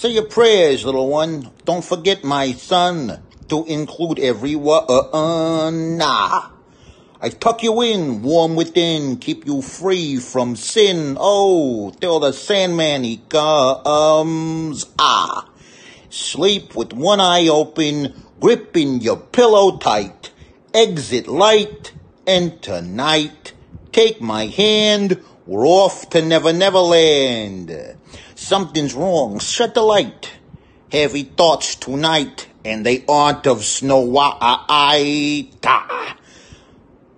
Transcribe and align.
Say 0.00 0.12
your 0.12 0.24
prayers, 0.24 0.86
little 0.86 1.10
one. 1.10 1.50
Don't 1.66 1.84
forget, 1.84 2.24
my 2.24 2.52
son, 2.52 3.22
to 3.50 3.66
include 3.66 4.18
every 4.18 4.56
one. 4.56 5.98
Nah. 5.98 6.48
I 7.20 7.28
tuck 7.28 7.62
you 7.62 7.82
in, 7.82 8.22
warm 8.22 8.56
within, 8.56 9.18
keep 9.18 9.44
you 9.44 9.60
free 9.60 10.16
from 10.16 10.56
sin. 10.56 11.18
Oh, 11.20 11.90
till 12.00 12.18
the 12.18 12.32
Sandman 12.32 13.04
he 13.04 13.18
comes. 13.28 14.86
Ah. 14.98 15.46
Sleep 16.08 16.74
with 16.74 16.94
one 16.94 17.20
eye 17.20 17.48
open, 17.48 18.14
gripping 18.40 19.02
your 19.02 19.18
pillow 19.18 19.76
tight. 19.76 20.30
Exit 20.72 21.28
light, 21.28 21.92
enter 22.26 22.80
night. 22.80 23.52
Take 23.92 24.22
my 24.22 24.46
hand, 24.46 25.22
we're 25.44 25.66
off 25.66 26.08
to 26.08 26.22
Never 26.22 26.54
Never 26.54 26.78
Land. 26.78 27.98
Something's 28.40 28.94
wrong, 28.94 29.38
shut 29.38 29.74
the 29.74 29.82
light. 29.82 30.32
Heavy 30.90 31.24
thoughts 31.24 31.74
tonight, 31.76 32.48
and 32.64 32.86
they 32.86 33.04
aren't 33.06 33.46
of 33.46 33.64
Snow 33.64 34.00
White. 34.00 35.50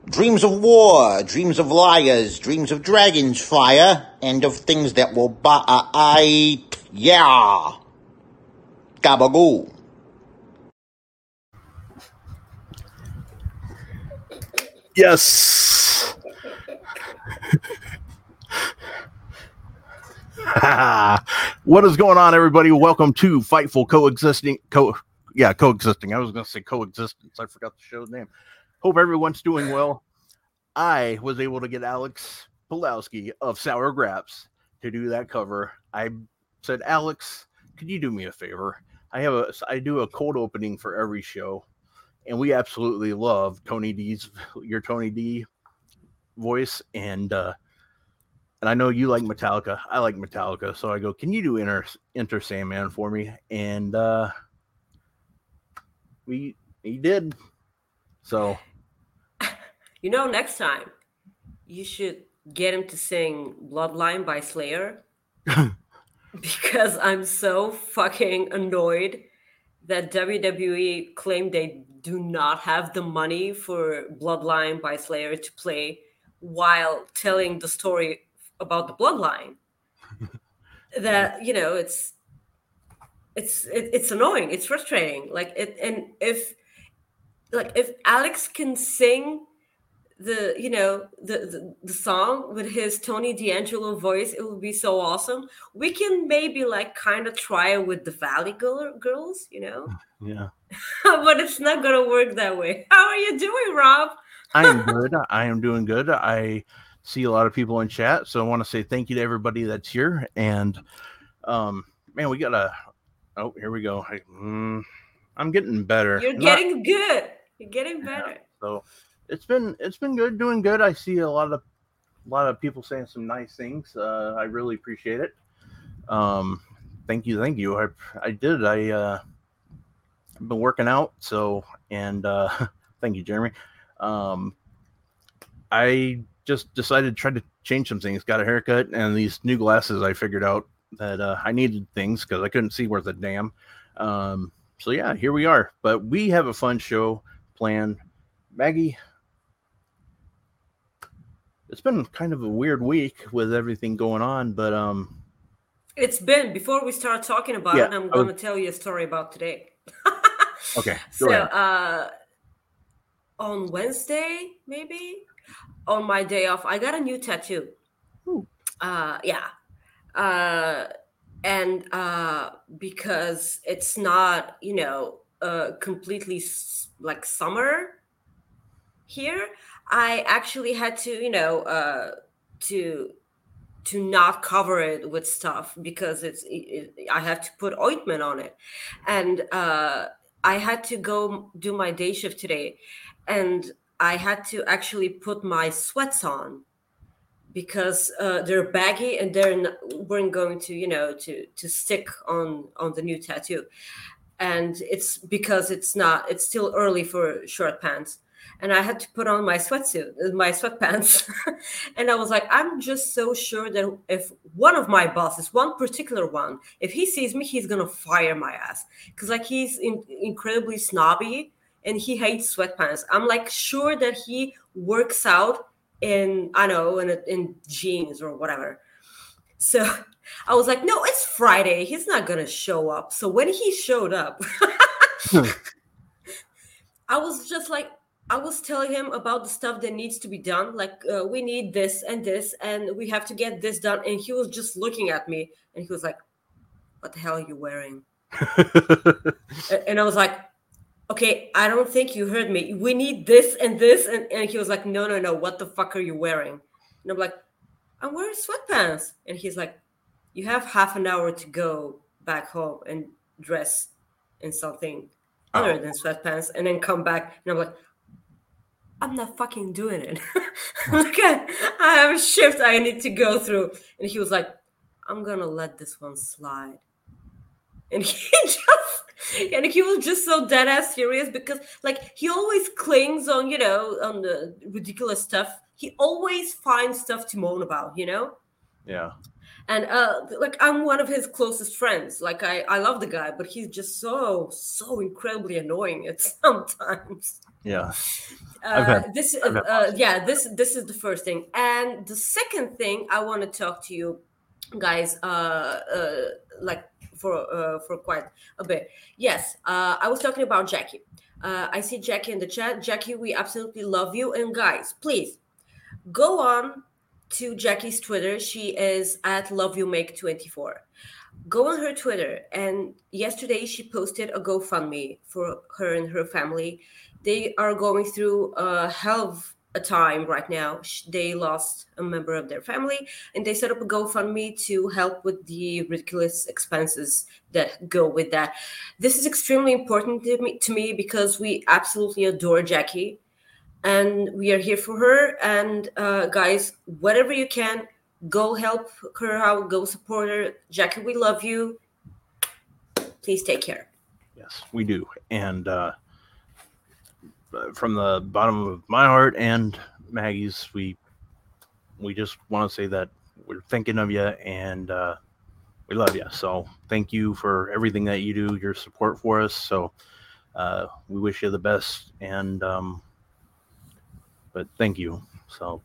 Dreams 0.05 0.45
of 0.45 0.61
war, 0.61 1.23
dreams 1.23 1.61
of 1.61 1.71
liars, 1.71 2.41
dreams 2.41 2.73
of 2.73 2.83
dragons 2.83 3.41
fire, 3.41 4.09
and 4.21 4.45
of 4.45 4.57
things 4.57 4.95
that 4.95 5.15
will 5.15 5.29
bite. 5.29 6.77
Yeah. 6.93 7.71
Gabagoo. 9.01 9.73
Yes. 14.97 16.17
what 21.65 21.85
is 21.85 21.97
going 21.97 22.19
on, 22.19 22.35
everybody? 22.35 22.73
Welcome 22.73 23.13
to 23.15 23.41
Fightful 23.41 23.89
Coexisting. 23.89 24.59
Co- 24.71 24.97
yeah, 25.37 25.53
coexisting. 25.53 26.13
I 26.13 26.19
was 26.19 26.33
going 26.33 26.45
to 26.45 26.51
say 26.51 26.61
coexistence. 26.61 27.39
I 27.39 27.47
forgot 27.47 27.77
the 27.77 27.83
show's 27.83 28.11
name. 28.11 28.27
Hope 28.81 28.99
everyone's 28.99 29.41
doing 29.41 29.71
well. 29.71 30.03
I 30.75 31.19
was 31.23 31.39
able 31.39 31.61
to 31.61 31.69
get 31.69 31.85
Alex 31.85 32.49
Pulowski 32.71 33.31
of 33.41 33.59
Sour 33.59 33.93
Graps 33.93 34.49
to 34.83 34.91
do 34.91 35.09
that 35.11 35.29
cover. 35.29 35.73
I 35.95 36.11
said, 36.63 36.83
Alex, 36.85 37.47
could 37.77 37.89
you 37.89 38.01
do 38.01 38.11
me 38.11 38.25
a 38.25 38.33
favor? 38.33 38.83
I 39.13 39.21
have 39.21 39.35
a 39.35 39.53
I 39.69 39.79
do 39.79 40.01
a 40.01 40.09
cold 40.09 40.37
opening 40.37 40.77
for 40.77 40.97
every 40.97 41.23
show, 41.23 41.65
and 42.27 42.37
we 42.37 42.53
absolutely 42.53 43.13
love 43.13 43.63
Tony 43.65 43.93
D's 43.93 44.31
your 44.63 44.81
Tony 44.81 45.11
D 45.11 45.45
voice 46.37 46.83
and 46.95 47.33
uh 47.33 47.53
and 48.63 48.69
I 48.69 48.75
know 48.75 48.91
you 48.91 49.09
like 49.09 49.25
Metallica. 49.25 49.81
I 49.91 49.99
like 49.99 50.15
Metallica, 50.15 50.75
so 50.75 50.93
I 50.93 51.01
go, 51.01 51.13
"Can 51.13 51.33
you 51.33 51.43
do 51.43 51.59
Enter 51.59 51.85
Enter 52.15 52.41
Sandman 52.41 52.91
for 52.91 53.11
me?" 53.11 53.31
And 53.51 53.95
uh 53.95 54.31
we 56.27 56.55
he 56.83 56.97
did. 56.99 57.35
So 58.23 58.59
You 60.01 60.11
know, 60.11 60.27
next 60.27 60.59
time 60.59 60.91
you 61.67 61.85
should 61.85 62.23
get 62.53 62.73
him 62.73 62.87
to 62.89 62.97
sing 62.97 63.55
Bloodline 63.71 64.25
by 64.25 64.41
Slayer. 64.41 65.05
because 66.41 66.97
I'm 66.99 67.25
so 67.25 67.73
fucking 67.73 68.53
annoyed 68.53 69.25
that 69.87 70.13
WWE 70.13 71.15
claimed 71.17 71.53
they 71.53 71.85
do 72.01 72.21
not 72.21 72.61
have 72.61 72.95
the 72.95 73.03
money 73.03 73.53
for 73.53 74.05
Bloodline 74.21 74.81
by 74.81 74.97
Slayer 74.97 75.37
to 75.37 75.53
play 75.53 76.01
while 76.39 77.07
telling 77.15 77.59
the 77.59 77.69
story 77.69 78.22
about 78.63 78.87
the 78.87 78.95
bloodline. 78.95 79.57
that, 81.01 81.45
you 81.45 81.53
know, 81.53 81.75
it's 81.75 82.15
it's 83.37 83.65
it, 83.67 83.91
it's 83.93 84.11
annoying, 84.11 84.51
it's 84.51 84.67
frustrating. 84.67 85.31
Like 85.33 85.53
it 85.57 85.77
and 85.83 86.05
if 86.21 86.55
like 87.53 87.73
if 87.75 87.91
Alex 88.05 88.49
can 88.49 88.77
sing 88.77 89.47
the 90.19 90.55
you 90.59 90.71
know 90.71 91.07
the, 91.23 91.39
the, 91.39 91.75
the 91.83 91.93
song 91.93 92.55
with 92.55 92.71
his 92.71 92.99
Tony 93.01 93.33
D'Angelo 93.33 93.99
voice, 93.99 94.33
it 94.33 94.43
would 94.43 94.61
be 94.61 94.73
so 94.73 95.01
awesome. 95.01 95.49
We 95.75 95.93
can 95.93 96.29
maybe 96.29 96.65
like 96.65 96.95
kind 96.95 97.27
of 97.27 97.37
try 97.37 97.71
it 97.71 97.87
with 97.87 98.05
the 98.05 98.11
Valley 98.11 98.53
girl, 98.53 98.95
girls, 98.99 99.47
you 99.51 99.61
know. 99.61 99.89
yeah, 100.25 100.49
but 101.05 101.41
it's 101.41 101.61
not 101.61 101.83
gonna 101.83 102.09
work 102.09 102.37
that 102.37 102.57
way. 102.57 102.87
How 102.91 103.07
are 103.07 103.17
you 103.17 103.39
doing, 103.39 103.75
Rob? 103.75 104.11
I 104.55 104.67
am 104.67 104.83
good. 104.83 105.15
I 105.31 105.47
am 105.47 105.61
doing 105.61 105.85
good. 105.87 106.11
I 106.11 106.65
see 107.03 107.25
a 107.25 107.31
lot 107.31 107.47
of 107.47 107.53
people 107.53 107.81
in 107.81 107.89
chat, 107.89 108.27
so 108.27 108.45
I 108.45 108.49
want 108.49 108.63
to 108.63 108.69
say 108.69 108.83
thank 108.83 109.11
you 109.11 109.17
to 109.17 109.23
everybody 109.23 109.65
that's 109.65 109.89
here. 109.89 110.29
And 110.37 110.79
um, 111.45 111.85
man, 112.15 112.29
we 112.29 112.39
got 112.39 112.55
a. 112.55 112.73
Oh, 113.37 113.55
here 113.59 113.71
we 113.71 113.83
go. 113.83 114.03
I, 114.03 114.21
mm, 114.31 114.83
I'm 115.37 115.51
getting 115.51 115.85
better. 115.85 116.21
You're 116.21 116.35
Not- 116.35 116.59
getting 116.59 116.83
good. 116.83 117.31
You're 117.59 117.71
getting 117.71 118.03
better. 118.03 118.39
so 118.61 118.85
it's 119.29 119.47
been 119.47 119.77
it's 119.79 119.97
been 119.97 120.17
good, 120.17 120.39
doing 120.39 120.63
good. 120.63 120.81
I 120.81 120.93
see 120.93 121.19
a 121.19 121.31
lot 121.31 121.53
of 121.53 121.63
a 122.27 122.29
lot 122.29 122.49
of 122.49 122.61
people 122.61 122.83
saying 122.83 123.07
some 123.07 123.27
nice 123.27 123.57
things. 123.57 123.95
Uh, 123.97 124.35
I 124.39 124.45
really 124.45 124.75
appreciate 124.75 125.21
it. 125.21 125.35
Um, 126.09 126.61
thank 127.07 127.27
you, 127.27 127.41
thank 127.41 127.59
you. 127.59 127.79
I 127.79 127.87
I 128.23 128.33
did. 128.33 128.65
I 128.65 128.91
uh, 128.91 129.19
I've 130.41 130.49
been 130.49 130.59
working 130.59 130.89
out, 130.89 131.13
so 131.21 131.65
and 131.91 132.27
uh, 132.27 132.49
thank 133.01 133.17
you, 133.17 133.23
Jeremy. 133.23 133.53
Um, 134.01 134.55
I 135.71 136.21
just 136.45 136.73
decided 136.75 137.17
to 137.17 137.21
try 137.21 137.31
to 137.31 137.43
change 137.65 137.89
some 137.89 138.01
things. 138.01 138.25
Got 138.25 138.41
a 138.41 138.45
haircut 138.45 138.89
and 138.93 139.17
these 139.17 139.41
new 139.45 139.57
glasses. 139.57 140.03
I 140.03 140.13
figured 140.13 140.45
out 140.45 140.67
that 140.99 141.21
uh, 141.21 141.39
I 141.45 141.53
needed 141.53 141.87
things 141.95 142.25
because 142.25 142.43
I 142.43 142.49
couldn't 142.49 142.73
see 142.73 142.87
worth 142.87 143.07
a 143.07 143.13
damn. 143.13 143.53
Um, 143.97 144.53
so 144.79 144.91
yeah, 144.91 145.15
here 145.15 145.33
we 145.33 145.47
are. 145.47 145.73
But 145.83 146.05
we 146.05 146.29
have 146.31 146.47
a 146.47 146.55
fun 146.55 146.79
show 146.79 147.23
planned. 147.55 147.99
Maggie, 148.55 148.97
it's 151.69 151.81
been 151.81 152.05
kind 152.07 152.33
of 152.33 152.43
a 152.43 152.49
weird 152.49 152.83
week 152.83 153.25
with 153.33 153.55
everything 153.55 153.97
going 153.97 154.21
on, 154.23 154.53
but 154.53 154.75
um, 154.75 155.23
It's 155.97 156.19
been 156.21 156.53
before 156.53 156.85
we 156.85 156.93
start 156.93 157.23
talking 157.23 157.57
about 157.57 157.77
Yeah, 157.77 157.87
it. 157.87 157.93
I'm 157.95 158.09
going 158.11 158.27
to 158.29 158.35
tell 158.35 158.59
you 158.59 158.69
a 158.69 158.73
story 158.73 159.05
about 159.05 159.33
today. 159.33 159.71
okay, 160.77 160.95
go 161.19 161.27
so 161.27 161.31
ahead. 161.31 161.49
uh 161.53 162.09
on 163.39 163.67
wednesday 163.73 164.51
maybe 164.69 165.17
on 165.87 166.05
my 166.05 166.25
day 166.25 166.47
off. 166.47 166.65
I 166.65 166.79
got 166.79 166.95
a 166.95 167.01
new 167.01 167.19
tattoo. 167.19 167.69
Ooh. 168.29 168.47
uh 168.81 169.19
yeah. 169.25 169.49
Uh 170.15 170.89
and 171.45 171.93
uh 171.95 172.51
because 172.79 173.61
it's 173.67 173.99
not 173.99 174.57
you 174.63 174.75
know 174.75 175.21
uh 175.43 175.73
completely 175.81 176.39
s- 176.39 176.89
like 177.01 177.25
summer 177.25 178.03
here 179.07 179.49
i 179.91 180.21
actually 180.27 180.73
had 180.73 180.97
to 180.97 181.11
you 181.11 181.31
know 181.31 181.63
uh 181.63 182.13
to 182.61 183.11
to 183.85 184.03
not 184.03 184.43
cover 184.43 184.81
it 184.81 185.11
with 185.11 185.27
stuff 185.29 185.77
because 185.83 186.23
it's 186.23 186.45
it, 186.45 186.95
it- 186.99 187.09
i 187.13 187.21
have 187.21 187.41
to 187.43 187.51
put 187.59 187.79
ointment 187.79 188.23
on 188.23 188.39
it. 188.41 188.57
And 189.07 189.43
uh 189.53 190.09
I 190.45 190.55
had 190.59 190.85
to 190.85 190.97
go 190.99 191.53
do 191.59 191.73
my 191.77 191.91
day 191.93 192.13
shift 192.15 192.39
today. 192.41 192.79
And 193.29 193.73
I 194.03 194.17
had 194.17 194.45
to 194.47 194.65
actually 194.65 195.09
put 195.09 195.45
my 195.45 195.71
sweats 195.71 196.25
on 196.25 196.65
because 197.53 198.11
uh, 198.19 198.43
they're 198.43 198.69
baggy 198.69 199.19
and 199.21 199.33
they're 199.33 199.53
n- 199.53 199.77
weren't 199.95 200.33
going 200.33 200.59
to 200.59 200.75
you 200.75 200.89
know 200.89 201.15
to 201.15 201.47
to 201.47 201.69
stick 201.69 202.09
on 202.27 202.65
on 202.77 202.95
the 202.95 203.03
new 203.03 203.19
tattoo. 203.19 203.65
And 204.41 204.75
it's 204.81 205.19
because 205.19 205.71
it's 205.71 205.95
not 205.95 206.29
it's 206.29 206.45
still 206.45 206.75
early 206.77 207.05
for 207.05 207.47
short 207.47 207.81
pants. 207.81 208.19
And 208.59 208.73
I 208.73 208.81
had 208.81 208.99
to 209.01 209.09
put 209.11 209.29
on 209.29 209.45
my 209.45 209.57
sweatsuit 209.57 210.15
uh, 210.25 210.35
my 210.35 210.51
sweatpants. 210.51 211.31
And 211.97 212.11
I 212.11 212.17
was 212.17 212.29
like 212.29 212.47
I'm 212.51 212.81
just 212.81 213.15
so 213.15 213.35
sure 213.35 213.71
that 213.71 213.99
if 214.09 214.33
one 214.57 214.75
of 214.75 214.89
my 214.89 215.07
bosses 215.07 215.55
one 215.55 215.77
particular 215.79 216.27
one 216.27 216.59
if 216.81 216.93
he 216.93 217.07
sees 217.07 217.37
me 217.37 217.45
he's 217.45 217.69
gonna 217.69 217.87
fire 217.87 218.35
my 218.35 218.55
ass. 218.55 218.85
Because 219.07 219.29
like 219.29 219.45
he's 219.45 219.79
in, 219.79 220.03
incredibly 220.09 220.79
snobby 220.79 221.52
and 221.85 222.01
he 222.01 222.17
hates 222.17 222.55
sweatpants. 222.55 223.05
I'm 223.11 223.27
like 223.27 223.49
sure 223.51 223.97
that 223.97 224.15
he 224.15 224.55
works 224.75 225.27
out 225.27 225.69
in 226.01 226.51
I 226.55 226.67
know 226.67 226.99
in 226.99 227.11
a, 227.11 227.19
in 227.27 227.55
jeans 227.67 228.23
or 228.23 228.37
whatever. 228.37 228.81
So 229.59 229.85
I 230.47 230.55
was 230.55 230.67
like, 230.67 230.85
no, 230.85 231.05
it's 231.05 231.25
Friday. 231.25 231.85
He's 231.85 232.07
not 232.07 232.27
gonna 232.27 232.47
show 232.47 232.91
up. 232.91 233.13
So 233.13 233.29
when 233.29 233.49
he 233.49 233.73
showed 233.73 234.13
up, 234.13 234.43
I 237.09 237.19
was 237.19 237.49
just 237.49 237.71
like, 237.71 237.91
I 238.31 238.37
was 238.39 238.61
telling 238.61 238.93
him 238.93 239.13
about 239.13 239.43
the 239.45 239.51
stuff 239.51 239.81
that 239.83 239.93
needs 239.93 240.19
to 240.21 240.29
be 240.29 240.39
done. 240.39 240.77
Like 240.77 241.03
uh, 241.13 241.25
we 241.25 241.43
need 241.43 241.73
this 241.73 242.03
and 242.03 242.25
this, 242.25 242.55
and 242.61 242.97
we 242.97 243.09
have 243.11 243.27
to 243.27 243.35
get 243.35 243.61
this 243.61 243.79
done. 243.79 244.01
And 244.07 244.21
he 244.21 244.33
was 244.33 244.49
just 244.49 244.77
looking 244.77 245.11
at 245.11 245.29
me, 245.29 245.51
and 245.75 245.85
he 245.85 245.93
was 245.93 246.03
like, 246.03 246.19
"What 247.01 247.13
the 247.13 247.19
hell 247.19 247.35
are 247.35 247.47
you 247.47 247.57
wearing?" 247.57 248.03
And 249.87 250.01
I 250.01 250.03
was 250.03 250.15
like, 250.15 250.39
okay, 251.13 251.51
I 251.55 251.69
don't 251.69 251.89
think 251.89 252.17
you 252.17 252.27
heard 252.27 252.51
me. 252.51 252.75
We 252.75 252.95
need 252.95 253.27
this 253.27 253.57
and 253.57 253.79
this. 253.79 254.07
And, 254.07 254.27
and 254.33 254.49
he 254.49 254.59
was 254.59 254.69
like, 254.69 254.87
no, 254.87 255.07
no, 255.07 255.19
no. 255.21 255.35
What 255.35 255.59
the 255.59 255.67
fuck 255.67 255.95
are 255.95 256.01
you 256.01 256.15
wearing? 256.17 256.61
And 257.03 257.13
I'm 257.13 257.19
like, 257.19 257.35
I'm 258.01 258.15
wearing 258.15 258.35
sweatpants. 258.35 259.13
And 259.27 259.37
he's 259.37 259.57
like, 259.57 259.79
you 260.33 260.47
have 260.47 260.65
half 260.65 260.97
an 260.97 261.07
hour 261.07 261.31
to 261.31 261.47
go 261.49 262.01
back 262.23 262.49
home 262.51 262.81
and 262.87 263.07
dress 263.41 263.89
in 264.41 264.53
something 264.53 265.09
Oh. 265.55 265.65
other 265.65 265.79
than 265.79 265.93
sweatpants 265.93 266.51
and 266.55 266.67
then 266.67 266.81
come 266.81 267.05
back 267.05 267.37
and 267.45 267.53
I'm 267.53 267.59
like, 267.59 267.75
I'm 269.03 269.15
not 269.15 269.37
fucking 269.37 269.75
doing 269.75 270.01
it. 270.01 270.19
At 270.87 271.51
I 271.79 271.95
have 271.97 272.17
a 272.17 272.19
shift 272.19 272.59
I 272.65 272.79
need 272.79 273.03
to 273.03 273.11
go 273.11 273.39
through. 273.39 273.73
And 274.01 274.09
he 274.09 274.19
was 274.19 274.31
like, 274.31 274.49
I'm 275.09 275.23
gonna 275.25 275.45
let 275.47 275.77
this 275.77 276.01
one 276.01 276.17
slide. 276.17 276.79
And 277.91 278.03
he 278.03 278.31
just 278.47 279.02
and 279.55 279.67
he 279.67 279.83
was 279.83 280.05
just 280.05 280.25
so 280.25 280.47
dead 280.47 280.69
ass 280.69 280.95
serious 280.95 281.29
because 281.29 281.59
like 281.83 282.13
he 282.17 282.29
always 282.29 282.69
clings 282.77 283.29
on, 283.29 283.51
you 283.51 283.59
know, 283.59 283.97
on 284.03 284.23
the 284.23 284.55
ridiculous 284.71 285.23
stuff. 285.23 285.49
He 285.77 285.95
always 285.99 286.55
finds 286.55 287.01
stuff 287.01 287.27
to 287.29 287.39
moan 287.39 287.63
about, 287.63 287.93
you 287.97 288.07
know? 288.07 288.37
Yeah. 288.87 289.13
and 289.69 289.85
uh 289.87 290.23
like 290.41 290.57
i'm 290.61 290.85
one 290.85 290.99
of 291.01 291.07
his 291.09 291.25
closest 291.29 291.77
friends 291.77 292.21
like 292.21 292.43
i 292.43 292.63
i 292.69 292.79
love 292.81 292.99
the 292.99 293.07
guy 293.07 293.31
but 293.39 293.47
he's 293.47 293.69
just 293.69 294.01
so 294.01 294.49
so 294.51 294.99
incredibly 294.99 295.57
annoying 295.59 296.09
at 296.09 296.21
sometimes 296.43 297.41
Yeah. 297.63 297.93
Uh, 298.65 298.85
had- 298.85 299.15
this 299.15 299.37
I've 299.45 299.57
uh, 299.57 299.93
yeah 299.95 300.25
this 300.25 300.49
this 300.57 300.75
is 300.75 300.85
the 300.87 300.95
first 300.95 301.25
thing 301.25 301.47
and 301.55 302.05
the 302.09 302.17
second 302.17 302.77
thing 302.77 303.07
i 303.11 303.23
want 303.23 303.41
to 303.43 303.49
talk 303.63 303.87
to 303.87 303.95
you 303.95 304.19
guys 304.79 305.17
uh 305.23 305.79
uh 305.97 306.17
like 306.61 306.83
for 307.23 307.35
uh 307.55 307.79
for 307.87 307.97
quite 307.97 308.25
a 308.59 308.65
bit 308.65 308.91
yes 309.17 309.57
uh 309.67 309.97
i 310.01 310.09
was 310.09 310.21
talking 310.21 310.43
about 310.43 310.69
jackie 310.69 311.03
uh 311.43 311.69
i 311.73 311.81
see 311.81 311.99
jackie 311.99 312.33
in 312.33 312.39
the 312.39 312.47
chat 312.47 312.83
jackie 312.83 313.15
we 313.15 313.33
absolutely 313.33 313.85
love 313.85 314.15
you 314.15 314.35
and 314.35 314.55
guys 314.55 314.95
please 315.01 315.39
go 316.11 316.41
on 316.41 316.83
to 317.33 317.57
Jackie's 317.57 317.99
Twitter. 317.99 318.39
She 318.39 318.77
is 318.77 319.19
at 319.25 319.51
Love 319.51 319.77
You 319.77 319.87
Make 319.87 320.19
24. 320.19 320.83
Go 321.49 321.69
on 321.69 321.79
her 321.79 321.95
Twitter, 321.95 322.41
and 322.53 322.95
yesterday 323.11 323.65
she 323.65 323.89
posted 323.89 324.31
a 324.31 324.41
GoFundMe 324.41 325.19
for 325.27 325.63
her 325.79 325.95
and 325.95 326.11
her 326.11 326.25
family. 326.27 326.81
They 327.23 327.55
are 327.57 327.75
going 327.75 328.05
through 328.05 328.53
a 328.53 328.91
hell 328.91 329.29
of 329.31 329.55
a 329.75 329.81
time 329.81 330.27
right 330.27 330.49
now. 330.49 330.81
They 331.09 331.35
lost 331.35 331.87
a 331.99 332.03
member 332.03 332.35
of 332.35 332.49
their 332.49 332.61
family, 332.61 333.09
and 333.35 333.45
they 333.45 333.55
set 333.55 333.71
up 333.71 333.81
a 333.81 333.85
GoFundMe 333.85 334.59
to 334.67 334.89
help 334.89 335.25
with 335.25 335.45
the 335.47 335.83
ridiculous 335.83 336.47
expenses 336.47 337.27
that 337.53 337.89
go 337.89 338.09
with 338.09 338.31
that. 338.33 338.55
This 338.99 339.19
is 339.19 339.27
extremely 339.27 339.73
important 339.73 340.23
to 340.25 340.39
me, 340.39 340.59
to 340.59 340.73
me 340.73 340.93
because 340.93 341.41
we 341.41 341.65
absolutely 341.69 342.27
adore 342.27 342.63
Jackie 342.63 343.19
and 343.85 344.31
we 344.35 344.53
are 344.53 344.59
here 344.59 344.77
for 344.77 344.97
her 344.97 345.37
and 345.43 345.89
uh, 345.97 346.27
guys 346.27 346.75
whatever 347.01 347.33
you 347.33 347.49
can 347.49 347.89
go 348.29 348.55
help 348.55 348.89
her 349.19 349.37
out 349.39 349.69
go 349.69 349.85
support 349.85 350.29
her 350.29 350.55
jackie 350.71 351.01
we 351.01 351.17
love 351.17 351.43
you 351.43 351.77
please 353.23 353.43
take 353.43 353.61
care 353.61 353.89
Yes, 354.43 354.63
we 354.73 354.85
do. 354.85 355.07
And 355.31 355.69
uh, 355.69 355.93
from 357.75 357.95
the 357.95 358.21
bottom 358.21 358.67
of 358.67 358.83
my 358.89 359.07
heart 359.07 359.35
and 359.37 359.79
Maggie's, 360.11 360.69
we 360.73 360.97
we 361.99 362.15
just 362.15 362.37
want 362.49 362.69
to 362.69 362.75
say 362.75 362.87
that 362.87 363.09
we're 363.47 363.61
thinking 363.69 363.99
of 363.99 364.11
you 364.11 364.21
and 364.21 364.91
uh, 364.91 365.17
we 365.87 365.95
love 365.95 366.17
you. 366.17 366.25
So 366.31 366.67
thank 366.89 367.13
you 367.13 367.35
for 367.35 367.71
everything 367.71 368.05
that 368.05 368.21
you 368.21 368.35
do, 368.35 368.57
your 368.57 368.75
support 368.75 369.21
for 369.21 369.41
us. 369.41 369.55
So 369.55 369.93
uh, 370.55 370.87
we 371.09 371.21
wish 371.21 371.43
you 371.43 371.51
the 371.51 371.59
best. 371.59 372.13
And 372.21 372.63
um, 372.63 373.03
but 374.53 374.67
thank 374.79 374.99
you. 374.99 375.23
So 375.49 375.83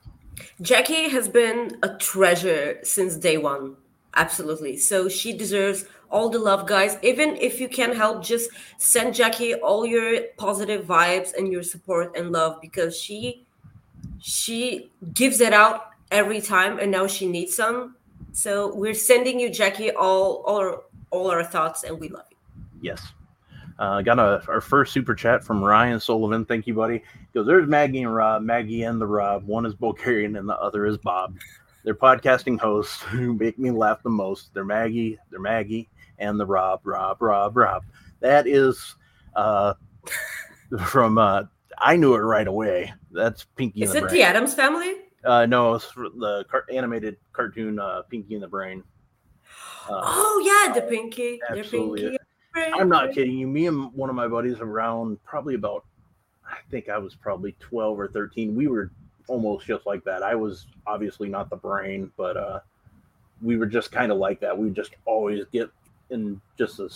jackie 0.62 1.10
has 1.10 1.28
been 1.28 1.78
a 1.84 1.90
treasure 1.98 2.80
since 2.84 3.16
day 3.16 3.38
one 3.38 3.76
absolutely 4.16 4.78
so 4.78 5.10
she 5.10 5.34
deserves 5.34 5.86
all 6.10 6.30
the 6.30 6.40
love 6.40 6.66
guys 6.68 6.98
even 7.02 7.36
if 7.38 7.60
you 7.60 7.68
can 7.68 7.94
help 7.94 8.24
just 8.24 8.50
send 8.78 9.14
jackie 9.14 9.54
all 9.56 9.86
your 9.86 10.22
positive 10.38 10.86
vibes 10.86 11.34
and 11.38 11.52
your 11.52 11.64
support 11.64 12.16
and 12.18 12.32
love 12.32 12.60
because 12.62 12.98
she 12.98 13.46
she 14.20 14.92
gives 15.14 15.42
it 15.42 15.54
out 15.54 15.92
every 16.12 16.42
time 16.42 16.80
and 16.80 16.90
now 16.92 17.06
she 17.06 17.28
needs 17.28 17.56
some 17.56 17.96
so 18.32 18.74
we're 18.76 18.94
sending 18.94 19.40
you 19.40 19.50
jackie 19.50 19.92
all 19.92 20.44
all 20.46 20.58
our, 20.58 20.84
all 21.12 21.30
our 21.30 21.44
thoughts 21.44 21.84
and 21.84 22.00
we 22.00 22.10
love 22.10 22.26
you 22.32 22.38
Yes. 22.82 23.02
Uh, 23.80 24.02
got 24.02 24.18
a, 24.18 24.42
our 24.48 24.62
first 24.62 24.92
super 24.92 25.14
chat 25.14 25.44
from 25.44 25.64
Ryan 25.64 26.00
Sullivan. 26.00 26.46
Thank 26.46 26.66
you, 26.66 26.74
buddy. 26.74 27.04
Goes, 27.34 27.46
There's 27.46 27.68
Maggie 27.68 28.02
and 28.04 28.14
Rob. 28.14 28.42
Maggie 28.42 28.84
and 28.84 29.00
the 29.00 29.06
Rob. 29.06 29.46
One 29.46 29.66
is 29.66 29.76
Bulgarian 29.76 30.36
and 30.36 30.50
the 30.50 30.58
other 30.58 30.86
is 30.86 30.98
Bob. 30.98 31.38
They're 31.84 31.96
podcasting 31.96 32.60
hosts 32.60 33.02
who 33.04 33.34
make 33.34 33.60
me 33.60 33.72
laugh 33.72 34.02
the 34.04 34.10
most. 34.10 34.54
They're 34.54 34.66
Maggie, 34.66 35.18
they're 35.30 35.40
Maggie, 35.40 35.90
and 36.20 36.40
the 36.40 36.46
Rob, 36.46 36.82
Rob, 36.84 37.22
Rob, 37.22 37.56
Rob. 37.56 37.84
That 38.20 38.48
is 38.48 38.96
uh, 39.36 39.74
from, 40.86 41.18
uh, 41.18 41.44
I 41.78 41.96
knew 41.96 42.16
it 42.16 42.20
right 42.20 42.48
away. 42.48 42.94
That's 43.12 43.46
Pinky 43.56 43.84
is 43.84 43.90
and 43.92 43.96
the 43.96 43.98
it 44.00 44.10
Brain. 44.10 44.16
the 44.16 44.24
adams 44.24 44.54
family 44.54 44.96
Uh, 45.24 45.46
no, 45.46 45.76
it's 45.76 45.92
the 45.94 46.46
car- 46.50 46.66
animated 46.72 47.18
cartoon 47.34 47.80
uh, 47.80 48.02
Pinky 48.04 48.34
and 48.34 48.44
the 48.44 48.48
Brain. 48.48 48.84
Uh, 49.90 50.02
oh 50.04 50.66
yeah 50.68 50.74
the 50.74 50.82
pinky 50.82 51.40
the 51.50 51.60
absolutely. 51.60 52.02
pinky 52.02 52.18
I'm 52.74 52.90
not 52.90 53.14
kidding 53.14 53.38
you. 53.38 53.48
Me 53.48 53.68
and 53.68 53.94
one 53.94 54.10
of 54.10 54.16
my 54.16 54.28
buddies 54.28 54.60
around 54.60 55.24
probably 55.24 55.56
about, 55.56 55.86
I 56.46 56.58
think 56.72 56.90
I 56.90 56.98
was 56.98 57.16
probably 57.16 57.56
12 57.60 58.00
or 58.00 58.08
13. 58.08 58.56
We 58.56 58.68
were 58.68 58.92
almost 59.28 59.66
just 59.68 59.86
like 59.86 60.04
that. 60.06 60.24
I 60.24 60.36
was 60.36 60.66
obviously 60.86 61.30
not 61.30 61.50
the 61.50 61.56
brain, 61.56 62.12
but 62.18 62.36
uh, 62.36 62.60
we 63.42 63.58
were 63.58 63.66
just 63.66 63.92
kind 63.92 64.12
of 64.12 64.18
like 64.18 64.40
that. 64.40 64.58
We 64.58 64.70
just 64.72 64.96
always 65.06 65.46
get 65.52 65.70
in 66.10 66.40
just 66.58 66.78
the 66.78 66.90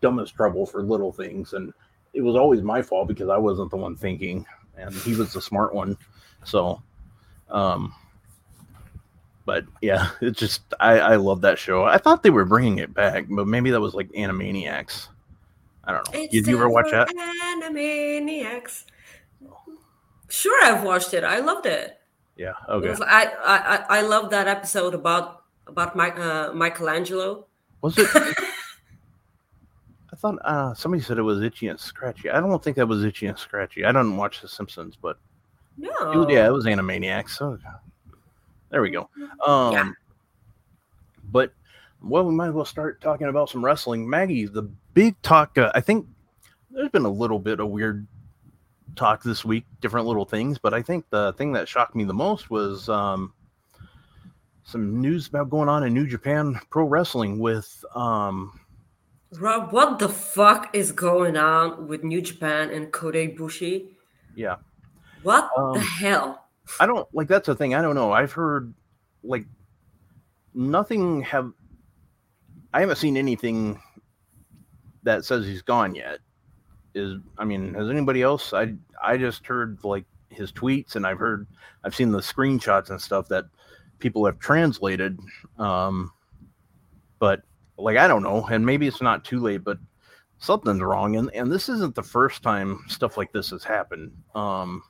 dumbest 0.00 0.34
trouble 0.34 0.66
for 0.66 0.82
little 0.82 1.12
things. 1.12 1.52
And 1.52 1.72
it 2.12 2.22
was 2.22 2.36
always 2.36 2.62
my 2.62 2.82
fault 2.82 3.08
because 3.08 3.28
I 3.28 3.36
wasn't 3.36 3.70
the 3.70 3.76
one 3.76 3.96
thinking 3.96 4.46
and 4.76 4.94
he 4.94 5.14
was 5.14 5.32
the 5.32 5.40
smart 5.40 5.74
one. 5.74 5.96
So, 6.44 6.82
um, 7.50 7.94
but 9.44 9.64
yeah, 9.80 10.10
it's 10.20 10.38
just 10.38 10.62
I, 10.80 10.98
I 11.00 11.16
love 11.16 11.40
that 11.42 11.58
show. 11.58 11.84
I 11.84 11.98
thought 11.98 12.22
they 12.22 12.30
were 12.30 12.44
bringing 12.44 12.78
it 12.78 12.94
back, 12.94 13.26
but 13.28 13.46
maybe 13.46 13.70
that 13.70 13.80
was 13.80 13.94
like 13.94 14.08
Animaniacs. 14.12 15.08
I 15.84 15.92
don't 15.92 16.14
know. 16.14 16.26
Did 16.28 16.46
you 16.46 16.56
ever 16.56 16.68
watch 16.68 16.90
that? 16.92 17.08
Animaniacs. 17.08 18.84
Sure, 20.30 20.64
I've 20.64 20.82
watched 20.82 21.12
it. 21.12 21.24
I 21.24 21.40
loved 21.40 21.66
it. 21.66 21.98
Yeah. 22.36 22.54
Okay. 22.68 22.94
I, 23.04 23.26
I 23.26 23.56
I 23.56 23.98
I 23.98 24.00
love 24.00 24.30
that 24.30 24.48
episode 24.48 24.94
about 24.94 25.44
about 25.66 25.94
Mike, 25.94 26.18
uh, 26.18 26.52
Michelangelo. 26.52 27.46
Was 27.84 27.98
it? 27.98 28.08
I 28.14 28.32
thought 30.16 30.38
uh, 30.42 30.72
somebody 30.72 31.02
said 31.02 31.18
it 31.18 31.22
was 31.22 31.42
Itchy 31.42 31.68
and 31.68 31.78
Scratchy. 31.78 32.30
I 32.30 32.40
don't 32.40 32.64
think 32.64 32.78
that 32.78 32.88
was 32.88 33.04
Itchy 33.04 33.26
and 33.26 33.38
Scratchy. 33.38 33.84
I 33.84 33.92
don't 33.92 34.16
watch 34.16 34.40
The 34.40 34.48
Simpsons, 34.48 34.96
but 34.96 35.18
No. 35.76 35.90
it 36.10 36.16
was, 36.16 36.26
yeah, 36.30 36.46
it 36.46 36.50
was 36.50 36.64
Animaniacs. 36.64 37.32
So 37.32 37.58
there 38.70 38.80
we 38.80 38.88
go. 38.88 39.10
Um, 39.46 39.72
Yeah. 39.74 39.90
But 41.30 41.52
well, 42.02 42.24
we 42.24 42.34
might 42.34 42.48
as 42.48 42.54
well 42.54 42.64
start 42.64 43.02
talking 43.02 43.26
about 43.26 43.50
some 43.50 43.62
wrestling. 43.62 44.08
Maggie, 44.08 44.46
the 44.46 44.62
big 44.94 45.20
talk. 45.20 45.58
Uh, 45.58 45.70
I 45.74 45.82
think 45.82 46.06
there's 46.70 46.88
been 46.88 47.04
a 47.04 47.10
little 47.10 47.38
bit 47.38 47.60
of 47.60 47.68
weird 47.68 48.06
talk 48.96 49.22
this 49.22 49.44
week, 49.44 49.66
different 49.82 50.06
little 50.06 50.24
things. 50.24 50.56
But 50.56 50.72
I 50.72 50.80
think 50.80 51.04
the 51.10 51.34
thing 51.34 51.52
that 51.52 51.68
shocked 51.68 51.94
me 51.94 52.04
the 52.04 52.14
most 52.14 52.48
was 52.48 52.88
um, 52.88 53.33
some 54.64 55.00
news 55.00 55.28
about 55.28 55.50
going 55.50 55.68
on 55.68 55.84
in 55.84 55.92
New 55.94 56.06
Japan 56.06 56.58
Pro 56.70 56.84
Wrestling 56.84 57.38
with 57.38 57.84
um, 57.94 58.58
Rob, 59.38 59.72
what 59.72 59.98
the 59.98 60.08
fuck 60.08 60.74
is 60.74 60.90
going 60.92 61.36
on 61.36 61.86
with 61.88 62.02
New 62.04 62.20
Japan 62.22 62.70
and 62.70 62.92
Kota 62.92 63.18
Ibushi? 63.18 63.88
yeah. 64.34 64.56
What 65.22 65.50
Um, 65.56 65.74
the 65.74 65.80
hell? 65.80 66.48
I 66.80 66.86
don't 66.86 67.06
like 67.14 67.28
that's 67.28 67.46
the 67.46 67.54
thing. 67.54 67.74
I 67.74 67.82
don't 67.82 67.94
know. 67.94 68.12
I've 68.12 68.32
heard 68.32 68.72
like 69.22 69.46
nothing 70.54 71.22
have 71.22 71.52
I 72.72 72.80
haven't 72.80 72.96
seen 72.96 73.16
anything 73.16 73.80
that 75.02 75.24
says 75.24 75.46
he's 75.46 75.62
gone 75.62 75.94
yet. 75.94 76.18
Is 76.94 77.18
I 77.38 77.44
mean, 77.44 77.74
has 77.74 77.88
anybody 77.90 78.22
else? 78.22 78.52
I 78.52 78.74
I 79.02 79.16
just 79.16 79.46
heard 79.46 79.78
like 79.82 80.04
his 80.30 80.52
tweets 80.52 80.96
and 80.96 81.06
I've 81.06 81.18
heard 81.18 81.46
I've 81.84 81.94
seen 81.94 82.10
the 82.10 82.18
screenshots 82.20 82.90
and 82.90 83.00
stuff 83.00 83.28
that 83.28 83.46
people 83.98 84.24
have 84.26 84.38
translated. 84.38 85.18
Um 85.58 86.12
but 87.18 87.42
like 87.78 87.96
I 87.96 88.06
don't 88.08 88.22
know, 88.22 88.44
and 88.46 88.64
maybe 88.64 88.86
it's 88.86 89.02
not 89.02 89.24
too 89.24 89.40
late, 89.40 89.64
but 89.64 89.78
something's 90.38 90.80
wrong 90.82 91.16
and 91.16 91.30
and 91.34 91.50
this 91.50 91.68
isn't 91.68 91.94
the 91.94 92.02
first 92.02 92.42
time 92.42 92.80
stuff 92.88 93.16
like 93.16 93.32
this 93.32 93.50
has 93.50 93.64
happened. 93.64 94.12
Um 94.34 94.82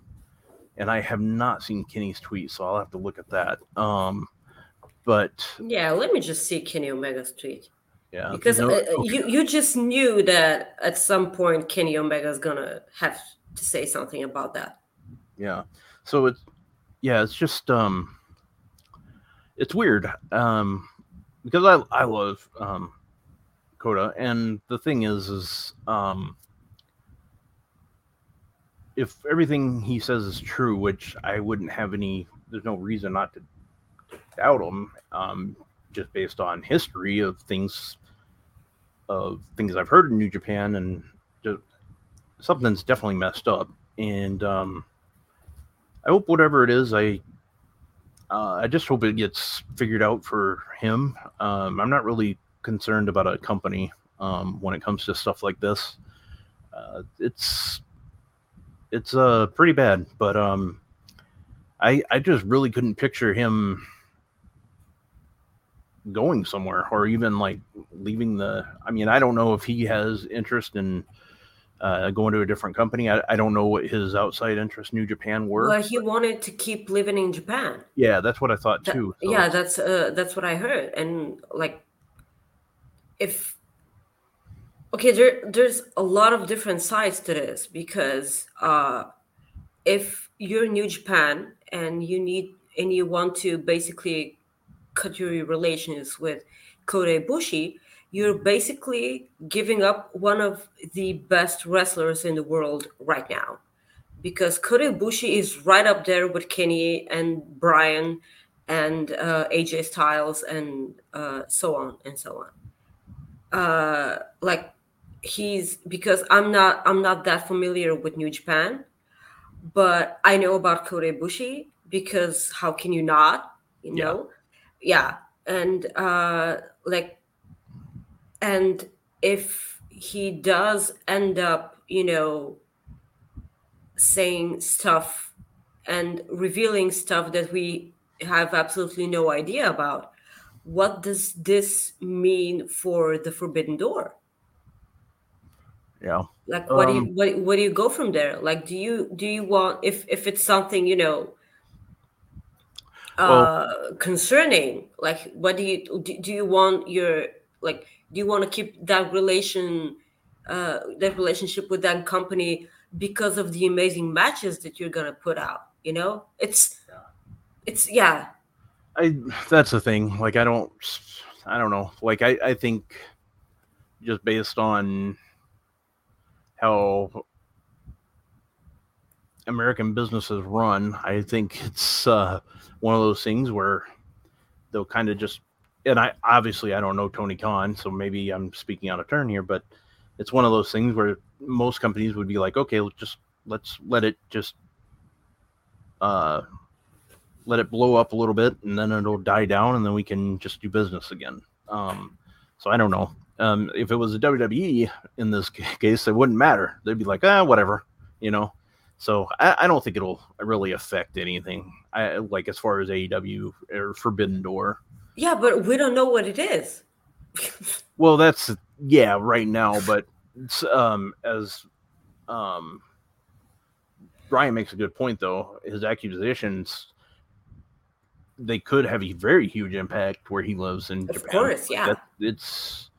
and 0.76 0.90
I 0.90 1.00
have 1.00 1.20
not 1.20 1.62
seen 1.62 1.84
Kenny's 1.84 2.18
tweet, 2.18 2.50
so 2.50 2.64
I'll 2.64 2.78
have 2.78 2.90
to 2.90 2.98
look 2.98 3.18
at 3.18 3.28
that. 3.30 3.58
Um, 3.76 4.26
but 5.04 5.46
Yeah, 5.60 5.92
let 5.92 6.12
me 6.12 6.18
just 6.18 6.46
see 6.46 6.60
Kenny 6.60 6.90
Omega's 6.90 7.32
tweet 7.32 7.68
yeah, 8.10 8.30
because 8.32 8.58
no- 8.58 8.70
uh, 8.70 9.02
you 9.02 9.26
you 9.28 9.46
just 9.46 9.76
knew 9.76 10.22
that 10.22 10.76
at 10.82 10.96
some 10.98 11.30
point 11.30 11.68
Kenny 11.68 11.96
Omega's 11.96 12.38
gonna 12.38 12.80
have 12.98 13.20
to 13.56 13.64
say 13.64 13.86
something 13.86 14.24
about 14.24 14.54
that. 14.54 14.78
yeah. 15.36 15.62
So 16.04 16.26
it's 16.26 16.44
yeah, 17.02 17.22
it's 17.22 17.34
just 17.34 17.70
um, 17.70 18.16
it's 19.56 19.74
weird 19.74 20.10
um, 20.32 20.88
because 21.44 21.64
I 21.64 22.00
I 22.00 22.04
love 22.04 22.48
um, 22.58 22.92
Kota, 23.78 24.14
and 24.16 24.60
the 24.68 24.78
thing 24.78 25.02
is, 25.02 25.28
is 25.28 25.74
um, 25.86 26.36
if 28.96 29.14
everything 29.30 29.80
he 29.80 29.98
says 29.98 30.24
is 30.24 30.40
true, 30.40 30.76
which 30.76 31.14
I 31.22 31.40
wouldn't 31.40 31.70
have 31.70 31.94
any, 31.94 32.26
there's 32.50 32.64
no 32.64 32.76
reason 32.76 33.12
not 33.12 33.34
to 33.34 33.42
doubt 34.36 34.62
him, 34.62 34.90
um, 35.12 35.56
just 35.92 36.12
based 36.12 36.40
on 36.40 36.62
history 36.62 37.18
of 37.18 37.38
things, 37.40 37.98
of 39.08 39.42
things 39.56 39.76
I've 39.76 39.88
heard 39.88 40.10
in 40.10 40.18
New 40.18 40.30
Japan, 40.30 40.76
and 40.76 41.02
just, 41.42 41.60
something's 42.40 42.82
definitely 42.82 43.16
messed 43.16 43.48
up. 43.48 43.68
And 43.98 44.42
um, 44.42 44.84
I 46.06 46.10
hope 46.10 46.28
whatever 46.28 46.64
it 46.64 46.70
is, 46.70 46.94
I 46.94 47.20
uh, 48.30 48.60
I 48.62 48.66
just 48.66 48.88
hope 48.88 49.04
it 49.04 49.16
gets 49.16 49.62
figured 49.76 50.02
out 50.02 50.24
for 50.24 50.62
him. 50.80 51.16
Um, 51.40 51.80
I'm 51.80 51.90
not 51.90 52.04
really 52.04 52.38
concerned 52.62 53.08
about 53.08 53.26
a 53.26 53.38
company 53.38 53.92
um, 54.18 54.60
when 54.60 54.74
it 54.74 54.82
comes 54.82 55.04
to 55.04 55.14
stuff 55.14 55.42
like 55.42 55.60
this. 55.60 55.96
Uh, 56.72 57.02
it's 57.18 57.80
it's 58.90 59.14
uh 59.14 59.46
pretty 59.48 59.72
bad, 59.72 60.06
but 60.18 60.36
um, 60.36 60.80
I 61.80 62.02
I 62.10 62.18
just 62.18 62.44
really 62.44 62.70
couldn't 62.70 62.96
picture 62.96 63.34
him 63.34 63.86
going 66.12 66.44
somewhere 66.44 66.86
or 66.90 67.06
even 67.06 67.38
like 67.38 67.58
leaving 67.92 68.36
the. 68.36 68.66
I 68.86 68.90
mean, 68.90 69.08
I 69.08 69.18
don't 69.18 69.34
know 69.34 69.54
if 69.54 69.64
he 69.64 69.84
has 69.84 70.26
interest 70.26 70.76
in 70.76 71.04
uh, 71.84 72.10
going 72.10 72.32
to 72.32 72.40
a 72.40 72.46
different 72.46 72.74
company. 72.74 73.10
I, 73.10 73.20
I 73.28 73.36
don't 73.36 73.52
know 73.52 73.66
what 73.66 73.84
his 73.86 74.14
outside 74.14 74.56
interests, 74.56 74.92
New 74.94 75.06
Japan, 75.06 75.48
were. 75.48 75.68
Well, 75.68 75.82
he 75.82 75.98
wanted 75.98 76.40
to 76.42 76.50
keep 76.50 76.88
living 76.88 77.18
in 77.18 77.30
Japan. 77.32 77.84
Yeah, 77.94 78.20
that's 78.20 78.40
what 78.40 78.50
I 78.50 78.56
thought 78.56 78.84
That- 78.84 78.92
too. 78.92 79.14
so- 79.22 79.30
yeah, 79.30 79.48
that's 79.50 79.78
uh, 79.78 80.10
that's 80.14 80.34
what 80.34 80.44
I 80.46 80.54
heard. 80.56 80.94
And 80.94 81.40
like, 81.52 81.84
if 83.18 83.56
okay, 84.94 85.12
there 85.12 85.42
there's 85.46 85.82
a 85.96 86.02
lot 86.02 86.32
of 86.32 86.46
different 86.46 86.80
sides 86.80 87.20
to 87.20 87.34
this 87.34 87.66
because 87.66 88.46
uh, 88.62 89.04
if 89.84 90.30
you're 90.38 90.66
New 90.68 90.88
Japan 90.88 91.52
and 91.70 92.02
you 92.02 92.18
need 92.18 92.54
and 92.78 92.92
you 92.92 93.04
want 93.06 93.36
to 93.36 93.58
basically 93.58 94.38
cut 94.94 95.18
your 95.18 95.44
relations 95.44 96.18
with 96.18 96.44
Kota 96.86 97.20
Ibushi, 97.20 97.76
you're 98.14 98.38
basically 98.38 99.30
giving 99.48 99.82
up 99.82 100.14
one 100.14 100.40
of 100.40 100.68
the 100.94 101.14
best 101.14 101.66
wrestlers 101.66 102.24
in 102.24 102.34
the 102.36 102.42
world 102.44 102.86
right 103.00 103.28
now. 103.30 103.58
Because 104.22 104.58
Kota 104.58 104.92
Ibushi 104.92 105.38
is 105.38 105.66
right 105.66 105.86
up 105.86 106.04
there 106.04 106.28
with 106.28 106.48
Kenny 106.48 107.08
and 107.10 107.42
Brian 107.60 108.20
and 108.68 109.12
uh, 109.12 109.48
AJ 109.52 109.84
Styles 109.86 110.42
and 110.44 110.94
uh, 111.14 111.42
so 111.48 111.76
on 111.76 111.98
and 112.04 112.18
so 112.18 112.44
on. 113.52 113.58
Uh, 113.60 114.18
like 114.40 114.72
he's 115.22 115.76
because 115.88 116.24
I'm 116.30 116.50
not 116.50 116.82
I'm 116.86 117.02
not 117.02 117.24
that 117.24 117.46
familiar 117.48 117.94
with 117.94 118.16
New 118.16 118.30
Japan, 118.30 118.84
but 119.74 120.20
I 120.24 120.36
know 120.38 120.54
about 120.56 120.86
Kota 120.86 121.12
Ibushi 121.12 121.68
because 121.90 122.52
how 122.52 122.72
can 122.72 122.92
you 122.92 123.02
not? 123.02 123.56
You 123.82 123.94
Yeah. 123.94 124.04
know, 124.04 124.30
yeah, 124.80 125.16
and 125.46 125.86
uh, 125.96 126.58
like, 126.86 127.18
and 128.44 128.90
if 129.22 129.80
he 129.88 130.30
does 130.30 130.92
end 131.08 131.38
up, 131.38 131.80
you 131.88 132.04
know, 132.04 132.58
saying 133.96 134.60
stuff 134.60 135.32
and 135.86 136.20
revealing 136.28 136.90
stuff 136.90 137.32
that 137.32 137.50
we 137.52 137.94
have 138.20 138.52
absolutely 138.52 139.06
no 139.06 139.30
idea 139.30 139.70
about. 139.70 140.12
What 140.64 141.02
does 141.02 141.32
this 141.32 141.94
mean 142.00 142.68
for 142.68 143.16
the 143.16 143.32
Forbidden 143.32 143.78
Door? 143.78 144.14
yeah. 146.02 146.22
Like, 146.46 146.68
what 146.68 146.88
do 146.88 146.94
you 146.94 147.00
Um, 147.00 147.14
what, 147.14 147.56
do 147.56 147.62
you 147.62 147.72
go 147.72 147.88
from 147.88 148.12
there? 148.12 148.38
Like, 148.40 148.66
do 148.66 148.76
you 148.76 149.10
do 149.16 149.26
you 149.26 149.44
want 149.44 149.80
if 149.82 150.04
if 150.08 150.26
it's 150.26 150.44
something 150.44 150.86
you 150.86 150.96
know 150.96 151.32
uh 153.16 153.94
concerning 154.00 154.88
like 154.98 155.32
what 155.32 155.56
do 155.56 155.62
you 155.62 156.02
do, 156.02 156.18
do 156.20 156.32
you 156.32 156.44
want 156.44 156.88
your 156.88 157.26
like 157.62 157.86
do 158.14 158.18
you 158.18 158.26
want 158.26 158.44
to 158.44 158.48
keep 158.48 158.84
that 158.86 159.12
relation 159.12 159.96
uh 160.48 160.80
that 160.98 161.16
relationship 161.16 161.68
with 161.70 161.82
that 161.82 162.06
company 162.06 162.66
because 162.96 163.38
of 163.38 163.52
the 163.52 163.66
amazing 163.66 164.12
matches 164.12 164.60
that 164.60 164.80
you're 164.80 164.88
gonna 164.88 165.12
put 165.12 165.36
out 165.36 165.68
you 165.82 165.92
know 165.92 166.24
it's 166.38 166.80
it's 167.66 167.90
yeah 167.90 168.28
I 168.96 169.16
that's 169.48 169.70
the 169.70 169.80
thing. 169.80 170.18
Like 170.18 170.36
I 170.36 170.44
don't 170.44 170.72
I 171.46 171.58
don't 171.58 171.70
know. 171.70 171.92
Like 172.02 172.22
I 172.22 172.38
I 172.44 172.54
think 172.54 172.96
just 174.02 174.24
based 174.24 174.58
on 174.58 175.16
how 176.56 177.24
American 179.46 179.94
businesses 179.94 180.42
run, 180.42 180.94
I 181.04 181.22
think 181.22 181.64
it's 181.64 182.06
uh 182.06 182.40
one 182.80 182.94
of 182.94 183.00
those 183.00 183.24
things 183.24 183.50
where 183.50 183.84
they'll 184.70 184.84
kind 184.84 185.08
of 185.08 185.18
just 185.18 185.40
and 185.86 185.98
I 185.98 186.12
obviously 186.22 186.74
I 186.74 186.80
don't 186.80 186.96
know 186.96 187.08
Tony 187.08 187.36
Khan, 187.36 187.76
so 187.76 187.90
maybe 187.90 188.30
I'm 188.30 188.52
speaking 188.52 188.88
out 188.88 189.00
of 189.00 189.08
turn 189.08 189.28
here, 189.28 189.42
but 189.42 189.62
it's 190.18 190.32
one 190.32 190.44
of 190.44 190.50
those 190.50 190.70
things 190.72 190.94
where 190.94 191.18
most 191.40 191.80
companies 191.80 192.14
would 192.14 192.28
be 192.28 192.38
like, 192.38 192.56
okay, 192.56 192.80
let's 192.80 192.96
just 192.96 193.18
let's 193.46 193.78
let 193.86 194.04
it 194.04 194.16
just 194.30 194.54
uh 196.00 196.42
let 197.46 197.60
it 197.60 197.70
blow 197.70 197.94
up 197.94 198.12
a 198.12 198.16
little 198.16 198.34
bit 198.34 198.56
and 198.62 198.78
then 198.78 198.90
it'll 198.90 199.18
die 199.18 199.44
down 199.44 199.76
and 199.76 199.84
then 199.84 199.92
we 199.92 200.02
can 200.02 200.38
just 200.38 200.62
do 200.62 200.70
business 200.70 201.10
again. 201.10 201.40
Um, 201.68 202.16
so 202.58 202.70
I 202.70 202.76
don't 202.76 202.90
know. 202.90 203.10
Um, 203.38 203.70
if 203.74 203.90
it 203.90 203.96
was 203.96 204.14
a 204.14 204.18
WWE 204.18 204.90
in 205.18 205.30
this 205.30 205.50
case, 205.80 206.08
it 206.08 206.14
wouldn't 206.14 206.38
matter. 206.38 206.80
They'd 206.84 206.98
be 206.98 207.04
like, 207.04 207.24
ah, 207.24 207.44
whatever, 207.44 207.84
you 208.20 208.30
know. 208.30 208.52
So 208.96 209.28
I, 209.38 209.56
I 209.60 209.66
don't 209.66 209.82
think 209.82 209.96
it'll 209.96 210.22
really 210.38 210.72
affect 210.72 211.18
anything. 211.18 211.70
I 211.92 212.18
like 212.18 212.48
as 212.48 212.58
far 212.58 212.80
as 212.80 212.88
AEW 212.88 213.52
or 213.72 213.94
Forbidden 213.94 214.40
Door. 214.40 214.80
Yeah 215.16 215.34
but 215.34 215.64
we 215.64 215.76
don't 215.76 215.94
know 215.94 216.06
what 216.08 216.26
it 216.26 216.38
is 216.38 216.82
Well, 217.96 218.16
that's 218.16 218.50
yeah, 218.84 219.16
right 219.20 219.46
now, 219.46 219.80
but 219.86 220.04
it's, 220.36 220.64
um, 220.64 221.14
as 221.22 221.64
um, 222.28 222.80
Brian 224.28 224.52
makes 224.52 224.72
a 224.72 224.76
good 224.76 224.94
point 224.94 225.20
though. 225.20 225.60
His 225.64 225.84
accusations 225.84 226.88
they 228.36 228.58
could 228.58 228.84
have 228.84 229.00
a 229.04 229.12
very 229.12 229.46
huge 229.46 229.74
impact 229.74 230.28
where 230.28 230.42
he 230.42 230.56
lives 230.56 230.90
in 230.90 231.08
Of 231.08 231.14
Japan. 231.14 231.30
course, 231.30 231.70
yeah. 231.70 231.86
That- 231.86 232.02
it's, 232.18 232.90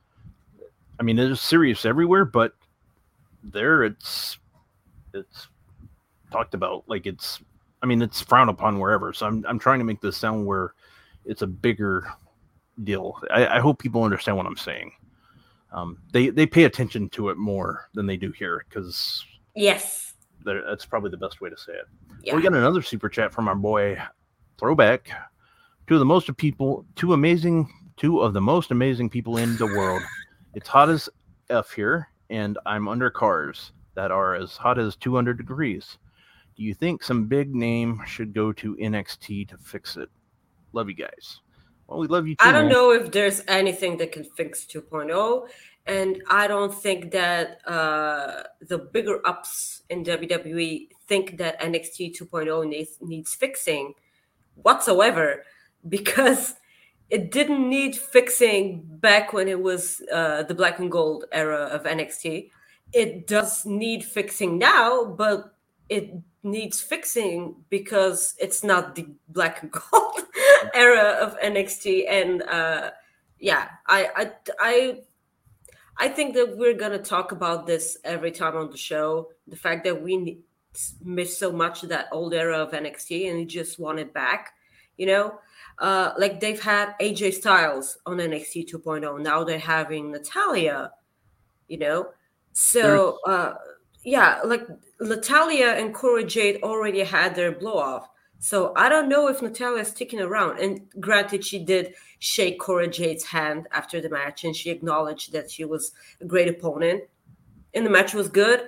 I 0.98 1.03
mean, 1.03 1.19
it's 1.19 1.41
serious 1.41 1.84
everywhere, 1.86 2.24
but 2.24 2.53
there 3.43 3.84
it's 3.84 4.38
it's 5.13 5.48
talked 6.31 6.53
about 6.53 6.86
like 6.88 7.05
it's. 7.05 7.39
I 7.84 7.86
mean, 7.86 8.01
it's 8.01 8.22
frowned 8.22 8.50
upon 8.50 8.79
wherever. 8.79 9.12
So 9.12 9.25
I'm 9.27 9.45
I'm 9.45 9.60
trying 9.60 9.79
to 9.79 9.86
make 9.86 10.00
this 10.00 10.15
sound 10.15 10.45
where 10.45 10.74
it's 11.25 11.41
a 11.41 11.48
bigger 11.48 12.08
deal. 12.84 13.20
I, 13.32 13.48
I 13.48 13.60
hope 13.60 13.79
people 13.79 14.03
understand 14.03 14.38
what 14.38 14.46
I'm 14.46 14.58
saying. 14.58 14.91
Um, 15.72 15.98
they 16.13 16.29
they 16.29 16.46
pay 16.46 16.63
attention 16.63 17.10
to 17.10 17.29
it 17.29 17.38
more 17.38 17.89
than 17.94 18.05
they 18.05 18.17
do 18.17 18.32
here 18.32 18.65
because 18.70 19.25
yes 19.55 20.13
that's 20.46 20.86
probably 20.86 21.10
the 21.10 21.17
best 21.17 21.41
way 21.41 21.50
to 21.50 21.58
say 21.58 21.74
it. 21.74 21.86
yeah 22.22 22.36
We 22.36 22.41
got 22.41 22.53
another 22.53 22.82
super 22.82 23.10
chat 23.10 23.34
from 23.34 23.48
our 23.48 23.55
boy 23.55 23.98
Throwback. 24.58 25.10
Two 25.88 25.96
of 25.96 26.00
the 26.00 26.05
most 26.05 26.29
of 26.29 26.38
people, 26.38 26.86
two 26.96 27.13
amazing, 27.13 27.70
two 27.98 28.22
of 28.22 28.34
the 28.34 28.41
most 28.41 28.72
amazing 28.72 29.10
people 29.10 29.38
in 29.38 29.58
the 29.58 29.67
world. 29.67 30.01
It's 30.53 30.70
hot 30.70 30.89
as 30.89 31.10
f 31.50 31.72
here, 31.72 32.08
and 32.29 32.58
I'm 32.65 32.88
under 32.88 33.10
cars 33.10 33.74
that 33.96 34.10
are 34.10 34.36
as 34.36 34.55
hot 34.55 34.79
as 34.79 34.96
200 34.96 35.38
degrees. 35.38 35.98
Do 36.55 36.63
you 36.63 36.74
think 36.74 37.03
some 37.03 37.25
big 37.25 37.53
name 37.53 38.01
should 38.08 38.34
go 38.34 38.53
to 38.53 38.77
NXT 38.77 39.50
to 39.50 39.58
fix 39.58 39.98
it? 39.98 40.10
Love 40.75 40.89
you 40.89 40.96
guys. 40.96 41.39
Well, 41.88 42.00
we 42.00 42.08
love 42.08 42.27
you 42.27 42.36
too. 42.36 42.46
I 42.46 42.51
don't 42.51 42.65
man. 42.65 42.74
know 42.74 42.91
if 42.91 43.10
there's 43.10 43.41
anything 43.48 43.96
that 43.98 44.12
can 44.12 44.25
fix 44.25 44.65
2.0, 44.65 45.48
and 45.86 46.22
I 46.29 46.48
don't 46.48 46.74
think 46.74 47.12
that 47.12 47.65
uh, 47.65 48.44
the 48.60 48.79
bigger 48.79 49.25
ups 49.25 49.84
in 49.89 50.03
WWE 50.03 50.89
think 51.08 51.38
that 51.38 51.62
NXT 51.62 52.20
2.0 52.20 52.67
needs 52.67 52.98
needs 53.00 53.34
fixing 53.34 53.94
whatsoever, 54.55 55.46
because 55.88 56.55
it 57.10 57.32
didn't 57.32 57.70
need 57.70 57.96
fixing 57.96 58.82
back 59.00 59.32
when 59.32 59.48
it 59.48 59.62
was 59.62 60.01
uh, 60.12 60.44
the 60.44 60.55
black 60.55 60.79
and 60.79 60.91
gold 60.91 61.24
era 61.32 61.70
of 61.72 61.84
NXT. 61.84 62.50
It 62.91 63.27
does 63.27 63.65
need 63.65 64.03
fixing 64.03 64.58
now, 64.58 65.05
but 65.05 65.55
it 65.88 66.12
needs 66.44 66.82
fixing 66.82 67.55
because 67.70 68.36
it's 68.39 68.63
not 68.63 68.96
the 68.96 69.08
black 69.29 69.62
and 69.62 69.72
gold 69.72 70.22
era 70.74 71.17
of 71.22 71.38
NXT. 71.39 72.10
And 72.10 72.41
uh, 72.43 72.91
yeah, 73.39 73.69
I, 73.88 74.10
I, 74.15 74.31
I, 74.60 75.00
I 75.98 76.07
think 76.10 76.34
that 76.36 76.57
we're 76.57 76.74
gonna 76.74 77.00
talk 77.00 77.31
about 77.31 77.65
this 77.67 77.98
every 78.03 78.31
time 78.31 78.55
on 78.57 78.69
the 78.72 78.77
show. 78.77 79.29
The 79.48 79.55
fact 79.55 79.84
that 79.86 80.01
we 80.01 80.39
missed 81.03 81.39
so 81.39 81.51
much 81.51 81.84
of 81.84 81.89
that 81.89 82.07
old 82.12 82.34
era 82.34 82.57
of 82.57 82.72
NXT 82.72 83.29
and 83.29 83.38
we 83.39 83.45
just 83.45 83.79
want 83.79 84.00
it 84.00 84.13
back, 84.13 84.53
you 84.98 85.05
know. 85.07 85.39
uh, 85.79 86.13
like 86.17 86.39
they've 86.39 86.62
had 86.62 86.93
AJ 87.01 87.34
Styles 87.36 87.98
on 88.05 88.17
NXT 88.17 88.72
2.0. 88.72 89.22
Now 89.22 89.43
they're 89.43 89.60
having 89.60 90.12
Natalya. 90.12 90.91
you 91.67 91.77
know. 91.77 92.07
So 92.53 93.19
uh, 93.27 93.55
yeah, 94.03 94.39
like 94.45 94.67
Natalya 95.01 95.67
and 95.77 95.93
Cora 95.93 96.24
Jade 96.24 96.62
already 96.63 97.01
had 97.01 97.36
their 97.36 97.51
blow 97.51 97.77
off. 97.77 98.10
So 98.39 98.74
I 98.75 98.89
don't 98.89 99.10
know 99.10 99.27
if 99.27 99.42
Natalya 99.42 99.82
is 99.82 99.89
sticking 99.89 100.20
around. 100.20 100.60
And 100.60 100.82
granted, 101.00 101.46
she 101.46 101.60
did 101.60 101.96
shake 102.20 102.60
Cora 102.60 102.88
Jade's 102.88 103.24
hand 103.24 103.68
after 103.72 104.01
the 104.01 104.10
match, 104.10 104.44
and 104.44 104.56
she 104.56 104.70
acknowledged 104.70 105.32
that 105.32 105.50
she 105.50 105.65
was 105.65 105.92
a 106.22 106.25
great 106.25 106.48
opponent. 106.48 107.04
And 107.74 107.86
the 107.86 107.89
match 107.89 108.13
was 108.13 108.30
good. 108.30 108.68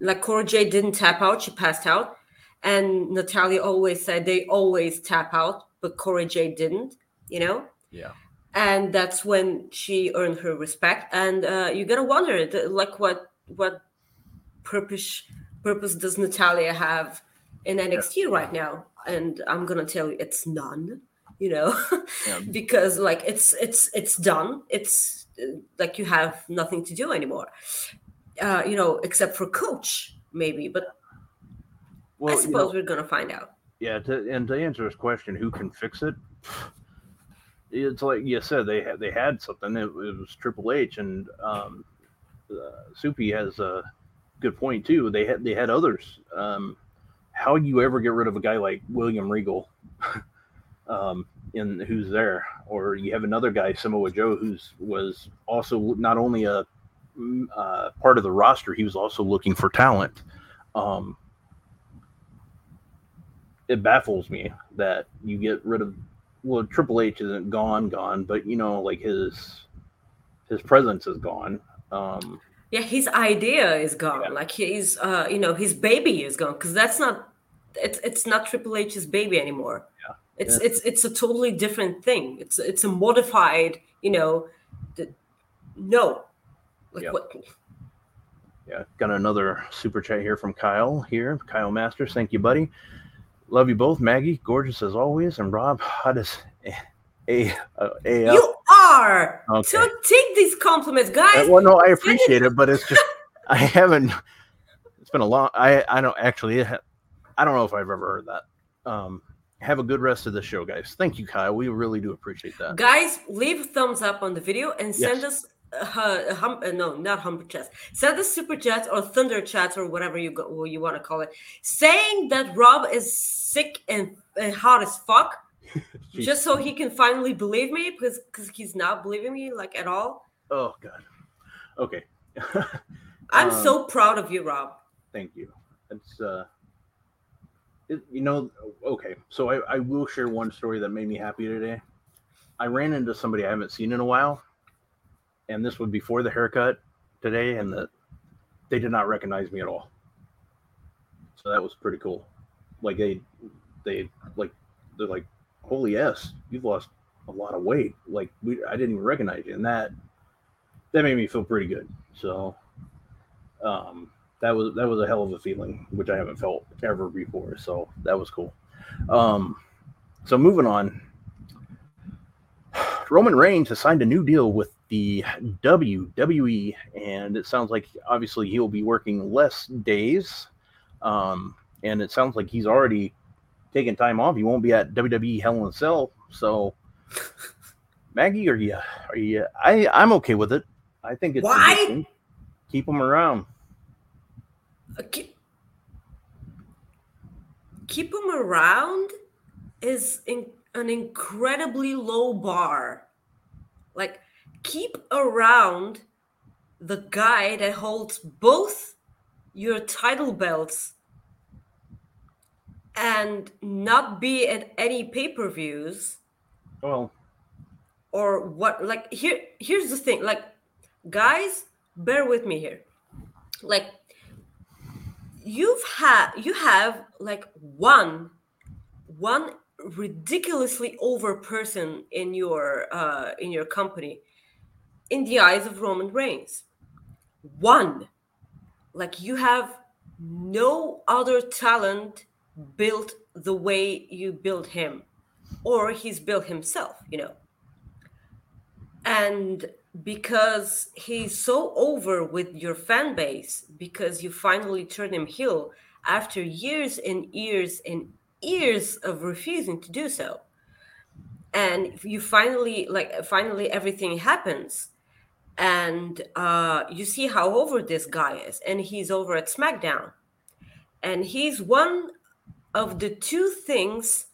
Like 0.00 0.22
Cora 0.22 0.44
Jade 0.44 0.70
didn't 0.70 0.92
tap 0.92 1.20
out; 1.20 1.42
she 1.42 1.50
passed 1.50 1.86
out. 1.86 2.16
And 2.62 3.10
Natalya 3.10 3.62
always 3.62 4.04
said 4.04 4.24
they 4.24 4.46
always 4.46 5.00
tap 5.00 5.32
out, 5.32 5.66
but 5.80 5.96
Cora 5.96 6.24
Jade 6.24 6.56
didn't. 6.56 6.94
You 7.28 7.40
know. 7.40 7.64
Yeah. 7.90 8.12
And 8.54 8.92
that's 8.92 9.24
when 9.24 9.68
she 9.70 10.10
earned 10.14 10.40
her 10.40 10.56
respect. 10.56 11.12
And 11.14 11.44
uh, 11.44 11.70
you 11.72 11.84
gotta 11.84 12.02
wonder, 12.02 12.68
like, 12.68 12.98
what 12.98 13.30
what 13.46 13.82
purpose 14.64 15.22
purpose 15.62 15.94
does 15.94 16.18
Natalya 16.18 16.72
have 16.72 17.22
in 17.64 17.78
NXT 17.78 18.16
yeah. 18.16 18.26
right 18.26 18.52
now? 18.52 18.86
And 19.08 19.42
I'm 19.46 19.66
gonna 19.66 19.84
tell 19.84 20.10
you, 20.10 20.16
it's 20.20 20.46
none. 20.46 21.00
You 21.38 21.50
know, 21.50 21.84
yeah. 22.26 22.40
because 22.50 22.98
like 22.98 23.22
it's 23.26 23.54
it's 23.54 23.90
it's 23.94 24.16
done. 24.16 24.62
It's 24.68 25.26
like 25.78 25.98
you 25.98 26.04
have 26.04 26.44
nothing 26.48 26.84
to 26.84 26.94
do 26.94 27.12
anymore. 27.12 27.48
Uh, 28.40 28.62
you 28.66 28.76
know, 28.76 28.98
except 28.98 29.36
for 29.36 29.46
coach 29.46 30.14
maybe, 30.32 30.68
but 30.68 30.84
well, 32.18 32.36
I 32.36 32.40
suppose 32.40 32.52
you 32.52 32.58
know, 32.58 32.68
we're 32.74 32.82
gonna 32.82 33.04
find 33.04 33.32
out. 33.32 33.52
Yeah, 33.80 33.98
to, 34.00 34.28
and 34.30 34.46
to 34.48 34.60
answer 34.60 34.84
this 34.84 34.96
question, 34.96 35.36
who 35.36 35.50
can 35.50 35.70
fix 35.70 36.02
it? 36.02 36.14
It's 37.70 38.02
like 38.02 38.24
you 38.24 38.40
said, 38.40 38.66
they 38.66 38.82
had 38.82 38.98
they 38.98 39.10
had 39.10 39.40
something. 39.40 39.76
It, 39.76 39.84
it 39.84 39.90
was 39.90 40.36
Triple 40.40 40.72
H, 40.72 40.98
and 40.98 41.28
um, 41.42 41.84
uh, 42.50 42.92
Soupy 42.94 43.30
has 43.32 43.58
a 43.58 43.82
good 44.40 44.56
point 44.56 44.86
too. 44.86 45.10
They 45.10 45.26
had 45.26 45.44
they 45.44 45.54
had 45.54 45.70
others. 45.70 46.20
Um, 46.34 46.76
how 47.38 47.54
you 47.54 47.80
ever 47.80 48.00
get 48.00 48.12
rid 48.12 48.26
of 48.26 48.36
a 48.36 48.40
guy 48.40 48.56
like 48.56 48.82
William 48.88 49.30
Regal, 49.30 49.68
um, 50.88 51.24
in 51.54 51.78
who's 51.80 52.10
there, 52.10 52.44
or 52.66 52.96
you 52.96 53.12
have 53.12 53.22
another 53.24 53.50
guy 53.50 53.72
Samoa 53.72 54.10
Joe 54.10 54.36
who's 54.36 54.72
was 54.80 55.28
also 55.46 55.78
not 55.94 56.18
only 56.18 56.44
a 56.44 56.66
mm, 57.18 57.46
uh, 57.56 57.90
part 58.02 58.18
of 58.18 58.24
the 58.24 58.30
roster, 58.30 58.74
he 58.74 58.82
was 58.82 58.96
also 58.96 59.22
looking 59.22 59.54
for 59.54 59.70
talent. 59.70 60.22
Um, 60.74 61.16
it 63.68 63.82
baffles 63.82 64.28
me 64.30 64.52
that 64.76 65.06
you 65.24 65.38
get 65.38 65.64
rid 65.64 65.80
of 65.80 65.94
well 66.42 66.64
Triple 66.64 67.00
H 67.00 67.20
isn't 67.20 67.50
gone 67.50 67.88
gone, 67.88 68.24
but 68.24 68.46
you 68.46 68.56
know 68.56 68.82
like 68.82 69.00
his 69.00 69.62
his 70.48 70.60
presence 70.60 71.06
is 71.06 71.18
gone. 71.18 71.60
Um, 71.92 72.40
yeah, 72.70 72.80
his 72.80 73.08
idea 73.08 73.76
is 73.76 73.94
gone. 73.94 74.22
Yeah. 74.24 74.30
Like 74.30 74.50
he's 74.50 74.98
uh, 74.98 75.28
you 75.30 75.38
know 75.38 75.54
his 75.54 75.72
baby 75.72 76.24
is 76.24 76.36
gone 76.36 76.52
because 76.54 76.74
that's 76.74 76.98
not 76.98 77.27
it's 77.82 77.98
it's 78.04 78.26
not 78.26 78.46
Triple 78.46 78.76
H's 78.76 79.06
baby 79.06 79.40
anymore. 79.40 79.86
Yeah. 80.06 80.14
It's 80.36 80.58
yeah. 80.60 80.66
it's 80.66 80.80
it's 80.80 81.04
a 81.04 81.10
totally 81.10 81.52
different 81.52 82.04
thing. 82.04 82.38
It's 82.40 82.58
it's 82.58 82.84
a 82.84 82.88
modified, 82.88 83.80
you 84.02 84.10
know, 84.10 84.48
the, 84.96 85.08
no. 85.76 86.24
Like 86.92 87.04
yep. 87.04 87.12
what 87.12 87.32
yeah, 88.68 88.84
got 88.98 89.10
another 89.10 89.64
super 89.70 90.00
chat 90.00 90.20
here 90.20 90.36
from 90.36 90.52
Kyle 90.52 91.00
here. 91.00 91.38
Kyle 91.46 91.70
Masters, 91.70 92.12
thank 92.12 92.32
you, 92.32 92.38
buddy. 92.38 92.70
Love 93.48 93.68
you 93.68 93.74
both, 93.74 93.98
Maggie. 93.98 94.40
Gorgeous 94.44 94.82
as 94.82 94.94
always. 94.94 95.38
And 95.38 95.52
Rob, 95.52 95.80
how 95.80 96.12
does 96.12 96.36
a 97.28 97.54
a, 97.78 97.90
a 98.04 98.32
you 98.32 98.54
are 98.70 99.44
okay. 99.50 99.68
so 99.68 99.88
take 100.04 100.36
these 100.36 100.54
compliments, 100.56 101.10
guys. 101.10 101.48
Uh, 101.48 101.50
well, 101.50 101.62
no, 101.62 101.80
I 101.80 101.90
appreciate 101.90 102.42
it, 102.42 102.54
but 102.54 102.68
it's 102.68 102.86
just 102.86 103.02
I 103.48 103.56
haven't. 103.56 104.12
It's 105.00 105.10
been 105.10 105.20
a 105.20 105.26
long. 105.26 105.48
I 105.54 105.84
I 105.88 106.00
don't 106.00 106.16
actually. 106.18 106.64
I 107.38 107.44
don't 107.44 107.54
know 107.54 107.64
if 107.64 107.72
I've 107.72 107.82
ever 107.82 107.96
heard 107.98 108.26
that. 108.26 108.90
Um, 108.90 109.22
have 109.60 109.78
a 109.78 109.82
good 109.82 110.00
rest 110.00 110.26
of 110.26 110.32
the 110.32 110.42
show, 110.42 110.64
guys. 110.64 110.94
Thank 110.98 111.18
you, 111.18 111.26
Kyle. 111.26 111.54
We 111.54 111.68
really 111.68 112.00
do 112.00 112.12
appreciate 112.12 112.58
that. 112.58 112.76
Guys, 112.76 113.20
leave 113.28 113.60
a 113.60 113.64
thumbs 113.64 114.02
up 114.02 114.22
on 114.22 114.34
the 114.34 114.40
video 114.40 114.72
and 114.72 114.94
send 114.94 115.22
yes. 115.22 115.44
us 115.44 115.46
uh, 115.72 116.34
hum, 116.34 116.60
uh, 116.64 116.70
no, 116.70 116.96
not 116.96 117.18
humper 117.20 117.44
chats. 117.44 117.68
Send 117.92 118.18
us 118.18 118.32
super 118.32 118.56
chats 118.56 118.88
or 118.90 119.02
thunder 119.02 119.40
chats 119.40 119.76
or 119.76 119.86
whatever 119.86 120.18
you 120.18 120.30
go, 120.30 120.64
you 120.64 120.80
want 120.80 120.96
to 120.96 121.00
call 121.00 121.20
it, 121.20 121.30
saying 121.62 122.28
that 122.28 122.56
Rob 122.56 122.86
is 122.92 123.12
sick 123.12 123.82
and, 123.88 124.16
and 124.36 124.54
hot 124.54 124.82
as 124.82 124.96
fuck, 124.98 125.36
just 126.12 126.42
so 126.42 126.56
he 126.56 126.72
can 126.72 126.90
finally 126.90 127.34
believe 127.34 127.70
me 127.70 127.90
because 127.90 128.20
because 128.32 128.48
he's 128.48 128.74
not 128.74 129.02
believing 129.02 129.32
me 129.32 129.52
like 129.52 129.76
at 129.76 129.86
all. 129.86 130.24
Oh 130.50 130.74
God. 130.80 131.04
Okay. 131.78 132.04
I'm 133.30 133.50
um, 133.50 133.62
so 133.62 133.84
proud 133.84 134.18
of 134.18 134.32
you, 134.32 134.42
Rob. 134.42 134.72
Thank 135.12 135.32
you. 135.34 135.52
It's 135.90 136.20
uh, 136.20 136.44
you 137.88 138.20
know, 138.20 138.50
okay. 138.84 139.14
So 139.28 139.50
I 139.50 139.58
I 139.74 139.78
will 139.78 140.06
share 140.06 140.28
one 140.28 140.52
story 140.52 140.78
that 140.80 140.90
made 140.90 141.08
me 141.08 141.16
happy 141.16 141.46
today. 141.46 141.80
I 142.60 142.66
ran 142.66 142.92
into 142.92 143.14
somebody 143.14 143.46
I 143.46 143.50
haven't 143.50 143.72
seen 143.72 143.92
in 143.92 144.00
a 144.00 144.04
while 144.04 144.42
and 145.48 145.64
this 145.64 145.78
was 145.78 145.90
before 145.90 146.22
the 146.22 146.30
haircut 146.30 146.80
today, 147.22 147.56
and 147.56 147.72
the 147.72 147.88
they 148.68 148.78
did 148.78 148.90
not 148.90 149.08
recognize 149.08 149.50
me 149.50 149.60
at 149.60 149.66
all. 149.66 149.88
So 151.42 151.50
that 151.50 151.62
was 151.62 151.74
pretty 151.74 151.98
cool. 151.98 152.26
Like 152.82 152.96
they 152.96 153.20
they 153.84 154.08
like 154.36 154.52
they're 154.98 155.06
like, 155.06 155.24
holy 155.62 155.96
s, 155.96 156.32
you've 156.50 156.64
lost 156.64 156.88
a 157.28 157.32
lot 157.32 157.54
of 157.54 157.62
weight. 157.62 157.94
Like 158.06 158.30
we 158.42 158.62
I 158.64 158.72
didn't 158.72 158.92
even 158.92 159.04
recognize 159.04 159.44
you, 159.46 159.54
and 159.54 159.64
that 159.64 159.90
that 160.92 161.02
made 161.02 161.16
me 161.16 161.26
feel 161.26 161.44
pretty 161.44 161.66
good. 161.66 161.88
So 162.14 162.54
um 163.62 164.10
that 164.40 164.54
was 164.54 164.74
that 164.74 164.88
was 164.88 165.00
a 165.00 165.06
hell 165.06 165.22
of 165.22 165.32
a 165.32 165.38
feeling, 165.38 165.86
which 165.90 166.10
I 166.10 166.16
haven't 166.16 166.36
felt 166.36 166.66
ever 166.82 167.08
before. 167.08 167.56
So 167.58 167.88
that 168.04 168.18
was 168.18 168.30
cool. 168.30 168.52
Um 169.08 169.56
so 170.24 170.36
moving 170.36 170.66
on. 170.66 171.00
Roman 173.10 173.34
Reigns 173.34 173.70
has 173.70 173.78
signed 173.78 174.02
a 174.02 174.06
new 174.06 174.22
deal 174.24 174.52
with 174.52 174.70
the 174.88 175.24
WWE, 175.62 176.74
and 176.94 177.36
it 177.36 177.46
sounds 177.46 177.70
like 177.70 177.88
obviously 178.06 178.48
he'll 178.48 178.68
be 178.68 178.82
working 178.82 179.32
less 179.32 179.66
days. 179.66 180.48
Um, 181.02 181.54
and 181.82 182.02
it 182.02 182.10
sounds 182.10 182.36
like 182.36 182.48
he's 182.48 182.66
already 182.66 183.14
taking 183.72 183.96
time 183.96 184.20
off. 184.20 184.36
He 184.36 184.42
won't 184.42 184.62
be 184.62 184.72
at 184.72 184.94
WWE 184.94 185.40
Hell 185.40 185.56
in 185.56 185.68
a 185.68 185.72
Cell. 185.72 186.10
So, 186.30 186.74
Maggie, 188.14 188.48
are 188.48 188.56
you? 188.56 188.76
Are 189.08 189.16
you? 189.16 189.46
I 189.62 189.88
I'm 189.92 190.12
okay 190.12 190.34
with 190.34 190.52
it. 190.52 190.64
I 191.04 191.14
think 191.14 191.36
it's 191.36 191.44
why 191.44 192.06
keep 192.70 192.86
him 192.86 193.00
around. 193.00 193.46
Keep, 195.10 195.36
keep 197.86 198.12
him 198.12 198.34
around 198.34 199.10
is 199.80 200.22
in, 200.26 200.46
an 200.74 200.90
incredibly 200.90 201.94
low 201.94 202.34
bar. 202.34 203.06
Like 203.94 204.20
keep 204.62 204.96
around 205.10 206.00
the 206.80 207.04
guy 207.10 207.56
that 207.56 207.72
holds 207.74 208.18
both 208.18 208.94
your 209.54 209.80
title 209.80 210.32
belts 210.32 210.94
and 212.94 213.50
not 213.62 214.20
be 214.20 214.46
at 214.48 214.72
any 214.76 215.04
pay-per-views 215.04 216.18
well 216.82 217.10
or 218.12 218.46
what 218.46 218.84
like 218.84 219.12
here 219.12 219.40
here's 219.58 219.90
the 219.90 219.96
thing 219.96 220.22
like 220.22 220.42
guys 221.10 221.66
bear 221.96 222.24
with 222.26 222.46
me 222.46 222.58
here 222.58 222.80
like 223.62 223.86
you've 225.48 225.82
had 225.84 226.30
you 226.36 226.52
have 226.52 227.04
like 227.20 227.48
one 227.54 228.30
one 229.06 229.52
ridiculously 229.96 230.98
over 231.00 231.36
person 231.36 232.04
in 232.10 232.34
your 232.34 232.86
uh 232.92 233.30
in 233.38 233.50
your 233.50 233.64
company 233.64 234.20
in 235.10 235.24
the 235.24 235.38
eyes 235.38 235.64
of 235.66 235.80
Roman 235.80 236.12
Reigns. 236.12 236.64
One, 237.60 238.08
like 238.92 239.22
you 239.22 239.36
have 239.36 239.78
no 240.18 241.02
other 241.08 241.40
talent 241.40 242.26
built 242.76 243.12
the 243.34 243.54
way 243.54 244.06
you 244.10 244.32
build 244.32 244.66
him, 244.66 245.02
or 245.64 245.92
he's 245.92 246.20
built 246.20 246.44
himself, 246.44 246.96
you 247.10 247.18
know. 247.18 247.32
And 249.06 249.64
because 250.02 250.90
he's 250.94 251.38
so 251.38 251.72
over 251.74 252.24
with 252.24 252.54
your 252.54 252.74
fan 252.74 253.14
base, 253.14 253.64
because 253.76 254.22
you 254.22 254.30
finally 254.30 254.84
turn 254.84 255.12
him 255.12 255.26
heel 255.26 255.72
after 256.06 256.42
years 256.42 256.98
and 256.98 257.26
years 257.34 257.80
and 257.86 258.12
years 258.40 258.96
of 258.96 259.22
refusing 259.22 259.80
to 259.80 259.90
do 259.90 260.08
so. 260.08 260.40
And 261.52 261.98
you 262.04 262.20
finally, 262.20 262.86
like, 262.88 263.24
finally 263.24 263.70
everything 263.70 264.18
happens 264.18 264.88
and 265.58 266.22
uh, 266.36 266.84
you 266.88 267.04
see 267.04 267.26
how 267.26 267.58
over 267.58 267.82
this 267.82 268.06
guy 268.06 268.36
is 268.36 268.60
and 268.66 268.80
he's 268.80 269.10
over 269.10 269.34
at 269.34 269.48
smackdown 269.48 270.12
and 271.02 271.24
he's 271.24 271.60
one 271.60 272.10
of 272.74 273.00
the 273.00 273.10
two 273.10 273.48
things 273.48 274.26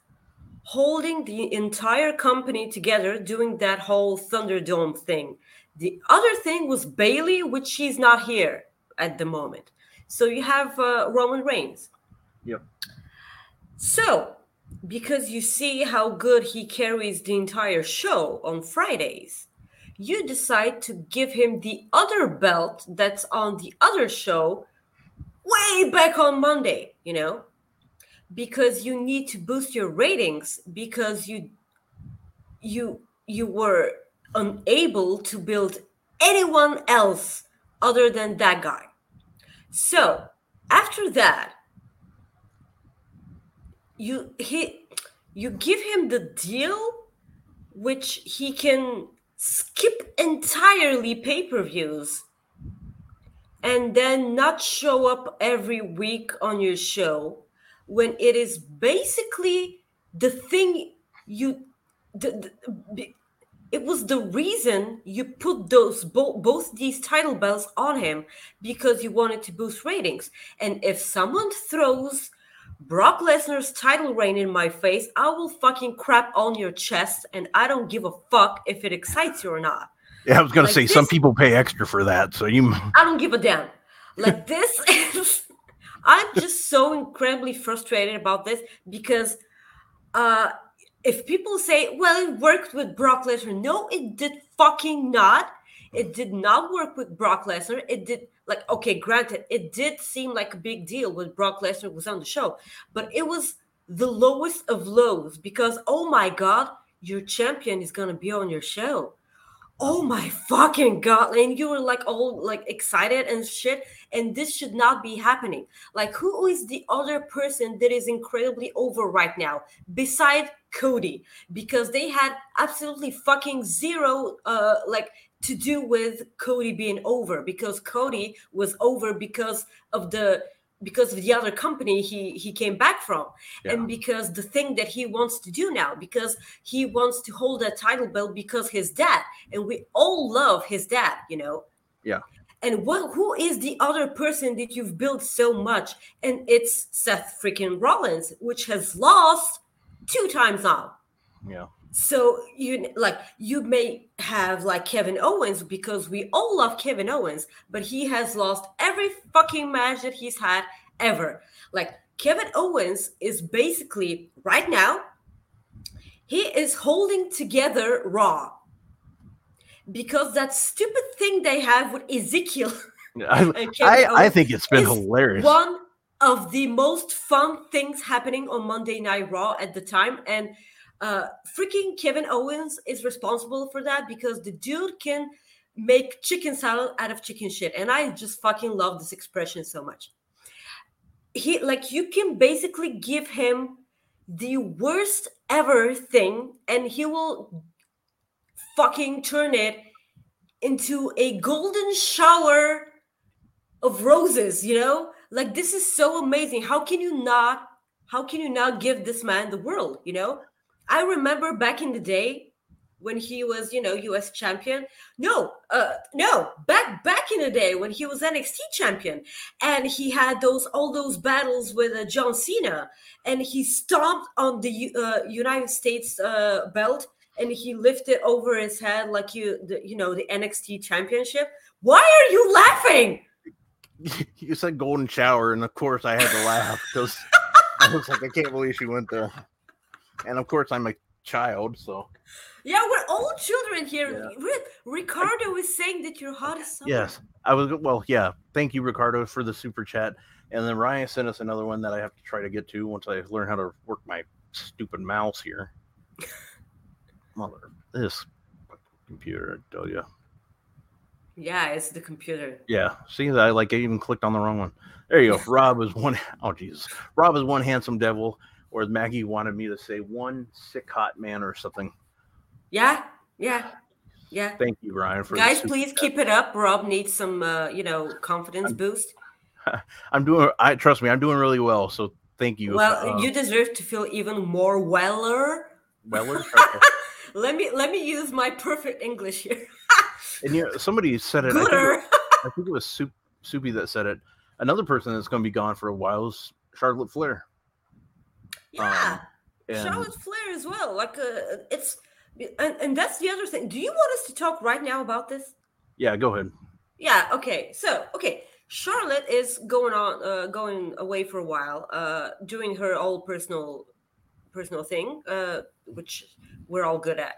holding 0.65 1.25
the 1.25 1.53
entire 1.53 2.13
company 2.13 2.71
together 2.71 3.19
doing 3.19 3.59
that 3.59 3.79
whole 3.79 4.19
Thunderdome 4.19 4.99
thing. 4.99 5.37
The 5.77 6.01
other 6.09 6.35
thing 6.43 6.69
was 6.69 6.85
Bayley, 6.85 7.43
which 7.43 7.67
she's 7.67 7.99
not 7.99 8.25
here 8.25 8.65
at 8.99 9.19
the 9.19 9.25
moment. 9.25 9.71
So 10.09 10.25
you 10.25 10.43
have 10.43 10.79
uh, 10.79 11.11
Roman 11.11 11.45
Reigns. 11.45 11.91
Yep. 12.45 12.63
So, 13.77 14.37
because 14.87 15.31
you 15.31 15.41
see 15.41 15.83
how 15.83 16.11
good 16.11 16.45
he 16.45 16.65
carries 16.67 17.23
the 17.23 17.35
entire 17.35 17.83
show 17.83 18.41
on 18.45 18.63
Fridays, 18.63 19.49
you 19.97 20.27
decide 20.27 20.81
to 20.83 20.95
give 21.11 21.33
him 21.33 21.61
the 21.61 21.85
other 21.93 22.27
belt 22.27 22.85
that's 22.89 23.27
on 23.31 23.59
the 23.59 23.73
other 23.81 24.09
show 24.09 24.67
way 25.45 25.91
back 25.91 26.19
on 26.19 26.41
Monday, 26.41 26.95
you 27.05 27.13
know? 27.13 27.43
Because 28.35 28.85
you 28.85 29.01
need 29.01 29.29
to 29.29 29.39
boost 29.39 29.75
your 29.75 29.89
ratings 29.89 30.61
because 30.73 31.29
you 31.29 31.51
you 32.61 33.01
you 33.27 33.47
were 33.47 33.93
unable 34.35 35.19
to 35.19 35.39
build 35.39 35.79
anyone 36.21 36.83
else 36.89 37.45
other 37.81 38.11
than 38.11 38.37
that 38.39 38.63
guy. 38.63 38.87
So, 39.71 40.27
after 40.71 41.11
that, 41.11 41.53
you 43.97 44.35
he 44.39 44.87
you 45.35 45.51
give 45.51 45.81
him 45.83 46.09
the 46.09 46.21
deal 46.21 46.79
which 47.75 48.21
he 48.25 48.53
can 48.53 49.09
skip 49.37 50.15
entirely 50.19 51.15
pay-per-views 51.17 52.23
and 53.63 53.95
then 53.95 54.35
not 54.35 54.61
show 54.61 55.07
up 55.07 55.37
every 55.41 55.81
week 55.81 56.31
on 56.41 56.61
your 56.61 56.77
show 56.77 57.44
when 57.87 58.15
it 58.19 58.37
is 58.37 58.59
basically 58.59 59.81
the 60.13 60.31
thing 60.31 60.93
you 61.27 61.65
the, 62.15 62.51
the, 62.95 63.15
it 63.73 63.83
was 63.83 64.07
the 64.07 64.21
reason 64.21 65.01
you 65.05 65.25
put 65.25 65.69
those 65.69 66.05
bo- 66.05 66.39
both 66.39 66.73
these 66.77 67.01
title 67.01 67.35
belts 67.35 67.67
on 67.77 67.99
him 67.99 68.25
because 68.63 69.03
you 69.03 69.11
wanted 69.11 69.43
to 69.43 69.53
boost 69.53 69.85
ratings 69.85 70.31
and 70.61 70.83
if 70.85 70.99
someone 70.99 71.51
throws 71.69 72.31
Brock 72.81 73.21
Lesnar's 73.21 73.73
title 73.73 74.15
reign 74.15 74.37
in 74.37 74.51
my 74.51 74.69
face, 74.69 75.07
I 75.17 75.29
will 75.31 75.49
fucking 75.49 75.97
crap 75.97 76.33
on 76.37 76.55
your 76.57 76.73
chest 76.73 77.25
and 77.33 77.49
I 77.55 77.67
don't 77.67 77.89
give 77.89 78.05
a 78.05 78.11
fuck 78.31 78.63
if 78.67 78.85
it 78.85 78.93
excites 78.93 79.43
you 79.45 79.51
or 79.51 79.61
not. 79.61 79.91
Yeah, 80.27 80.39
I 80.39 80.43
was 80.43 80.53
gonna 80.53 80.69
say 80.69 80.83
this- 80.83 80.93
some 80.93 81.07
people 81.07 81.35
pay 81.35 81.55
extra 81.55 81.87
for 81.87 82.05
that, 82.05 82.35
so 82.35 82.47
you. 82.47 82.73
I 82.95 83.05
don't 83.05 83.19
give 83.19 83.33
a 83.33 83.39
damn. 83.39 83.69
Like 84.17 84.47
this 84.47 84.81
is 85.15 85.44
I'm 86.05 86.27
just 86.35 86.69
so 86.69 86.93
incredibly 86.93 87.55
frustrated 87.55 88.17
about 88.17 88.45
this 88.45 88.61
because 88.89 89.37
uh 90.13 90.51
if 91.05 91.27
people 91.27 91.59
say, 91.59 91.97
well, 91.99 92.27
it 92.27 92.41
worked 92.41 92.73
with 92.73 92.97
Brock 92.97 93.27
Lesnar, 93.27 93.61
no, 93.61 93.89
it 93.89 94.17
did 94.17 94.41
fucking 94.57 95.11
not. 95.11 95.53
It 95.93 96.15
did 96.15 96.33
not 96.33 96.73
work 96.73 96.97
with 96.97 97.17
Brock 97.17 97.45
Lesnar. 97.45 97.83
It 97.89 98.07
did 98.07 98.29
like 98.47 98.69
okay, 98.71 98.99
granted, 98.99 99.45
it 99.51 99.73
did 99.73 100.01
seem 100.01 100.35
like 100.35 100.55
a 100.55 100.59
big 100.59 100.87
deal 100.87 101.13
when 101.13 101.31
Brock 101.31 101.61
Lesnar 101.63 101.93
was 101.93 102.07
on 102.07 102.19
the 102.19 102.25
show, 102.25 102.59
but 102.93 103.09
it 103.13 103.27
was 103.27 103.55
the 103.89 104.11
lowest 104.11 104.69
of 104.69 104.87
lows 104.87 105.39
because 105.39 105.79
oh 105.87 106.09
my 106.09 106.31
god, 106.31 106.69
your 107.01 107.21
champion 107.21 107.81
is 107.83 107.93
gonna 107.93 108.15
be 108.15 108.33
on 108.33 108.51
your 108.51 108.63
show 108.63 109.15
oh 109.81 110.03
my 110.03 110.29
fucking 110.29 111.01
god 111.01 111.37
and 111.37 111.59
you 111.59 111.69
were 111.69 111.81
like 111.81 112.03
all 112.07 112.45
like 112.45 112.63
excited 112.69 113.27
and 113.27 113.45
shit 113.45 113.85
and 114.13 114.35
this 114.35 114.55
should 114.55 114.73
not 114.73 115.03
be 115.03 115.17
happening. 115.17 115.67
Like 115.95 116.15
who 116.15 116.47
is 116.47 116.67
the 116.67 116.85
other 116.89 117.21
person 117.23 117.79
that 117.81 117.93
is 117.93 118.07
incredibly 118.07 118.73
over 118.77 119.09
right 119.11 119.37
now 119.37 119.63
beside 119.93 120.51
cody? 120.73 121.25
Because 121.53 121.91
they 121.91 122.09
had 122.09 122.37
absolutely 122.59 123.11
fucking 123.11 123.65
zero 123.65 124.37
uh 124.47 124.77
like 124.87 125.11
to 125.43 125.55
do 125.55 125.83
with 125.83 126.23
cody 126.39 126.73
being 126.73 127.01
over 127.05 127.43
because 127.43 127.81
cody 127.81 128.37
was 128.53 128.77
over 128.81 129.13
because 129.13 129.67
of 129.93 130.11
the 130.11 130.43
because 130.85 131.13
of 131.13 131.21
the 131.21 131.33
other 131.33 131.51
company 131.51 132.01
he 132.03 132.33
he 132.33 132.53
came 132.53 132.77
back 132.77 133.03
from. 133.03 133.27
And 133.65 133.89
because 133.89 134.33
the 134.33 134.43
thing 134.43 134.75
that 134.77 134.89
he 134.89 135.07
wants 135.07 135.39
to 135.41 135.51
do 135.51 135.73
now 135.73 135.95
because 135.95 136.37
he 136.63 136.87
wants 136.87 137.23
to 137.23 137.33
hold 137.33 137.61
that 137.63 137.77
title 137.77 138.07
belt 138.07 138.35
because 138.35 138.69
his 138.69 138.91
dad 138.91 139.23
and 139.53 139.67
we 139.67 139.85
all 139.95 140.31
love 140.31 140.65
his 140.67 140.87
dad 140.87 141.17
you 141.29 141.37
know? 141.37 141.65
Yeah. 142.05 142.21
and 142.63 142.85
what 142.87 143.15
who 143.15 143.35
is 143.35 143.59
the 143.59 143.77
other 143.81 144.07
person 144.09 144.57
that 144.57 144.77
you've 144.77 144.99
built 144.99 145.23
so 145.23 145.53
much? 145.53 145.95
And 146.23 146.49
it's 146.49 146.89
seth 146.91 147.39
freaking 147.43 147.81
rollins 147.81 148.33
which 148.41 148.67
has 148.67 148.95
lost 148.95 149.61
two 150.07 150.29
times 150.33 150.65
now. 150.65 150.97
Yeah. 151.49 151.67
So 151.97 152.41
you 152.57 152.89
like 152.97 153.21
you 153.39 153.63
may 153.63 154.09
have 154.19 154.65
like 154.65 154.85
Kevin 154.85 155.17
Owens 155.23 155.63
because 155.63 156.09
we 156.09 156.29
all 156.33 156.57
love 156.57 156.77
Kevin 156.77 157.09
Owens, 157.09 157.47
but 157.71 157.83
he 157.83 158.05
has 158.07 158.35
lost 158.35 158.65
every 158.81 159.11
fucking 159.33 159.71
match 159.71 160.03
that 160.03 160.13
he's 160.13 160.37
had 160.37 160.65
ever. 160.99 161.41
Like 161.73 161.95
Kevin 162.19 162.49
Owens 162.57 163.13
is 163.21 163.41
basically 163.41 164.33
right 164.43 164.69
now 164.69 165.03
he 166.27 166.41
is 166.41 166.75
holding 166.75 167.31
together 167.31 168.03
Raw 168.07 168.51
because 169.93 170.35
that 170.35 170.53
stupid 170.53 171.05
thing 171.17 171.45
they 171.45 171.61
have 171.61 171.93
with 171.93 172.03
Ezekiel 172.11 172.73
I, 173.29 173.69
I, 173.81 174.25
I 174.25 174.29
think 174.31 174.51
it's 174.51 174.67
been 174.67 174.83
hilarious. 174.83 175.45
one 175.45 175.79
of 176.21 176.51
the 176.51 176.67
most 176.67 177.13
fun 177.13 177.69
things 177.71 178.03
happening 178.03 178.49
on 178.49 178.67
Monday 178.67 178.99
Night 178.99 179.31
Raw 179.31 179.55
at 179.61 179.75
the 179.75 179.81
time. 179.81 180.21
And 180.27 180.57
uh, 181.05 181.29
freaking 181.47 181.99
Kevin 181.99 182.25
Owens 182.31 182.81
is 182.87 183.05
responsible 183.05 183.69
for 183.69 183.83
that 183.83 184.09
because 184.09 184.41
the 184.41 184.53
dude 184.53 184.99
can 185.01 185.29
make 185.77 186.23
chicken 186.23 186.57
salad 186.57 186.93
out 186.99 187.11
of 187.11 187.23
chicken 187.23 187.51
shit. 187.51 187.75
And 187.77 187.91
I 187.91 188.09
just 188.09 188.41
fucking 188.41 188.71
love 188.71 188.99
this 188.99 189.13
expression 189.13 189.65
so 189.65 189.85
much. 189.85 190.13
He, 191.35 191.59
like, 191.59 191.93
you 191.93 192.09
can 192.09 192.39
basically 192.39 192.95
give 192.95 193.29
him 193.29 193.77
the 194.27 194.57
worst 194.57 195.29
ever 195.51 195.95
thing 195.95 196.55
and 196.69 196.87
he 196.87 197.05
will 197.05 197.63
fucking 198.75 199.23
turn 199.23 199.53
it 199.53 199.77
into 200.63 201.13
a 201.19 201.39
golden 201.41 201.95
shower 201.95 202.87
of 203.83 204.03
roses 204.03 204.65
you 204.65 204.81
know 204.81 205.11
like 205.31 205.55
this 205.55 205.75
is 205.75 205.95
so 205.95 206.25
amazing 206.25 206.63
how 206.63 206.83
can 206.83 207.03
you 207.03 207.23
not 207.23 207.69
how 208.07 208.25
can 208.25 208.41
you 208.41 208.49
not 208.49 208.81
give 208.81 209.05
this 209.05 209.23
man 209.23 209.51
the 209.51 209.59
world 209.59 209.99
you 210.05 210.15
know 210.15 210.41
i 210.89 211.03
remember 211.03 211.55
back 211.55 211.83
in 211.83 211.93
the 211.93 212.01
day 212.01 212.51
when 212.99 213.19
he 213.19 213.45
was 213.45 213.71
you 213.71 213.83
know 213.83 213.97
us 213.97 214.31
champion. 214.31 214.87
No 215.19 215.53
uh 215.71 215.93
no 216.15 216.51
back 216.67 217.05
back 217.05 217.31
in 217.33 217.41
the 217.41 217.51
day 217.51 217.75
when 217.75 217.91
he 217.91 218.07
was 218.07 218.23
nxt 218.23 218.57
champion 218.73 219.23
and 219.63 219.87
he 219.87 220.11
had 220.11 220.41
those 220.41 220.65
all 220.67 220.91
those 220.91 221.19
battles 221.19 221.75
with 221.75 221.93
uh, 221.95 222.07
john 222.07 222.33
cena 222.33 222.89
and 223.27 223.43
he 223.43 223.63
stomped 223.63 224.29
on 224.39 224.63
the 224.63 224.95
uh, 224.97 225.19
united 225.29 225.69
states 225.69 226.19
uh 226.19 226.71
belt 226.73 227.07
and 227.39 227.51
he 227.51 227.75
lifted 227.75 228.21
over 228.23 228.59
his 228.59 228.79
head 228.79 229.11
like 229.11 229.35
you 229.35 229.59
the, 229.67 229.81
you 229.85 229.97
know 229.97 230.15
the 230.15 230.27
nxt 230.31 230.83
championship. 230.83 231.51
Why 231.83 231.99
are 232.01 232.33
you 232.33 232.53
laughing? 232.53 233.21
You 234.37 234.55
said 234.55 234.77
golden 234.77 235.07
shower, 235.07 235.55
and 235.55 235.65
of 235.65 235.73
course 235.73 236.05
I 236.05 236.21
had 236.21 236.29
to 236.29 236.45
laugh 236.45 236.83
because 236.93 237.17
I 237.81 237.95
was 237.95 238.07
like, 238.07 238.23
I 238.23 238.29
can't 238.29 238.51
believe 238.51 238.75
she 238.75 238.85
went 238.85 239.09
there. 239.11 239.33
And 240.27 240.39
of 240.39 240.47
course 240.47 240.73
I'm 240.73 240.87
a 240.87 240.95
child, 241.25 241.77
so 241.79 242.09
Yeah, 242.65 242.81
we're 242.89 243.05
all 243.09 243.33
children 243.39 243.87
here. 243.87 244.31
Yeah. 244.39 244.57
Ricardo 244.85 245.55
is 245.57 245.77
saying 245.77 246.03
that 246.03 246.21
you're 246.21 246.35
hot 246.35 246.59
as 246.59 246.79
summer. 246.79 246.91
yes, 246.91 247.21
I 247.45 247.55
was. 247.55 247.73
Well, 247.81 248.05
yeah. 248.07 248.33
Thank 248.53 248.75
you, 248.75 248.83
Ricardo, 248.83 249.27
for 249.27 249.43
the 249.43 249.55
super 249.55 249.85
chat. 249.85 250.15
And 250.51 250.65
then 250.67 250.77
Ryan 250.77 251.09
sent 251.09 251.29
us 251.29 251.41
another 251.41 251.65
one 251.65 251.81
that 251.83 251.93
I 251.93 251.99
have 251.99 252.15
to 252.15 252.23
try 252.23 252.41
to 252.41 252.49
get 252.51 252.69
to 252.69 252.87
once 252.87 253.07
I 253.09 253.23
learn 253.29 253.49
how 253.49 253.57
to 253.57 253.73
work 253.87 254.01
my 254.07 254.23
stupid 254.53 255.01
mouse 255.01 255.41
here. 255.41 255.73
Mother, 257.35 257.71
this 257.93 258.25
computer, 259.07 259.59
I 259.59 259.75
tell 259.75 259.89
you. 259.89 260.05
Yeah, 261.37 261.69
it's 261.71 261.89
the 261.89 262.01
computer. 262.01 262.61
Yeah. 262.69 262.95
See 263.09 263.29
that 263.31 263.41
I 263.41 263.51
like 263.51 263.73
I 263.73 263.77
even 263.77 263.99
clicked 263.99 264.23
on 264.23 264.33
the 264.33 264.39
wrong 264.39 264.59
one. 264.59 264.73
There 265.09 265.21
you 265.21 265.33
go. 265.33 265.43
Rob 265.49 265.81
is 265.83 265.95
one 265.95 266.19
oh 266.43 266.53
Jesus. 266.53 266.87
Rob 267.17 267.37
is 267.37 267.43
one 267.43 267.63
handsome 267.63 267.99
devil, 267.99 268.39
or 268.75 268.85
Maggie 268.87 269.23
wanted 269.23 269.55
me 269.55 269.69
to 269.69 269.79
say, 269.79 269.99
one 269.99 270.49
sick 270.53 270.91
hot 270.91 271.19
man 271.19 271.45
or 271.45 271.55
something. 271.55 271.93
Yeah, 272.71 273.05
yeah, 273.39 273.71
yeah. 274.31 274.57
Thank 274.57 274.79
you, 274.83 274.93
Ryan, 274.93 275.23
for 275.23 275.37
Guys, 275.37 275.61
please 275.61 275.87
chat. 275.89 275.97
keep 275.97 276.19
it 276.19 276.29
up. 276.29 276.57
Rob 276.57 276.85
needs 276.85 277.13
some, 277.13 277.45
uh, 277.45 277.69
you 277.69 277.85
know, 277.85 278.13
confidence 278.21 278.73
boost. 278.73 279.15
I'm 280.13 280.25
doing 280.25 280.51
I 280.59 280.75
trust 280.75 281.03
me, 281.03 281.09
I'm 281.09 281.21
doing 281.21 281.39
really 281.39 281.61
well. 281.61 281.89
So 281.89 282.15
thank 282.37 282.59
you. 282.59 282.75
Well, 282.75 283.17
Uh, 283.17 283.19
you 283.21 283.33
deserve 283.33 283.75
to 283.75 283.85
feel 283.85 284.07
even 284.11 284.45
more 284.45 284.81
weller. 284.81 285.67
Weller? 286.09 286.45
Okay. 286.59 286.79
Let 287.37 287.57
me 287.57 287.71
let 287.73 287.91
me 287.91 288.05
use 288.05 288.31
my 288.31 288.51
perfect 288.51 289.03
English 289.03 289.43
here. 289.43 289.67
and 290.43 290.55
you 290.55 290.65
know, 290.65 290.77
somebody 290.77 291.17
said 291.19 291.45
it. 291.45 291.51
I 291.51 291.55
think 291.55 291.67
it, 291.67 291.71
Gooder. 291.71 292.03
I 292.45 292.51
think 292.55 292.69
it 292.69 292.71
was 292.71 292.87
Soup, 292.87 293.11
Soupy 293.43 293.71
that 293.73 293.89
said 293.89 294.07
it. 294.07 294.21
Another 294.61 294.85
person 294.85 295.13
that's 295.15 295.27
going 295.27 295.43
to 295.43 295.49
be 295.49 295.53
gone 295.53 295.75
for 295.75 295.89
a 295.89 295.95
while 295.95 296.29
is 296.29 296.53
Charlotte 296.75 297.11
Flair. 297.11 297.45
Yeah. 298.75 299.19
And 299.69 299.79
Charlotte 299.79 300.15
Flair 300.15 300.55
as 300.55 300.67
well. 300.67 300.95
Like 300.95 301.19
uh, 301.19 301.65
it's 301.71 301.97
and, 302.59 302.77
and 302.81 302.97
that's 302.97 303.19
the 303.19 303.31
other 303.31 303.47
thing. 303.47 303.69
Do 303.69 303.79
you 303.79 303.91
want 303.91 304.21
us 304.21 304.27
to 304.27 304.35
talk 304.35 304.61
right 304.61 304.83
now 304.83 305.01
about 305.01 305.29
this? 305.29 305.55
yeah, 305.97 306.17
go 306.17 306.35
ahead. 306.35 306.51
Yeah. 306.99 307.29
Okay. 307.33 307.73
So 307.73 308.05
okay, 308.15 308.45
Charlotte 308.69 309.27
is 309.29 309.61
going 309.67 309.95
on, 309.95 310.23
uh, 310.23 310.47
going 310.49 310.95
away 310.99 311.25
for 311.25 311.39
a 311.39 311.45
while, 311.45 311.89
uh, 311.93 312.31
doing 312.47 312.77
her 312.77 312.97
all 312.97 313.21
personal, 313.21 313.87
personal 314.53 314.85
thing, 314.85 315.23
uh, 315.29 315.61
which 315.87 316.25
we're 316.67 316.85
all 316.85 316.99
good 316.99 317.19
at. 317.19 317.37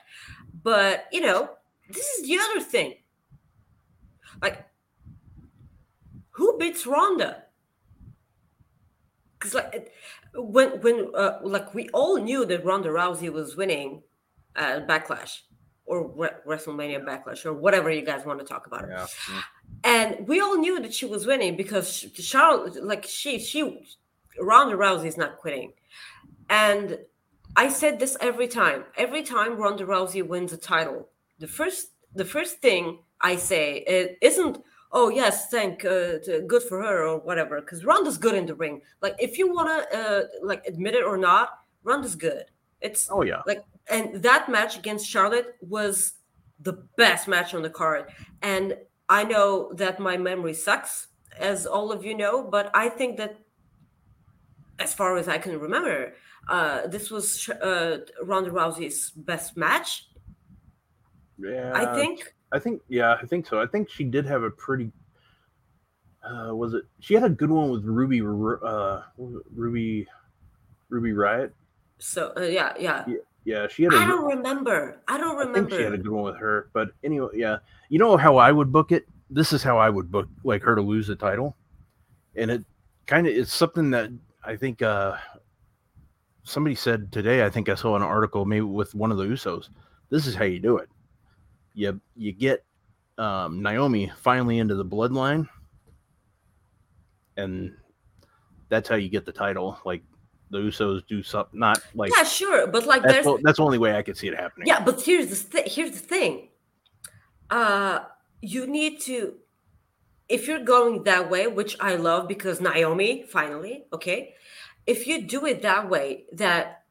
But 0.62 1.06
you 1.12 1.20
know, 1.20 1.50
this 1.90 2.06
is 2.06 2.26
the 2.26 2.38
other 2.38 2.60
thing. 2.60 2.94
Like, 4.42 4.66
who 6.30 6.58
beats 6.58 6.86
Ronda? 6.86 7.44
Because 9.46 9.54
like, 9.72 9.92
when 10.34 10.80
when 10.80 11.10
uh, 11.14 11.38
like 11.42 11.74
we 11.74 11.88
all 11.90 12.16
knew 12.18 12.44
that 12.46 12.64
Ronda 12.64 12.88
Rousey 12.90 13.32
was 13.32 13.56
winning 13.56 14.02
at 14.54 14.86
Backlash 14.88 15.40
or 15.84 16.08
Re- 16.08 16.30
WrestleMania 16.46 17.04
Backlash 17.04 17.46
or 17.46 17.52
whatever 17.52 17.90
you 17.90 18.02
guys 18.04 18.24
want 18.26 18.38
to 18.40 18.44
talk 18.44 18.66
about 18.66 18.84
it 18.84 18.90
Yeah. 18.90 19.06
and 19.84 20.26
we 20.26 20.40
all 20.40 20.56
knew 20.56 20.80
that 20.80 20.92
she 20.92 21.06
was 21.06 21.26
winning 21.26 21.56
because 21.56 22.06
Charlotte, 22.14 22.82
like 22.84 23.04
she, 23.04 23.38
she, 23.38 23.86
Ronda 24.40 24.76
Rousey 24.76 25.06
is 25.06 25.16
not 25.16 25.38
quitting, 25.38 25.72
and 26.50 26.98
I 27.56 27.68
said 27.68 27.98
this 27.98 28.16
every 28.20 28.48
time. 28.48 28.84
Every 28.96 29.22
time 29.22 29.56
Ronda 29.56 29.84
Rousey 29.86 30.26
wins 30.26 30.52
a 30.52 30.56
title, 30.58 31.08
the 31.38 31.46
first, 31.46 31.92
the 32.14 32.24
first 32.24 32.58
thing 32.58 32.98
I 33.20 33.36
say 33.36 33.78
it 33.86 34.18
isn't, 34.20 34.58
"Oh 34.98 35.08
yes, 35.22 35.36
thank, 35.54 35.84
uh, 35.84 36.18
to- 36.24 36.44
good 36.52 36.64
for 36.68 36.76
her" 36.86 36.96
or 37.08 37.18
whatever, 37.28 37.54
because 37.60 37.84
Ronda's 37.90 38.18
good 38.18 38.34
in 38.40 38.46
the 38.46 38.54
ring. 38.64 38.76
Like 39.04 39.14
if 39.26 39.32
you 39.38 39.46
wanna, 39.56 39.78
uh, 39.98 40.22
like 40.50 40.62
admit 40.72 40.94
it 41.00 41.04
or 41.04 41.18
not, 41.30 41.48
Ronda's 41.88 42.16
good. 42.28 42.46
It's 42.86 43.02
Oh 43.10 43.22
yeah. 43.30 43.42
like 43.50 43.62
and 43.94 44.04
that 44.28 44.48
match 44.48 44.72
against 44.82 45.04
Charlotte 45.14 45.50
was 45.60 45.94
the 46.68 46.74
best 46.96 47.28
match 47.28 47.54
on 47.54 47.62
the 47.62 47.70
card. 47.82 48.02
And 48.42 48.66
I 49.08 49.22
know 49.32 49.48
that 49.74 50.00
my 50.00 50.16
memory 50.16 50.54
sucks, 50.54 51.08
as 51.38 51.66
all 51.66 51.92
of 51.92 52.04
you 52.04 52.14
know, 52.16 52.34
but 52.56 52.66
I 52.84 52.88
think 52.88 53.16
that 53.18 53.32
as 54.78 54.92
far 54.94 55.16
as 55.20 55.28
I 55.28 55.38
can 55.38 55.60
remember, 55.60 56.14
uh, 56.48 56.86
this 56.86 57.10
was 57.10 57.48
uh, 57.48 57.98
Ronda 58.22 58.50
Rousey's 58.50 59.10
best 59.10 59.56
match. 59.56 60.08
Yeah. 61.38 61.72
I 61.74 61.84
think. 61.98 62.34
I 62.52 62.58
think 62.58 62.82
yeah, 62.88 63.16
I 63.20 63.26
think 63.26 63.46
so. 63.46 63.60
I 63.60 63.66
think 63.66 63.90
she 63.90 64.04
did 64.04 64.26
have 64.26 64.42
a 64.42 64.50
pretty 64.50 64.92
uh 66.22 66.54
was 66.54 66.74
it 66.74 66.84
she 67.00 67.14
had 67.14 67.24
a 67.24 67.28
good 67.28 67.50
one 67.50 67.70
with 67.70 67.84
Ruby 67.84 68.20
uh 68.20 69.02
what 69.16 69.30
was 69.30 69.36
it? 69.36 69.46
Ruby 69.54 70.06
Ruby 70.88 71.10
Riott. 71.10 71.52
So 71.98 72.32
uh, 72.36 72.42
yeah, 72.42 72.74
yeah. 72.78 73.04
Yeah, 73.44 73.68
she 73.68 73.84
had 73.84 73.92
a 73.92 73.96
I 73.96 74.06
don't 74.06 74.24
remember. 74.24 75.00
I 75.06 75.18
don't 75.18 75.38
I 75.38 75.52
think 75.52 75.70
she 75.70 75.82
had 75.82 75.92
a 75.92 75.98
good 75.98 76.10
one 76.10 76.24
with 76.24 76.36
her. 76.36 76.68
But 76.72 76.90
anyway, 77.04 77.28
yeah. 77.34 77.58
You 77.88 77.98
know 78.00 78.16
how 78.16 78.36
I 78.36 78.50
would 78.50 78.72
book 78.72 78.90
it? 78.90 79.06
This 79.30 79.52
is 79.52 79.62
how 79.62 79.78
I 79.78 79.88
would 79.88 80.10
book 80.10 80.28
like 80.42 80.62
her 80.62 80.74
to 80.74 80.82
lose 80.82 81.06
the 81.06 81.14
title. 81.14 81.56
And 82.34 82.50
it 82.50 82.64
kind 83.06 83.26
of 83.26 83.34
it's 83.34 83.52
something 83.52 83.90
that 83.90 84.10
I 84.44 84.56
think 84.56 84.82
uh 84.82 85.16
somebody 86.42 86.74
said 86.74 87.12
today, 87.12 87.44
I 87.44 87.50
think 87.50 87.68
I 87.68 87.74
saw 87.74 87.96
an 87.96 88.02
article 88.02 88.44
maybe 88.44 88.62
with 88.62 88.94
one 88.94 89.12
of 89.12 89.18
the 89.18 89.24
Usos. 89.24 89.68
This 90.10 90.26
is 90.26 90.34
how 90.34 90.44
you 90.44 90.58
do 90.58 90.78
it. 90.78 90.88
You 91.76 92.00
you 92.16 92.32
get 92.32 92.64
um 93.18 93.62
Naomi 93.62 94.10
finally 94.18 94.58
into 94.58 94.74
the 94.74 94.84
bloodline 94.84 95.48
and 97.36 97.74
that's 98.68 98.88
how 98.88 98.96
you 98.96 99.08
get 99.08 99.24
the 99.24 99.32
title. 99.32 99.78
Like 99.84 100.02
the 100.50 100.58
Usos 100.58 101.06
do 101.06 101.22
something 101.22 101.58
not 101.58 101.82
like 101.94 102.12
Yeah, 102.16 102.24
sure, 102.24 102.66
but 102.66 102.86
like 102.86 103.02
that's, 103.02 103.14
there's 103.14 103.24
the, 103.24 103.38
that's 103.42 103.58
the 103.58 103.64
only 103.64 103.78
way 103.78 103.96
I 103.96 104.02
could 104.02 104.16
see 104.16 104.28
it 104.28 104.34
happening. 104.34 104.66
Yeah, 104.66 104.82
but 104.84 105.00
here's 105.02 105.28
the 105.28 105.58
th- 105.58 105.74
here's 105.74 105.92
the 105.92 105.98
thing. 105.98 106.48
Uh, 107.50 108.00
you 108.40 108.66
need 108.66 109.00
to, 109.02 109.34
if 110.28 110.48
you're 110.48 110.64
going 110.64 111.04
that 111.04 111.30
way, 111.30 111.46
which 111.46 111.76
I 111.80 111.96
love 111.96 112.26
because 112.26 112.60
Naomi 112.60 113.24
finally, 113.28 113.84
okay. 113.92 114.34
If 114.86 115.06
you 115.06 115.26
do 115.26 115.46
it 115.46 115.62
that 115.62 115.88
way, 115.88 116.26
that 116.32 116.82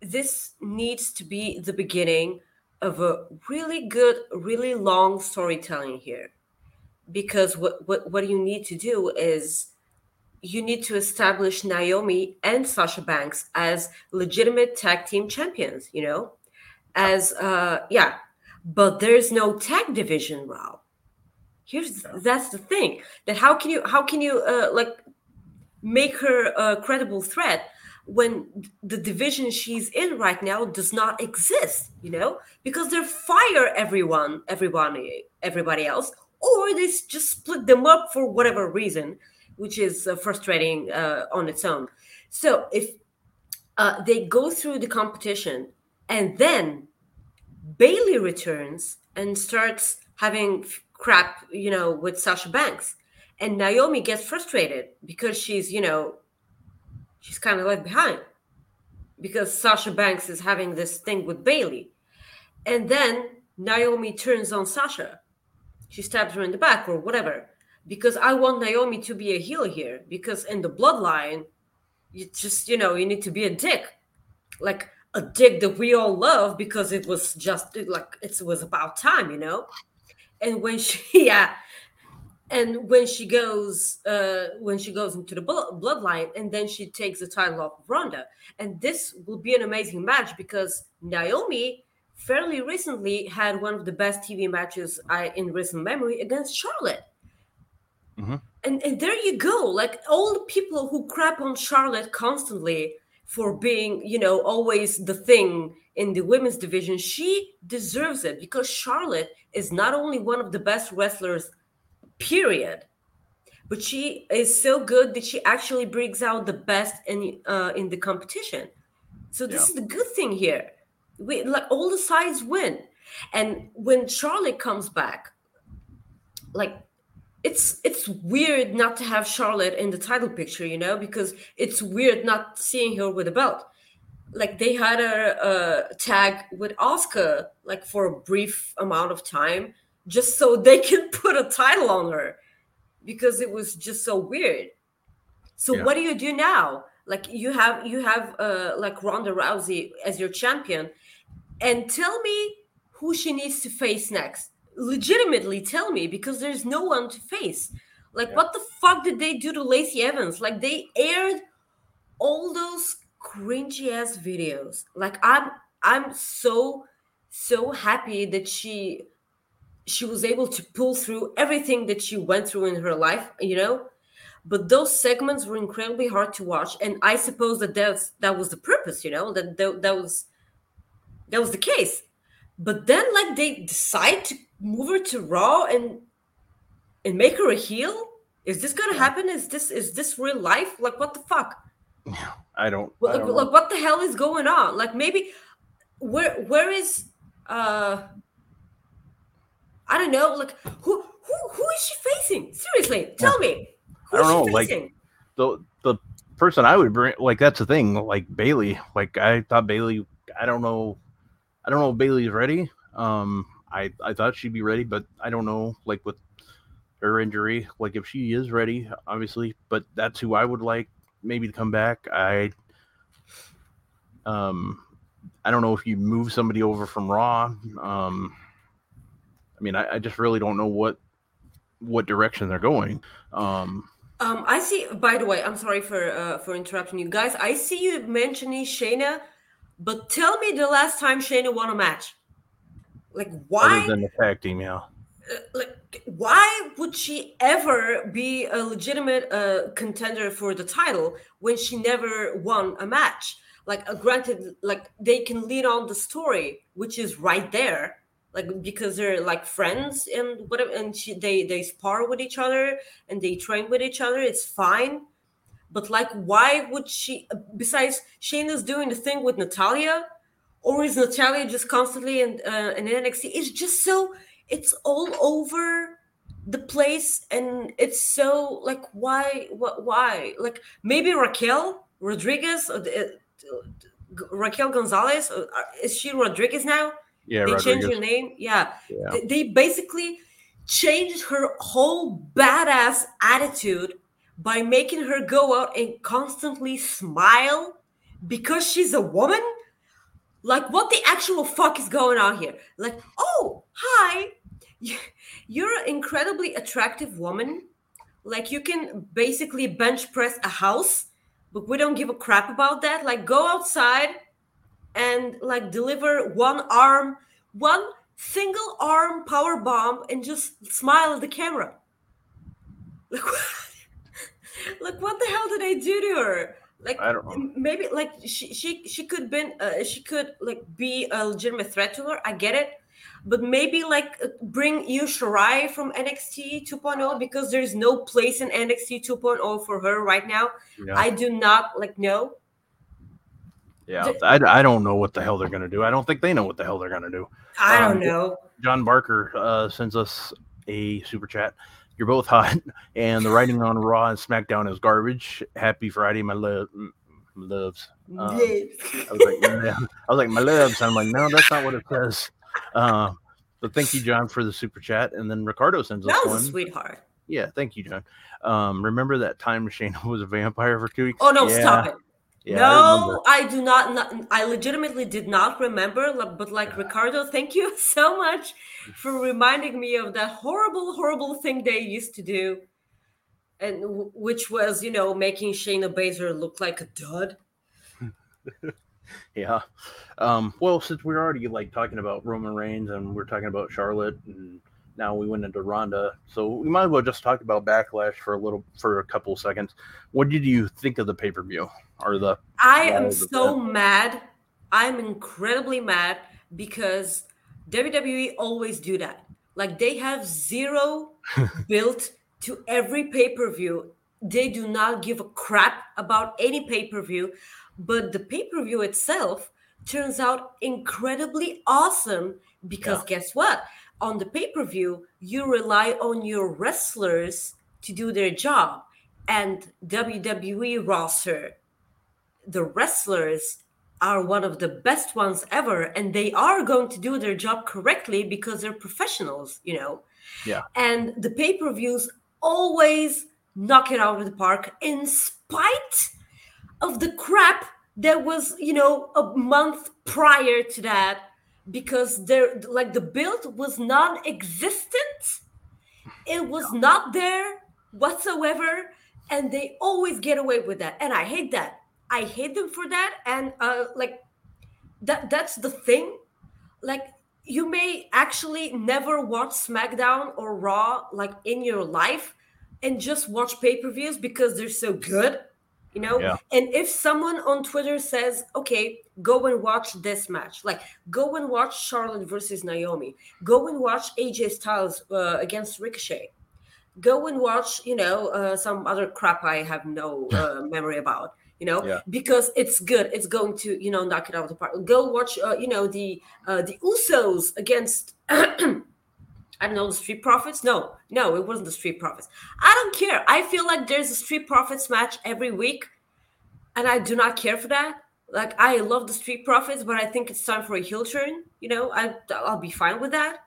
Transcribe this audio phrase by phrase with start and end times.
[0.00, 2.40] this needs to be the beginning
[2.82, 6.30] of a really good, really long storytelling here,
[7.10, 9.68] because what what what you need to do is
[10.42, 16.32] you need to establish Naomi and Sasha Banks as legitimate tag team champions, you know?
[16.94, 18.16] As uh yeah,
[18.64, 20.80] but there's no tag division, Rob.
[21.64, 23.02] Here's that's the thing.
[23.26, 25.02] That how can you how can you uh like
[25.82, 27.70] make her a credible threat
[28.06, 28.46] when
[28.82, 32.38] the division she's in right now does not exist, you know?
[32.62, 35.08] Because they fire everyone, everyone
[35.42, 39.18] everybody else, or they just split them up for whatever reason
[39.56, 41.88] which is uh, frustrating uh, on its own.
[42.30, 42.90] So if
[43.76, 45.68] uh, they go through the competition
[46.08, 46.88] and then
[47.78, 52.96] Bayley returns and starts having crap, you know, with Sasha Banks,
[53.38, 56.14] and Naomi gets frustrated because she's, you know,
[57.26, 58.20] she's kind of left behind
[59.20, 61.90] because Sasha Banks is having this thing with Bayley,
[62.64, 65.20] and then Naomi turns on Sasha.
[65.88, 67.48] She stabs her in the back or whatever
[67.88, 71.46] because I want Naomi to be a heel here because in the bloodline,
[72.12, 73.86] you just you know you need to be a dick,
[74.60, 78.96] like a dick that we all love because it was just like it was about
[78.96, 79.66] time, you know.
[80.40, 81.54] And when she yeah,
[82.50, 87.20] and when she goes uh when she goes into the bloodline and then she takes
[87.20, 88.26] the title off of Ronda,
[88.58, 93.92] and this will be an amazing match because Naomi fairly recently had one of the
[93.92, 97.04] best TV matches I in recent memory against Charlotte.
[98.64, 99.66] And and there you go.
[99.66, 102.94] Like all the people who crap on charlotte constantly
[103.26, 108.70] for being you know always the thing in the women's division she deserves it because
[108.70, 111.50] charlotte is not only one of the best wrestlers
[112.18, 112.84] period.
[113.68, 117.88] But she is so good that she actually brings out the best in uh, in
[117.88, 118.68] the competition.
[119.30, 119.68] So this Yeah.
[119.68, 120.70] is the good thing here.
[121.18, 122.78] We like all the sides win.
[123.32, 125.32] And when charlotte comes back
[126.52, 126.74] like
[127.42, 131.80] it's it's weird not to have Charlotte in the title picture, you know, because it's
[131.80, 133.64] weird not seeing her with a belt.
[134.32, 139.74] Like they had a, uh tag with Asuka like for a brief amount of time,
[140.06, 142.36] just so they can put a title on her,
[143.04, 144.68] because it was just so weird.
[145.56, 145.84] So Yeah.
[145.84, 146.84] what do you do now?
[147.06, 150.90] Like you have you have uh like Ronda Rousey as your champion,
[151.60, 152.54] and tell me
[152.90, 154.50] who she needs to face next.
[154.76, 157.72] Legitimately tell me because there's no one to face.
[158.12, 158.34] Like, Yeah.
[158.36, 160.40] what the fuck did they do to Lacey Evans?
[160.40, 161.40] Like, they aired
[162.18, 164.84] all those cringy ass videos.
[164.94, 165.50] Like I'm
[165.82, 166.84] I'm so
[167.30, 169.02] so happy that she
[169.86, 173.56] she was able to pull through everything that she went through in her life, you
[173.56, 173.86] know.
[174.44, 178.48] But those segments were incredibly hard to watch, and I suppose that that's that was
[178.48, 180.26] the purpose, you know, that that, that was
[181.28, 182.02] that was the case.
[182.58, 186.00] But then, like, they decide to move her to Raw and
[187.04, 188.08] and make her a heel.
[188.44, 189.28] Is this gonna happen?
[189.28, 190.78] Is this is this real life?
[190.78, 191.56] Like, what the fuck?
[192.56, 192.92] I don't.
[193.00, 193.50] Well, I like, don't like, know.
[193.50, 194.76] what the hell is going on?
[194.76, 195.30] Like, maybe
[195.98, 197.06] where where is
[197.46, 198.02] uh
[199.88, 200.34] I don't know.
[200.34, 202.54] Like, who who who is she facing?
[202.54, 203.68] Seriously, tell me.
[204.10, 204.92] Who I don't is know, like-
[205.36, 205.96] the the
[206.36, 210.06] person I would bring like that's the thing like Bayley like I thought Bayley
[210.38, 210.98] I don't know
[211.64, 215.30] I don't know if Bayley's ready um I I thought she'd be ready but I
[215.30, 216.16] don't know like with
[217.00, 220.88] her injury like if she is ready obviously but that's who I would like
[221.22, 222.50] maybe to come back I
[224.24, 224.82] um
[225.44, 228.34] I don't know if you move somebody over from Raw um
[229.58, 230.98] I mean I, I just really don't know what
[231.80, 233.88] what direction they're going um
[234.18, 234.86] Um, I see.
[234.94, 237.34] By the way, I'm sorry for uh, for interrupting you guys.
[237.38, 239.20] I see you mentioning Shayna,
[239.78, 242.14] but tell me the last time Shayna won a match.
[243.16, 243.78] Like why?
[243.78, 249.32] other than the tag team yeah uh, like why would she ever be a legitimate
[249.32, 254.90] uh, contender for the title when she never won a match like uh, granted like
[255.00, 257.96] they can lean on the story which is right there
[258.36, 262.78] like because they're like friends and whatever and she, they they spar with each other
[263.08, 265.00] and they train with each other it's fine.
[265.72, 270.04] But like why would she besides Shayna's doing the thing with Natalya
[270.60, 274.14] or is Natalya just constantly in uh, in NXT it's just so
[274.48, 275.98] it's all over
[276.46, 280.34] the place and it's so like why what why?
[280.38, 283.56] Like maybe Raquel Rodriguez uh, uh,
[284.30, 285.46] Raquel Gonzalez uh,
[285.82, 286.92] is she Rodriguez now
[287.26, 287.94] yeah they changed Rodriguez.
[287.94, 288.72] her name yeah.
[288.88, 289.10] Yeah.
[289.10, 290.20] They- they basically
[290.66, 293.94] changed her whole badass attitude
[294.38, 297.78] by making her go out and constantly smile
[298.26, 299.40] because she's a woman?
[300.42, 302.54] Like what the actual fuck is going on here?
[302.76, 304.28] Like oh hi.
[305.48, 307.62] You're an incredibly attractive woman.
[308.24, 311.06] Like you can basically bench press a house
[311.52, 313.04] but we don't give a crap about that.
[313.04, 314.08] Like go outside
[314.96, 317.16] and like deliver one arm
[317.52, 317.84] one
[318.16, 321.74] single arm power bomb and just smile at the camera
[323.10, 323.40] like what,
[324.80, 327.52] like what the hell did i do to her like I don't know.
[327.56, 331.94] maybe like she she she could been uh, she could like be a legitimate threat
[331.94, 332.70] to her i get it
[333.26, 338.48] but maybe like uh, bring Io Shirai from NXT 2.0 because there's no place in
[338.50, 340.50] NXT 2.0 for her right now.
[340.78, 340.96] Yeah.
[340.96, 342.36] I do not like know.
[343.86, 345.84] Yeah, I, I don't know what the hell they're gonna do.
[345.84, 347.28] I don't think they know what the hell they're gonna do.
[347.58, 348.36] I don't Um, know.
[348.62, 350.32] John Barker uh, sends us
[350.66, 351.54] a super chat.
[351.96, 352.56] You're both hot,
[352.96, 355.42] and the writing on Raw and SmackDown is garbage.
[355.54, 356.68] Happy Friday, my love,
[357.36, 357.88] loves.
[358.18, 358.68] um, I
[359.10, 359.76] was like, yeah.
[360.08, 360.80] I was like, my loves.
[360.82, 362.30] I'm like, no, that's not what it says.
[362.74, 363.12] Uh,
[363.60, 365.12] but thank you, John, for the super chat.
[365.12, 366.36] And then Ricardo sends us that one.
[366.38, 366.98] a sweetheart.
[367.28, 368.04] Yeah, thank you, John.
[368.42, 371.18] Um, remember that time Shayna was a vampire for two weeks?
[371.20, 371.94] Oh no, Yeah, stop it.
[372.46, 374.14] Yeah, no, I, do not, not.
[374.30, 376.12] I legitimately did not remember.
[376.38, 378.54] But like Ricardo, thank you so much
[378.94, 382.58] for reminding me of that horrible, horrible thing they used to do,
[383.58, 383.82] and
[384.14, 387.36] which was, you know, making Shayna Baszler look like a dud.
[389.36, 389.60] Yeah.
[390.18, 394.18] Um, well, since we're already like talking about Roman Reigns and we're talking about Charlotte
[394.26, 394.60] and
[394.96, 398.34] now we went into Ronda, so we might as well just talk about Backlash for
[398.34, 399.76] a little for a couple seconds.
[400.10, 401.68] What did you think of the pay per view
[402.04, 402.38] or the?
[402.62, 404.22] I am so mad.
[404.72, 406.18] I'm incredibly mad
[406.54, 407.24] because
[407.70, 409.26] WWE always do that.
[409.54, 411.12] Like they have zero
[411.68, 412.10] built
[412.42, 413.92] to every pay-per-view.
[414.22, 417.32] They do not give a crap about any pay-per-view,
[417.78, 419.50] but the pay-per-view itself
[419.84, 422.34] turns out incredibly awesome
[422.66, 423.64] because guess what?
[424.00, 428.82] On the pay-per-view, you rely on your wrestlers to do their job.
[429.28, 431.52] And WWE roster
[432.46, 433.58] the wrestlers
[434.00, 437.66] are one of the best ones ever and they are going to do their job
[437.66, 440.02] correctly because they're professionals you know?
[440.44, 440.62] Yeah.
[440.74, 442.10] and the pay-per-views
[442.42, 446.10] always knock it out of the park in spite
[446.82, 447.64] of the crap
[447.96, 451.20] that was you know a month prior to that
[451.70, 455.40] because there like the build was non-existent.
[456.26, 458.90] It was not there whatsoever
[459.30, 461.80] and they always get away with that and i hate that
[462.10, 463.16] I hate them for that.
[463.26, 464.20] And uh, like
[465.02, 466.16] that that's the thing.
[466.82, 467.08] Like
[467.44, 472.34] you may actually never watch SmackDown or Raw like in your life
[472.82, 475.40] and just watch pay-per-views because they're so good
[475.94, 476.36] you know Yeah.
[476.52, 481.48] and if someone on twitter says okay go and watch this match like go and
[481.48, 486.32] watch charlotte versus naomi go and watch aj styles uh, against ricochet
[487.00, 491.34] go and watch you know uh, some other crap i have no uh, memory about
[491.60, 492.00] you know Yeah.
[492.10, 495.08] because it's good it's going to you know knock it out of the park go
[495.10, 500.62] watch uh, you know the uh, the usos against I don't know the Street Profits.
[500.62, 502.28] No, no, it wasn't the Street Profits.
[502.60, 503.24] I don't care.
[503.26, 505.86] I feel like there's a Street Profits match every week,
[506.76, 508.00] and I do not care for that.
[508.30, 511.44] Like I love the Street Profits, but I think it's time for a heel turn.
[511.60, 513.38] You know, I I'll be fine with that.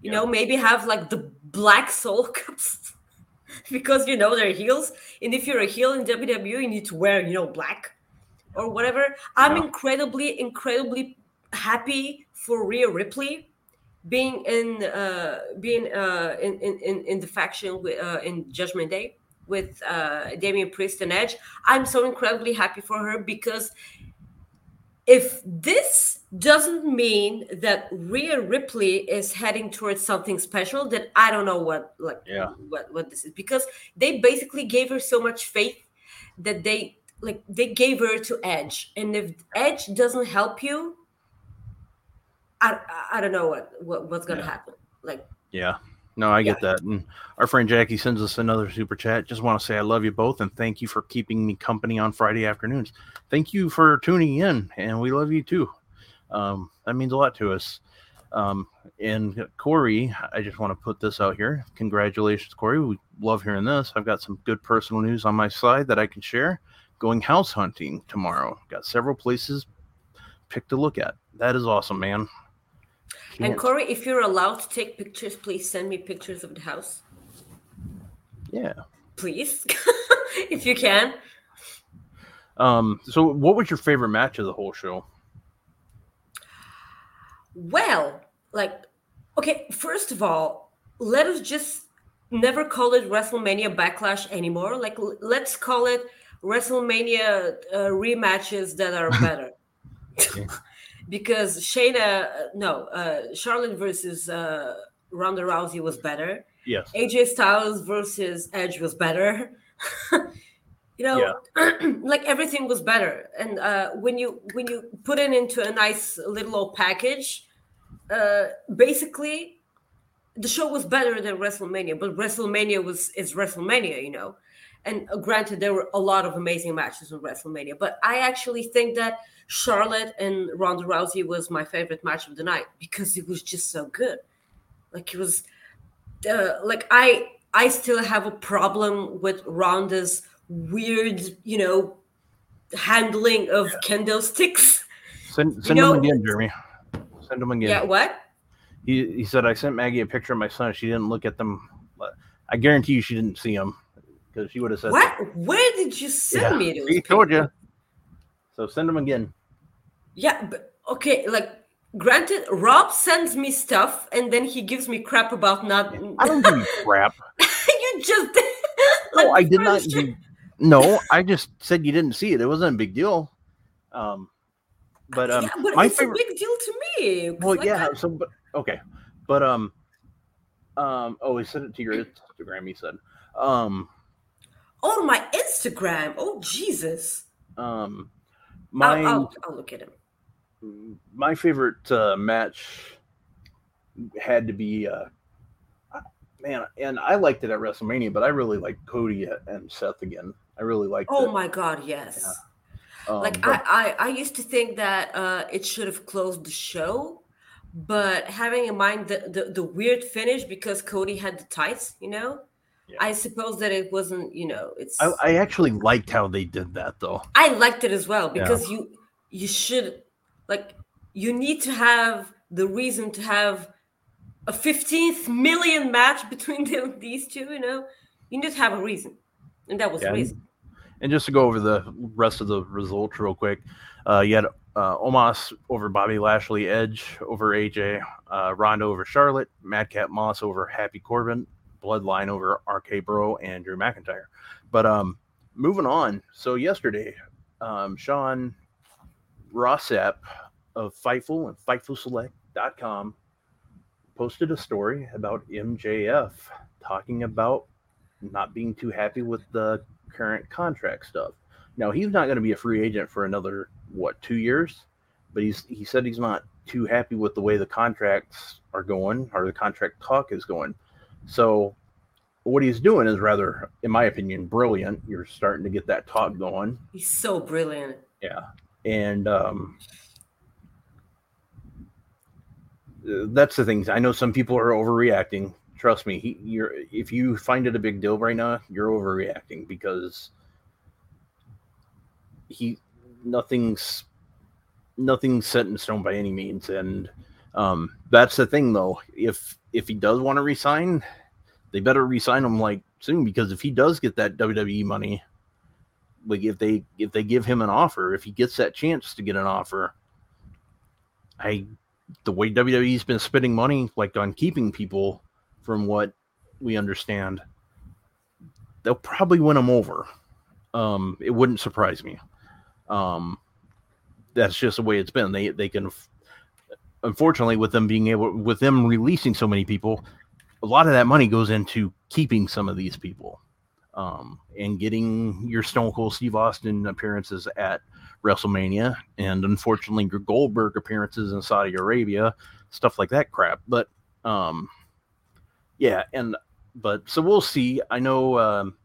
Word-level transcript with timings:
You 0.00 0.12
know, 0.12 0.24
maybe 0.26 0.54
have 0.54 0.86
like 0.86 1.10
the 1.10 1.28
Black 1.42 1.90
Soul 1.90 2.22
Cups 2.32 2.92
because 3.70 4.06
you 4.08 4.16
know 4.16 4.34
they're 4.36 4.52
heels, 4.52 4.92
and 5.22 5.34
if 5.34 5.46
you're 5.46 5.60
a 5.60 5.66
heel 5.66 5.92
in 5.92 6.04
WWE, 6.04 6.60
you 6.60 6.68
need 6.68 6.86
to 6.86 6.94
wear 6.96 7.20
you 7.26 7.34
know 7.34 7.46
black 7.46 7.92
or 8.54 8.70
whatever. 8.70 9.16
I'm 9.36 9.56
Yeah. 9.56 9.58
incredibly, 9.58 10.40
incredibly 10.40 11.18
happy 11.52 12.28
for 12.32 12.66
Rhea 12.66 12.88
Ripley 12.90 13.50
being 14.08 14.44
in 14.46 14.84
uh 14.84 15.40
being 15.60 15.92
uh 15.92 16.36
in 16.40 16.60
in 16.60 17.04
in, 17.04 17.20
the 17.20 17.26
faction 17.26 17.82
with 17.82 18.02
uh 18.02 18.20
in 18.24 18.50
judgment 18.52 18.90
day 18.90 19.16
with 19.46 19.82
uh 19.88 20.36
Damian 20.36 20.70
Priest 20.70 21.00
and 21.00 21.12
Edge. 21.12 21.36
I'm 21.66 21.84
so 21.86 22.06
incredibly 22.06 22.52
happy 22.52 22.80
for 22.80 22.98
her 22.98 23.18
because 23.22 23.72
if 25.08 25.40
this 25.44 26.20
doesn't 26.38 26.84
mean 26.84 27.46
that 27.62 27.88
Rhea 27.90 28.38
Ripley 28.42 29.08
is 29.10 29.32
heading 29.32 29.70
towards 29.70 30.04
something 30.04 30.38
special, 30.38 30.86
then 30.86 31.06
I 31.16 31.30
don't 31.30 31.46
know 31.46 31.58
what 31.58 31.94
like 31.98 32.20
Yeah. 32.26 32.52
what 32.68 32.92
what 32.92 33.08
this 33.08 33.24
is 33.24 33.32
because 33.32 33.64
they 33.96 34.20
basically 34.20 34.64
gave 34.64 34.90
her 34.90 35.00
so 35.00 35.18
much 35.18 35.46
faith 35.46 35.78
that 36.36 36.62
they 36.62 36.98
like 37.22 37.42
they 37.48 37.72
gave 37.72 38.00
her 38.00 38.18
to 38.18 38.38
Edge, 38.44 38.92
and 38.96 39.16
if 39.16 39.32
Edge 39.56 39.86
doesn't 39.94 40.26
help 40.26 40.62
you, 40.62 40.96
I 42.60 42.78
I, 43.12 43.20
don't 43.22 43.32
know 43.32 43.48
what, 43.48 43.72
what 43.80 44.10
what's 44.10 44.26
gonna 44.26 44.40
Yeah. 44.40 44.46
happen. 44.50 44.74
Like 45.02 45.26
Yeah. 45.50 45.78
No, 46.18 46.32
I 46.32 46.42
get 46.42 46.60
that. 46.62 46.82
And 46.82 47.04
our 47.38 47.46
friend 47.46 47.68
Jackie 47.68 47.96
sends 47.96 48.20
us 48.20 48.38
another 48.38 48.68
super 48.68 48.96
chat. 48.96 49.24
Just 49.24 49.40
want 49.40 49.60
to 49.60 49.64
say 49.64 49.78
I 49.78 49.82
love 49.82 50.04
you 50.04 50.10
both 50.10 50.40
and 50.40 50.52
thank 50.56 50.82
you 50.82 50.88
for 50.88 51.02
keeping 51.02 51.46
me 51.46 51.54
company 51.54 52.00
on 52.00 52.10
Friday 52.10 52.44
afternoons. 52.44 52.92
Thank 53.30 53.54
you 53.54 53.70
for 53.70 53.98
tuning 53.98 54.38
in, 54.38 54.68
and 54.76 55.00
we 55.00 55.12
love 55.12 55.30
you 55.30 55.44
too. 55.44 55.70
Um, 56.32 56.70
that 56.84 56.94
means 56.94 57.12
a 57.12 57.16
lot 57.16 57.36
to 57.36 57.52
us. 57.52 57.78
Um, 58.32 58.66
and 59.00 59.46
Corey, 59.58 60.12
I 60.32 60.42
just 60.42 60.58
want 60.58 60.72
to 60.72 60.82
put 60.82 60.98
this 60.98 61.20
out 61.20 61.36
here. 61.36 61.64
Congratulations, 61.76 62.52
Corey. 62.52 62.80
We 62.80 62.98
love 63.20 63.44
hearing 63.44 63.64
this. 63.64 63.92
I've 63.94 64.04
got 64.04 64.20
some 64.20 64.40
good 64.42 64.60
personal 64.64 65.02
news 65.02 65.24
on 65.24 65.36
my 65.36 65.46
side 65.46 65.86
that 65.86 66.00
I 66.00 66.08
can 66.08 66.20
share. 66.20 66.60
Going 66.98 67.20
house 67.20 67.52
hunting 67.52 68.02
tomorrow. 68.08 68.58
Got 68.68 68.84
several 68.84 69.14
places 69.14 69.66
picked 70.48 70.70
to 70.70 70.76
look 70.76 70.98
at. 70.98 71.14
That 71.38 71.54
is 71.54 71.64
awesome, 71.64 72.00
man. 72.00 72.28
And 73.40 73.56
Corey, 73.56 73.84
if 73.84 74.04
you're 74.06 74.20
allowed 74.22 74.56
to 74.60 74.68
take 74.68 74.98
pictures, 74.98 75.36
please 75.36 75.68
send 75.68 75.88
me 75.88 75.98
pictures 75.98 76.44
of 76.44 76.54
the 76.54 76.60
house, 76.60 77.02
yeah. 78.50 78.72
please, 79.16 79.64
if 80.50 80.66
you 80.66 80.74
can. 80.74 81.14
Um, 82.56 83.00
so 83.04 83.22
what 83.22 83.54
was 83.54 83.70
your 83.70 83.76
favorite 83.76 84.08
match 84.08 84.38
of 84.38 84.46
the 84.46 84.52
whole 84.52 84.72
show? 84.72 85.04
Well, 87.54 88.20
like, 88.52 88.84
okay, 89.36 89.66
first 89.72 90.12
of 90.12 90.22
all, 90.22 90.72
let 90.98 91.26
us 91.26 91.40
just 91.40 91.82
never 92.30 92.64
call 92.64 92.94
it 92.94 93.08
WrestleMania 93.08 93.74
Backlash 93.74 94.30
anymore. 94.30 94.76
Like, 94.76 94.98
l- 94.98 95.16
let's 95.20 95.56
call 95.56 95.86
it 95.86 96.02
WrestleMania 96.42 97.56
uh, 97.72 97.76
rematches 97.90 98.76
that 98.76 98.94
are 98.94 99.10
better. 99.20 99.52
Because 101.08 101.60
Shayna, 101.60 102.24
uh, 102.24 102.28
no, 102.54 102.84
uh, 102.86 103.34
Charlotte 103.34 103.78
versus 103.78 104.28
uh, 104.28 104.74
Ronda 105.10 105.42
Rousey 105.42 105.80
was 105.80 105.96
better. 105.96 106.44
Yes. 106.66 106.90
AJ 106.94 107.28
Styles 107.28 107.82
versus 107.82 108.48
Edge 108.52 108.80
was 108.80 108.94
better. 108.94 109.52
you 110.98 111.04
know, 111.04 111.34
like 112.02 112.24
everything 112.24 112.68
was 112.68 112.82
better. 112.82 113.30
And 113.38 113.58
uh, 113.58 113.90
when 113.92 114.18
you 114.18 114.40
when 114.52 114.66
you 114.66 114.82
put 115.04 115.18
it 115.18 115.32
into 115.32 115.66
a 115.66 115.72
nice 115.72 116.18
little 116.26 116.54
old 116.54 116.74
package, 116.74 117.46
uh, 118.10 118.48
basically 118.74 119.60
the 120.36 120.48
show 120.48 120.68
was 120.68 120.84
better 120.84 121.20
than 121.20 121.38
WrestleMania. 121.38 121.98
But 121.98 122.16
WrestleMania 122.16 122.84
was 122.84 123.10
is 123.10 123.34
WrestleMania, 123.34 124.02
you 124.02 124.10
know. 124.10 124.36
And 124.88 125.06
uh, 125.12 125.16
granted, 125.16 125.60
there 125.60 125.74
were 125.74 125.90
a 125.92 126.00
lot 126.00 126.24
of 126.24 126.34
amazing 126.34 126.74
matches 126.74 127.12
in 127.12 127.20
WrestleMania, 127.20 127.78
but 127.78 127.98
I 128.02 128.20
actually 128.20 128.62
think 128.62 128.96
that 128.96 129.18
Charlotte 129.46 130.14
and 130.18 130.48
Ronda 130.54 130.84
Rousey 130.84 131.26
was 131.26 131.50
my 131.50 131.62
favorite 131.62 132.02
match 132.02 132.26
of 132.26 132.36
the 132.36 132.42
night 132.42 132.64
because 132.78 133.18
it 133.18 133.28
was 133.28 133.42
just 133.42 133.70
so 133.70 133.84
good. 133.86 134.18
Like 134.92 135.12
it 135.12 135.18
was 135.18 135.42
uh, 136.28 136.54
like 136.64 136.86
I 136.90 137.32
I 137.52 137.68
still 137.68 138.02
have 138.02 138.26
a 138.26 138.30
problem 138.30 139.20
with 139.20 139.42
Ronda's 139.44 140.22
weird, 140.48 141.20
you 141.44 141.58
know, 141.58 141.98
handling 142.74 143.50
of 143.50 143.70
kendo 143.84 144.22
sticks. 144.22 144.86
Send 145.30 145.62
send 145.66 145.78
know- 145.78 145.92
them 145.92 146.04
again, 146.04 146.22
Jeremy. 146.24 146.50
Send 147.28 147.42
them 147.42 147.50
again. 147.50 147.68
Yeah, 147.68 147.82
what? 147.82 148.22
He, 148.86 149.12
he 149.12 149.24
said 149.24 149.44
I 149.44 149.52
sent 149.52 149.74
Maggie 149.74 150.00
a 150.00 150.06
picture 150.06 150.32
of 150.32 150.38
my 150.38 150.48
son. 150.48 150.72
She 150.72 150.86
didn't 150.86 151.10
look 151.10 151.26
at 151.26 151.36
them. 151.36 151.68
I 152.48 152.56
guarantee 152.56 152.94
you 152.94 153.02
she 153.02 153.14
didn't 153.14 153.36
see 153.36 153.54
them 153.54 153.76
because 154.38 154.52
she 154.52 154.60
would 154.60 154.70
have 154.70 154.80
said 154.80 154.92
What? 154.92 155.36
Where 155.36 155.72
did 155.76 156.00
you 156.00 156.08
send 156.08 156.42
Yeah, 156.60 156.72
me 156.72 156.78
those? 156.78 156.88
He 156.88 157.00
told 157.02 157.30
you. 157.30 157.50
So 158.56 158.66
send 158.66 158.88
them 158.88 158.96
again. 158.96 159.32
Yeah, 160.14 160.46
but 160.46 160.74
okay, 160.90 161.26
like 161.28 161.50
granted, 161.96 162.44
Rob 162.50 162.92
sends 162.92 163.36
me 163.36 163.50
stuff 163.50 164.08
and 164.12 164.32
then 164.32 164.44
he 164.44 164.62
gives 164.62 164.88
me 164.88 165.00
crap 165.00 165.32
about 165.32 165.66
not. 165.66 165.94
I 166.18 166.26
don't 166.26 166.44
give 166.44 166.66
crap. 166.84 167.14
you 167.38 168.02
just 168.02 168.38
No, 169.14 169.32
I 169.32 169.42
did 169.42 169.60
not. 169.60 169.82
first- 169.82 169.90
do- 169.90 170.14
No, 170.58 170.98
I 171.10 171.22
just 171.22 171.50
said 171.62 171.86
you 171.86 171.92
didn't 171.92 172.14
see 172.14 172.32
it. 172.32 172.40
It 172.40 172.46
wasn't 172.46 172.74
a 172.74 172.78
big 172.78 172.94
deal. 172.94 173.30
Um, 173.92 174.28
but 175.10 175.30
um, 175.30 175.44
yeah, 175.44 175.50
but 175.62 175.74
my 175.76 175.86
it's 175.86 175.96
favorite. 175.98 176.20
a 176.20 176.24
big 176.26 176.36
deal 176.36 176.50
to 176.66 176.72
me. 177.00 177.30
Well, 177.30 177.56
like, 177.56 177.64
yeah. 177.64 177.88
I- 177.90 177.94
So, 177.96 178.08
but 178.08 178.28
okay, 178.54 178.80
but 179.26 179.42
um, 179.42 179.72
um. 180.76 181.16
Oh, 181.22 181.38
he 181.38 181.44
sent 181.44 181.64
it 181.64 181.74
to 181.76 181.82
your 181.82 181.94
Instagram. 181.94 182.66
He 182.66 182.74
said, 182.74 182.94
um, 183.38 183.88
oh, 184.82 185.04
my 185.04 185.24
Instagram. 185.32 186.14
Oh, 186.16 186.40
Jesus. 186.40 187.24
um, 187.56 188.10
my 188.70 189.00
I'll, 189.00 189.06
I'll, 189.06 189.32
I'll 189.44 189.56
look 189.56 189.72
at 189.72 189.80
him. 189.80 190.98
my 191.14 191.34
favorite 191.34 191.90
uh, 191.90 192.16
match 192.16 192.66
had 194.20 194.46
to 194.46 194.52
be 194.52 194.86
uh, 194.86 195.06
man, 196.40 196.64
and 196.76 196.98
I 197.00 197.14
liked 197.16 197.42
it 197.44 197.50
at 197.50 197.58
WrestleMania, 197.58 198.12
but 198.12 198.22
I 198.22 198.28
really 198.28 198.58
liked 198.58 198.84
Cody 198.86 199.26
and 199.46 199.70
Seth 199.70 200.02
again. 200.02 200.32
I 200.58 200.62
really 200.62 200.86
liked 200.86 201.08
Oh 201.12 201.28
it. 201.30 201.32
my 201.32 201.48
God, 201.48 201.84
yes. 201.84 202.24
Um, 203.08 203.22
like 203.22 203.40
but- 203.40 203.62
I, 203.66 203.94
I, 203.98 204.06
I 204.06 204.08
used 204.08 204.36
to 204.36 204.42
think 204.42 204.76
that 204.76 205.14
uh, 205.14 205.44
it 205.52 205.64
should 205.64 205.86
have 205.86 206.04
closed 206.06 206.44
the 206.44 206.50
show, 206.50 207.22
but 207.74 208.24
having 208.26 208.66
in 208.66 208.76
mind 208.76 209.08
the, 209.08 209.24
the, 209.30 209.52
the 209.52 209.62
weird 209.62 210.04
finish 210.04 210.44
because 210.44 210.82
Cody 210.82 211.16
had 211.16 211.38
the 211.38 211.44
tights, 211.44 211.94
you 212.00 212.10
know, 212.10 212.40
Yeah. 212.88 212.96
I 213.00 213.12
suppose 213.12 213.58
that 213.60 213.70
it 213.70 213.92
wasn't, 213.92 214.34
you 214.34 214.46
know, 214.46 214.72
it's. 214.78 214.96
I, 215.00 215.12
I 215.22 215.34
actually 215.34 215.72
liked 215.72 216.08
how 216.10 216.26
they 216.28 216.44
did 216.44 216.74
that 216.74 216.98
though. 217.00 217.22
I 217.34 217.48
liked 217.52 217.84
it 217.84 217.92
as 217.92 218.08
well 218.08 218.32
Yeah. 218.34 218.42
because 218.44 218.68
you 218.70 218.90
you 219.30 219.46
should 219.46 220.02
like 220.48 220.72
you 221.12 221.32
need 221.32 221.60
to 221.62 221.72
have 221.72 222.32
the 222.50 222.66
reason 222.66 223.10
to 223.12 223.22
have 223.22 223.68
a 224.46 224.52
15th 224.52 225.28
million 225.28 225.92
match 225.92 226.28
between 226.30 226.64
them, 226.70 226.98
these 226.98 227.28
two 227.28 227.40
you 227.52 227.60
know 227.60 227.84
you 228.30 228.40
need 228.40 228.50
to 228.52 228.56
have 228.56 228.72
a 228.72 228.82
reason 228.82 229.16
and 229.68 229.78
that 229.80 229.92
was 229.92 230.00
Yeah, 230.00 230.08
the 230.08 230.14
and- 230.14 230.18
reason 230.22 230.42
And 231.02 231.12
just 231.12 231.26
to 231.26 231.32
go 231.32 231.42
over 231.42 231.60
the 231.60 231.84
rest 232.16 232.40
of 232.40 232.46
the 232.48 232.62
results 232.64 233.20
real 233.20 233.34
quick, 233.34 233.60
uh, 234.08 234.20
you 234.20 234.34
had 234.36 234.46
uh, 234.74 234.96
Omos 234.96 235.52
over 235.68 235.88
Bobby 235.90 236.18
Lashley, 236.18 236.68
Edge 236.68 237.18
over 237.20 237.52
AJ, 237.54 238.00
uh, 238.30 238.54
Ronda 238.56 238.84
over 238.86 239.04
Charlotte, 239.04 239.48
Madcap 239.62 240.08
Moss 240.08 240.42
over 240.42 240.66
Happy 240.66 240.98
Corbin, 241.00 241.46
Bloodline 241.88 242.28
over 242.28 242.60
RK 242.68 243.04
Bro 243.04 243.36
and 243.36 243.64
Drew 243.64 243.76
McIntyre. 243.76 244.24
But 244.70 244.84
um, 244.84 245.18
moving 245.54 245.86
on. 245.86 246.22
So 246.34 246.56
yesterday, 246.56 247.14
um, 247.60 247.96
Sean 247.96 248.54
Ross 249.52 249.88
Sapp 249.88 250.16
of 250.76 250.94
Fightful 250.94 251.48
and 251.48 251.56
FightfulSelect.com 251.66 253.14
posted 254.16 254.50
a 254.50 254.56
story 254.56 255.08
about 255.14 255.48
MJF 255.48 256.32
talking 256.82 257.22
about 257.22 257.66
not 258.20 258.52
being 258.52 258.74
too 258.74 258.90
happy 258.90 259.22
with 259.22 259.42
the 259.52 259.82
current 260.12 260.48
contract 260.50 261.06
stuff. 261.06 261.32
Now 261.76 261.90
he's 261.90 262.08
not 262.08 262.26
going 262.26 262.36
to 262.36 262.42
be 262.42 262.52
a 262.52 262.56
free 262.56 262.82
agent 262.82 263.08
for 263.08 263.24
another 263.24 263.70
what 263.92 264.20
two 264.20 264.36
years, 264.36 264.84
but 265.32 265.42
he's 265.42 265.64
he 265.66 265.84
said 265.84 266.04
he's 266.04 266.18
not 266.18 266.42
too 266.66 266.84
happy 266.84 267.14
with 267.14 267.34
the 267.34 267.40
way 267.40 267.56
the 267.56 267.66
contracts 267.66 268.60
are 268.74 268.82
going 268.82 269.30
or 269.32 269.46
the 269.46 269.52
contract 269.52 270.02
talk 270.02 270.32
is 270.32 270.44
going. 270.44 270.74
So 271.28 271.76
what 272.44 272.62
he's 272.62 272.80
doing 272.80 273.06
is 273.06 273.18
rather, 273.18 273.70
in 273.82 273.90
my 273.90 274.04
opinion, 274.04 274.46
brilliant. 274.46 275.00
You're 275.06 275.26
starting 275.26 275.62
to 275.64 275.70
get 275.70 275.86
that 275.86 276.06
talk 276.06 276.36
going. 276.38 276.78
He's 276.92 277.10
so 277.10 277.38
brilliant. 277.38 277.96
Yeah, 278.22 278.40
and 278.84 279.28
um, 279.28 279.78
that's 283.04 283.56
the 283.56 283.64
thing. 283.64 283.88
I 283.90 283.98
know 283.98 284.12
some 284.12 284.32
people 284.32 284.58
are 284.58 284.70
overreacting. 284.70 285.54
Trust 285.78 286.06
me, 286.06 286.18
he, 286.18 286.38
you're 286.42 286.72
if 286.90 287.12
you 287.12 287.36
find 287.36 287.66
it 287.66 287.76
a 287.76 287.78
big 287.78 288.00
deal 288.00 288.18
right 288.18 288.34
now, 288.34 288.60
you're 288.70 288.88
overreacting 288.88 289.68
because 289.68 290.30
he 292.48 292.78
nothing's 293.22 294.04
nothing's 294.96 295.46
set 295.46 295.66
in 295.66 295.76
stone 295.76 296.02
by 296.02 296.14
any 296.14 296.32
means, 296.32 296.70
and 296.70 297.10
um, 297.54 297.94
that's 298.10 298.36
the 298.36 298.46
thing 298.46 298.72
though. 298.72 299.00
If 299.14 299.56
if 299.72 299.86
he 299.86 299.94
does 299.94 300.20
want 300.20 300.38
to 300.38 300.42
resign, 300.42 301.04
they 301.70 301.80
better 301.80 302.06
resign 302.06 302.44
him 302.44 302.58
like 302.58 302.82
soon 303.00 303.24
because 303.24 303.52
if 303.52 303.60
he 303.60 303.70
does 303.70 304.00
get 304.00 304.16
that 304.16 304.36
WWE 304.36 304.84
money, 304.84 305.22
like 306.26 306.42
if 306.42 306.58
they 306.58 306.84
if 306.98 307.12
they 307.12 307.22
give 307.22 307.44
him 307.44 307.62
an 307.62 307.70
offer, 307.70 308.14
if 308.14 308.24
he 308.24 308.30
gets 308.30 308.56
that 308.56 308.74
chance 308.74 309.14
to 309.14 309.22
get 309.22 309.36
an 309.36 309.46
offer, 309.46 309.94
I 311.38 311.66
the 312.24 312.32
way 312.32 312.50
WWE's 312.50 313.04
been 313.04 313.18
spending 313.18 313.54
money 313.54 313.90
like 313.96 314.16
on 314.16 314.32
keeping 314.32 314.72
people 314.72 315.22
from 315.62 315.86
what 315.86 316.12
we 316.60 316.76
understand, 316.76 317.40
they'll 318.82 318.94
probably 318.94 319.40
win 319.40 319.56
him 319.56 319.70
over. 319.70 320.06
Um, 320.74 321.16
it 321.20 321.30
wouldn't 321.30 321.60
surprise 321.60 322.02
me. 322.02 322.18
Um, 322.88 323.38
that's 324.34 324.56
just 324.56 324.76
the 324.76 324.82
way 324.82 324.98
it's 324.98 325.10
been. 325.10 325.32
They 325.32 325.48
they 325.48 325.68
can, 325.68 325.90
unfortunately, 327.02 327.56
with 327.56 327.72
them 327.72 327.86
being 327.86 328.08
able, 328.08 328.36
with 328.36 328.60
them 328.60 328.86
releasing 328.86 329.34
so 329.34 329.46
many 329.46 329.64
people, 329.64 330.04
a 330.62 330.66
lot 330.66 330.86
of 330.86 330.92
that 330.92 331.06
money 331.06 331.26
goes 331.28 331.50
into 331.50 331.92
keeping 332.08 332.48
some 332.48 332.68
of 332.68 332.76
these 332.76 332.96
people, 332.96 333.40
um, 333.94 334.38
and 334.58 334.78
getting 334.78 335.48
your 335.48 335.62
Stone 335.62 335.92
Cold 335.92 336.14
Steve 336.14 336.34
Austin 336.34 336.86
appearances 336.86 337.48
at 337.56 337.80
WrestleMania, 338.24 338.96
and 339.18 339.44
unfortunately 339.44 340.08
your 340.10 340.20
Goldberg 340.20 340.76
appearances 340.76 341.32
in 341.32 341.42
Saudi 341.42 341.74
Arabia, 341.74 342.34
stuff 342.70 342.98
like 342.98 343.10
that 343.10 343.30
crap. 343.30 343.60
But 343.68 343.88
um, 344.24 344.68
yeah, 345.78 346.04
and 346.12 346.36
but 346.74 347.08
so 347.08 347.22
we'll 347.22 347.40
see. 347.40 347.80
I 347.90 347.98
know 347.98 348.38
um, 348.38 348.76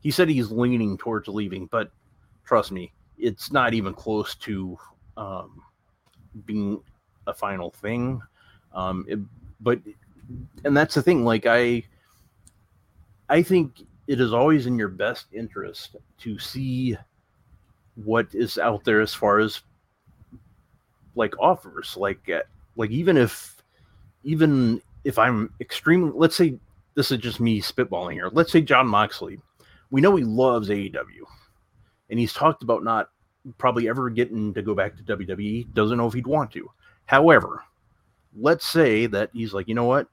he 0.00 0.10
said 0.10 0.28
he's 0.28 0.50
leaning 0.50 0.98
towards 0.98 1.28
leaving, 1.28 1.66
but 1.66 1.90
trust 2.44 2.72
me, 2.72 2.92
it's 3.18 3.52
not 3.52 3.74
even 3.74 3.94
close 3.94 4.34
to 4.36 4.76
um, 5.16 5.62
being 6.44 6.82
a 7.26 7.34
final 7.34 7.70
thing. 7.70 8.20
Um, 8.74 9.04
it, 9.08 9.18
but 9.60 9.80
and 10.64 10.76
that's 10.76 10.94
the 10.94 11.02
thing. 11.02 11.24
Like 11.24 11.46
I, 11.46 11.84
I 13.28 13.42
think 13.42 13.82
it 14.06 14.20
is 14.20 14.32
always 14.32 14.66
in 14.66 14.78
your 14.78 14.88
best 14.88 15.26
interest 15.32 15.96
to 16.18 16.38
see 16.38 16.96
what 17.94 18.28
is 18.32 18.58
out 18.58 18.84
there 18.84 19.00
as 19.00 19.12
far 19.12 19.38
as 19.38 19.62
like 21.14 21.38
offers 21.38 21.94
like 21.98 22.30
uh, 22.30 22.40
like 22.76 22.90
even 22.90 23.18
if 23.18 23.62
even 24.24 24.80
if 25.04 25.18
i'm 25.18 25.52
extremely 25.60 26.10
let's 26.14 26.34
say 26.34 26.58
this 26.94 27.10
is 27.10 27.18
just 27.18 27.40
me 27.40 27.60
spitballing 27.60 28.14
here. 28.14 28.28
Let's 28.32 28.52
say 28.52 28.60
Jon 28.60 28.86
Moxley. 28.86 29.40
We 29.90 30.00
know 30.00 30.16
he 30.16 30.24
loves 30.24 30.68
aew 30.68 30.96
and 32.10 32.18
he's 32.18 32.32
talked 32.32 32.62
about 32.62 32.84
not 32.84 33.10
probably 33.58 33.88
ever 33.88 34.08
getting 34.10 34.54
to 34.54 34.62
go 34.62 34.74
back 34.74 34.96
to 34.96 35.02
wwe 35.02 35.72
doesn't 35.74 35.98
know 35.98 36.06
if 36.06 36.14
he'd 36.14 36.26
want 36.26 36.50
to. 36.52 36.70
However 37.06 37.64
let's 38.36 38.66
say 38.66 39.06
that 39.06 39.30
he's 39.32 39.52
like 39.52 39.68
you 39.68 39.74
know 39.74 39.84
what? 39.84 40.08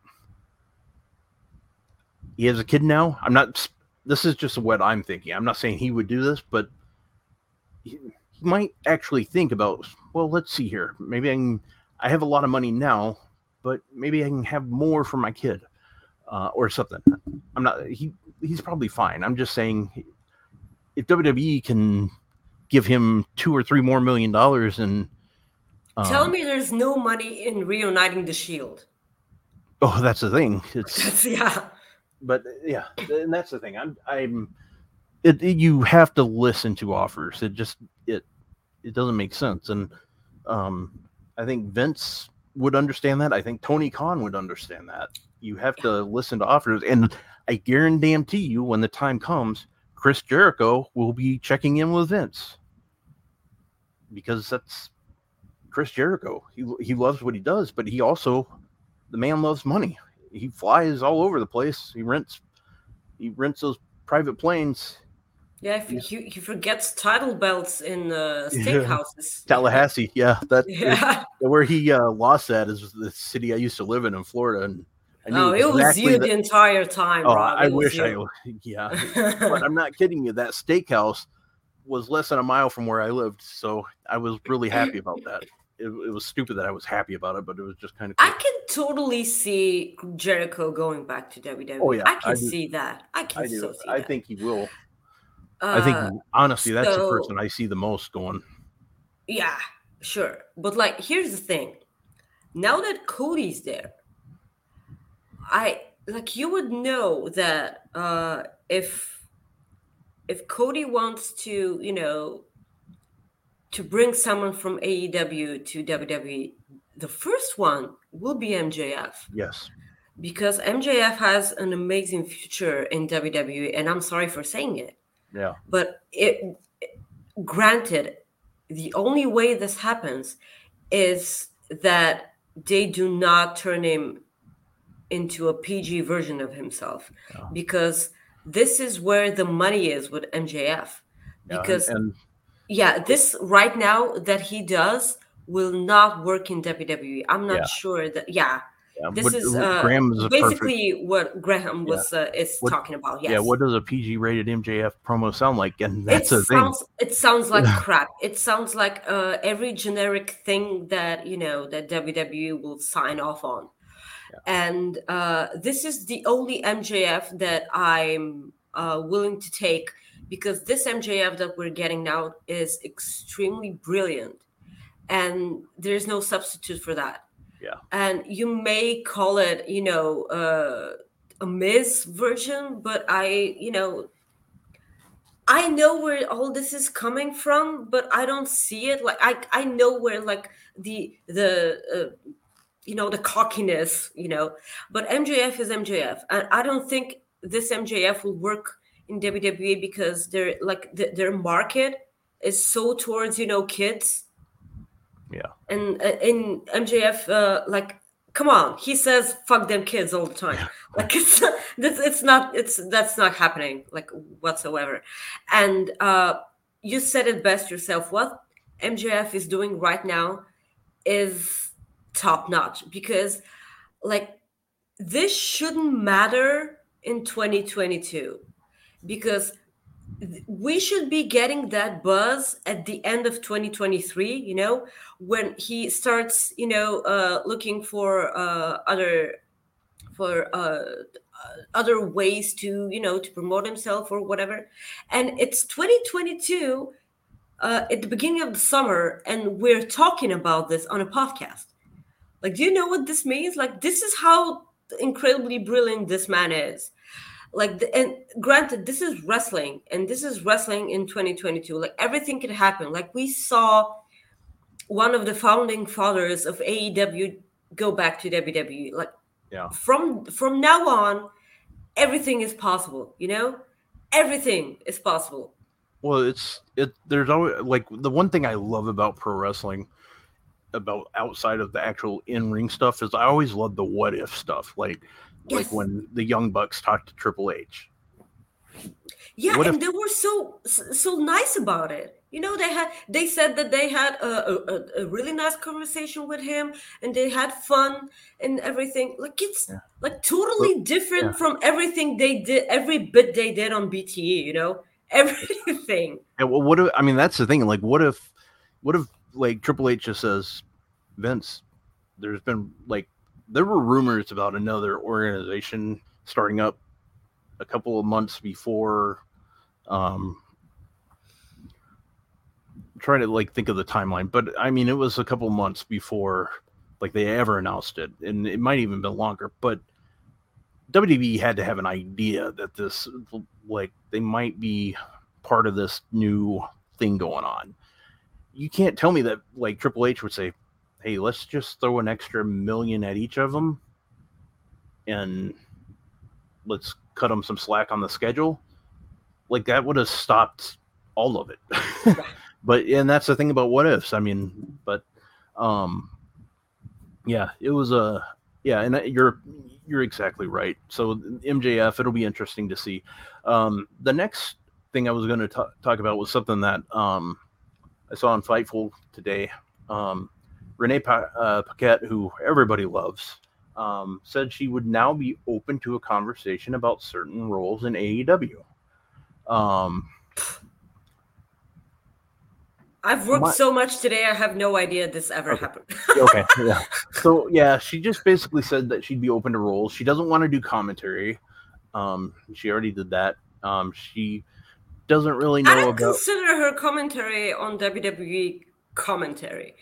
He 2.37 2.45
has 2.45 2.59
a 2.59 2.63
kid 2.63 2.83
now. 2.83 3.17
I'm 3.21 3.33
not 3.33 3.67
this 4.05 4.25
is 4.25 4.35
just 4.35 4.57
what 4.57 4.81
i'm 4.81 5.03
thinking. 5.03 5.33
I'm 5.33 5.45
not 5.45 5.57
saying 5.57 5.77
he 5.77 5.91
would 5.91 6.07
do 6.07 6.21
this 6.23 6.41
but 6.41 6.69
he, 7.83 7.99
might 8.41 8.73
actually 8.85 9.25
think 9.25 9.51
about 9.51 9.85
well 10.13 10.29
let's 10.29 10.53
see 10.53 10.69
here. 10.69 10.95
Maybe 10.99 11.29
i 11.29 11.33
can 11.33 11.59
i 11.99 12.09
have 12.09 12.21
a 12.21 12.25
lot 12.25 12.43
of 12.43 12.49
money 12.49 12.71
now 12.71 13.17
but 13.63 13.81
maybe 13.93 14.23
i 14.23 14.27
can 14.27 14.43
have 14.43 14.67
more 14.67 15.03
for 15.03 15.17
my 15.17 15.31
kid 15.31 15.61
uh, 16.29 16.49
or 16.53 16.69
something. 16.69 17.01
I'm 17.55 17.63
not 17.63 17.85
he 17.87 18.13
he's 18.41 18.61
probably 18.61 18.87
fine. 18.87 19.23
I'm 19.23 19.35
just 19.35 19.53
saying 19.53 20.05
if 20.95 21.07
wwe 21.07 21.63
can 21.63 22.09
give 22.69 22.85
him 22.85 23.25
two 23.35 23.55
or 23.55 23.63
three 23.63 23.81
more 23.81 23.99
million 23.99 24.31
dollars 24.31 24.79
and 24.79 25.09
um, 25.99 26.05
tell 26.05 26.27
me 26.27 26.43
there's 26.43 26.71
no 26.71 26.95
money 26.95 27.47
in 27.47 27.65
reuniting 27.65 28.25
the 28.25 28.33
shield 28.33 28.85
oh 29.81 30.01
that's 30.01 30.21
the 30.21 30.29
thing 30.29 30.61
it's 30.73 31.25
yeah 31.25 31.65
but 32.21 32.43
yeah 32.63 32.85
and 33.09 33.33
that's 33.33 33.51
the 33.51 33.59
thing 33.59 33.77
i'm 33.77 33.95
i'm 34.07 34.53
it, 35.23 35.41
it, 35.43 35.57
you 35.57 35.81
have 35.81 36.13
to 36.15 36.23
listen 36.23 36.75
to 36.75 36.93
offers. 36.93 37.43
It 37.43 37.53
just 37.53 37.77
it 38.07 38.25
it 38.83 38.93
doesn't 38.93 39.17
make 39.17 39.33
sense. 39.33 39.69
And 39.69 39.89
um, 40.45 40.91
I 41.37 41.45
think 41.45 41.71
Vince 41.71 42.29
would 42.55 42.75
understand 42.75 43.21
that. 43.21 43.33
I 43.33 43.41
think 43.41 43.61
Tony 43.61 43.89
Khan 43.89 44.21
would 44.23 44.35
understand 44.35 44.87
that. 44.89 45.09
You 45.41 45.55
have 45.57 45.75
to 45.77 46.01
listen 46.01 46.39
to 46.39 46.45
offers, 46.45 46.83
and 46.83 47.15
I 47.47 47.55
guarantee 47.55 48.39
you, 48.39 48.63
when 48.63 48.81
the 48.81 48.87
time 48.87 49.19
comes, 49.19 49.67
Chris 49.95 50.21
Jericho 50.21 50.89
will 50.93 51.13
be 51.13 51.39
checking 51.39 51.77
in 51.77 51.91
with 51.91 52.09
Vince 52.09 52.57
because 54.13 54.49
that's 54.49 54.89
Chris 55.69 55.91
Jericho. 55.91 56.43
He 56.55 56.65
he 56.81 56.93
loves 56.93 57.21
what 57.21 57.33
he 57.33 57.39
does, 57.39 57.71
but 57.71 57.87
he 57.87 58.01
also 58.01 58.47
the 59.11 59.17
man 59.17 59.41
loves 59.41 59.65
money. 59.65 59.97
He 60.31 60.47
flies 60.49 61.01
all 61.01 61.23
over 61.23 61.39
the 61.39 61.47
place. 61.47 61.91
He 61.93 62.01
rents 62.01 62.41
he 63.17 63.29
rents 63.29 63.61
those 63.61 63.77
private 64.05 64.37
planes 64.37 64.99
yeah, 65.61 65.79
he, 65.79 65.99
he 65.99 66.39
forgets 66.39 66.93
title 66.93 67.35
belts 67.35 67.81
in 67.81 68.13
uh, 68.13 68.49
steakhouses. 68.53 69.45
Tallahassee, 69.45 70.09
yeah, 70.15 70.39
that 70.49 70.65
yeah. 70.69 71.25
where 71.39 71.63
he 71.63 71.91
uh, 71.91 72.11
lost 72.11 72.47
that 72.47 72.69
is 72.69 72.93
the 72.93 73.11
city 73.11 73.53
I 73.53 73.57
used 73.57 73.75
to 73.77 73.83
live 73.83 74.05
in 74.05 74.15
in 74.15 74.23
Florida, 74.23 74.65
and 74.65 74.85
I 75.27 75.31
knew 75.31 75.37
oh, 75.37 75.51
it 75.51 75.59
exactly 75.59 75.79
was 75.81 75.97
you 75.97 76.11
that, 76.11 76.21
the 76.21 76.31
entire 76.31 76.85
time. 76.85 77.25
Oh, 77.25 77.35
Rob. 77.35 77.57
I 77.59 77.67
wish 77.67 77.95
you. 77.95 78.29
I, 78.45 78.53
yeah, 78.63 78.89
but 79.39 79.61
I'm 79.61 79.73
not 79.73 79.97
kidding 79.97 80.25
you. 80.25 80.31
That 80.31 80.51
steakhouse 80.51 81.25
was 81.85 82.09
less 82.09 82.29
than 82.29 82.39
a 82.39 82.43
mile 82.43 82.69
from 82.69 82.85
where 82.85 83.01
I 83.01 83.09
lived, 83.09 83.41
so 83.41 83.85
I 84.09 84.17
was 84.17 84.39
really 84.47 84.69
happy 84.69 84.97
about 84.97 85.21
that. 85.25 85.43
It, 85.79 85.87
it 85.87 86.11
was 86.11 86.25
stupid 86.25 86.55
that 86.55 86.65
I 86.65 86.71
was 86.71 86.85
happy 86.85 87.13
about 87.13 87.35
it, 87.37 87.45
but 87.45 87.57
it 87.57 87.61
was 87.61 87.75
just 87.77 87.97
kind 87.97 88.11
of. 88.11 88.17
Cool. 88.17 88.27
I 88.27 88.31
can 88.31 88.53
totally 88.69 89.23
see 89.23 89.97
Jericho 90.15 90.71
going 90.71 91.05
back 91.05 91.31
to 91.31 91.39
WWE. 91.39 91.79
Oh 91.81 91.91
yeah, 91.91 92.03
I 92.05 92.15
can 92.15 92.31
I 92.31 92.35
see 92.35 92.67
that. 92.67 93.03
I 93.13 93.23
can 93.23 93.43
I. 93.43 93.47
So 93.47 93.73
I 93.87 93.99
that. 93.99 94.07
think 94.07 94.25
he 94.25 94.35
will. 94.35 94.67
I 95.61 95.81
think 95.81 95.97
uh, 95.97 96.11
honestly, 96.33 96.71
that's 96.71 96.87
so, 96.87 97.05
the 97.05 97.11
person 97.11 97.39
I 97.39 97.47
see 97.47 97.65
the 97.65 97.75
most 97.75 98.11
going. 98.11 98.41
Yeah, 99.27 99.57
sure. 100.01 100.39
But 100.55 100.77
like, 100.77 100.99
here's 101.01 101.31
the 101.31 101.37
thing: 101.37 101.75
now 102.53 102.79
that 102.81 103.07
Cody's 103.07 103.61
there, 103.63 103.93
I 105.43 105.81
like 106.07 106.35
you 106.35 106.49
would 106.49 106.71
know 106.71 107.29
that 107.29 107.83
uh, 107.93 108.43
if 108.69 109.21
if 110.27 110.47
Cody 110.47 110.85
wants 110.85 111.33
to, 111.43 111.79
you 111.81 111.91
know, 111.91 112.43
to 113.71 113.83
bring 113.83 114.13
someone 114.13 114.53
from 114.53 114.79
AEW 114.79 115.65
to 115.65 115.83
WWE, 115.83 116.53
the 116.97 117.07
first 117.07 117.57
one 117.57 117.91
will 118.11 118.35
be 118.35 118.49
MJF. 118.49 119.13
Yes. 119.33 119.69
Because 120.19 120.59
MJF 120.59 121.17
has 121.17 121.53
an 121.53 121.71
amazing 121.71 122.25
future 122.25 122.83
in 122.83 123.07
WWE, 123.07 123.71
and 123.73 123.87
I'm 123.87 124.01
sorry 124.01 124.27
for 124.27 124.43
saying 124.43 124.77
it. 124.77 124.97
Yeah. 125.33 125.53
But 125.67 126.01
it 126.11 126.57
granted, 127.45 128.17
the 128.69 128.93
only 128.95 129.25
way 129.25 129.53
this 129.53 129.77
happens 129.77 130.37
is 130.91 131.47
that 131.69 132.33
they 132.55 132.87
do 132.87 133.15
not 133.15 133.55
turn 133.55 133.83
him 133.83 134.21
into 135.09 135.47
a 135.47 135.53
PG 135.53 136.01
version 136.01 136.41
of 136.41 136.53
himself 136.53 137.11
yeah. 137.33 137.45
because 137.53 138.09
this 138.45 138.79
is 138.79 138.99
where 138.99 139.31
the 139.31 139.45
money 139.45 139.91
is 139.91 140.09
with 140.09 140.25
MJF. 140.31 140.89
Because 141.47 141.87
and, 141.87 141.97
and, 141.97 142.13
yeah, 142.69 142.99
this 142.99 143.35
right 143.41 143.75
now 143.77 144.13
that 144.19 144.39
he 144.41 144.61
does 144.61 145.17
will 145.47 145.73
not 145.73 146.23
work 146.23 146.49
in 146.51 146.61
WWE. 146.61 147.25
I'm 147.27 147.47
not 147.47 147.57
yeah. 147.57 147.65
sure 147.65 148.09
that 148.09 148.29
yeah. 148.29 148.61
Yeah, 149.01 149.11
this 149.13 149.23
what- 149.23 149.33
is 149.33 149.45
uh, 149.45 149.49
is 149.49 149.55
a 149.55 150.29
perfect- 150.29 150.29
basically 150.29 150.91
what 151.05 151.41
Graham 151.41 151.85
was 151.85 152.11
uh, 152.11 152.29
is 152.33 152.57
What- 152.59 152.71
talking 152.71 152.95
about. 152.95 153.23
Yes. 153.23 153.31
Yeah, 153.31 153.39
what 153.39 153.59
does 153.59 153.73
a 153.73 153.79
PG 153.79 154.17
rated 154.17 154.47
MJF 154.47 154.91
promo 155.07 155.33
sound 155.33 155.57
like? 155.57 155.79
And 155.79 156.05
that's 156.05 156.31
it 156.33 156.45
thing. 156.45 156.57
sounds 156.57 156.83
it 156.99 157.15
sounds 157.15 157.49
like 157.49 157.65
crap. 157.83 158.09
It 158.21 158.37
sounds 158.37 158.75
like 158.75 159.01
uh, 159.07 159.37
every 159.41 159.71
generic 159.73 160.41
thing 160.45 160.89
that 160.89 161.25
you 161.25 161.37
know 161.37 161.65
that 161.69 161.89
WWE 161.89 162.61
will 162.61 162.77
sign 162.79 163.19
off 163.19 163.43
on. 163.43 163.69
And 164.45 164.99
uh, 165.07 165.47
this 165.55 165.85
is 165.85 166.05
the 166.05 166.23
only 166.25 166.61
MJF 166.61 167.39
that 167.39 167.67
I'm 167.73 168.53
uh, 168.73 169.01
willing 169.05 169.39
to 169.41 169.49
take 169.49 169.89
because 170.29 170.63
this 170.63 170.87
MJF 170.87 171.37
that 171.37 171.57
we're 171.57 171.69
getting 171.69 172.03
now 172.03 172.35
is 172.47 172.79
extremely 172.85 173.71
brilliant, 173.71 174.35
and 175.09 175.63
there's 175.77 176.07
no 176.07 176.21
substitute 176.21 176.81
for 176.81 176.93
that. 176.95 177.25
Yeah. 177.61 177.75
And 177.91 178.23
you 178.27 178.47
may 178.47 179.01
call 179.01 179.37
it, 179.37 179.67
you 179.67 179.81
know, 179.81 180.23
uh, 180.25 180.93
a 181.41 181.45
Miz 181.45 182.05
version, 182.05 182.79
but 182.81 183.05
I, 183.09 183.55
you 183.59 183.71
know, 183.71 184.09
I 185.47 185.67
know 185.67 185.99
where 185.99 186.31
all 186.31 186.51
this 186.51 186.73
is 186.73 186.89
coming 186.89 187.33
from, 187.33 187.89
but 187.89 188.07
I 188.13 188.25
don't 188.25 188.47
see 188.47 188.91
it. 188.91 189.03
Like 189.03 189.17
I, 189.19 189.35
I 189.51 189.65
know 189.65 189.97
where 189.97 190.21
like 190.21 190.51
the 190.77 191.17
the 191.27 191.81
uh, 191.93 192.29
you 192.85 192.93
know 192.93 193.09
the 193.09 193.17
cockiness, 193.17 194.11
you 194.13 194.27
know. 194.27 194.51
But 194.91 195.09
MJF 195.09 195.59
is 195.59 195.69
MJF, 195.69 196.21
and 196.29 196.47
I 196.51 196.61
don't 196.61 196.87
think 196.87 197.15
this 197.41 197.71
MJF 197.71 198.23
will 198.23 198.35
work 198.35 198.78
in 199.09 199.19
WWE 199.19 199.81
because 199.81 200.27
they're 200.27 200.55
like 200.61 200.95
th- 200.95 201.15
their 201.15 201.35
market 201.35 202.07
is 202.41 202.65
so 202.65 202.93
towards 202.93 203.37
you 203.37 203.47
know 203.47 203.63
kids. 203.63 204.25
Yeah. 205.31 205.51
And 205.67 206.01
uh, 206.01 206.17
in 206.21 206.61
MJF, 206.73 207.29
uh, 207.29 207.61
like, 207.67 207.99
come 208.33 208.49
on, 208.49 208.77
he 208.77 208.95
says 208.95 209.35
"fuck 209.47 209.67
them 209.67 209.83
kids" 209.83 210.13
all 210.13 210.25
the 210.25 210.33
time. 210.33 210.69
Like 210.97 211.15
it's 211.15 211.39
that's 211.77 211.99
it's 211.99 212.23
not 212.23 212.55
it's 212.55 212.79
that's 212.89 213.15
not 213.15 213.35
happening 213.35 213.83
like 213.91 214.09
whatsoever. 214.39 215.03
And 215.53 215.91
uh, 215.99 216.39
you 216.81 216.99
said 216.99 217.27
it 217.27 217.43
best 217.43 217.69
yourself. 217.69 218.11
What 218.11 218.41
MJF 218.81 219.35
is 219.35 219.47
doing 219.47 219.77
right 219.77 220.03
now 220.03 220.45
is 221.05 221.69
top 222.13 222.49
notch 222.49 222.89
because, 222.89 223.43
like, 224.03 224.39
this 224.97 225.35
shouldn't 225.35 226.01
matter 226.01 226.79
in 227.03 227.23
2022 227.23 228.39
because 229.05 229.53
we 230.47 230.79
should 230.79 231.09
be 231.09 231.23
getting 231.23 231.69
that 231.69 232.03
buzz 232.03 232.59
at 232.65 232.85
the 232.85 233.03
end 233.05 233.25
of 233.25 233.41
2023 233.41 234.35
you 234.35 234.55
know 234.55 234.85
when 235.19 235.55
he 235.57 235.89
starts 235.89 236.53
you 236.57 236.67
know 236.67 237.01
uh 237.01 237.41
looking 237.45 237.81
for 237.81 238.35
uh 238.35 238.79
other 238.87 239.35
for 240.13 240.53
uh 240.53 240.83
other 241.73 242.05
ways 242.05 242.53
to 242.53 242.89
you 242.91 242.99
know 242.99 243.19
to 243.19 243.31
promote 243.31 243.65
himself 243.65 244.11
or 244.11 244.21
whatever. 244.21 244.69
And 245.11 245.39
it's 245.39 245.65
2022 245.65 246.93
uh 247.61 247.85
at 247.91 248.01
the 248.01 248.07
beginning 248.07 248.41
of 248.41 248.53
the 248.53 248.59
summer 248.59 249.21
and 249.25 249.61
we're 249.61 249.85
talking 249.85 250.31
about 250.31 250.69
this 250.69 250.85
on 250.87 251.01
a 251.01 251.05
podcast. 251.05 251.65
Like 252.41 252.55
do 252.55 252.63
you 252.63 252.73
know 252.73 252.87
what 252.87 253.07
this 253.07 253.25
means? 253.25 253.55
Like 253.55 253.81
this 253.81 254.01
is 254.01 254.15
how 254.17 254.63
incredibly 254.99 255.59
brilliant 255.59 256.07
this 256.07 256.27
man 256.27 256.51
is 256.51 256.91
like 257.51 257.79
the, 257.79 257.93
and 257.95 258.15
granted 258.39 258.85
this 258.85 259.01
is 259.01 259.23
wrestling 259.23 259.81
and 259.91 260.07
this 260.07 260.23
is 260.23 260.45
wrestling 260.45 260.91
in 260.91 261.07
2022 261.07 261.77
like 261.79 261.95
everything 261.97 262.39
can 262.39 262.49
happen 262.51 262.91
like 262.93 263.13
we 263.15 263.29
saw 263.29 263.91
one 264.87 265.15
of 265.15 265.25
the 265.25 265.33
founding 265.33 265.85
fathers 265.85 266.45
of 266.45 266.59
AEW 266.59 267.37
go 267.75 267.91
back 267.91 268.19
to 268.21 268.29
WWE 268.29 268.93
like 268.93 269.11
Yeah. 269.51 269.69
from 269.69 270.25
from 270.25 270.61
now 270.61 270.87
on 270.87 271.29
everything 271.97 272.41
is 272.41 272.53
possible 272.53 273.15
you 273.17 273.27
know 273.27 273.59
everything 274.11 274.77
is 274.85 274.99
possible 274.99 275.53
Well, 276.01 276.21
it's 276.21 276.61
it. 276.77 276.93
There's 277.07 277.29
always 277.29 277.59
like 277.61 277.85
the 277.91 278.09
one 278.09 278.29
thing 278.29 278.45
I 278.45 278.53
love 278.55 278.87
about 278.87 279.17
pro 279.17 279.33
wrestling, 279.35 279.85
about 280.73 281.11
outside 281.15 281.59
of 281.59 281.73
the 281.73 281.81
actual 281.85 282.21
in 282.25 282.51
ring 282.51 282.69
stuff, 282.69 283.03
is 283.03 283.13
I 283.13 283.25
always 283.25 283.51
love 283.53 283.75
the 283.75 283.83
what 283.83 284.13
if 284.15 284.31
stuff. 284.33 284.73
Like 284.77 285.01
like 285.49 285.71
when 285.71 286.07
the 286.13 286.23
Young 286.23 286.51
Bucks 286.51 286.81
talked 286.81 287.09
to 287.09 287.15
Triple 287.15 287.51
H. 287.51 287.89
Yeah, 289.35 289.57
What 289.57 289.67
and 289.67 289.75
if- 289.75 289.81
they 289.81 289.89
were 289.89 290.07
so 290.07 290.59
so 290.65 291.15
nice 291.17 291.55
about 291.57 291.91
it. 291.91 292.15
You 292.31 292.41
know, 292.41 292.55
they 292.57 292.71
had 292.71 292.91
they 293.07 293.25
said 293.25 293.55
that 293.55 293.71
they 293.71 293.89
had 293.89 294.13
a, 294.21 294.49
a, 294.71 295.03
a- 295.03 295.07
really 295.07 295.33
nice 295.33 295.55
conversation 295.55 296.27
with 296.27 296.41
him, 296.41 296.73
and 297.01 297.15
they 297.15 297.29
had 297.29 297.51
fun 297.53 298.09
and 298.39 298.59
everything. 298.59 299.15
Like 299.17 299.41
it's 299.41 299.67
Yeah. 299.67 299.79
like 300.01 300.21
totally 300.21 300.81
different 300.81 301.23
yeah. 301.25 301.31
from 301.33 301.57
everything 301.63 302.17
they 302.17 302.39
did, 302.41 302.65
every 302.69 302.99
bit 302.99 303.33
they 303.33 303.51
did 303.53 303.73
on 303.73 303.89
BTE. 303.89 304.45
You 304.45 304.53
know, 304.53 304.83
everything. 305.11 306.19
And 306.37 306.51
well, 306.51 306.61
what 306.61 306.79
if? 306.79 306.89
I 306.95 307.01
mean, 307.01 307.15
that's 307.15 307.37
the 307.37 307.47
thing. 307.47 307.65
Like, 307.65 307.79
what 307.81 308.01
if? 308.03 308.31
What 308.81 308.95
if 308.95 309.07
like 309.33 309.61
Triple 309.63 309.89
H 309.89 310.03
just 310.03 310.21
says, 310.21 310.61
Vince, 311.17 311.63
there's 312.19 312.41
been 312.41 312.71
like 312.87 313.09
there 313.49 313.65
were 313.65 313.79
rumors 313.79 314.31
about 314.31 314.55
another 314.55 314.99
organization 314.99 316.01
starting 316.25 316.59
up 316.59 316.77
a 317.59 317.65
couple 317.65 317.99
of 317.99 318.05
months 318.05 318.39
before. 318.39 319.23
Um, 319.87 320.41
try 322.99 323.17
to 323.17 323.27
like 323.27 323.53
think 323.53 323.69
of 323.69 323.75
the 323.75 323.85
timeline, 323.85 324.29
but 324.29 324.47
I 324.59 324.69
mean, 324.69 324.87
it 324.87 324.93
was 324.93 325.17
a 325.17 325.23
couple 325.23 325.49
months 325.49 325.83
before 325.83 326.51
like 327.01 327.13
they 327.13 327.27
ever 327.27 327.57
announced 327.57 327.97
it, 327.97 328.11
and 328.21 328.47
it 328.47 328.59
might 328.59 328.79
even 328.79 329.01
been 329.01 329.17
longer. 329.17 329.51
But 329.61 329.79
WWE 330.91 331.39
had 331.39 331.55
to 331.57 331.63
have 331.63 331.79
an 331.79 331.85
idea 331.85 332.51
that 332.53 332.75
this 332.75 333.07
like 333.67 333.91
they 334.11 334.19
might 334.19 334.59
be 334.59 334.95
part 335.43 335.65
of 335.65 335.75
this 335.75 336.01
new 336.11 336.61
thing 336.97 337.17
going 337.17 337.45
on. 337.45 337.73
You 338.53 338.69
can't 338.69 338.97
tell 338.97 339.11
me 339.11 339.21
that 339.23 339.39
like 339.55 339.79
Triple 339.79 340.05
H 340.05 340.21
would 340.23 340.33
say, 340.33 340.53
"Hey, 341.03 341.17
let's 341.17 341.45
just 341.45 341.79
throw 341.79 341.99
an 341.99 342.07
extra 342.07 342.43
million 342.43 343.03
at 343.03 343.17
each 343.17 343.37
of 343.37 343.51
them, 343.51 343.79
and 345.07 345.53
let's 346.65 346.95
cut 347.15 347.29
them 347.29 347.43
some 347.43 347.57
slack 347.57 347.91
on 347.91 348.01
the 348.01 348.09
schedule." 348.09 348.59
Like 349.49 349.65
that 349.65 349.83
would 349.83 349.97
have 349.97 350.09
stopped 350.09 350.77
all 351.15 351.39
of 351.39 351.49
it. 351.49 351.59
but 352.63 352.85
and 352.85 353.09
that's 353.09 353.25
the 353.25 353.35
thing 353.35 353.51
about 353.51 353.69
what 353.69 353.87
ifs. 353.87 354.13
I 354.13 354.19
mean, 354.19 354.77
but 354.85 355.03
um, 355.55 356.09
yeah, 357.25 357.49
it 357.59 357.71
was 357.71 357.91
a 357.91 358.23
yeah, 358.63 358.81
and 358.81 358.95
you're 359.13 359.41
you're 359.87 360.03
exactly 360.03 360.47
right. 360.47 360.77
So 360.87 361.15
MJF, 361.15 361.99
it'll 361.99 362.11
be 362.11 362.25
interesting 362.25 362.69
to 362.69 362.75
see. 362.75 363.03
Um, 363.45 363.87
the 364.01 364.13
next 364.13 364.55
thing 364.93 365.07
I 365.07 365.11
was 365.11 365.27
going 365.27 365.39
to 365.39 365.47
talk 365.47 365.99
about 365.99 366.17
was 366.17 366.31
something 366.31 366.61
that 366.61 366.81
um, 366.91 367.37
I 368.11 368.15
saw 368.15 368.31
on 368.31 368.41
Fightful 368.41 368.91
today. 369.13 369.49
Um, 369.89 370.29
Renee 370.79 370.99
pa- 370.99 371.29
uh, 371.37 371.61
Paquette, 371.61 372.03
who 372.05 372.31
everybody 372.45 372.85
loves, 372.85 373.35
um, 373.77 374.19
said 374.23 374.51
she 374.51 374.67
would 374.67 374.87
now 374.87 375.13
be 375.13 375.37
open 375.47 375.77
to 375.79 375.95
a 375.95 375.99
conversation 375.99 376.73
about 376.73 377.03
certain 377.03 377.47
roles 377.49 377.83
in 377.85 377.93
AEW. 377.93 378.63
Um, 379.47 380.09
I've 383.03 383.27
worked 383.27 383.41
My- 383.43 383.51
so 383.51 383.71
much 383.71 383.99
today. 383.99 384.25
I 384.25 384.33
have 384.33 384.55
no 384.57 384.75
idea 384.75 385.09
this 385.09 385.31
ever 385.31 385.51
Okay. 385.53 385.61
happened. 385.61 385.85
okay, 386.17 386.43
yeah. 386.65 386.81
So 387.13 387.47
yeah, 387.49 387.77
she 387.77 387.99
just 387.99 388.23
basically 388.23 388.61
said 388.61 388.87
that 388.89 389.03
she'd 389.03 389.21
be 389.21 389.29
open 389.29 389.51
to 389.53 389.59
roles. 389.59 389.91
She 389.93 390.03
doesn't 390.03 390.27
want 390.29 390.41
to 390.43 390.47
do 390.47 390.59
commentary. 390.61 391.37
Um, 391.93 392.33
she 392.53 392.69
already 392.71 392.91
did 392.91 393.09
that. 393.11 393.35
Um, 393.63 393.91
she 393.93 394.43
doesn't 395.07 395.33
really 395.35 395.63
know 395.63 395.71
I 395.71 395.75
don't 395.75 395.89
about. 395.89 396.13
consider 396.13 396.55
her 396.57 396.73
commentary 396.73 397.51
on 397.53 397.77
WWE 397.79 398.61
commentary, 398.95 399.75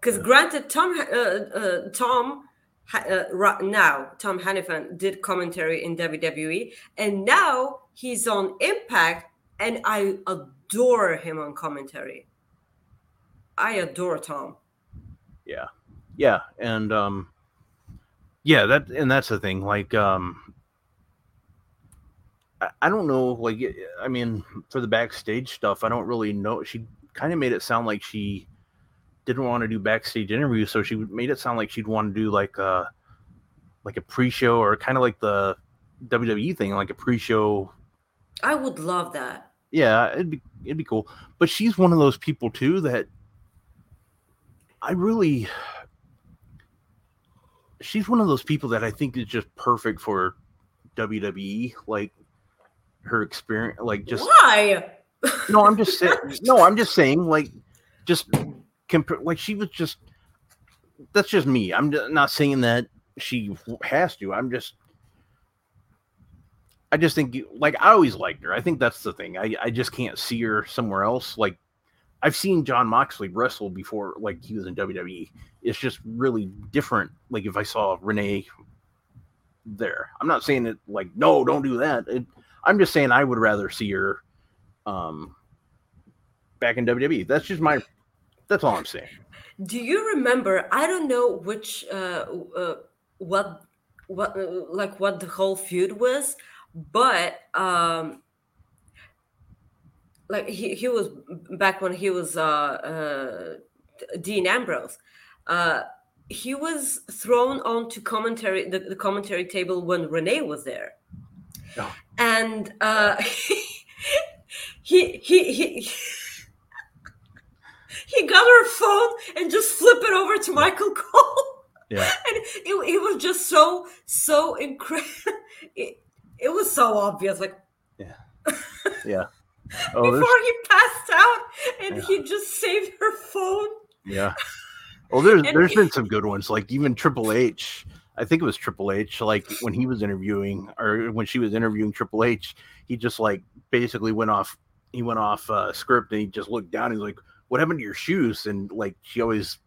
because 0.00 0.18
granted, 0.18 0.70
Tom 0.70 0.98
uh, 0.98 1.14
uh, 1.14 1.88
Tom 1.90 2.44
uh, 2.94 3.24
right 3.32 3.60
now 3.62 4.12
Tom 4.18 4.38
Hannifan 4.38 4.96
did 4.96 5.22
commentary 5.22 5.84
in 5.84 5.96
WWE, 5.96 6.72
and 6.96 7.24
now 7.24 7.80
he's 7.94 8.26
on 8.26 8.54
Impact, 8.60 9.26
and 9.58 9.80
I 9.84 10.18
adore 10.26 11.16
him 11.16 11.38
on 11.38 11.54
commentary. 11.54 12.26
I 13.56 13.72
adore 13.72 14.18
Tom. 14.18 14.56
Yeah, 15.44 15.66
yeah, 16.16 16.40
and 16.58 16.92
um, 16.92 17.28
yeah, 18.44 18.66
that 18.66 18.88
and 18.88 19.10
that's 19.10 19.28
the 19.28 19.40
thing. 19.40 19.62
Like, 19.62 19.94
um, 19.94 20.54
I, 22.60 22.68
I 22.82 22.88
don't 22.88 23.06
know. 23.08 23.32
Like, 23.32 23.58
I 24.00 24.08
mean, 24.08 24.44
for 24.70 24.80
the 24.80 24.86
backstage 24.86 25.52
stuff, 25.52 25.82
I 25.82 25.88
don't 25.88 26.06
really 26.06 26.32
know. 26.32 26.62
She 26.62 26.86
kind 27.14 27.32
of 27.32 27.38
made 27.38 27.52
it 27.52 27.62
sound 27.62 27.86
like 27.86 28.02
she 28.02 28.46
didn't 29.28 29.44
want 29.44 29.60
to 29.60 29.68
do 29.68 29.78
backstage 29.78 30.32
interviews, 30.32 30.70
so 30.70 30.82
she 30.82 30.96
made 30.96 31.28
it 31.28 31.38
sound 31.38 31.58
like 31.58 31.70
she'd 31.70 31.86
want 31.86 32.14
to 32.14 32.20
do 32.20 32.30
like 32.30 32.56
a 32.56 32.88
like 33.84 33.98
a 33.98 34.00
pre-show 34.00 34.58
or 34.58 34.74
kind 34.76 34.96
of 34.96 35.02
like 35.02 35.20
the 35.20 35.54
WWE 36.06 36.56
thing, 36.56 36.74
like 36.74 36.88
a 36.88 36.94
pre-show. 36.94 37.70
I 38.42 38.54
would 38.54 38.78
love 38.78 39.12
that. 39.12 39.52
Yeah, 39.70 40.12
it'd 40.12 40.30
be 40.30 40.40
it'd 40.64 40.78
be 40.78 40.84
cool. 40.84 41.06
But 41.38 41.50
she's 41.50 41.76
one 41.76 41.92
of 41.92 41.98
those 41.98 42.16
people 42.16 42.50
too 42.50 42.80
that 42.80 43.06
I 44.80 44.92
really 44.92 45.46
she's 47.82 48.08
one 48.08 48.20
of 48.20 48.28
those 48.28 48.42
people 48.42 48.70
that 48.70 48.82
I 48.82 48.90
think 48.90 49.16
is 49.18 49.26
just 49.26 49.54
perfect 49.56 50.00
for 50.00 50.36
WWE. 50.96 51.74
Like 51.86 52.12
her 53.02 53.20
experience, 53.20 53.78
like 53.82 54.06
just 54.06 54.24
Why? 54.24 54.94
no, 55.50 55.66
I'm 55.66 55.76
just 55.76 55.98
saying. 55.98 56.14
No, 56.42 56.64
I'm 56.64 56.76
just 56.76 56.94
saying, 56.94 57.22
like, 57.22 57.50
just 58.06 58.30
compare. 58.88 59.18
Like 59.20 59.38
she 59.38 59.54
was 59.54 59.68
just. 59.70 59.98
That's 61.12 61.28
just 61.28 61.46
me. 61.46 61.72
I'm 61.72 61.90
not 62.12 62.30
saying 62.30 62.62
that 62.62 62.86
she 63.18 63.56
has 63.82 64.16
to. 64.16 64.32
I'm 64.32 64.50
just. 64.50 64.74
I 66.90 66.96
just 66.96 67.14
think, 67.14 67.36
like, 67.54 67.76
I 67.80 67.90
always 67.90 68.16
liked 68.16 68.42
her. 68.44 68.52
I 68.52 68.62
think 68.62 68.80
that's 68.80 69.02
the 69.02 69.12
thing. 69.12 69.36
I 69.36 69.54
I 69.62 69.70
just 69.70 69.92
can't 69.92 70.18
see 70.18 70.42
her 70.42 70.64
somewhere 70.64 71.04
else. 71.04 71.36
Like, 71.36 71.58
I've 72.22 72.36
seen 72.36 72.64
Jon 72.64 72.86
Moxley 72.86 73.28
wrestle 73.28 73.70
before, 73.70 74.14
like 74.18 74.44
he 74.44 74.54
was 74.56 74.66
in 74.66 74.74
WWE. 74.74 75.30
It's 75.62 75.78
just 75.78 76.00
really 76.04 76.46
different. 76.70 77.10
Like 77.30 77.46
if 77.46 77.56
I 77.56 77.62
saw 77.62 77.96
Renee 78.00 78.46
there, 79.64 80.10
I'm 80.20 80.26
not 80.26 80.42
saying 80.42 80.66
it 80.66 80.78
like 80.88 81.08
no, 81.14 81.44
don't 81.44 81.62
do 81.62 81.76
that. 81.78 82.04
It, 82.08 82.26
I'm 82.64 82.78
just 82.78 82.92
saying 82.92 83.12
I 83.12 83.22
would 83.22 83.38
rather 83.38 83.70
see 83.70 83.90
her 83.92 84.22
um 84.86 85.36
back 86.58 86.76
in 86.76 86.86
WWE. 86.86 87.26
That's 87.26 87.46
just 87.46 87.60
my 87.60 87.78
that's 88.48 88.64
all 88.64 88.76
I'm 88.76 88.84
saying. 88.86 89.08
Do 89.64 89.78
you 89.78 90.06
remember? 90.14 90.68
I 90.72 90.86
don't 90.86 91.08
know 91.08 91.36
which, 91.36 91.84
uh, 91.92 92.24
uh, 92.56 92.74
what, 93.18 93.62
what, 94.06 94.36
uh, 94.38 94.64
like 94.70 94.98
what 95.00 95.20
the 95.20 95.26
whole 95.26 95.56
feud 95.56 95.92
was, 95.92 96.36
but 96.92 97.40
um, 97.54 98.22
like 100.28 100.48
he, 100.48 100.74
he 100.74 100.88
was 100.88 101.08
back 101.58 101.80
when 101.80 101.92
he 101.92 102.10
was 102.10 102.36
uh, 102.36 102.42
uh, 102.42 103.54
Dean 104.20 104.46
Ambrose. 104.46 104.98
Uh, 105.46 105.82
he 106.28 106.54
was 106.54 107.00
thrown 107.10 107.60
onto 107.62 108.00
commentary 108.00 108.68
the, 108.68 108.78
the 108.78 108.96
commentary 108.96 109.44
table 109.46 109.82
when 109.82 110.08
Renee 110.08 110.42
was 110.42 110.62
there, 110.64 110.92
Oh. 111.78 111.94
and 112.18 112.72
uh, 112.80 113.16
he 114.82 115.16
he 115.18 115.18
he. 115.22 115.52
He 115.52 115.90
got 118.26 118.46
her 118.46 118.64
phone 118.66 119.10
and 119.36 119.50
just 119.50 119.70
flip 119.72 119.98
it 120.02 120.12
over 120.12 120.36
to 120.42 120.52
Michael 120.52 120.90
Cole. 120.90 121.44
Yeah. 121.90 122.10
And 122.28 122.36
it, 122.36 122.66
it 122.66 123.00
was 123.02 123.22
just 123.22 123.48
so, 123.48 123.86
so 124.06 124.54
incredible. 124.56 125.08
It, 125.74 126.00
it 126.38 126.48
was 126.50 126.70
so 126.70 126.96
obvious. 126.96 127.40
Like, 127.40 127.58
Yeah. 127.98 128.12
Oh, 129.94 130.02
before 130.02 130.20
there's 130.20 130.46
he 130.46 130.52
passed 130.70 131.10
out 131.12 131.38
and 131.82 131.96
Yeah. 131.96 132.02
he 132.06 132.22
just 132.22 132.58
saved 132.60 132.92
her 133.00 133.16
phone. 133.16 133.68
yeah. 134.06 134.32
Well, 135.10 135.20
there's 135.22 135.42
And 135.42 135.54
there's 135.56 135.72
it- 135.72 135.76
been 135.76 135.90
some 135.90 136.06
good 136.06 136.24
ones. 136.24 136.48
Like 136.50 136.70
even 136.70 136.94
Triple 136.94 137.32
H. 137.32 137.86
I 138.16 138.24
think 138.24 138.40
it 138.42 138.44
was 138.46 138.56
Triple 138.56 138.92
H. 138.92 139.20
Like 139.20 139.46
when 139.62 139.72
he 139.74 139.86
was 139.86 140.02
interviewing, 140.02 140.68
or 140.78 141.10
when 141.12 141.26
she 141.26 141.38
was 141.38 141.54
interviewing 141.54 141.92
Triple 141.92 142.24
H, 142.24 142.54
he 142.86 142.96
just 142.96 143.20
like 143.20 143.42
basically 143.70 144.12
went 144.12 144.30
off. 144.30 144.56
He 144.92 145.02
went 145.02 145.18
off 145.18 145.48
uh, 145.50 145.72
script 145.72 146.12
and 146.12 146.20
he 146.22 146.26
just 146.26 146.48
looked 146.48 146.70
down. 146.70 146.86
And 146.86 146.94
he's 146.94 147.02
like, 147.02 147.18
"What 147.48 147.60
happened 147.60 147.78
to 147.80 147.84
your 147.84 147.94
shoes?" 147.94 148.46
And 148.46 148.70
like 148.70 148.96
she 149.02 149.20
always, 149.20 149.58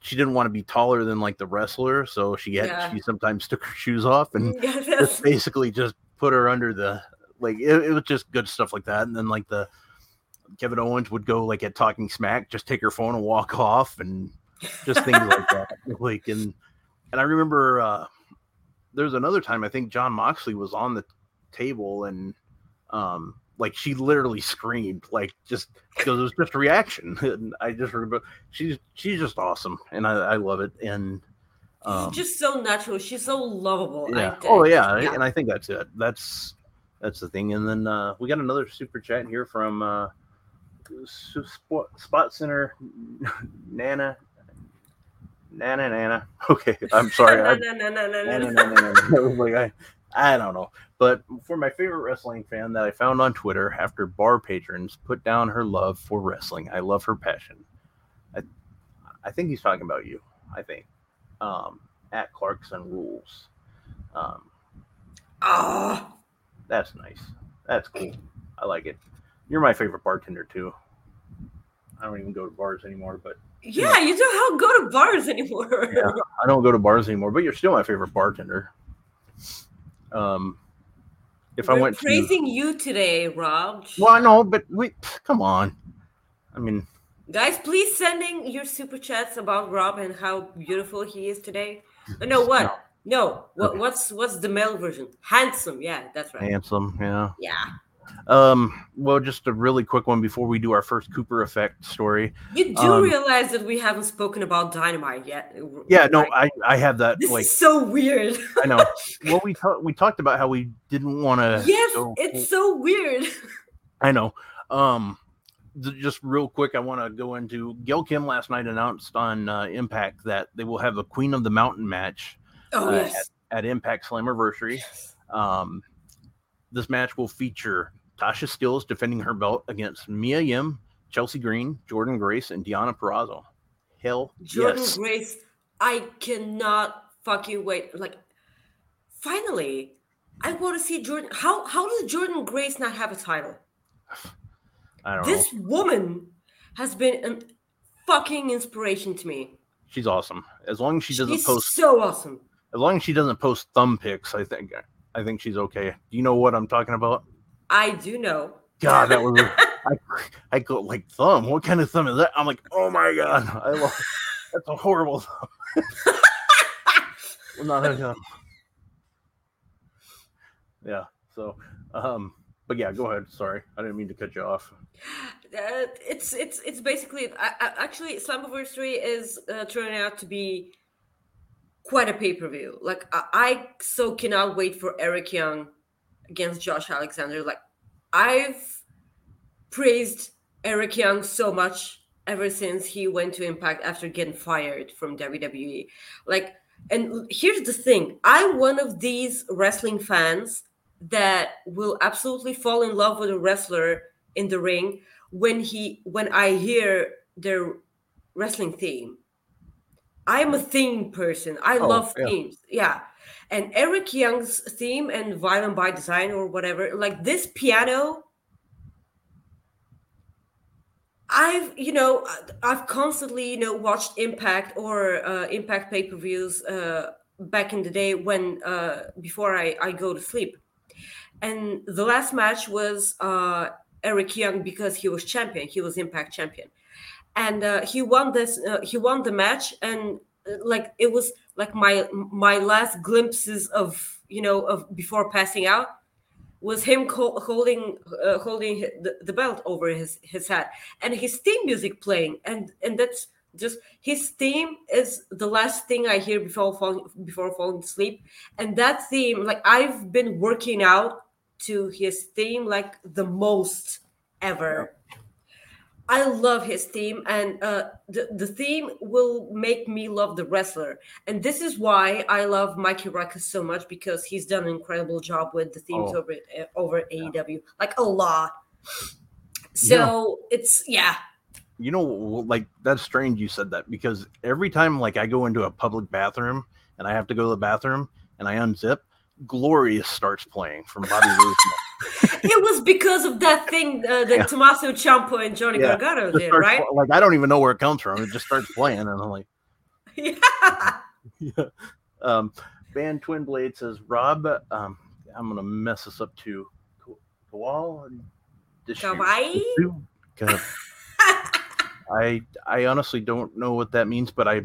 she 0.00 0.16
didn't 0.16 0.34
want 0.34 0.46
to 0.46 0.50
be 0.50 0.62
taller 0.62 1.04
than 1.04 1.20
like 1.20 1.38
the 1.38 1.46
wrestler, 1.46 2.06
so 2.06 2.36
she 2.36 2.54
had 2.56 2.68
Yeah. 2.68 2.90
she 2.90 3.00
sometimes 3.00 3.48
took 3.48 3.64
her 3.64 3.74
shoes 3.74 4.04
off 4.04 4.34
and 4.34 4.54
just 4.62 5.22
basically 5.22 5.70
just 5.70 5.94
put 6.18 6.32
her 6.32 6.48
under 6.48 6.72
the 6.72 7.02
like 7.40 7.58
it, 7.58 7.84
it 7.84 7.90
was 7.92 8.04
just 8.04 8.30
good 8.30 8.48
stuff 8.48 8.72
like 8.72 8.84
that 8.84 9.08
and 9.08 9.16
then 9.16 9.26
like 9.26 9.48
the 9.48 9.68
kevin 10.60 10.78
owens 10.78 11.10
would 11.10 11.26
go 11.26 11.44
like 11.44 11.64
at 11.64 11.74
talking 11.74 12.08
smack 12.08 12.48
just 12.48 12.68
take 12.68 12.80
her 12.80 12.90
phone 12.92 13.16
and 13.16 13.24
walk 13.24 13.58
off 13.58 13.98
and 13.98 14.30
just 14.84 15.02
things 15.04 15.18
like 15.18 15.48
that 15.48 15.66
like 15.98 16.28
and 16.28 16.54
and 17.10 17.20
i 17.20 17.24
remember 17.24 17.80
uh 17.80 18.06
there's 18.94 19.14
another 19.14 19.40
time 19.40 19.64
i 19.64 19.68
think 19.68 19.90
Jon 19.90 20.12
Moxley 20.12 20.54
was 20.54 20.72
on 20.72 20.94
the 20.94 21.04
table 21.50 22.04
and 22.04 22.34
um 22.90 23.34
like 23.58 23.74
she 23.76 23.94
literally 23.94 24.40
screamed 24.40 25.04
like 25.10 25.32
just 25.46 25.68
because 25.96 26.18
it 26.18 26.22
was 26.22 26.32
just 26.38 26.54
a 26.54 26.58
reaction 26.58 27.16
and 27.22 27.54
i 27.60 27.70
just 27.70 27.92
remember 27.92 28.20
she's 28.50 28.78
she's 28.94 29.20
just 29.20 29.38
awesome 29.38 29.78
and 29.92 30.06
i 30.06 30.12
i 30.12 30.36
love 30.36 30.60
it 30.60 30.72
and 30.82 31.20
um 31.84 32.12
She's 32.12 32.28
just 32.28 32.38
so 32.38 32.60
natural. 32.60 32.98
She's 32.98 33.24
so 33.24 33.42
lovable. 33.42 34.08
I 34.14 34.18
yeah. 34.18 34.30
think. 34.32 34.44
Oh 34.52 34.64
yeah. 34.64 34.96
and 35.14 35.22
I 35.22 35.30
think 35.30 35.48
that's 35.48 35.68
it. 35.68 35.88
That's 35.96 36.54
that's 37.00 37.18
the 37.20 37.28
thing. 37.28 37.52
And 37.54 37.68
then 37.68 37.86
uh, 37.86 38.14
we 38.18 38.28
got 38.28 38.38
another 38.38 38.68
super 38.68 39.00
chat 39.00 39.26
here 39.26 39.44
from 39.44 39.82
uh, 39.82 40.08
Spot, 41.04 41.86
Spot 41.98 42.32
Center 42.32 42.74
Nana. 43.70 44.16
Nana 45.50 45.90
Nana. 45.90 46.28
Okay, 46.50 46.76
I'm 46.92 47.10
sorry. 47.10 47.40
I, 47.40 47.54
Nana. 47.56 47.90
Nana, 47.90 48.52
Nana. 48.52 49.20
Like 49.20 49.54
I, 49.54 49.72
I 50.14 50.38
don't 50.38 50.54
know. 50.54 50.70
But 51.02 51.24
for 51.42 51.56
my 51.56 51.68
favorite 51.68 51.98
wrestling 51.98 52.44
fan 52.44 52.72
that 52.74 52.84
I 52.84 52.92
found 52.92 53.20
on 53.20 53.34
Twitter 53.34 53.72
after 53.72 54.06
bar 54.06 54.38
patrons 54.38 54.98
put 55.04 55.24
down 55.24 55.48
her 55.48 55.64
love 55.64 55.98
for 55.98 56.20
wrestling, 56.20 56.70
I 56.72 56.78
love 56.78 57.02
her 57.06 57.16
passion. 57.16 57.56
I, 58.36 58.42
I 59.24 59.32
think 59.32 59.48
he's 59.48 59.60
talking 59.60 59.82
about 59.82 60.06
you. 60.06 60.20
I 60.56 60.62
think 60.62 60.86
um, 61.40 61.80
at 62.12 62.32
Clarkson 62.32 62.88
Rules. 62.88 63.48
Um, 64.14 64.42
Oh, 65.42 66.06
that's 66.68 66.94
nice. 66.94 67.20
That's 67.66 67.88
cool. 67.88 68.14
I 68.56 68.66
like 68.66 68.86
it. 68.86 68.96
You're 69.48 69.60
my 69.60 69.72
favorite 69.72 70.04
bartender 70.04 70.44
too. 70.44 70.72
I 72.00 72.04
don't 72.04 72.20
even 72.20 72.32
go 72.32 72.44
to 72.44 72.52
bars 72.52 72.84
anymore, 72.84 73.20
but 73.20 73.38
yeah, 73.64 73.98
you 73.98 74.16
don't 74.16 74.56
go 74.56 74.84
to 74.84 74.90
bars 74.90 75.26
anymore. 75.26 75.90
Yeah. 75.92 76.12
I 76.42 76.46
don't 76.46 76.62
go 76.62 76.70
to 76.70 76.78
bars 76.78 77.08
anymore. 77.08 77.32
But 77.32 77.42
you're 77.42 77.52
still 77.54 77.72
my 77.72 77.82
favorite 77.82 78.14
bartender. 78.14 78.70
Um, 80.12 80.58
if 81.56 81.68
I 81.68 81.74
We're 81.74 81.80
went 81.80 81.98
to 81.98 82.02
praising 82.04 82.46
you 82.46 82.78
today, 82.78 83.28
Rob. 83.28 83.86
well, 83.98 84.14
I 84.14 84.20
know, 84.20 84.44
but 84.44 84.64
we 84.70 84.94
come 85.24 85.42
on. 85.42 85.76
I 86.54 86.58
mean, 86.58 86.86
Guys, 87.30 87.56
please 87.58 87.96
sending 87.96 88.50
your 88.50 88.64
super 88.64 88.98
chats 88.98 89.36
about 89.38 89.70
Rob 89.70 89.98
and 89.98 90.14
how 90.14 90.42
beautiful 90.58 91.02
he 91.02 91.28
is 91.28 91.40
today. 91.40 91.82
Uh, 92.20 92.26
No, 92.26 92.44
what? 92.44 92.84
No, 93.04 93.46
what, 93.54 93.70
Okay. 93.70 93.78
what's 93.78 94.12
what's 94.12 94.36
the 94.38 94.48
male 94.48 94.76
version? 94.76 95.08
Handsome, 95.22 95.80
yeah, 95.82 96.04
that's 96.14 96.32
right. 96.34 96.42
handsome, 96.50 96.96
yeah. 97.00 97.30
Yeah, 97.40 97.64
Um, 98.26 98.86
well, 98.96 99.18
just 99.20 99.46
a 99.46 99.52
really 99.52 99.84
quick 99.84 100.06
one 100.06 100.20
before 100.20 100.46
we 100.46 100.58
do 100.58 100.72
our 100.72 100.82
first 100.82 101.12
Cooper 101.14 101.42
effect 101.42 101.84
story. 101.84 102.32
you 102.54 102.74
do 102.74 102.80
Um, 102.80 103.02
realize 103.02 103.50
that 103.52 103.64
we 103.64 103.78
haven't 103.78 104.04
spoken 104.04 104.42
about 104.42 104.72
Dynamite 104.72 105.26
yet. 105.26 105.56
Yeah, 105.88 106.06
no. 106.10 106.26
I 106.32 106.48
I 106.66 106.76
have 106.76 106.98
that 106.98 107.18
this 107.20 107.30
like 107.30 107.42
is 107.42 107.56
so 107.56 107.82
weird. 107.84 108.36
I 108.62 108.66
know. 108.66 108.84
Well, 109.24 109.40
we 109.44 109.54
talked 109.54 109.82
we 109.84 109.92
talked 109.92 110.20
about 110.20 110.38
how 110.38 110.48
we 110.48 110.70
didn't 110.88 111.22
want 111.22 111.40
to. 111.40 111.62
yes, 111.66 111.92
it's 112.16 112.48
so 112.48 112.76
weird. 112.76 113.24
I 114.00 114.12
know. 114.12 114.34
Um, 114.70 115.16
th- 115.82 115.96
just 115.96 116.20
real 116.22 116.48
quick, 116.48 116.72
I 116.74 116.80
want 116.80 117.00
to 117.00 117.10
go 117.10 117.34
into 117.36 117.74
Gail 117.84 118.02
Kim 118.02 118.26
last 118.26 118.50
night 118.50 118.66
announced 118.66 119.14
on 119.16 119.48
uh, 119.48 119.64
Impact 119.64 120.24
that 120.24 120.48
they 120.54 120.64
will 120.64 120.78
have 120.78 120.96
a 120.98 121.04
Queen 121.04 121.34
of 121.34 121.44
the 121.44 121.50
Mountain 121.50 121.88
match 121.88 122.38
Oh 122.72 122.88
Uh, 122.88 122.92
yes, 122.92 123.30
at 123.50 123.64
Impact 123.64 124.06
Slammiversary. 124.06 124.80
Um, 125.30 125.82
this 126.72 126.90
match 126.90 127.16
will 127.16 127.28
feature 127.28 127.92
Tasha 128.18 128.48
Steelz 128.48 128.86
defending 128.86 129.20
her 129.20 129.34
belt 129.34 129.64
against 129.68 130.08
Mia 130.08 130.40
Yim, 130.40 130.78
Chelsea 131.10 131.38
Green, 131.38 131.78
Jordynne 131.88 132.18
Grace, 132.18 132.50
and 132.50 132.64
Deonna 132.64 132.96
Purrazzo. 132.96 133.42
Hell 134.02 134.32
Jordynne 134.42 134.78
yes. 134.78 134.96
Grace. 134.96 135.36
I 135.80 136.04
cannot 136.20 137.04
fucking 137.24 137.64
wait. 137.64 137.98
Like, 137.98 138.16
finally, 139.20 139.94
I 140.42 140.52
want 140.54 140.78
to 140.78 140.84
see 140.84 141.02
Jordynne. 141.02 141.32
How 141.32 141.66
how 141.66 141.88
does 141.88 142.12
Jordynne 142.12 142.44
Grace 142.44 142.78
not 142.78 142.94
have 142.94 143.12
a 143.12 143.16
title? 143.16 143.56
I 145.04 145.16
don't 145.16 145.26
know. 145.26 145.32
This 145.32 145.52
know. 145.52 145.62
woman 145.62 146.26
has 146.74 146.94
been 146.94 147.24
a 147.24 147.38
fucking 148.06 148.50
inspiration 148.50 149.14
to 149.16 149.26
me. 149.26 149.58
She's 149.88 150.06
awesome. 150.06 150.44
As 150.66 150.80
long 150.80 150.98
as 150.98 151.04
she 151.04 151.14
doesn't 151.14 151.34
She's 151.34 151.44
post, 151.44 151.74
so 151.74 152.00
awesome. 152.00 152.40
as 152.74 152.80
long 152.80 152.96
as 152.96 153.02
she 153.02 153.12
doesn't 153.12 153.36
post 153.36 153.68
thumb 153.74 153.98
pics, 153.98 154.34
I 154.34 154.44
think, 154.44 154.72
I 155.14 155.24
think 155.24 155.40
she's 155.40 155.56
okay. 155.56 155.90
Do 156.10 156.16
you 156.16 156.22
know 156.22 156.36
what 156.36 156.54
I'm 156.54 156.66
talking 156.66 156.94
about? 156.94 157.24
I 157.70 157.90
do 157.96 158.18
know. 158.18 158.54
God, 158.80 159.06
that 159.10 159.22
was. 159.22 159.40
I, 159.84 159.96
I 160.52 160.58
go 160.60 160.80
like 160.80 161.08
thumb. 161.10 161.46
What 161.46 161.64
kind 161.64 161.80
of 161.80 161.90
thumb 161.90 162.06
is 162.06 162.16
that? 162.16 162.30
I'm 162.36 162.46
like, 162.46 162.62
oh 162.70 162.90
my 162.90 163.14
god, 163.16 163.48
I 163.64 163.70
love. 163.70 164.00
That's 164.52 164.68
a 164.68 164.76
horrible 164.76 165.20
thumb. 165.20 165.48
Not 167.64 167.86
a 167.86 167.96
thumb. 167.96 168.22
Yeah. 170.84 171.04
So, 171.34 171.56
um, 171.94 172.34
but 172.68 172.76
yeah, 172.76 172.92
go 172.92 173.10
ahead. 173.10 173.26
Sorry, 173.28 173.62
I 173.76 173.82
didn't 173.82 173.96
mean 173.96 174.08
to 174.08 174.14
cut 174.14 174.34
you 174.34 174.42
off. 174.42 174.72
Uh, 175.54 175.86
it's 176.00 176.32
it's 176.32 176.60
it's 176.60 176.80
basically 176.80 177.28
I, 177.38 177.52
I, 177.60 177.72
actually 177.78 178.16
Slammiversary 178.16 178.98
is 179.02 179.38
uh, 179.52 179.64
turning 179.64 179.98
out 179.98 180.18
to 180.18 180.26
be 180.26 180.72
quite 181.84 182.08
a 182.08 182.14
pay 182.14 182.34
per 182.34 182.48
view. 182.48 182.78
Like 182.80 183.06
I, 183.12 183.24
I 183.32 183.66
so 183.80 184.14
cannot 184.14 184.56
wait 184.56 184.80
for 184.80 185.00
Eric 185.00 185.32
Young 185.32 185.68
against 186.28 186.60
Josh 186.60 186.90
Alexander. 186.90 187.42
Like 187.42 187.58
I've 188.12 188.82
praised 189.70 190.30
Eric 190.64 190.96
Young 190.96 191.22
so 191.22 191.52
much 191.52 192.02
ever 192.26 192.48
since 192.48 192.86
he 192.86 193.08
went 193.08 193.34
to 193.34 193.44
Impact 193.44 193.82
after 193.84 194.08
getting 194.08 194.34
fired 194.34 194.92
from 194.92 195.16
WWE. 195.16 195.86
Like 196.26 196.54
And 196.90 197.26
here's 197.30 197.62
the 197.62 197.72
thing 197.72 198.18
I'm 198.24 198.58
one 198.58 198.78
of 198.78 199.00
these 199.00 199.44
wrestling 199.50 199.98
fans 199.98 200.62
that 201.10 201.54
will 201.66 201.98
absolutely 202.00 202.54
fall 202.54 202.82
in 202.82 202.94
love 202.94 203.18
with 203.18 203.30
a 203.30 203.38
wrestler 203.38 204.02
in 204.36 204.48
the 204.48 204.60
ring 204.60 205.00
when 205.30 205.60
he 205.60 206.00
when 206.04 206.28
I 206.32 206.56
hear 206.56 207.14
their 207.36 207.74
wrestling 208.34 208.72
theme. 208.74 209.18
I'm 210.26 210.54
a 210.54 210.58
theme 210.58 211.10
person. 211.10 211.58
I 211.62 211.78
Oh, 211.78 211.88
love 211.88 212.12
yeah. 212.18 212.26
themes. 212.26 212.56
Yeah. 212.68 213.00
And 213.50 213.70
Eric 213.74 214.14
Young's 214.14 214.60
theme 214.60 215.10
and 215.10 215.36
Violent 215.36 215.76
by 215.76 215.90
Design 215.90 216.30
or 216.30 216.46
whatever, 216.46 216.94
like 216.94 217.22
this 217.22 217.48
piano 217.54 218.24
I've 221.34 221.72
you 221.78 221.92
know 221.92 222.26
I've 222.62 222.86
constantly 222.86 223.52
you 223.52 223.58
know 223.58 223.72
watched 223.72 224.12
Impact 224.18 224.76
or 224.76 225.24
uh, 225.26 225.46
Impact 225.48 225.90
pay 225.90 226.02
per 226.04 226.16
views 226.16 226.62
uh, 226.64 227.12
back 227.40 227.72
in 227.72 227.82
the 227.82 227.90
day 227.90 228.14
when 228.14 228.62
uh, 228.64 229.04
before 229.20 229.56
I, 229.56 229.74
I 229.80 229.92
go 229.92 230.12
to 230.12 230.20
sleep, 230.20 230.56
and 231.40 231.80
the 231.86 232.04
last 232.04 232.34
match 232.34 232.68
was 232.68 233.14
uh, 233.20 233.70
Eric 234.04 234.36
Young 234.36 234.62
because 234.62 234.94
he 234.94 235.08
was 235.08 235.24
champion. 235.24 235.68
He 235.68 235.80
was 235.80 235.96
Impact 235.96 236.34
champion, 236.34 236.68
and 237.36 237.64
uh, 237.64 237.86
he 237.86 238.02
won 238.02 238.32
this. 238.32 238.58
Uh, 238.58 238.80
he 238.82 238.98
won 238.98 239.22
the 239.22 239.32
match, 239.32 239.74
and 239.82 240.20
uh, 240.46 240.56
like 240.64 240.92
it 240.98 241.10
was 241.10 241.32
like 241.56 241.74
my 241.74 242.06
my 242.12 242.58
last 242.58 243.02
glimpses 243.02 243.68
of 243.68 244.20
you 244.28 244.42
know 244.42 244.60
of 244.62 244.94
before 244.94 245.30
passing 245.30 245.66
out 245.66 245.88
was 246.60 246.84
him 246.84 247.06
co- 247.06 247.38
holding 247.40 247.98
uh, 248.24 248.38
holding 248.38 248.80
the, 249.02 249.18
the 249.22 249.32
belt 249.32 249.60
over 249.66 249.88
his 249.88 250.18
his 250.22 250.46
head 250.48 250.68
and 251.02 251.12
his 251.14 251.38
theme 251.38 251.60
music 251.64 252.00
playing 252.00 252.38
and 252.44 252.72
and 252.82 252.98
that's 252.98 253.28
just 253.56 253.78
his 254.00 254.30
theme 254.30 254.76
is 254.92 255.24
the 255.30 255.46
last 255.46 255.86
thing 255.86 256.06
i 256.06 256.18
hear 256.18 256.40
before 256.40 256.72
falling 256.78 257.04
before 257.24 257.52
falling 257.54 257.82
asleep 257.82 258.24
and 258.58 258.76
that 258.76 259.08
theme 259.10 259.44
like 259.44 259.60
i've 259.66 260.10
been 260.10 260.38
working 260.40 260.82
out 260.82 261.22
to 261.58 261.88
his 261.88 262.24
theme 262.34 262.64
like 262.64 262.94
the 263.04 263.24
most 263.24 263.98
ever 264.40 264.94
i 266.08 266.24
love 266.24 266.64
his 266.64 266.84
theme 266.86 267.22
and 267.26 267.62
uh 267.62 267.84
the, 268.08 268.28
the 268.36 268.46
theme 268.46 268.90
will 269.00 269.48
make 269.52 269.86
me 269.88 270.08
love 270.08 270.36
the 270.36 270.44
wrestler. 270.44 270.98
And 271.26 271.42
this 271.42 271.60
is 271.60 271.78
why 271.78 272.24
i 272.28 272.44
love 272.44 272.76
Mikey 272.76 273.08
Rukus 273.08 273.42
so 273.46 273.62
much 273.62 273.88
because 273.88 274.24
he's 274.24 274.46
done 274.46 274.64
an 274.64 274.70
incredible 274.70 275.20
job 275.20 275.50
with 275.54 275.72
the 275.72 275.80
themes 275.80 276.12
Oh. 276.14 276.18
over 276.18 276.32
uh, 276.58 276.64
over 276.76 277.02
aew 277.12 277.62
like 277.80 277.98
a 277.98 278.02
lot. 278.02 278.52
So 279.74 280.40
it's 280.50 280.84
yeah. 280.86 281.16
You 281.78 281.90
know 281.90 282.02
like 282.02 282.66
that's 282.82 283.02
strange 283.02 283.40
you 283.40 283.48
said 283.48 283.70
that 283.70 283.90
because 283.90 284.26
every 284.44 284.70
time 284.70 285.00
like 285.00 285.16
i 285.16 285.26
go 285.26 285.46
into 285.46 285.62
a 285.64 285.70
public 285.70 286.10
bathroom 286.10 286.64
and 286.98 287.08
i 287.08 287.12
have 287.12 287.26
to 287.28 287.34
go 287.34 287.44
to 287.44 287.48
the 287.48 287.56
bathroom 287.56 288.08
and 288.38 288.46
i 288.46 288.54
unzip 288.56 288.98
glorious 289.46 290.06
starts 290.06 290.44
playing 290.44 290.84
from 290.84 291.02
bobby 291.04 291.26
Roode. 291.28 291.56
it 292.42 292.62
was 292.62 292.80
because 292.80 293.24
of 293.24 293.40
that 293.40 293.68
thing 293.68 294.04
uh, 294.06 294.24
that 294.24 294.30
Yeah. 294.30 294.44
Tommaso 294.44 294.92
Ciampa 294.92 295.44
and 295.44 295.56
Johnny 295.56 295.78
Yeah. 295.80 295.96
Gargano 295.96 296.32
did, 296.32 296.48
starts 296.48 296.66
right? 296.66 296.82
like 296.94 297.10
i 297.10 297.20
don't 297.20 297.34
even 297.34 297.48
know 297.48 297.58
where 297.60 297.72
it 297.72 297.78
comes 297.78 298.02
from 298.02 298.22
it 298.22 298.30
just 298.30 298.46
starts 298.46 298.70
playing 298.72 299.00
and 299.00 299.08
i'm 299.08 299.30
like 299.30 299.46
yeah. 300.16 300.34
yeah. 301.38 301.64
um 302.22 302.52
van 302.92 303.18
twin 303.20 303.44
blade 303.44 303.76
says 303.76 303.98
rob 304.06 304.46
um 304.70 304.96
i'm 305.36 305.48
gonna 305.48 305.62
mess 305.62 306.04
this 306.04 306.20
up 306.20 306.34
too 306.36 306.66
Kawal 307.52 308.08
Kawaii? 308.88 309.60
I 312.12 312.40
I 312.66 312.86
honestly 312.86 313.20
don't 313.20 313.56
know 313.56 313.74
what 313.74 313.92
that 313.92 314.08
means, 314.08 314.30
but 314.30 314.48
I 314.48 314.60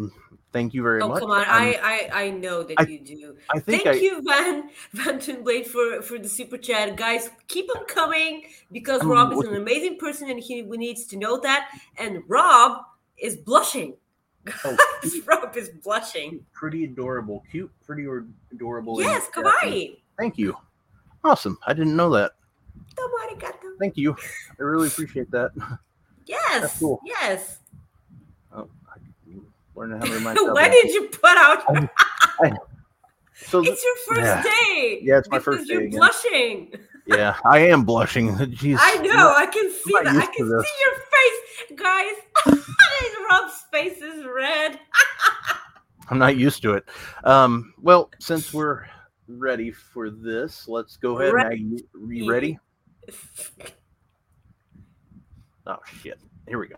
thank 0.54 0.74
you 0.74 0.82
very 0.84 1.02
Oh 1.02 1.10
much. 1.10 1.20
come 1.22 1.32
on! 1.32 1.42
Um, 1.42 1.48
I, 1.50 2.10
I 2.12 2.24
I 2.24 2.30
know 2.32 2.64
that 2.64 2.76
I- 2.78 2.84
you 2.84 3.00
do. 3.00 3.38
I 3.54 3.60
think 3.60 3.84
Thank 3.84 3.98
I, 3.98 4.00
you, 4.00 4.22
Van 4.26 4.70
Van 4.94 5.44
Blade, 5.44 5.68
for 5.68 6.02
for 6.02 6.18
the 6.20 6.30
super 6.30 6.58
chat, 6.58 6.96
guys. 6.96 7.30
Keep 7.48 7.72
them 7.74 7.84
coming 7.88 8.44
because 8.72 9.02
Um, 9.02 9.10
Rob 9.10 9.34
is 9.34 9.40
an 9.40 9.56
amazing 9.56 9.98
person, 9.98 10.30
and 10.30 10.40
he 10.40 10.62
needs 10.64 11.06
to 11.08 11.18
know 11.18 11.40
that. 11.42 11.70
And 11.98 12.24
Rob 12.28 12.82
is 13.18 13.36
blushing. 13.36 13.96
Oh, 14.64 14.78
Rob 15.26 15.56
is 15.58 15.70
blushing. 15.84 16.46
pretty 16.54 16.86
adorable, 16.86 17.44
cute, 17.52 17.72
pretty 17.86 18.08
adorable. 18.52 19.02
Yes, 19.02 19.28
kawaii. 19.34 19.98
Thank 20.18 20.38
you. 20.38 20.56
Awesome. 21.24 21.58
I 21.68 21.74
didn't 21.74 21.96
know 21.96 22.10
that. 22.12 22.32
Thank 23.80 23.98
you. 23.98 24.16
I 24.60 24.64
really 24.64 24.88
appreciate 24.88 25.30
that. 25.32 25.52
Yes, 26.26 26.80
cool. 26.80 27.00
yes. 27.06 27.60
Learning 29.78 30.00
how 30.00 30.06
to 30.06 30.14
remind 30.14 30.38
When 30.54 30.72
did 30.72 30.92
you 30.94 31.08
put 31.10 31.38
out? 31.38 31.64
So 33.50 33.62
It's 33.64 33.84
your 33.84 33.96
first 34.08 34.22
Yeah. 34.22 34.42
day. 34.42 35.00
Yeah, 35.04 35.20
it's 35.20 35.30
my 35.30 35.38
first 35.38 35.68
day 35.68 35.76
You're 35.76 35.84
again. 35.84 36.00
blushing. 36.00 36.74
yeah, 37.06 37.36
I 37.46 37.60
am 37.60 37.84
blushing. 37.86 38.30
Jeez. 38.36 38.78
I 38.80 38.96
know. 39.04 39.32
I 39.38 39.46
can 39.46 39.72
see 39.72 39.94
that. 40.04 40.08
I 40.08 40.14
used 40.16 40.26
to 40.26 40.38
can 40.38 40.50
this. 40.50 40.66
see 40.66 40.74
your 40.84 40.96
face, 41.14 41.80
guys. 41.80 42.60
Rob's 43.30 43.64
face 43.72 44.02
is 44.02 44.26
red. 44.26 44.80
I'm 46.10 46.18
not 46.18 46.36
used 46.36 46.64
to 46.64 46.74
it. 46.74 46.86
Um, 47.26 47.74
well, 47.80 48.10
since 48.20 48.52
we're 48.54 48.88
ready 49.28 49.72
for 49.72 50.10
this, 50.10 50.68
let's 50.68 50.98
go 50.98 51.20
ahead. 51.20 51.34
Ready. 51.34 51.64
Maggie, 51.64 51.84
are 51.94 52.14
you 52.14 52.30
ready? 52.32 52.60
Oh 55.68 55.78
shit! 56.02 56.18
Here 56.48 56.58
we 56.58 56.68
go. 56.70 56.76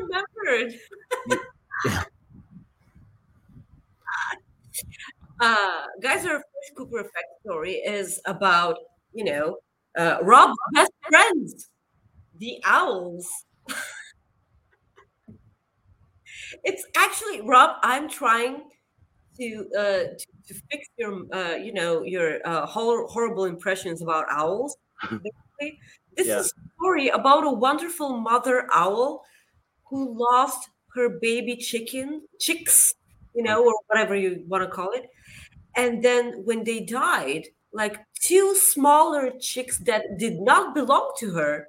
Remembered. 0.00 0.74
Yeah. 1.86 2.02
uh, 5.40 5.84
guys, 6.02 6.24
our 6.26 6.38
first 6.38 6.76
Cooper 6.76 7.00
Effect 7.00 7.26
story 7.44 7.74
is 7.74 8.20
about, 8.26 8.76
you 9.12 9.24
know, 9.24 9.58
uh, 9.98 10.18
Rob's 10.22 10.56
best 10.72 10.92
friends, 11.08 11.70
the 12.38 12.60
owls. 12.64 13.28
it's 16.64 16.86
actually, 16.96 17.40
Rob, 17.42 17.76
I'm 17.82 18.08
trying 18.08 18.64
to 19.38 19.66
uh, 19.76 19.82
to, 19.82 20.26
to 20.48 20.54
fix 20.70 20.88
your, 20.98 21.22
uh, 21.32 21.54
you 21.56 21.72
know, 21.72 22.02
your 22.02 22.38
uh, 22.46 22.66
hor- 22.66 23.06
horrible 23.06 23.44
impressions 23.44 24.02
about 24.02 24.26
owls. 24.30 24.76
Basically, 25.02 25.78
this 26.16 26.26
Yeah. 26.28 26.38
is 26.40 26.46
a 26.46 26.60
story 26.78 27.08
about 27.08 27.44
a 27.44 27.50
wonderful 27.50 28.18
mother 28.18 28.68
owl 28.72 29.24
who 29.92 30.00
lost 30.28 30.70
her 30.96 31.08
baby 31.28 31.56
chicken 31.70 32.08
chicks 32.40 32.94
you 33.36 33.44
know 33.48 33.58
or 33.68 33.74
whatever 33.88 34.14
you 34.24 34.30
want 34.52 34.64
to 34.64 34.70
call 34.78 34.90
it 35.00 35.06
and 35.76 36.02
then 36.08 36.24
when 36.48 36.64
they 36.64 36.80
died 36.80 37.44
like 37.82 37.96
two 38.28 38.54
smaller 38.56 39.24
chicks 39.50 39.78
that 39.90 40.02
did 40.18 40.36
not 40.50 40.74
belong 40.74 41.06
to 41.18 41.32
her 41.40 41.68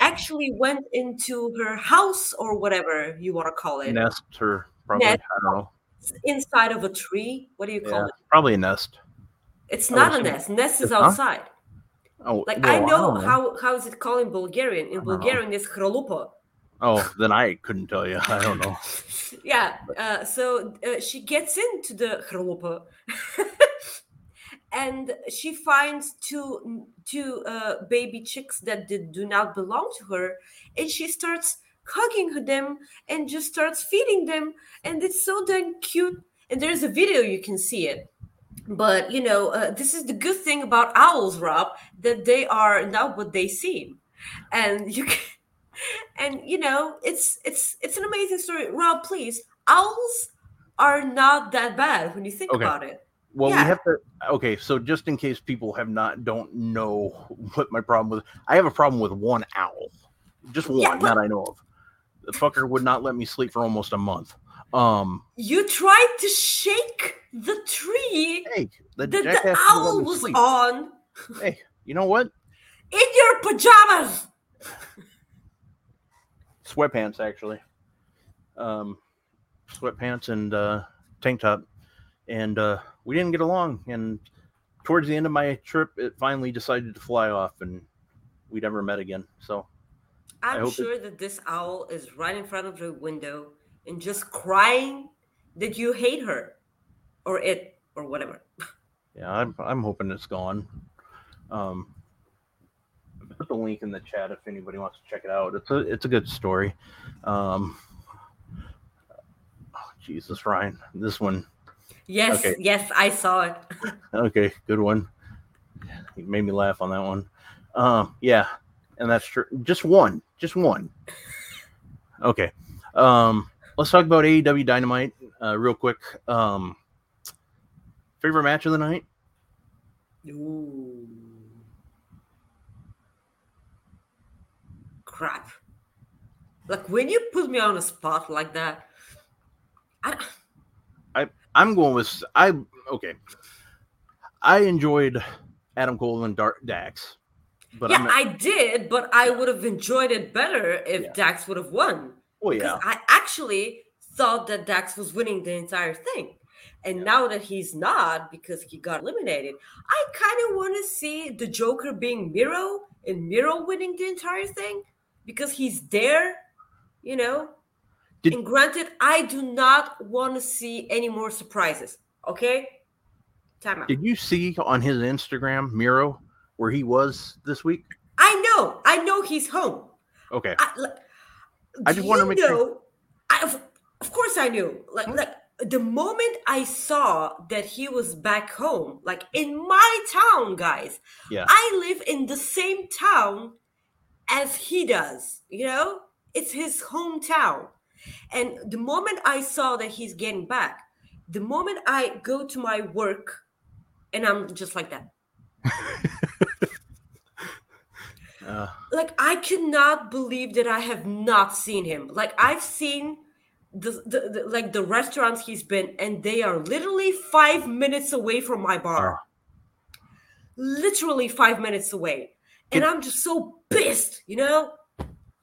actually 0.00 0.50
went 0.64 0.84
into 0.92 1.36
her 1.62 1.76
house 1.76 2.32
or 2.42 2.58
whatever 2.58 3.16
you 3.20 3.34
want 3.34 3.46
to 3.48 3.56
call 3.64 3.80
it 3.80 3.92
Nest 3.92 4.22
or 4.40 4.70
probably 4.86 5.06
Nest. 5.08 5.22
I 5.22 5.38
don't 5.44 5.54
know. 5.58 5.68
inside 6.24 6.72
of 6.72 6.84
a 6.84 6.92
tree 7.04 7.50
what 7.58 7.66
do 7.66 7.72
you 7.78 7.80
call 7.90 8.00
Yeah, 8.00 8.06
it 8.06 8.14
probably 8.32 8.54
a 8.54 8.58
nest. 8.58 8.98
it's 9.68 9.90
I 9.92 9.96
not 9.96 10.18
a 10.20 10.22
nest 10.22 10.48
nest 10.48 10.80
is 10.80 10.92
outside 10.92 11.44
Oh, 12.24 12.44
like 12.46 12.62
well, 12.62 12.72
i 12.76 12.78
know 12.80 13.14
don't 13.14 13.24
how 13.30 13.56
how 13.62 13.72
is 13.76 13.86
it 13.86 13.98
called 13.98 14.20
in 14.26 14.30
bulgarian 14.30 14.86
in 14.88 15.02
don't 15.04 15.06
know. 15.06 15.16
bulgarian 15.18 15.52
it's 15.52 15.66
khralupa 15.66 16.20
Oh, 16.82 17.12
then 17.18 17.32
I 17.32 17.54
couldn't 17.56 17.88
tell 17.88 18.06
you. 18.06 18.18
I 18.28 18.42
don't 18.42 18.58
know. 18.58 18.76
yeah 19.44 19.76
uh, 19.96 20.24
so 20.24 20.74
uh, 20.86 21.00
she 21.00 21.20
gets 21.20 21.58
into 21.58 21.94
the 21.94 22.24
khralupa 22.28 22.82
and 24.72 25.12
she 25.28 25.54
finds 25.54 26.14
two 26.20 26.86
two 27.04 27.42
uh, 27.46 27.74
baby 27.88 28.22
chicks 28.22 28.60
that 28.60 28.88
did, 28.88 29.12
do 29.12 29.26
not 29.26 29.54
belong 29.54 29.90
to 29.98 30.04
her 30.06 30.36
and 30.76 30.88
she 30.88 31.08
starts 31.08 31.58
hugging 31.86 32.44
them 32.44 32.78
and 33.08 33.28
just 33.28 33.48
starts 33.48 33.84
feeding 33.84 34.24
them 34.24 34.52
and 34.84 35.02
it's 35.02 35.24
so 35.24 35.44
dang 35.44 35.74
cute 35.80 36.22
and 36.50 36.60
there's 36.60 36.82
a 36.82 36.88
video 36.88 37.20
you 37.20 37.40
can 37.40 37.58
see 37.58 37.88
it 37.88 38.12
but 38.68 39.10
you 39.10 39.22
know 39.22 39.48
uh, 39.48 39.70
this 39.72 39.94
is 39.94 40.04
the 40.04 40.12
good 40.12 40.36
thing 40.36 40.62
about 40.62 40.92
owls 40.94 41.38
rob 41.38 41.68
that 41.98 42.24
they 42.24 42.46
are 42.46 42.86
not 42.86 43.16
what 43.16 43.32
they 43.32 43.48
seem 43.48 43.98
and 44.52 44.94
you 44.94 45.04
can 45.04 45.18
and 46.18 46.40
you 46.44 46.58
know 46.58 46.96
it's 47.02 47.38
it's 47.44 47.76
it's 47.80 47.96
an 47.96 48.04
amazing 48.04 48.38
story 48.38 48.70
rob 48.70 49.02
please 49.04 49.42
owls 49.66 50.30
are 50.78 51.02
not 51.04 51.52
that 51.52 51.76
bad 51.76 52.14
when 52.14 52.24
you 52.24 52.30
think 52.32 52.52
Okay. 52.52 52.64
about 52.64 52.82
it 52.82 53.06
Well, 53.32 53.50
Yeah. 53.50 53.62
we 53.62 53.68
have 53.68 53.82
to. 53.84 53.96
Okay, 54.30 54.56
so 54.56 54.78
just 54.80 55.06
in 55.06 55.16
case 55.16 55.38
people 55.38 55.72
have 55.74 55.88
not 55.88 56.24
don't 56.24 56.52
know 56.52 57.10
what 57.54 57.70
my 57.70 57.80
problem 57.80 58.10
was, 58.10 58.22
I 58.48 58.56
have 58.56 58.66
a 58.66 58.70
problem 58.72 58.98
with 59.00 59.12
one 59.12 59.44
owl, 59.54 59.90
just 60.52 60.68
one 60.68 60.80
Yeah, 60.80 60.96
but- 60.96 61.14
that 61.14 61.18
I 61.18 61.26
know 61.28 61.44
of. 61.44 61.56
The 62.24 62.32
fucker 62.32 62.68
would 62.68 62.82
not 62.82 63.02
let 63.04 63.14
me 63.14 63.24
sleep 63.24 63.52
for 63.52 63.62
almost 63.62 63.92
a 63.92 63.98
month. 63.98 64.34
Um, 64.74 65.22
you 65.36 65.66
tried 65.68 66.12
to 66.18 66.28
shake 66.28 67.14
the 67.32 67.56
tree 67.66 68.44
hey, 68.54 68.68
the, 68.96 69.06
that 69.06 69.22
the 69.42 69.56
owl 69.70 70.02
was 70.02 70.20
sleep. 70.20 70.36
on 70.36 70.90
Hey, 71.40 71.58
you 71.84 71.94
know 71.94 72.04
what? 72.06 72.26
in 72.90 73.06
your 73.20 73.32
pajamas 73.42 74.26
sweatpants 76.70 77.20
actually. 77.20 77.60
Um, 78.56 78.98
sweatpants 79.72 80.28
and 80.28 80.52
uh, 80.54 80.84
tank 81.20 81.40
top, 81.40 81.62
and 82.28 82.58
uh, 82.58 82.78
we 83.04 83.14
didn't 83.16 83.32
get 83.32 83.40
along. 83.40 83.84
And 83.88 84.18
towards 84.84 85.08
the 85.08 85.16
end 85.16 85.26
of 85.26 85.32
my 85.32 85.54
trip, 85.64 85.90
it 85.96 86.14
finally 86.18 86.52
decided 86.52 86.94
to 86.94 87.00
fly 87.00 87.30
off, 87.30 87.60
and 87.60 87.82
we 88.50 88.60
never 88.60 88.82
met 88.82 88.98
again. 88.98 89.26
So 89.38 89.66
I'm 90.42 90.60
hope 90.60 90.68
it- 90.70 90.74
sure 90.74 90.98
that 90.98 91.18
this 91.18 91.40
owl 91.46 91.86
is 91.90 92.16
right 92.16 92.36
in 92.36 92.44
front 92.44 92.66
of 92.66 92.78
the 92.78 92.92
window 92.92 93.52
and 93.86 94.00
just 94.00 94.30
crying 94.30 95.08
that 95.56 95.78
you 95.78 95.92
hate 95.92 96.22
her 96.24 96.56
or 97.24 97.40
it 97.40 97.78
or 97.94 98.04
whatever. 98.04 98.42
yeah, 99.14 99.30
I'm 99.30 99.54
I'm 99.58 99.82
hoping 99.82 100.10
it's 100.10 100.26
gone. 100.26 100.66
Um, 101.50 101.94
the 103.50 103.56
link 103.56 103.82
in 103.82 103.90
the 103.90 104.00
chat 104.00 104.30
if 104.30 104.38
anybody 104.46 104.78
wants 104.78 104.96
to 104.98 105.10
check 105.10 105.24
it 105.24 105.30
out. 105.30 105.54
It's 105.54 105.70
a 105.70 105.78
it's 105.78 106.04
a 106.04 106.08
good 106.08 106.26
story. 106.28 106.74
Um, 107.24 107.76
oh, 109.74 109.90
Jesus, 110.04 110.46
Ryan, 110.46 110.78
this 110.94 111.20
one. 111.20 111.44
Yes, 112.06 112.38
Okay. 112.38 112.54
yes, 112.58 112.90
I 112.96 113.10
saw 113.10 113.42
it. 113.42 113.56
Okay, 114.14 114.52
good 114.66 114.80
one. 114.80 115.08
You 116.16 116.24
made 116.24 116.42
me 116.42 116.50
laugh 116.52 116.80
on 116.82 116.90
that 116.90 116.98
one. 117.02 117.28
Um, 117.76 118.16
yeah, 118.20 118.46
and 118.98 119.08
that's 119.10 119.24
true. 119.26 119.44
Just 119.62 119.84
one, 119.84 120.20
just 120.38 120.56
one. 120.56 120.90
Okay. 122.22 122.50
Um, 122.94 123.48
let's 123.78 123.90
talk 123.90 124.04
about 124.04 124.24
AEW 124.24 124.66
Dynamite 124.66 125.12
uh, 125.40 125.56
real 125.56 125.74
quick. 125.74 125.98
Um, 126.26 126.74
favorite 128.20 128.42
match 128.42 128.66
of 128.66 128.72
the 128.72 128.78
night? 128.78 129.04
Ooh. 130.28 131.06
Crap. 135.20 135.50
Like 136.66 136.88
when 136.88 137.10
you 137.10 137.20
put 137.30 137.50
me 137.50 137.58
on 137.60 137.76
a 137.76 137.82
spot 137.82 138.30
like 138.30 138.54
that, 138.54 138.86
I, 141.14 141.28
I'm 141.54 141.74
going 141.74 141.92
with 141.92 142.24
I. 142.34 142.54
Okay. 142.90 143.12
I 144.40 144.60
enjoyed 144.60 145.22
Adam 145.76 145.98
Cole 145.98 146.24
and 146.24 146.34
Dar- 146.34 146.56
Dax, 146.64 147.18
but 147.78 147.90
yeah, 147.90 148.06
I 148.10 148.24
did, 148.24 148.88
but 148.88 149.10
I 149.12 149.28
would 149.28 149.48
have 149.48 149.66
enjoyed 149.66 150.10
it 150.10 150.32
better 150.32 150.82
if 150.86 151.02
Yeah. 151.02 151.12
Dax 151.12 151.46
would 151.46 151.58
have 151.58 151.70
won. 151.70 152.14
Oh, 152.42 152.48
well, 152.48 152.54
Because 152.54 152.80
yeah, 152.82 152.90
I 152.90 152.98
actually 153.08 153.82
thought 154.14 154.46
that 154.46 154.64
Dax 154.64 154.96
was 154.96 155.12
winning 155.12 155.42
the 155.42 155.52
entire 155.52 155.92
thing. 155.92 156.38
And 156.82 156.98
Yeah. 156.98 157.04
now 157.04 157.28
that 157.28 157.42
he's 157.42 157.74
not 157.74 158.30
because 158.30 158.62
he 158.62 158.78
got 158.78 159.02
eliminated, 159.02 159.56
I 159.86 160.04
kind 160.14 160.38
of 160.48 160.56
want 160.56 160.74
to 160.76 160.84
see 160.88 161.28
the 161.28 161.46
Joker 161.46 161.92
being 161.92 162.32
Miro 162.32 162.86
and 163.06 163.28
Miro 163.28 163.66
winning 163.66 163.94
the 163.98 164.06
entire 164.08 164.46
thing 164.46 164.82
because 165.30 165.52
he's 165.52 165.80
there, 165.88 166.34
you 167.02 167.14
know. 167.16 167.48
Did- 168.22 168.34
and 168.34 168.44
granted, 168.44 168.88
I 169.00 169.22
do 169.22 169.40
not 169.42 170.04
want 170.04 170.34
to 170.34 170.40
see 170.40 170.90
any 170.90 171.08
more 171.08 171.30
surprises. 171.30 171.98
Okay, 172.26 172.66
time 173.60 173.82
out. 173.82 173.88
Did 173.88 174.02
you 174.02 174.16
see 174.16 174.56
on 174.58 174.82
his 174.82 174.96
Instagram 174.98 175.70
Miro 175.72 176.20
where 176.56 176.70
he 176.72 176.82
was 176.82 177.38
this 177.46 177.62
week? 177.64 177.84
I 178.18 178.32
know, 178.46 178.82
I 178.84 178.96
know 179.04 179.22
he's 179.22 179.48
home. 179.48 179.84
Okay. 180.32 180.54
I, 180.58 180.68
like, 180.76 180.96
I 181.86 181.92
just 181.92 182.06
wanted 182.06 182.22
to 182.22 182.28
make 182.28 182.38
sure- 182.38 182.50
know, 182.50 182.80
I, 183.30 183.40
of, 183.44 183.60
of 184.00 184.12
course 184.12 184.36
I 184.36 184.48
knew. 184.48 184.84
Like, 184.92 185.06
Hmm. 185.06 185.14
like 185.16 185.32
the 185.60 185.78
moment 185.78 186.36
I 186.46 186.64
saw 186.64 187.32
that 187.48 187.64
he 187.64 187.88
was 187.88 188.14
back 188.14 188.50
home, 188.50 189.00
like 189.04 189.22
in 189.32 189.56
my 189.56 190.04
town, 190.12 190.56
guys. 190.56 190.98
Yeah. 191.30 191.46
I 191.48 191.62
live 191.86 192.02
in 192.06 192.26
the 192.26 192.36
same 192.36 192.88
town 192.88 193.52
as 194.30 194.56
he 194.56 194.86
does. 194.86 195.40
You 195.48 195.66
know, 195.66 196.00
it's 196.34 196.52
his 196.52 196.82
hometown. 196.82 197.68
And 198.32 198.58
the 198.70 198.78
moment 198.78 199.20
I 199.24 199.42
saw 199.42 199.76
that 199.76 199.90
he's 199.90 200.14
getting 200.14 200.46
back, 200.46 200.80
the 201.28 201.40
moment 201.40 201.78
I 201.86 202.20
go 202.22 202.46
to 202.46 202.58
my 202.58 202.80
work, 202.80 203.40
and 204.12 204.26
I'm 204.26 204.54
just 204.54 204.74
like 204.74 204.90
that. 204.90 205.08
Uh, 208.46 208.66
like 208.90 209.12
I 209.18 209.36
cannot 209.36 210.10
believe 210.10 210.54
that 210.54 210.66
I 210.66 210.80
have 210.80 211.06
not 211.06 211.56
seen 211.56 211.84
him. 211.84 212.08
Like 212.08 212.32
I've 212.38 212.62
seen 212.62 213.18
the, 213.72 214.02
the, 214.04 214.30
the 214.32 214.44
like 214.48 214.72
the 214.72 214.82
restaurants 214.82 215.44
he's 215.46 215.62
been, 215.62 215.94
and 215.98 216.22
they 216.22 216.42
are 216.42 216.58
literally 216.58 217.12
five 217.12 217.68
minutes 217.68 218.12
away 218.12 218.40
from 218.40 218.60
my 218.62 218.78
bar. 218.78 219.20
Literally 220.56 221.28
five 221.28 221.60
minutes 221.60 221.92
away, 221.92 222.30
and 222.72 222.84
I'm 222.84 223.00
just 223.02 223.22
so 223.22 223.56
pissed. 223.70 224.22
You 224.26 224.36
know? 224.36 224.72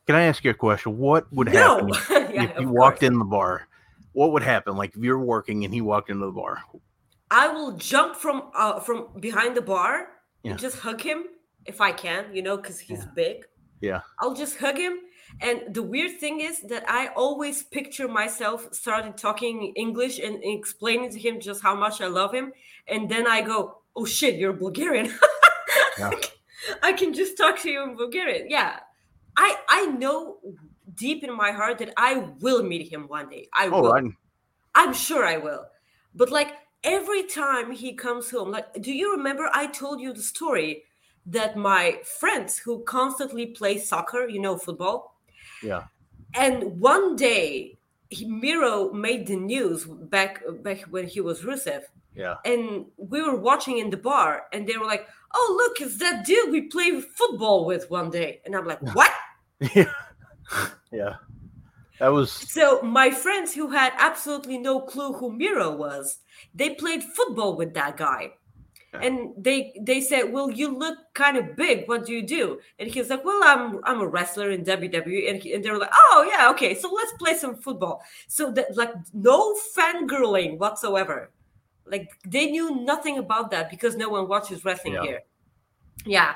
can 0.05 0.15
I 0.15 0.23
ask 0.23 0.43
you 0.43 0.51
a 0.51 0.53
question? 0.53 0.97
What 0.97 1.31
would 1.33 1.51
no. 1.51 1.89
happen 1.89 1.89
yeah, 2.33 2.43
if 2.43 2.59
you 2.61 2.69
walked 2.69 2.99
course. 2.99 3.07
in 3.09 3.19
the 3.19 3.25
bar? 3.25 3.67
What 4.13 4.31
would 4.31 4.43
happen? 4.43 4.75
Like 4.77 4.95
if 4.95 5.03
you're 5.03 5.19
working 5.19 5.65
and 5.65 5.73
he 5.73 5.81
walked 5.81 6.09
into 6.09 6.25
the 6.25 6.31
bar? 6.31 6.63
I 7.29 7.47
will 7.49 7.73
jump 7.73 8.15
from 8.15 8.43
uh 8.55 8.79
from 8.79 9.07
behind 9.19 9.55
the 9.55 9.61
bar 9.61 10.07
Yeah. 10.43 10.51
and 10.51 10.59
just 10.59 10.77
hug 10.79 11.01
him 11.01 11.25
if 11.65 11.81
I 11.81 11.91
can. 11.91 12.33
You 12.33 12.41
know, 12.41 12.55
because 12.57 12.79
he's 12.79 12.99
Yeah. 12.99 13.11
big. 13.15 13.37
Yeah. 13.81 14.01
I'll 14.19 14.33
just 14.33 14.57
hug 14.57 14.77
him. 14.77 14.99
And 15.41 15.75
the 15.75 15.83
weird 15.83 16.19
thing 16.21 16.39
is 16.39 16.61
that 16.71 16.83
I 16.89 17.07
always 17.15 17.61
picture 17.63 18.07
myself 18.07 18.73
started 18.73 19.17
talking 19.17 19.73
English 19.75 20.19
and 20.19 20.39
explaining 20.41 21.09
to 21.11 21.19
him 21.19 21.39
just 21.41 21.61
how 21.61 21.75
much 21.75 21.99
I 22.01 22.07
love 22.07 22.33
him. 22.33 22.53
And 22.87 23.09
then 23.09 23.27
I 23.27 23.41
go, 23.41 23.81
oh 23.95 24.05
shit, 24.05 24.35
you're 24.35 24.53
Bulgarian. 24.53 25.11
Yeah. 25.99 26.11
I 26.81 26.93
can 26.93 27.13
just 27.13 27.37
talk 27.37 27.59
to 27.61 27.69
you 27.69 27.83
in 27.83 27.95
Bulgarian. 27.95 28.49
Yeah. 28.49 28.79
I 29.37 29.55
I 29.69 29.85
know 29.87 30.37
deep 30.95 31.23
in 31.23 31.35
my 31.35 31.51
heart 31.51 31.77
that 31.79 31.93
I 31.97 32.29
will 32.39 32.63
meet 32.63 32.91
him 32.91 33.07
one 33.07 33.29
day. 33.29 33.47
I 33.53 33.67
Oh, 33.67 33.81
will. 33.81 33.93
I, 33.93 34.01
I'm 34.75 34.93
sure 34.93 35.23
I 35.25 35.37
will. 35.37 35.65
But 36.15 36.31
like 36.31 36.53
every 36.83 37.23
time 37.23 37.71
he 37.71 37.93
comes 37.93 38.31
home, 38.31 38.51
like, 38.51 38.67
do 38.81 38.91
you 38.93 39.11
remember 39.17 39.49
I 39.53 39.67
told 39.67 39.99
you 40.01 40.13
the 40.13 40.23
story 40.23 40.83
that 41.25 41.57
my 41.57 41.99
friends 42.19 42.57
who 42.57 42.83
constantly 42.83 43.47
play 43.47 43.77
soccer, 43.77 44.27
you 44.27 44.39
know, 44.39 44.57
football, 44.57 45.15
yeah. 45.61 45.83
and 46.35 46.79
one 46.79 47.15
day 47.17 47.77
he, 48.09 48.25
Miro 48.25 48.93
made 48.93 49.27
the 49.27 49.35
news 49.35 49.85
back 49.85 50.41
back 50.63 50.83
when 50.83 51.05
he 51.07 51.19
was 51.19 51.41
Rusev, 51.41 51.83
Yeah. 52.15 52.35
and 52.45 52.85
we 52.95 53.21
were 53.21 53.35
watching 53.35 53.77
in 53.79 53.89
the 53.89 53.97
bar, 53.97 54.45
and 54.53 54.65
they 54.65 54.77
were 54.77 54.85
like, 54.85 55.05
"Oh, 55.33 55.55
look, 55.57 55.81
it's 55.81 55.97
that 55.99 56.25
dude 56.25 56.51
we 56.51 56.61
play 56.61 57.01
football 57.01 57.65
with 57.65 57.89
one 57.89 58.09
day," 58.09 58.41
and 58.45 58.55
I'm 58.55 58.65
like, 58.65 58.81
"What?" 58.95 59.11
Yeah. 59.75 59.91
yeah. 60.91 61.15
That 61.99 62.09
was 62.09 62.31
So 62.31 62.81
my 62.83 63.09
friends 63.09 63.53
who 63.53 63.69
had 63.69 63.91
absolutely 63.97 64.57
no 64.57 64.79
clue 64.79 65.13
who 65.13 65.31
Miro 65.31 65.75
was, 65.75 66.19
they 66.53 66.71
played 66.71 67.03
football 67.03 67.55
with 67.57 67.73
that 67.73 67.97
guy. 67.97 68.33
Yeah. 68.93 69.01
And 69.01 69.33
they 69.37 69.73
they 69.81 69.99
said, 69.99 70.31
"Well, 70.31 70.49
you 70.49 70.69
look 70.69 70.97
kind 71.13 71.35
of 71.35 71.55
big. 71.57 71.87
What 71.87 72.05
do 72.05 72.13
you 72.13 72.25
do?" 72.25 72.59
And 72.79 72.89
he's 72.89 73.09
like, 73.09 73.25
"Well, 73.25 73.41
I'm 73.43 73.79
I'm 73.83 73.99
a 73.99 74.07
wrestler 74.07 74.51
in 74.51 74.63
WWE." 74.63 75.29
And, 75.29 75.43
he, 75.43 75.53
and 75.53 75.63
they 75.63 75.71
were 75.71 75.77
like, 75.77 75.91
"Oh 75.93 76.25
yeah, 76.31 76.49
okay. 76.51 76.73
So 76.73 76.89
let's 76.93 77.11
play 77.19 77.35
some 77.35 77.55
football." 77.55 78.01
So 78.27 78.51
that 78.51 78.77
like 78.77 78.93
no 79.13 79.55
fangirling 79.75 80.57
whatsoever. 80.57 81.31
Like 81.89 82.09
they 82.25 82.47
knew 82.51 82.81
nothing 82.83 83.17
about 83.17 83.51
that 83.51 83.69
because 83.69 83.95
no 83.95 84.09
one 84.09 84.27
watches 84.27 84.63
wrestling 84.65 84.93
Yeah. 84.95 85.03
here. 85.03 85.21
Yeah. 86.05 86.33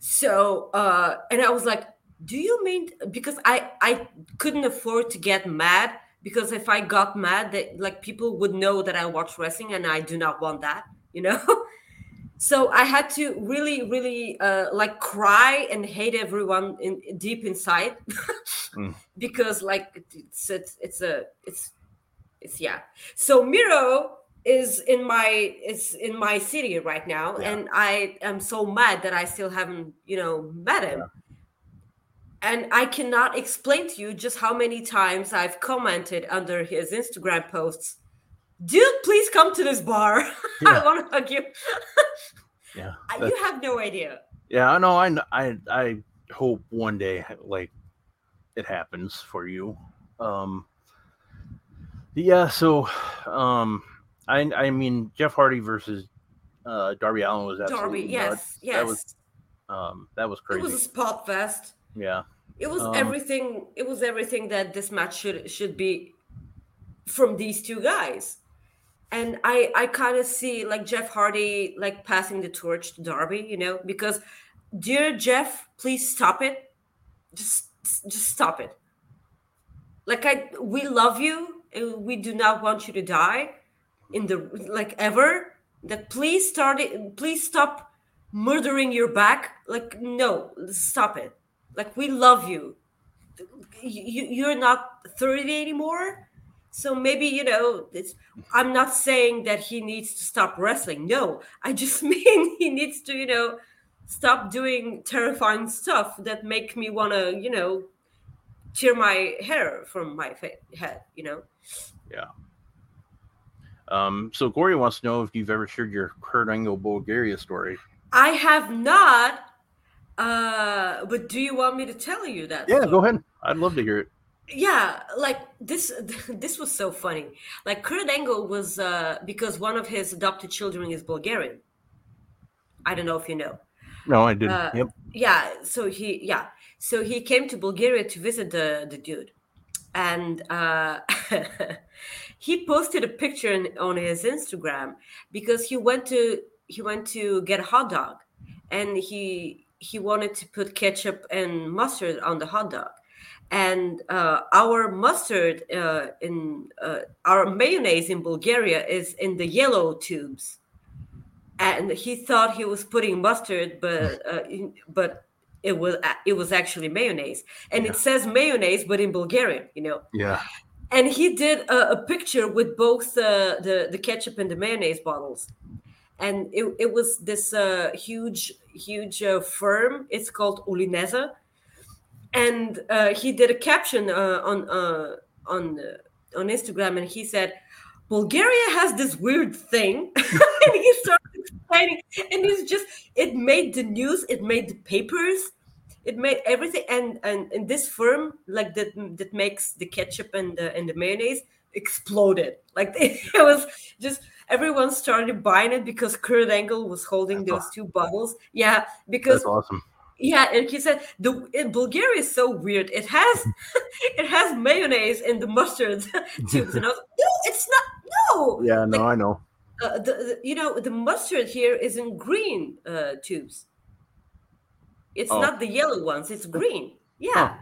So 0.00 0.70
uh 0.74 1.18
and 1.30 1.40
I 1.42 1.50
was 1.50 1.64
like, 1.64 1.84
do 2.24 2.36
you 2.36 2.62
mean 2.64 2.90
because 3.10 3.36
I 3.44 3.70
I 3.80 4.08
couldn't 4.38 4.64
afford 4.64 5.10
to 5.10 5.18
get 5.18 5.46
mad 5.46 5.90
because 6.22 6.52
if 6.52 6.68
I 6.68 6.80
got 6.80 7.16
mad 7.16 7.52
that 7.52 7.78
like 7.78 8.02
people 8.02 8.38
would 8.38 8.54
know 8.54 8.82
that 8.82 8.96
I 8.96 9.06
watch 9.06 9.38
wrestling 9.38 9.74
and 9.74 9.86
I 9.86 10.00
do 10.00 10.16
not 10.18 10.40
want 10.40 10.62
that, 10.62 10.84
you 11.12 11.22
know? 11.22 11.40
so 12.38 12.68
I 12.70 12.84
had 12.84 13.08
to 13.10 13.38
really 13.40 13.88
really 13.88 14.38
uh 14.40 14.66
like 14.72 15.00
cry 15.00 15.68
and 15.70 15.84
hate 15.86 16.14
everyone 16.14 16.76
in 16.80 17.00
deep 17.18 17.44
inside 17.44 17.96
Mm. 18.74 18.92
because 19.16 19.62
like 19.62 20.04
it's 20.12 20.50
it's 20.50 20.76
it's 20.80 21.00
a 21.00 21.26
it's 21.46 21.70
it's 22.40 22.60
yeah. 22.60 22.80
So 23.14 23.44
Miro 23.44 24.18
is 24.44 24.80
in 24.80 25.06
my 25.06 25.54
is 25.64 25.94
in 25.94 26.18
my 26.18 26.38
city 26.38 26.78
right 26.78 27.06
now 27.06 27.38
Yeah. 27.38 27.50
and 27.52 27.68
I 27.72 28.18
am 28.20 28.40
so 28.40 28.66
mad 28.66 29.02
that 29.02 29.14
I 29.14 29.24
still 29.24 29.48
haven't, 29.50 29.94
you 30.04 30.16
know, 30.16 30.52
met 30.54 30.84
him. 30.84 31.02
And 32.42 32.66
I 32.72 32.84
cannot 32.84 33.38
explain 33.38 33.88
to 33.88 34.00
you 34.02 34.12
just 34.12 34.36
how 34.36 34.52
many 34.54 34.82
times 34.82 35.32
I've 35.32 35.60
commented 35.60 36.26
under 36.28 36.62
his 36.62 36.92
Instagram 36.92 37.48
posts. 37.48 37.96
Dude, 38.62 38.84
please 39.02 39.30
come 39.30 39.54
to 39.54 39.64
this 39.64 39.80
bar. 39.80 40.22
Yeah. 40.62 40.80
I 40.80 40.84
want 40.84 41.06
to 41.06 41.12
hug 41.12 41.30
you. 41.30 41.42
yeah. 42.76 42.94
You 43.18 43.36
have 43.42 43.62
no 43.62 43.78
idea. 43.78 44.20
Yeah, 44.50 44.70
I 44.70 44.78
know. 44.78 44.96
I 44.96 45.16
I 45.32 45.56
I 45.70 45.96
hope 46.32 46.60
one 46.68 46.98
day 46.98 47.24
like 47.40 47.70
it 48.56 48.66
happens 48.66 49.16
for 49.20 49.48
you. 49.48 49.76
Um 50.20 50.66
Yeah, 52.14 52.48
so 52.48 52.88
um 53.26 53.82
I 54.28 54.40
I 54.40 54.70
mean 54.70 55.10
Jeff 55.16 55.34
Hardy 55.34 55.60
versus 55.60 56.06
uh 56.66 56.94
Darby 57.00 57.22
Allin 57.22 57.46
was 57.46 57.60
absolutely 57.60 58.00
Darby, 58.02 58.12
yes, 58.12 58.30
nuts. 58.30 58.58
yes. 58.62 58.76
That 58.76 58.86
was 58.86 59.14
um 59.68 60.08
that 60.16 60.28
was 60.28 60.40
crazy. 60.40 60.60
it 60.60 60.62
was 60.62 60.74
a 60.74 60.78
spot 60.78 61.26
fest. 61.26 61.74
yeah. 61.96 62.22
It 62.58 62.68
was 62.70 62.82
Um, 62.82 62.94
everything. 62.94 63.66
It 63.74 63.88
was 63.88 64.02
everything 64.02 64.48
that 64.48 64.74
this 64.74 64.92
match 64.92 65.18
should 65.18 65.50
should 65.50 65.76
be 65.76 66.12
from 67.06 67.36
these 67.36 67.60
two 67.62 67.80
guys. 67.80 68.38
And 69.10 69.38
I 69.44 69.72
I 69.74 69.86
kind 69.88 70.16
of 70.16 70.24
see 70.26 70.64
like 70.64 70.86
Jeff 70.86 71.10
Hardy 71.10 71.74
like 71.78 72.04
passing 72.04 72.40
the 72.42 72.48
torch 72.48 72.94
to 72.94 73.02
Darby, 73.02 73.44
you 73.48 73.56
know, 73.56 73.80
because 73.84 74.20
dear 74.78 75.16
Jeff, 75.16 75.68
please 75.78 76.08
stop 76.08 76.42
it. 76.42 76.72
Just 77.34 77.66
just 78.06 78.28
stop 78.28 78.60
it. 78.60 78.70
Like 80.06 80.24
I 80.24 80.50
we 80.60 80.86
love 80.88 81.20
you 81.20 81.64
and 81.72 82.04
we 82.04 82.16
do 82.16 82.34
not 82.34 82.62
want 82.62 82.86
you 82.86 82.94
to 82.94 83.02
die 83.02 83.50
in 84.14 84.26
the 84.26 84.48
like 84.70 84.94
ever. 84.98 85.52
That 85.82 86.08
please 86.08 86.48
start 86.48 86.80
it 86.80 87.16
please 87.16 87.44
stop 87.46 87.92
murdering 88.32 88.90
your 88.92 89.08
back. 89.12 89.56
Like 89.68 90.00
no, 90.00 90.52
stop 90.70 91.18
it. 91.18 91.36
Like 91.76 91.96
we 91.96 92.08
love 92.08 92.48
you. 92.48 92.76
You 93.82 94.24
you're 94.30 94.58
not 94.58 95.06
30 95.18 95.60
anymore. 95.60 96.28
So 96.70 96.94
maybe 96.94 97.26
you 97.26 97.44
know 97.44 97.86
I'm 98.52 98.72
not 98.72 98.94
saying 98.94 99.44
that 99.44 99.60
he 99.60 99.80
needs 99.80 100.14
to 100.14 100.24
stop 100.24 100.56
wrestling. 100.58 101.06
No, 101.06 101.42
I 101.62 101.72
just 101.72 102.02
mean 102.14 102.56
he 102.58 102.70
needs 102.70 103.02
to, 103.02 103.12
you 103.12 103.26
know, 103.26 103.58
stop 104.06 104.50
doing 104.50 105.02
terrifying 105.04 105.68
stuff 105.68 106.16
that 106.18 106.44
make 106.44 106.76
me 106.76 106.90
want 106.90 107.12
to, 107.12 107.36
you 107.38 107.50
know, 107.50 107.84
tear 108.74 108.94
my 108.94 109.34
hair 109.40 109.84
from 109.86 110.16
my 110.16 110.34
fa- 110.34 110.58
head, 110.76 111.00
you 111.14 111.24
know. 111.24 111.42
Um, 113.96 114.30
so 114.38 114.50
Corey 114.50 114.76
wants 114.82 114.96
to 115.00 115.06
know 115.06 115.16
if 115.26 115.30
you've 115.34 115.50
ever 115.56 115.66
shared 115.74 115.90
your 115.98 116.08
Kurt 116.26 116.48
Angle 116.56 116.76
Bulgaria 116.90 117.36
story. 117.46 117.76
I 118.12 118.30
have 118.48 118.66
not 118.92 119.32
uh 120.18 121.04
but 121.12 121.28
do 121.28 121.38
you 121.46 121.54
want 121.62 121.74
me 121.80 121.84
to 121.92 121.96
tell 122.08 122.22
you 122.36 122.42
that? 122.52 122.62
Yeah, 122.68 122.76
story? 122.86 122.90
go 122.94 122.98
ahead. 123.04 123.16
I'd 123.42 123.56
love 123.64 123.74
to 123.78 123.82
hear 123.88 123.98
it. 124.02 124.08
yeah 124.68 125.00
like 125.26 125.40
this 125.70 125.84
this 126.44 126.54
was 126.62 126.70
so 126.80 126.86
funny 127.04 127.26
like 127.68 127.80
kurt 127.88 128.08
angle 128.18 128.40
was 128.56 128.68
uh 128.78 129.12
because 129.30 129.54
one 129.68 129.76
of 129.82 129.86
his 129.96 130.06
adopted 130.18 130.50
children 130.58 130.84
is 130.96 131.02
bulgarian 131.12 131.56
i 132.84 132.94
don't 132.94 133.06
know 133.10 133.16
if 133.22 133.26
you 133.32 133.36
know 133.44 133.54
No, 134.06 134.18
I 134.30 134.34
didn't. 134.40 134.52
Uh, 134.60 134.70
yep. 134.80 134.88
yeah 135.24 135.40
so 135.74 135.82
he 135.98 136.08
yeah 136.32 136.44
so 136.90 136.96
he 137.10 137.16
came 137.30 137.44
to 137.52 137.56
bulgaria 137.66 138.04
to 138.12 138.18
visit 138.28 138.46
the 138.56 138.66
the 138.92 138.98
dude 139.08 139.30
and 140.10 140.42
uh 140.58 140.94
he 142.46 142.54
posted 142.74 143.02
a 143.04 143.12
picture 143.24 143.52
in, 143.58 143.64
on 143.88 143.94
his 143.96 144.20
instagram 144.34 144.88
because 145.36 145.60
he 145.70 145.76
went 145.88 146.04
to 146.12 146.20
he 146.74 146.80
went 146.90 147.04
to 147.16 147.24
get 147.50 147.58
a 147.60 147.68
hot 147.72 147.88
dog 147.98 148.16
and 148.78 148.88
he 149.10 149.22
he 149.78 149.98
wanted 149.98 150.32
to 150.40 150.44
put 150.56 150.74
ketchup 150.74 151.18
and 151.30 151.70
mustard 151.70 152.18
on 152.20 152.38
the 152.38 152.46
hot 152.46 152.70
dog. 152.70 152.92
And 153.50 154.02
uh, 154.08 154.40
our 154.52 154.90
mustard 154.90 155.56
uh, 155.70 156.06
in 156.22 156.68
uh, 156.80 157.00
our 157.32 157.44
mayonnaise 157.62 158.08
in 158.14 158.22
bulgaria 158.22 158.80
is 158.98 159.06
in 159.26 159.36
the 159.36 159.46
yellow 159.60 159.86
tubes. 160.06 160.44
And 161.58 161.84
he 162.04 162.12
thought 162.16 162.56
he 162.60 162.64
was 162.64 162.82
putting 162.94 163.20
mustard 163.28 163.68
but 163.80 164.02
uh, 164.32 164.44
in- 164.56 164.74
but 164.98 165.10
it 165.62 165.76
was 165.82 165.94
it 166.30 166.34
was 166.40 166.50
actually 166.60 166.88
mayonnaise. 167.00 167.40
And 167.72 167.80
it 167.90 167.96
says 168.06 168.20
mayonnaise 168.26 168.84
but 168.90 168.98
in 169.04 169.10
bulgarian 169.12 169.64
you 169.76 169.82
know? 169.86 169.98
Yeah. 170.24 170.40
And 170.90 171.08
he 171.08 171.34
did 171.34 171.68
a, 171.68 171.92
a 171.92 171.96
picture 171.96 172.48
with 172.48 172.76
both 172.76 173.16
uh, 173.16 173.56
the 173.60 173.88
the 173.90 173.98
ketchup 173.98 174.38
and 174.38 174.50
the 174.50 174.56
mayonnaise 174.56 175.00
bottles. 175.00 175.48
And 176.20 176.48
it, 176.52 176.64
it 176.78 176.92
was 176.92 177.18
this 177.18 177.52
uh, 177.52 177.90
huge 177.94 178.52
huge 178.72 179.22
uh, 179.22 179.40
firm. 179.40 180.06
It's 180.10 180.30
called 180.30 180.64
ulineza. 180.66 181.32
And 182.32 182.80
uh, 182.90 183.14
he 183.14 183.32
did 183.32 183.50
a 183.50 183.54
caption 183.54 184.10
uh, 184.10 184.40
on 184.44 184.68
uh, 184.68 185.16
on 185.46 185.80
on 186.36 186.48
instagram. 186.48 186.98
And 186.98 187.08
he 187.08 187.24
said 187.24 187.54
bulgaria 188.08 188.70
has 188.70 188.94
this 188.94 189.16
weird 189.16 189.54
thing. 189.54 190.12
And 190.66 190.74
he 190.76 190.92
started 191.02 191.30
explaining. 191.34 192.00
And 192.32 192.44
it's 192.46 192.70
just 192.70 192.86
it 193.14 193.34
made 193.34 193.74
the 193.74 193.82
news. 193.82 194.24
It 194.28 194.42
made 194.42 194.68
the 194.68 194.76
papers 194.76 195.52
it 196.04 196.16
made 196.16 196.38
everything 196.46 196.84
and 196.88 197.18
and, 197.22 197.52
and 197.52 197.68
this 197.68 197.88
firm 197.88 198.34
like 198.46 198.74
that 198.74 198.88
that 199.16 199.32
makes 199.32 199.72
the 199.74 199.86
ketchup 199.86 200.34
and 200.34 200.56
the 200.58 200.74
and 200.76 200.88
the 200.88 200.94
mayonnaise 200.94 201.40
exploded 201.74 202.54
like 202.76 202.92
it 203.00 203.42
was 203.50 203.66
just 204.00 204.20
everyone 204.48 204.90
started 204.90 205.42
buying 205.42 205.72
it 205.72 205.84
because 205.84 206.16
kurt 206.16 206.48
angle 206.50 206.88
was 206.88 207.04
holding 207.04 207.44
those 207.44 207.68
two 207.74 207.84
bottles 207.84 208.36
yeah 208.52 208.84
because 209.10 209.40
That's 209.42 209.46
awesome. 209.46 209.82
yeah, 210.18 210.46
and 210.54 210.70
he 210.70 210.78
said 210.78 211.00
the 211.18 211.32
Bulgaria 211.72 212.20
is 212.20 212.30
so 212.30 212.44
weird. 212.66 212.88
It 213.00 213.06
has 213.06 213.36
it 214.20 214.26
has 214.36 214.56
mayonnaise 214.56 215.20
in 215.20 215.40
the 215.40 215.48
mustard 215.48 216.00
tubes, 216.50 216.74
and 216.76 216.84
I 216.86 216.88
was 216.88 217.00
no, 217.22 217.30
it's 217.50 217.66
not. 217.74 217.84
No, 218.16 218.62
Yeah, 218.62 218.84
no, 218.84 218.98
Like- 218.98 219.12
I 219.12 219.14
know. 219.22 219.40
uh, 219.84 219.98
the, 220.06 220.12
the 220.28 220.34
you 220.48 220.54
know 220.54 220.78
the 220.78 220.90
mustard 221.08 221.46
here 221.48 221.74
is 221.74 221.96
in 221.96 222.16
green 222.16 222.78
uh, 222.86 223.12
tubes. 223.26 223.66
It's 225.14 225.30
Oh. 225.30 225.40
not 225.40 225.60
the 225.60 225.66
yellow 225.68 226.02
ones; 226.02 226.30
it's 226.30 226.46
green. 226.46 226.92
Yeah, 227.18 227.30
Huh. 227.34 227.54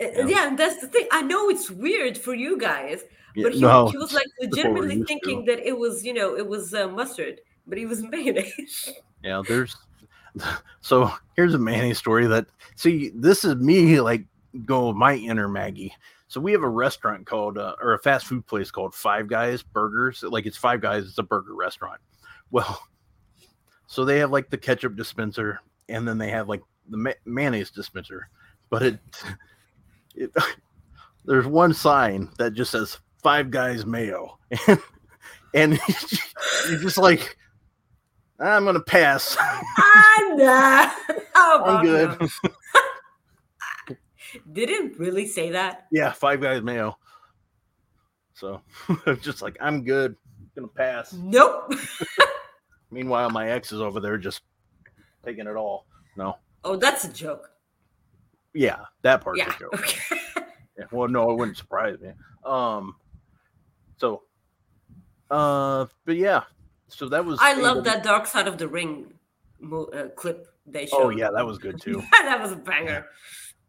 Uh, 0.00 0.04
Yeah. 0.04 0.26
yeah, 0.26 0.48
and 0.48 0.58
that's 0.58 0.80
the 0.80 0.88
thing. 0.88 1.06
I 1.12 1.22
know 1.22 1.48
it's 1.50 1.70
weird 1.70 2.16
for 2.18 2.34
you 2.34 2.58
guys, 2.58 3.02
but 3.36 3.52
he, 3.54 3.60
no, 3.60 3.88
he 3.88 3.96
was 3.96 4.12
like 4.12 4.26
that's 4.40 4.56
what 4.56 4.72
we're 4.72 4.80
legitimately 4.82 4.96
used 4.96 5.08
to. 5.08 5.14
thinking 5.14 5.44
that 5.46 5.60
it 5.66 5.78
was 5.78 6.04
you 6.04 6.14
know 6.14 6.36
it 6.36 6.46
was 6.48 6.74
uh, 6.74 6.88
mustard, 6.88 7.40
but 7.66 7.78
it 7.78 7.86
was 7.86 8.02
mayonnaise. 8.10 8.92
Yeah, 9.22 9.42
there's 9.46 9.76
so 10.80 11.12
here's 11.36 11.54
a 11.54 11.58
Manny 11.58 11.94
story 11.94 12.26
that 12.26 12.46
see 12.76 13.10
this 13.14 13.44
is 13.44 13.54
me 13.56 14.00
like 14.00 14.24
go 14.64 14.92
my 14.92 15.14
inner 15.14 15.48
Maggie. 15.48 15.94
So 16.26 16.40
we 16.40 16.50
have 16.52 16.62
a 16.64 16.68
restaurant 16.68 17.26
called 17.26 17.58
uh, 17.58 17.76
or 17.80 17.92
a 17.94 17.98
fast 17.98 18.26
food 18.26 18.44
place 18.46 18.70
called 18.72 18.92
Five 18.94 19.28
Guys 19.28 19.62
Burgers. 19.62 20.22
Like 20.24 20.46
it's 20.46 20.56
Five 20.56 20.80
Guys, 20.80 21.04
it's 21.06 21.18
a 21.18 21.22
burger 21.22 21.54
restaurant. 21.54 22.00
Well, 22.50 22.82
so 23.86 24.04
they 24.04 24.18
have 24.18 24.32
like 24.32 24.50
the 24.50 24.58
ketchup 24.58 24.96
dispenser 24.96 25.60
and 25.88 26.06
then 26.06 26.18
they 26.18 26.30
have 26.30 26.48
like 26.48 26.62
the 26.88 26.96
ma- 26.96 27.10
mayonnaise 27.24 27.70
dispenser, 27.70 28.28
but 28.70 28.82
it 28.82 28.98
it 30.14 30.30
there's 31.24 31.46
one 31.46 31.72
sign 31.72 32.30
that 32.38 32.54
just 32.54 32.72
says 32.72 32.98
Five 33.22 33.50
Guys 33.50 33.86
Mayo, 33.86 34.38
and 35.54 35.78
you're 36.68 36.80
just 36.80 36.98
like. 36.98 37.36
I'm 38.40 38.64
gonna 38.64 38.80
pass. 38.80 39.36
I'm, 39.38 40.40
How 40.40 40.90
about 41.54 41.68
oh, 41.68 41.76
I'm 41.76 41.84
good. 41.84 42.30
Did 44.52 44.70
it 44.70 44.98
really 44.98 45.26
say 45.26 45.50
that? 45.50 45.86
Yeah, 45.90 46.12
five 46.12 46.40
guys 46.40 46.62
mayo. 46.62 46.98
So 48.34 48.60
I'm 49.06 49.20
just 49.20 49.42
like, 49.42 49.56
I'm 49.60 49.84
good. 49.84 50.16
Gonna 50.54 50.68
pass. 50.68 51.12
Nope. 51.12 51.72
Meanwhile, 52.90 53.30
my 53.30 53.50
ex 53.50 53.72
is 53.72 53.80
over 53.80 54.00
there 54.00 54.18
just 54.18 54.42
taking 55.24 55.46
it 55.46 55.56
all. 55.56 55.86
No. 56.16 56.36
Oh, 56.62 56.76
that's 56.76 57.04
a 57.04 57.12
joke. 57.12 57.50
Yeah, 58.52 58.80
that 59.02 59.20
part's 59.22 59.38
Yeah. 59.38 59.54
a 59.54 59.58
joke. 59.58 59.74
Okay. 59.74 60.00
Yeah, 60.76 60.86
well, 60.90 61.06
no, 61.06 61.30
it 61.30 61.38
wouldn't 61.38 61.56
surprise 61.56 62.00
me. 62.00 62.10
Um 62.44 62.96
so 63.96 64.22
uh 65.30 65.86
but 66.04 66.16
yeah. 66.16 66.42
So 66.88 67.08
that 67.10 67.24
was 67.24 67.38
I 67.40 67.54
love 67.54 67.84
that 67.84 68.02
Dark 68.02 68.26
Side 68.26 68.48
of 68.48 68.58
the 68.58 68.66
Ring 68.66 69.14
mo- 69.60 69.84
uh, 69.94 70.08
clip 70.08 70.48
they 70.66 70.86
showed. 70.86 71.00
Oh 71.00 71.10
yeah, 71.10 71.30
that 71.30 71.46
was 71.46 71.58
good 71.58 71.80
too. 71.80 72.02
that 72.12 72.40
was 72.40 72.50
a 72.50 72.56
banger. 72.56 73.06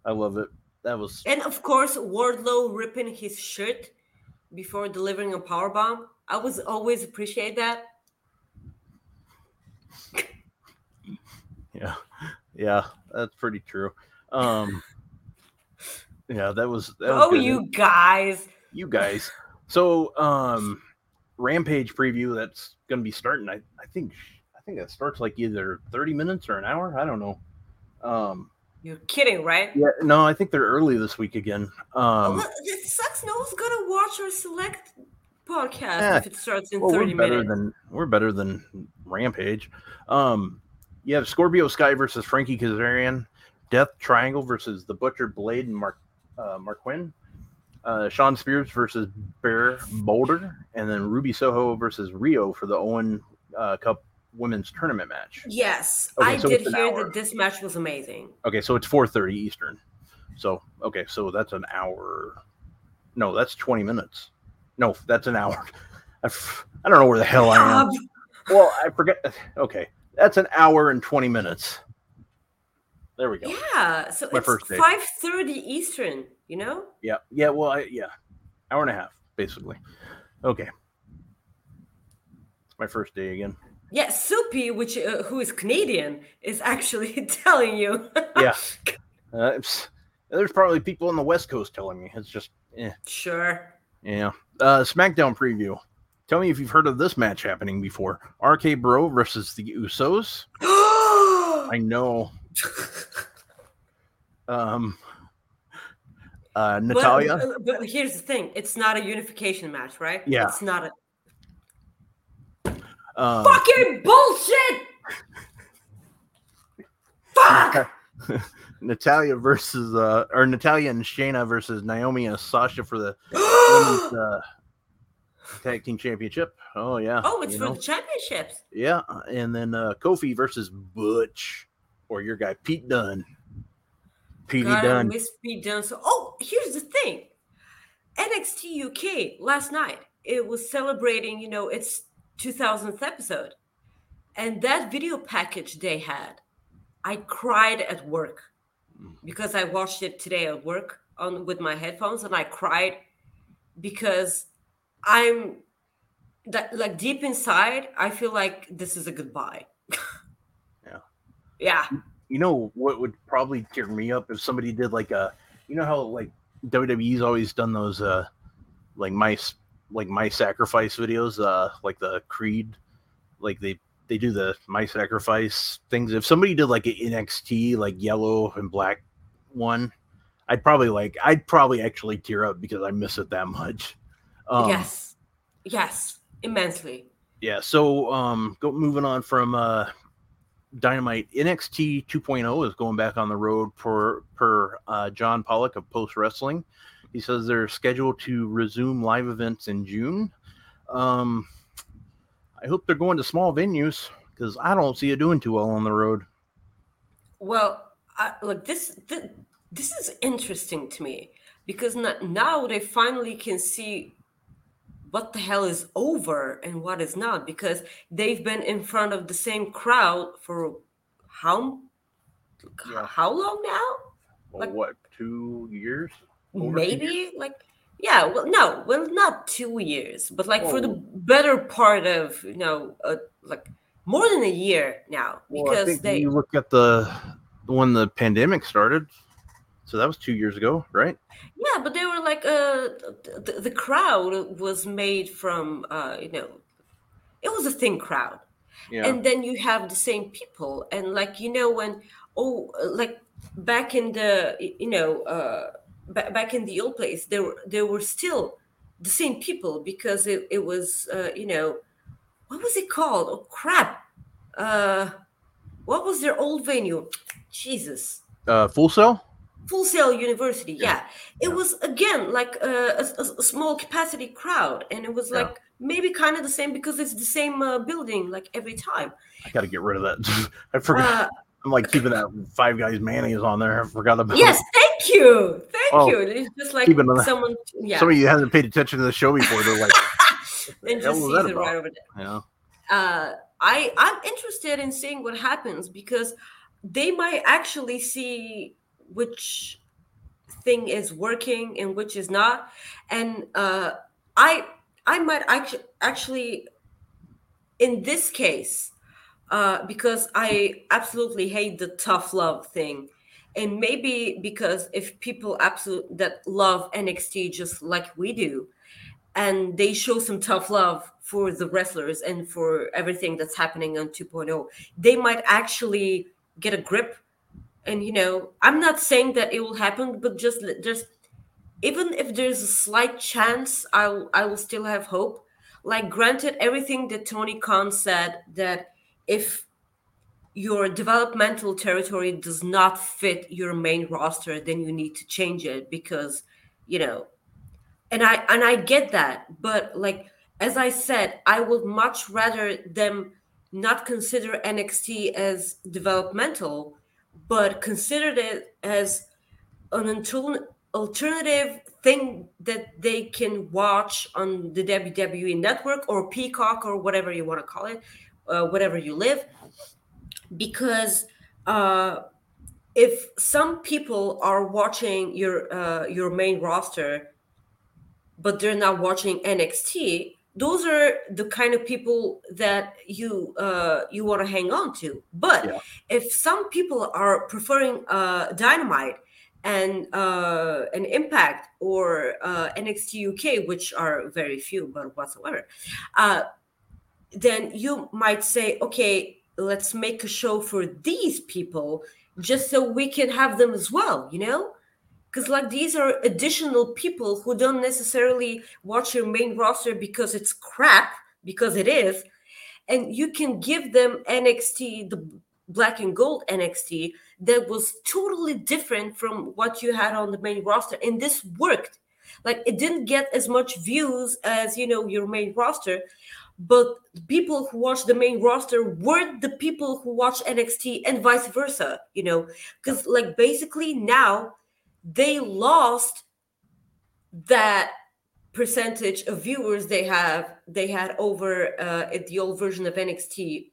I 0.03 0.14
love 0.14 0.38
it. 0.38 0.48
That 0.82 0.98
was 0.98 1.22
And 1.27 1.44
of 1.44 1.61
course, 1.61 1.95
Wardlow 1.95 2.76
ripping 2.76 3.14
his 3.14 3.38
shirt 3.40 3.91
before 4.56 4.88
delivering 4.90 5.36
a 5.36 5.40
power 5.40 5.69
bomb. 5.69 6.07
I 6.27 6.38
was 6.38 6.60
always 6.60 7.03
appreciate 7.03 7.56
that. 7.57 7.84
yeah. 12.56 12.86
That's 13.14 13.34
pretty 13.36 13.60
true. 13.61 13.91
Um 14.32 14.82
yeah, 16.27 16.52
that 16.53 16.68
was 16.68 16.88
that 16.99 17.14
was 17.14 17.23
Oh, 17.26 17.32
good. 17.32 17.44
you 17.44 17.68
guys. 17.68 18.48
you 18.72 18.88
guys. 18.88 19.30
So, 19.68 20.15
um, 20.18 20.82
Rampage 21.38 21.94
preview 21.95 22.34
that's 22.36 22.76
going 22.88 22.99
to 22.99 23.03
be 23.03 23.11
starting. 23.11 23.49
I, 23.49 23.56
I 23.80 23.86
think 23.94 24.11
I 24.57 24.61
think 24.65 24.77
that 24.80 24.90
starts 24.91 25.19
like 25.19 25.34
either 25.38 25.80
thirty 25.91 26.14
minutes 26.14 26.49
or 26.49 26.57
an 26.57 26.65
hour. 26.65 26.98
I 26.99 27.06
don't 27.06 27.19
know. 27.19 27.40
Um, 28.02 28.49
You're 28.84 28.98
kidding, 29.07 29.44
right? 29.44 29.72
yeah, 29.76 29.88
no, 30.02 30.26
I 30.26 30.34
think 30.34 30.52
they're 30.52 30.61
early 30.65 30.98
this 30.98 31.18
week 31.18 31.36
again. 31.36 31.69
Oh, 31.94 32.02
Um, 32.34 32.44
it 32.64 32.86
sucks. 32.88 33.23
No 33.26 33.34
one's 33.36 33.53
gonna 33.53 33.90
watch 33.90 34.19
our 34.22 34.32
select 34.32 34.94
podcast 35.48 35.99
Yeah. 35.99 36.18
if 36.18 36.27
it 36.27 36.36
starts 36.36 36.72
in 36.72 36.80
well, 36.80 36.91
30 36.91 37.14
we're 37.14 37.18
better 37.18 37.32
minutes. 37.44 37.49
than 37.49 37.73
we're 37.91 38.06
better 38.07 38.32
than 38.32 38.64
Rampage. 39.03 39.69
Um, 40.07 40.61
you 41.06 41.15
have 41.15 41.27
Scorpio 41.27 41.68
Sky 41.68 41.94
versus 41.94 42.26
Frankie 42.26 42.57
Kazarian, 42.57 43.26
Death 43.69 43.90
Triangle 43.99 44.44
versus 44.44 44.86
the 44.86 44.94
Butcher 44.94 45.27
Blade 45.27 45.68
and 45.68 45.76
Mark 45.76 45.99
uh, 46.38 46.57
Marq 46.60 46.80
Quen. 46.84 47.14
Uh, 47.84 48.10
Shawn 48.10 48.36
Spears 48.36 48.72
versus 48.72 49.07
Bear 49.44 49.77
Boulder, 49.91 50.65
and 50.73 50.90
then 50.90 51.07
Ruby 51.07 51.32
Soho 51.32 51.76
versus 51.76 52.10
Riho 52.10 52.56
for 52.56 52.65
the 52.65 52.76
Owen 52.76 53.22
uh, 53.56 53.77
Cup 53.77 54.03
Women's 54.34 54.72
Tournament 54.72 55.07
match. 55.07 55.44
Yes, 55.48 56.11
Okay, 56.18 56.32
I 56.32 56.38
so 56.38 56.49
did 56.49 56.61
hear 56.61 56.76
hour. 56.88 57.03
that 57.03 57.14
this 57.14 57.36
match 57.36 57.61
was 57.61 57.76
amazing. 57.76 58.30
Okay, 58.44 58.60
so 58.60 58.76
it's 58.76 58.88
4:30 58.88 59.34
Eastern. 59.34 59.77
So 60.36 60.64
okay, 60.82 61.06
so 61.07 61.30
that's 61.30 61.53
an 61.53 61.64
hour. 61.72 62.41
No, 63.15 63.34
that's 63.36 63.53
twenty 63.53 63.84
minutes. 63.84 64.32
No, 64.80 64.95
that's 65.06 65.27
an 65.27 65.36
hour. 65.36 65.64
I 66.23 66.26
f- 66.27 66.65
I 66.84 66.90
don't 66.90 66.98
know 66.99 67.07
where 67.07 67.19
the 67.19 67.23
hell 67.23 67.52
I 67.52 67.82
am. 67.84 67.90
Well, 68.49 68.73
I 68.84 68.90
forget. 68.90 69.23
Okay, 69.57 69.88
that's 70.18 70.38
an 70.38 70.48
hour 70.56 70.90
and 70.92 71.02
twenty 71.02 71.28
minutes. 71.30 71.80
There 73.18 73.30
we 73.30 73.38
go. 73.40 73.48
Yeah, 73.50 74.10
so 74.10 74.28
My 74.32 74.40
it's 74.40 74.46
first 74.46 74.68
day. 74.68 74.78
five 74.78 75.02
thirty 75.22 75.54
Eastern. 75.54 76.26
You 76.48 76.58
know. 76.58 76.84
yeah. 77.02 77.18
Yeah. 77.32 77.50
Well, 77.50 77.72
I, 77.72 77.88
yeah, 77.90 78.08
hour 78.72 78.82
and 78.82 78.92
a 78.92 78.94
half 78.94 79.12
basically. 79.36 79.78
Okay, 80.44 80.70
it's 82.68 82.76
my 82.80 82.88
first 82.88 83.16
day 83.16 83.34
again. 83.34 83.56
Yeah, 83.92 84.10
Soupy, 84.10 84.72
which 84.72 84.98
uh, 84.98 85.24
who 85.24 85.40
is 85.40 85.52
Canadian, 85.52 86.22
is 86.42 86.62
actually 86.62 87.26
telling 87.30 87.78
you. 87.78 88.10
Yeah, 88.38 88.54
uh, 89.34 89.60
there's 90.30 90.52
probably 90.52 90.80
people 90.82 91.08
on 91.08 91.16
the 91.16 91.24
West 91.24 91.48
Coast 91.50 91.74
telling 91.74 92.04
me 92.04 92.12
it's 92.14 92.28
just, 92.28 92.50
eh, 92.78 92.92
sure. 93.08 93.74
yeah. 94.04 94.32
Uh, 94.60 94.80
SmackDown 94.82 95.36
preview. 95.36 95.78
Tell 96.27 96.39
me 96.39 96.49
if 96.49 96.60
you've 96.60 96.72
heard 96.72 96.88
of 96.88 96.97
this 96.97 97.18
match 97.18 97.43
happening 97.43 97.81
before. 97.81 98.19
RK 98.41 98.80
Bro 98.81 99.10
versus 99.10 99.53
the 99.53 99.64
Usos. 99.77 100.45
I 100.61 101.77
know. 101.81 102.31
Um, 104.47 104.97
uh, 106.56 106.80
Natalya. 106.84 107.38
But, 107.64 107.65
but 107.80 107.85
here's 107.89 108.14
the 108.14 108.19
thing: 108.22 108.52
it's 108.56 108.76
not 108.76 108.97
a 108.97 109.03
unification 109.03 109.72
match, 109.72 109.99
right? 109.99 110.23
Yeah. 110.27 110.47
It's 110.47 110.61
not 110.61 110.85
a 110.85 110.91
Uh, 113.15 113.43
fucking 113.43 114.02
bullshit. 114.03 114.81
Fuck. 117.35 117.91
Natalya 118.81 119.35
versus 119.35 119.95
uh 119.95 120.26
or 120.34 120.45
Natalya 120.45 120.89
and 120.89 121.03
Shayna 121.03 121.47
versus 121.47 121.84
Naomi 121.84 122.26
and 122.27 122.39
Sasha 122.39 122.84
for 122.84 122.97
the 122.99 123.15
women's 123.31 124.14
uh, 124.14 124.41
tag 125.63 125.84
team 125.84 125.97
championship. 125.97 126.55
Oh 126.76 126.97
yeah. 126.97 127.22
oh, 127.23 127.41
it's 127.41 127.53
you 127.53 127.59
for 127.59 127.65
know. 127.65 127.73
the 127.73 127.81
championships. 127.81 128.63
yeah, 128.72 129.01
and 129.30 129.53
then 129.55 129.73
uh 129.73 129.93
Kofi 129.99 130.35
versus 130.35 130.69
Butch 130.69 131.67
or 132.09 132.22
your 132.22 132.35
guy 132.35 132.55
Pete 132.63 132.88
Dunne. 132.88 133.26
I 134.51 134.61
Dunne. 134.61 135.07
miss 135.07 135.30
Pete 135.43 135.63
Dunne. 135.63 135.84
So, 135.84 135.99
oh, 136.03 136.35
here's 136.39 136.73
the 136.73 136.81
thing: 136.81 137.23
NXT 138.17 138.85
UK 138.85 139.39
last 139.39 139.72
night 139.72 139.99
it 140.23 140.45
was 140.45 140.69
celebrating, 140.69 141.39
you 141.39 141.49
know, 141.49 141.69
its 141.69 142.03
2000th 142.39 143.01
episode, 143.01 143.53
and 144.35 144.61
that 144.61 144.91
video 144.91 145.17
package 145.17 145.80
they 145.80 145.99
had, 145.99 146.41
I 147.03 147.17
cried 147.17 147.81
at 147.81 148.07
work 148.07 148.41
because 149.23 149.55
I 149.55 149.63
watched 149.65 150.03
it 150.03 150.19
today 150.19 150.47
at 150.47 150.65
work 150.65 150.99
on 151.17 151.45
with 151.45 151.59
my 151.59 151.76
headphones, 151.76 152.23
and 152.23 152.35
I 152.35 152.43
cried 152.43 152.97
because 153.80 154.47
I'm 155.06 155.57
that 156.48 156.76
like 156.77 156.98
deep 156.98 157.23
inside, 157.23 157.90
I 157.98 158.10
feel 158.10 158.34
like 158.34 158.68
this 158.69 158.98
is 158.98 159.07
a 159.07 159.11
goodbye. 159.11 159.65
Yeah. 160.86 160.99
Yeah. 161.60 161.86
you 162.30 162.38
know 162.38 162.72
what 162.76 162.99
would 162.99 163.14
probably 163.27 163.65
tear 163.73 163.88
me 163.88 164.11
up 164.11 164.30
if 164.30 164.40
somebody 164.40 164.72
did 164.72 164.94
like 164.94 165.11
a 165.11 165.34
you 165.68 165.76
know 165.76 165.86
how 165.86 165.99
like 166.02 166.30
WWE's 166.68 167.22
always 167.22 167.53
done 167.53 167.73
those 167.73 168.02
uh 168.02 168.26
like 168.95 169.14
my 169.14 169.38
like 169.91 170.07
my 170.07 170.30
sacrifice 170.30 170.98
videos 170.98 171.44
uh 171.44 171.69
like 171.84 171.99
the 171.99 172.22
Creed 172.27 172.76
like 173.40 173.60
they 173.60 173.80
they 174.07 174.18
do 174.18 174.32
the 174.32 174.56
my 174.68 174.86
sacrifice 174.86 175.80
things 175.90 176.14
if 176.14 176.26
somebody 176.26 176.53
did 176.53 176.68
like 176.68 176.86
an 176.86 176.94
NXT 176.94 177.77
like 177.77 177.95
yellow 177.98 178.52
and 178.53 178.69
black 178.69 179.03
one 179.49 179.91
I'd 180.48 180.64
probably 180.64 180.90
like 180.90 181.15
I'd 181.23 181.48
probably 181.48 181.82
actually 181.82 182.18
tear 182.18 182.45
up 182.45 182.61
because 182.61 182.84
I 182.84 182.91
miss 182.91 183.18
it 183.18 183.30
that 183.32 183.48
much 183.48 183.98
um, 184.47 184.69
yes. 184.69 185.15
Yes. 185.63 186.19
Immensely. 186.43 187.05
yeah 187.41 187.59
so 187.59 188.11
um 188.13 188.55
go 188.59 188.72
moving 188.72 189.03
on 189.05 189.22
from 189.22 189.55
uh 189.55 189.88
dynamite 190.80 191.27
nxt 191.31 192.05
2.0 192.05 192.67
is 192.67 192.76
going 192.76 192.95
back 192.95 193.17
on 193.17 193.30
the 193.30 193.35
road 193.35 193.69
for 193.76 194.23
per 194.35 194.77
uh, 194.88 195.09
john 195.09 195.41
pollock 195.43 195.76
of 195.76 195.89
post 195.89 196.15
wrestling 196.17 196.63
he 197.13 197.19
says 197.19 197.47
they're 197.47 197.67
scheduled 197.67 198.19
to 198.19 198.47
resume 198.49 199.01
live 199.01 199.27
events 199.27 199.67
in 199.69 199.85
june 199.85 200.31
um 200.89 201.47
i 202.63 202.67
hope 202.67 202.85
they're 202.85 202.95
going 202.95 203.17
to 203.17 203.23
small 203.23 203.53
venues 203.53 204.09
because 204.35 204.57
i 204.61 204.76
don't 204.76 204.97
see 204.97 205.09
it 205.11 205.17
doing 205.17 205.39
too 205.39 205.53
well 205.53 205.69
on 205.72 205.84
the 205.84 205.91
road 205.91 206.22
Well, 207.39 207.91
I, 208.17 208.34
look, 208.41 208.65
this, 208.65 208.97
this 209.07 209.27
this 209.72 209.91
is 209.91 210.15
interesting 210.22 210.89
to 210.89 211.03
me 211.03 211.31
because 211.65 211.95
now 211.95 212.65
they 212.65 212.80
finally 212.80 213.35
can 213.35 213.59
see 213.59 214.15
what 215.16 215.32
the 215.32 215.40
hell 215.40 215.64
is 215.64 215.88
over 215.96 216.60
and 216.66 216.84
what 216.84 217.00
is 217.02 217.16
not 217.16 217.48
because 217.48 217.84
they've 218.12 218.44
been 218.44 218.62
in 218.62 218.84
front 218.84 219.14
of 219.14 219.30
the 219.30 219.34
same 219.34 219.72
crowd 219.72 220.34
for 220.42 220.76
how 221.42 221.80
Yeah. 222.92 223.06
how 223.06 223.30
long 223.32 223.58
now? 223.64 223.90
Well, 224.52 224.60
Like- 224.60 224.74
what 224.80 224.96
two 225.18 225.70
years 225.72 226.12
Over 226.54 226.66
two 226.66 226.72
Maybe 226.82 227.32
like 227.44 227.56
yeah. 228.08 228.26
Well, 228.26 228.46
no, 228.58 228.84
well, 228.88 229.04
not 229.24 229.48
two 229.48 229.80
years, 229.80 230.30
but 230.38 230.48
like 230.48 230.64
for 230.72 230.82
the 230.82 230.94
better 231.34 231.56
part 231.80 232.06
of 232.06 232.44
you 232.44 232.58
know, 232.66 232.78
uh, 233.10 233.16
like 233.42 233.66
more 234.04 234.28
than 234.34 234.44
a 234.44 234.56
year 234.68 234.86
now 235.10 235.30
well, 235.48 235.64
because 235.64 235.88
think 235.88 236.02
they 236.02 236.18
you 236.26 236.30
look 236.40 236.54
at 236.62 236.70
the 236.70 236.90
when 237.78 237.94
the 237.94 238.08
pandemic 238.24 238.66
started 238.66 239.04
so 239.86 239.98
that 239.98 240.07
was 240.07 240.18
two 240.18 240.34
years 240.34 240.57
ago 240.57 240.86
right 240.91 241.18
Yeah, 241.56 241.82
but 241.84 241.94
they 241.94 242.06
were 242.06 242.20
like 242.24 242.44
uh 242.45 242.90
the, 243.45 243.60
the 243.62 243.72
crowd 243.72 244.60
was 244.60 244.86
made 244.86 245.30
from 245.30 245.86
uh 245.90 246.18
you 246.20 246.32
know 246.32 246.49
it 247.41 247.52
was 247.52 247.66
a 247.66 247.72
thin 247.72 247.99
crowd. 247.99 248.40
yeah 248.91 249.06
And 249.07 249.24
then 249.24 249.44
you 249.44 249.57
have 249.70 249.90
the 249.90 249.95
same 249.95 250.32
people 250.32 250.86
and 250.91 251.14
like 251.14 251.40
you 251.40 251.52
know 251.53 251.70
when 251.72 252.02
oh 252.36 252.72
like 253.02 253.20
back 253.57 253.94
in 253.95 254.12
the 254.12 254.57
you 254.60 254.90
know 254.90 255.22
uh 255.24 255.72
ba- 256.07 256.32
back 256.34 256.53
in 256.53 256.66
the 256.66 256.82
old 256.82 256.95
place 256.95 257.26
there 257.26 257.44
were 257.44 257.57
there 257.68 257.86
were 257.86 258.02
still 258.02 258.57
the 258.99 259.10
same 259.10 259.36
people 259.40 259.82
because 259.84 260.26
it, 260.28 260.48
it 260.49 260.64
was 260.66 261.07
uh 261.14 261.30
you 261.36 261.45
know 261.48 261.78
what 262.48 262.62
was 262.62 262.76
it 262.78 262.90
called? 262.90 263.28
Oh 263.30 263.45
crap. 263.49 264.03
Uh 264.57 265.10
what 265.86 266.03
was 266.06 266.22
their 266.22 266.38
old 266.40 266.66
venue? 266.66 267.10
Jesus. 267.52 268.22
uh 268.48 268.68
Full 268.68 268.90
Sail 268.90 269.22
Full 269.68 269.86
Sail 269.86 270.14
University, 270.14 270.74
yeah. 270.74 271.04
It 271.42 271.50
Yeah. 271.50 271.56
was 271.56 271.74
again 271.82 272.32
like 272.32 272.56
a, 272.62 272.98
a- 273.00 273.22
a- 273.22 273.44
small 273.44 273.76
capacity 273.76 274.28
crowd, 274.28 274.86
and 274.92 275.06
it 275.06 275.14
was 275.14 275.30
Yeah. 275.32 275.40
like 275.44 275.60
maybe 275.80 276.12
kind 276.12 276.38
of 276.38 276.44
the 276.44 276.50
same 276.50 276.72
because 276.74 277.00
it's 277.00 277.14
the 277.14 277.26
same 277.26 277.62
uh, 277.62 277.80
building 277.80 278.30
like 278.30 278.50
every 278.54 278.76
time. 278.76 279.12
I 279.46 279.50
gotta 279.50 279.68
get 279.68 279.82
rid 279.82 279.98
of 279.98 280.04
that. 280.04 280.50
I 280.74 280.80
forgot. 280.80 281.26
Uh, 281.26 281.30
I'm 281.66 281.72
like 281.72 281.92
keeping 281.92 282.12
that 282.12 282.28
Five 282.54 282.78
Guys 282.78 283.00
mayonnaise 283.00 283.40
on 283.42 283.58
there. 283.60 283.84
I 283.84 283.88
forgot 283.88 284.20
about. 284.20 284.38
yes, 284.38 284.62
thank 284.74 285.16
you, 285.16 285.62
thank 285.72 285.94
Oh, 285.94 286.08
you. 286.10 286.20
It's 286.20 286.50
just 286.60 286.74
like 286.76 286.86
keep 286.86 287.00
it 287.00 287.10
on 287.10 287.16
the- 287.16 287.24
someone, 287.24 287.56
yeah, 287.80 287.98
Somebody 288.00 288.22
who 288.22 288.28
hasn't 288.28 288.52
paid 288.52 288.66
attention 288.66 289.00
to 289.00 289.06
the 289.06 289.12
show 289.12 289.34
before, 289.34 289.64
they're 289.64 289.80
like, 289.82 289.92
and 290.88 291.02
just 291.02 291.20
sees 291.20 291.46
it 291.46 291.56
right 291.56 291.76
over 291.76 291.90
there. 291.90 292.24
Yeah. 292.26 292.42
uh, 292.92 293.34
I 293.62 293.92
I'm 293.98 294.22
interested 294.24 294.78
in 294.80 294.92
seeing 294.92 295.24
what 295.24 295.36
happens 295.38 295.90
because 295.90 296.36
they 296.84 297.10
might 297.10 297.42
actually 297.48 298.00
see 298.00 298.76
which 299.14 299.82
thing 300.64 300.88
is 300.88 301.14
working 301.14 301.80
and 301.80 301.95
which 301.95 302.15
is 302.15 302.30
not, 302.30 302.72
and 303.10 303.45
uh, 303.56 303.91
I 304.36 304.65
I 305.06 305.19
might 305.19 305.44
actually 305.48 305.84
actually 306.02 306.68
in 307.80 308.03
this 308.03 308.30
case 308.30 308.91
uh, 309.52 309.86
because 309.86 310.27
I 310.34 310.84
absolutely 310.91 311.49
hate 311.49 311.77
the 311.77 311.90
tough 311.90 312.34
love 312.34 312.68
thing. 312.68 313.10
And 313.57 313.80
maybe 313.80 314.40
because 314.41 314.90
if 314.91 315.18
people 315.22 315.57
absolute 315.61 316.06
that 316.18 316.41
love 316.45 316.91
NXT 316.91 317.53
just 317.53 317.82
like 317.82 318.18
we 318.18 318.34
do, 318.34 318.68
and 319.36 319.77
they 319.77 319.94
show 319.94 320.19
some 320.19 320.40
tough 320.40 320.69
love 320.69 321.11
for 321.19 321.52
the 321.52 321.68
wrestlers 321.69 322.22
and 322.22 322.49
for 322.49 322.90
everything 322.94 323.38
that's 323.38 323.56
happening 323.56 323.98
on 323.98 324.07
2.0 324.10 324.65
they 324.98 325.15
might 325.15 325.44
actually 325.45 326.27
get 326.60 326.73
a 326.73 326.77
grip 326.77 327.18
and 327.86 328.03
you 328.03 328.12
know 328.12 328.52
i'm 328.62 328.80
not 328.80 328.99
saying 328.99 329.34
that 329.34 329.53
it 329.53 329.60
will 329.60 329.76
happen 329.76 330.20
but 330.20 330.38
just 330.38 330.64
just 330.84 331.06
even 331.82 332.14
if 332.14 332.34
there's 332.34 332.62
a 332.62 332.68
slight 332.68 333.20
chance 333.20 333.86
i 333.94 334.07
will 334.07 334.30
i 334.34 334.45
will 334.45 334.57
still 334.57 334.84
have 334.84 335.06
hope. 335.07 335.41
Like 335.84 336.10
granted 336.10 336.57
everything 336.60 337.07
that 337.10 337.28
tony 337.28 337.60
khan 337.60 337.91
said 337.91 338.41
that 338.56 338.88
if 339.28 339.68
your 340.56 340.90
developmental 340.90 341.76
territory 341.76 342.32
does 342.32 342.64
not 342.64 342.98
fit 342.98 343.45
your 343.52 343.74
main 343.74 344.07
roster 344.07 344.60
then 344.60 344.82
you 344.82 344.91
need 344.91 345.16
to 345.16 345.28
change 345.28 345.66
it 345.66 345.91
because 345.91 346.44
you 346.88 346.98
know 346.98 347.28
and 348.10 348.24
i 348.24 348.44
and 348.49 348.64
i 348.64 348.76
get 348.76 349.12
that. 349.12 349.62
But 349.62 349.95
like 349.95 350.26
as 350.60 350.78
i 350.78 350.90
said 350.90 351.40
i 351.45 351.60
would 351.60 351.86
much 351.86 352.30
rather 352.30 352.78
them 352.78 353.34
not 353.72 354.06
consider 354.06 354.60
nxt 354.64 355.34
as 355.34 355.76
developmental 355.91 356.98
but 357.47 357.81
consider 357.81 358.34
it 358.38 358.76
as 358.84 359.27
an 359.91 360.23
alternative 360.93 361.81
thing 362.03 362.47
that 362.59 363.01
they 363.01 363.23
can 363.23 363.69
watch 363.72 364.27
on 364.35 364.73
the 364.73 364.84
WWE 364.84 365.59
network 365.59 366.07
or 366.07 366.30
Peacock 366.30 366.85
or 366.85 366.97
whatever 366.97 367.31
you 367.31 367.45
want 367.45 367.59
to 367.59 367.65
call 367.65 367.85
it, 367.85 368.01
uh, 368.47 368.65
whatever 368.65 368.97
you 368.97 369.15
live, 369.15 369.45
because 370.57 371.26
uh, 371.67 372.22
if 372.93 373.27
some 373.38 373.81
people 373.81 374.39
are 374.41 374.67
watching 374.67 375.35
your 375.35 375.73
uh, 375.73 376.05
your 376.07 376.30
main 376.30 376.59
roster, 376.61 377.34
but 378.39 378.59
they're 378.59 378.76
not 378.76 378.99
watching 378.99 379.39
NXT, 379.39 380.35
those 380.56 380.86
are 380.86 381.18
the 381.32 381.45
kind 381.45 381.73
of 381.73 381.86
people 381.86 382.41
that 382.52 382.95
you 383.07 383.53
uh, 383.57 384.02
you 384.11 384.23
want 384.23 384.41
to 384.41 384.48
hang 384.48 384.72
on 384.72 384.94
to. 384.95 385.22
But 385.34 385.65
Yeah. 385.65 385.80
if 386.10 386.32
some 386.32 386.69
people 386.69 387.11
are 387.14 387.48
preferring 387.48 388.06
uh, 388.07 388.53
Dynamite 388.53 389.18
and 389.64 390.07
uh, 390.14 390.86
an 390.94 391.06
Impact 391.06 391.68
or 391.80 392.36
uh, 392.41 392.69
NXT 392.77 393.27
UK, 393.34 393.68
which 393.68 393.94
are 393.94 394.30
very 394.30 394.60
few, 394.60 394.88
but 394.88 395.15
whatsoever, 395.18 395.68
uh, 396.15 396.44
then 397.32 397.72
you 397.73 398.07
might 398.14 398.44
say, 398.44 398.77
okay, 398.82 399.41
let's 399.57 399.94
make 399.94 400.23
a 400.23 400.27
show 400.27 400.61
for 400.61 400.86
these 400.86 401.40
people 401.41 402.03
just 402.40 402.69
so 402.69 402.84
we 402.84 403.07
can 403.10 403.30
have 403.30 403.57
them 403.57 403.73
as 403.73 403.91
well, 403.91 404.30
you 404.32 404.40
know? 404.40 404.74
Because 405.36 405.49
like 405.49 405.70
these 405.70 405.98
are 405.98 406.22
additional 406.24 406.94
people 406.94 407.41
who 407.41 407.57
don't 407.57 407.82
necessarily 407.82 408.64
watch 408.84 409.14
your 409.14 409.28
main 409.28 409.57
roster 409.57 409.94
because 409.94 410.34
it's 410.34 410.53
crap, 410.53 411.12
because 411.44 411.76
it 411.76 411.90
is, 411.90 412.24
and 412.88 413.14
you 413.14 413.32
can 413.32 413.60
give 413.60 413.91
them 413.91 414.24
NXT, 414.30 415.10
the 415.10 415.28
black 415.68 415.99
and 415.99 416.16
gold 416.16 416.45
NXT, 416.48 417.12
that 417.41 417.68
was 417.68 417.95
totally 418.06 418.53
different 418.53 419.18
from 419.18 419.48
what 419.56 419.84
you 419.84 419.94
had 419.94 420.16
on 420.16 420.32
the 420.32 420.40
main 420.40 420.64
roster, 420.64 420.98
and 421.03 421.20
this 421.20 421.44
worked. 421.60 421.99
Like 422.45 422.64
it 422.66 422.80
didn't 422.80 423.03
get 423.03 423.28
as 423.34 423.49
much 423.49 423.78
views 423.80 424.38
as 424.45 424.78
you 424.78 424.88
know 424.88 425.06
your 425.06 425.28
main 425.28 425.53
roster, 425.53 425.99
but 426.60 426.95
people 427.28 427.68
who 427.70 427.80
watch 427.80 428.06
the 428.06 428.16
main 428.16 428.41
roster 428.41 428.90
weren't 428.90 429.41
the 429.41 429.49
people 429.49 429.98
who 429.98 430.14
watch 430.14 430.40
NXT 430.45 431.02
and 431.06 431.22
vice 431.22 431.48
versa, 431.48 431.99
you 432.14 432.24
know, 432.24 432.48
because 432.82 433.06
like 433.06 433.36
basically 433.36 433.94
now 433.94 434.53
they 435.06 435.40
lost 435.40 436.23
that 437.48 437.91
percentage 438.53 439.23
of 439.23 439.44
viewers 439.44 439.88
they 439.88 440.03
have 440.03 440.56
they 440.68 440.88
had 440.88 441.15
over 441.19 441.80
uh, 441.80 442.10
at 442.14 442.26
the 442.27 442.40
old 442.40 442.57
version 442.57 442.86
of 442.88 442.95
NXT 442.95 443.69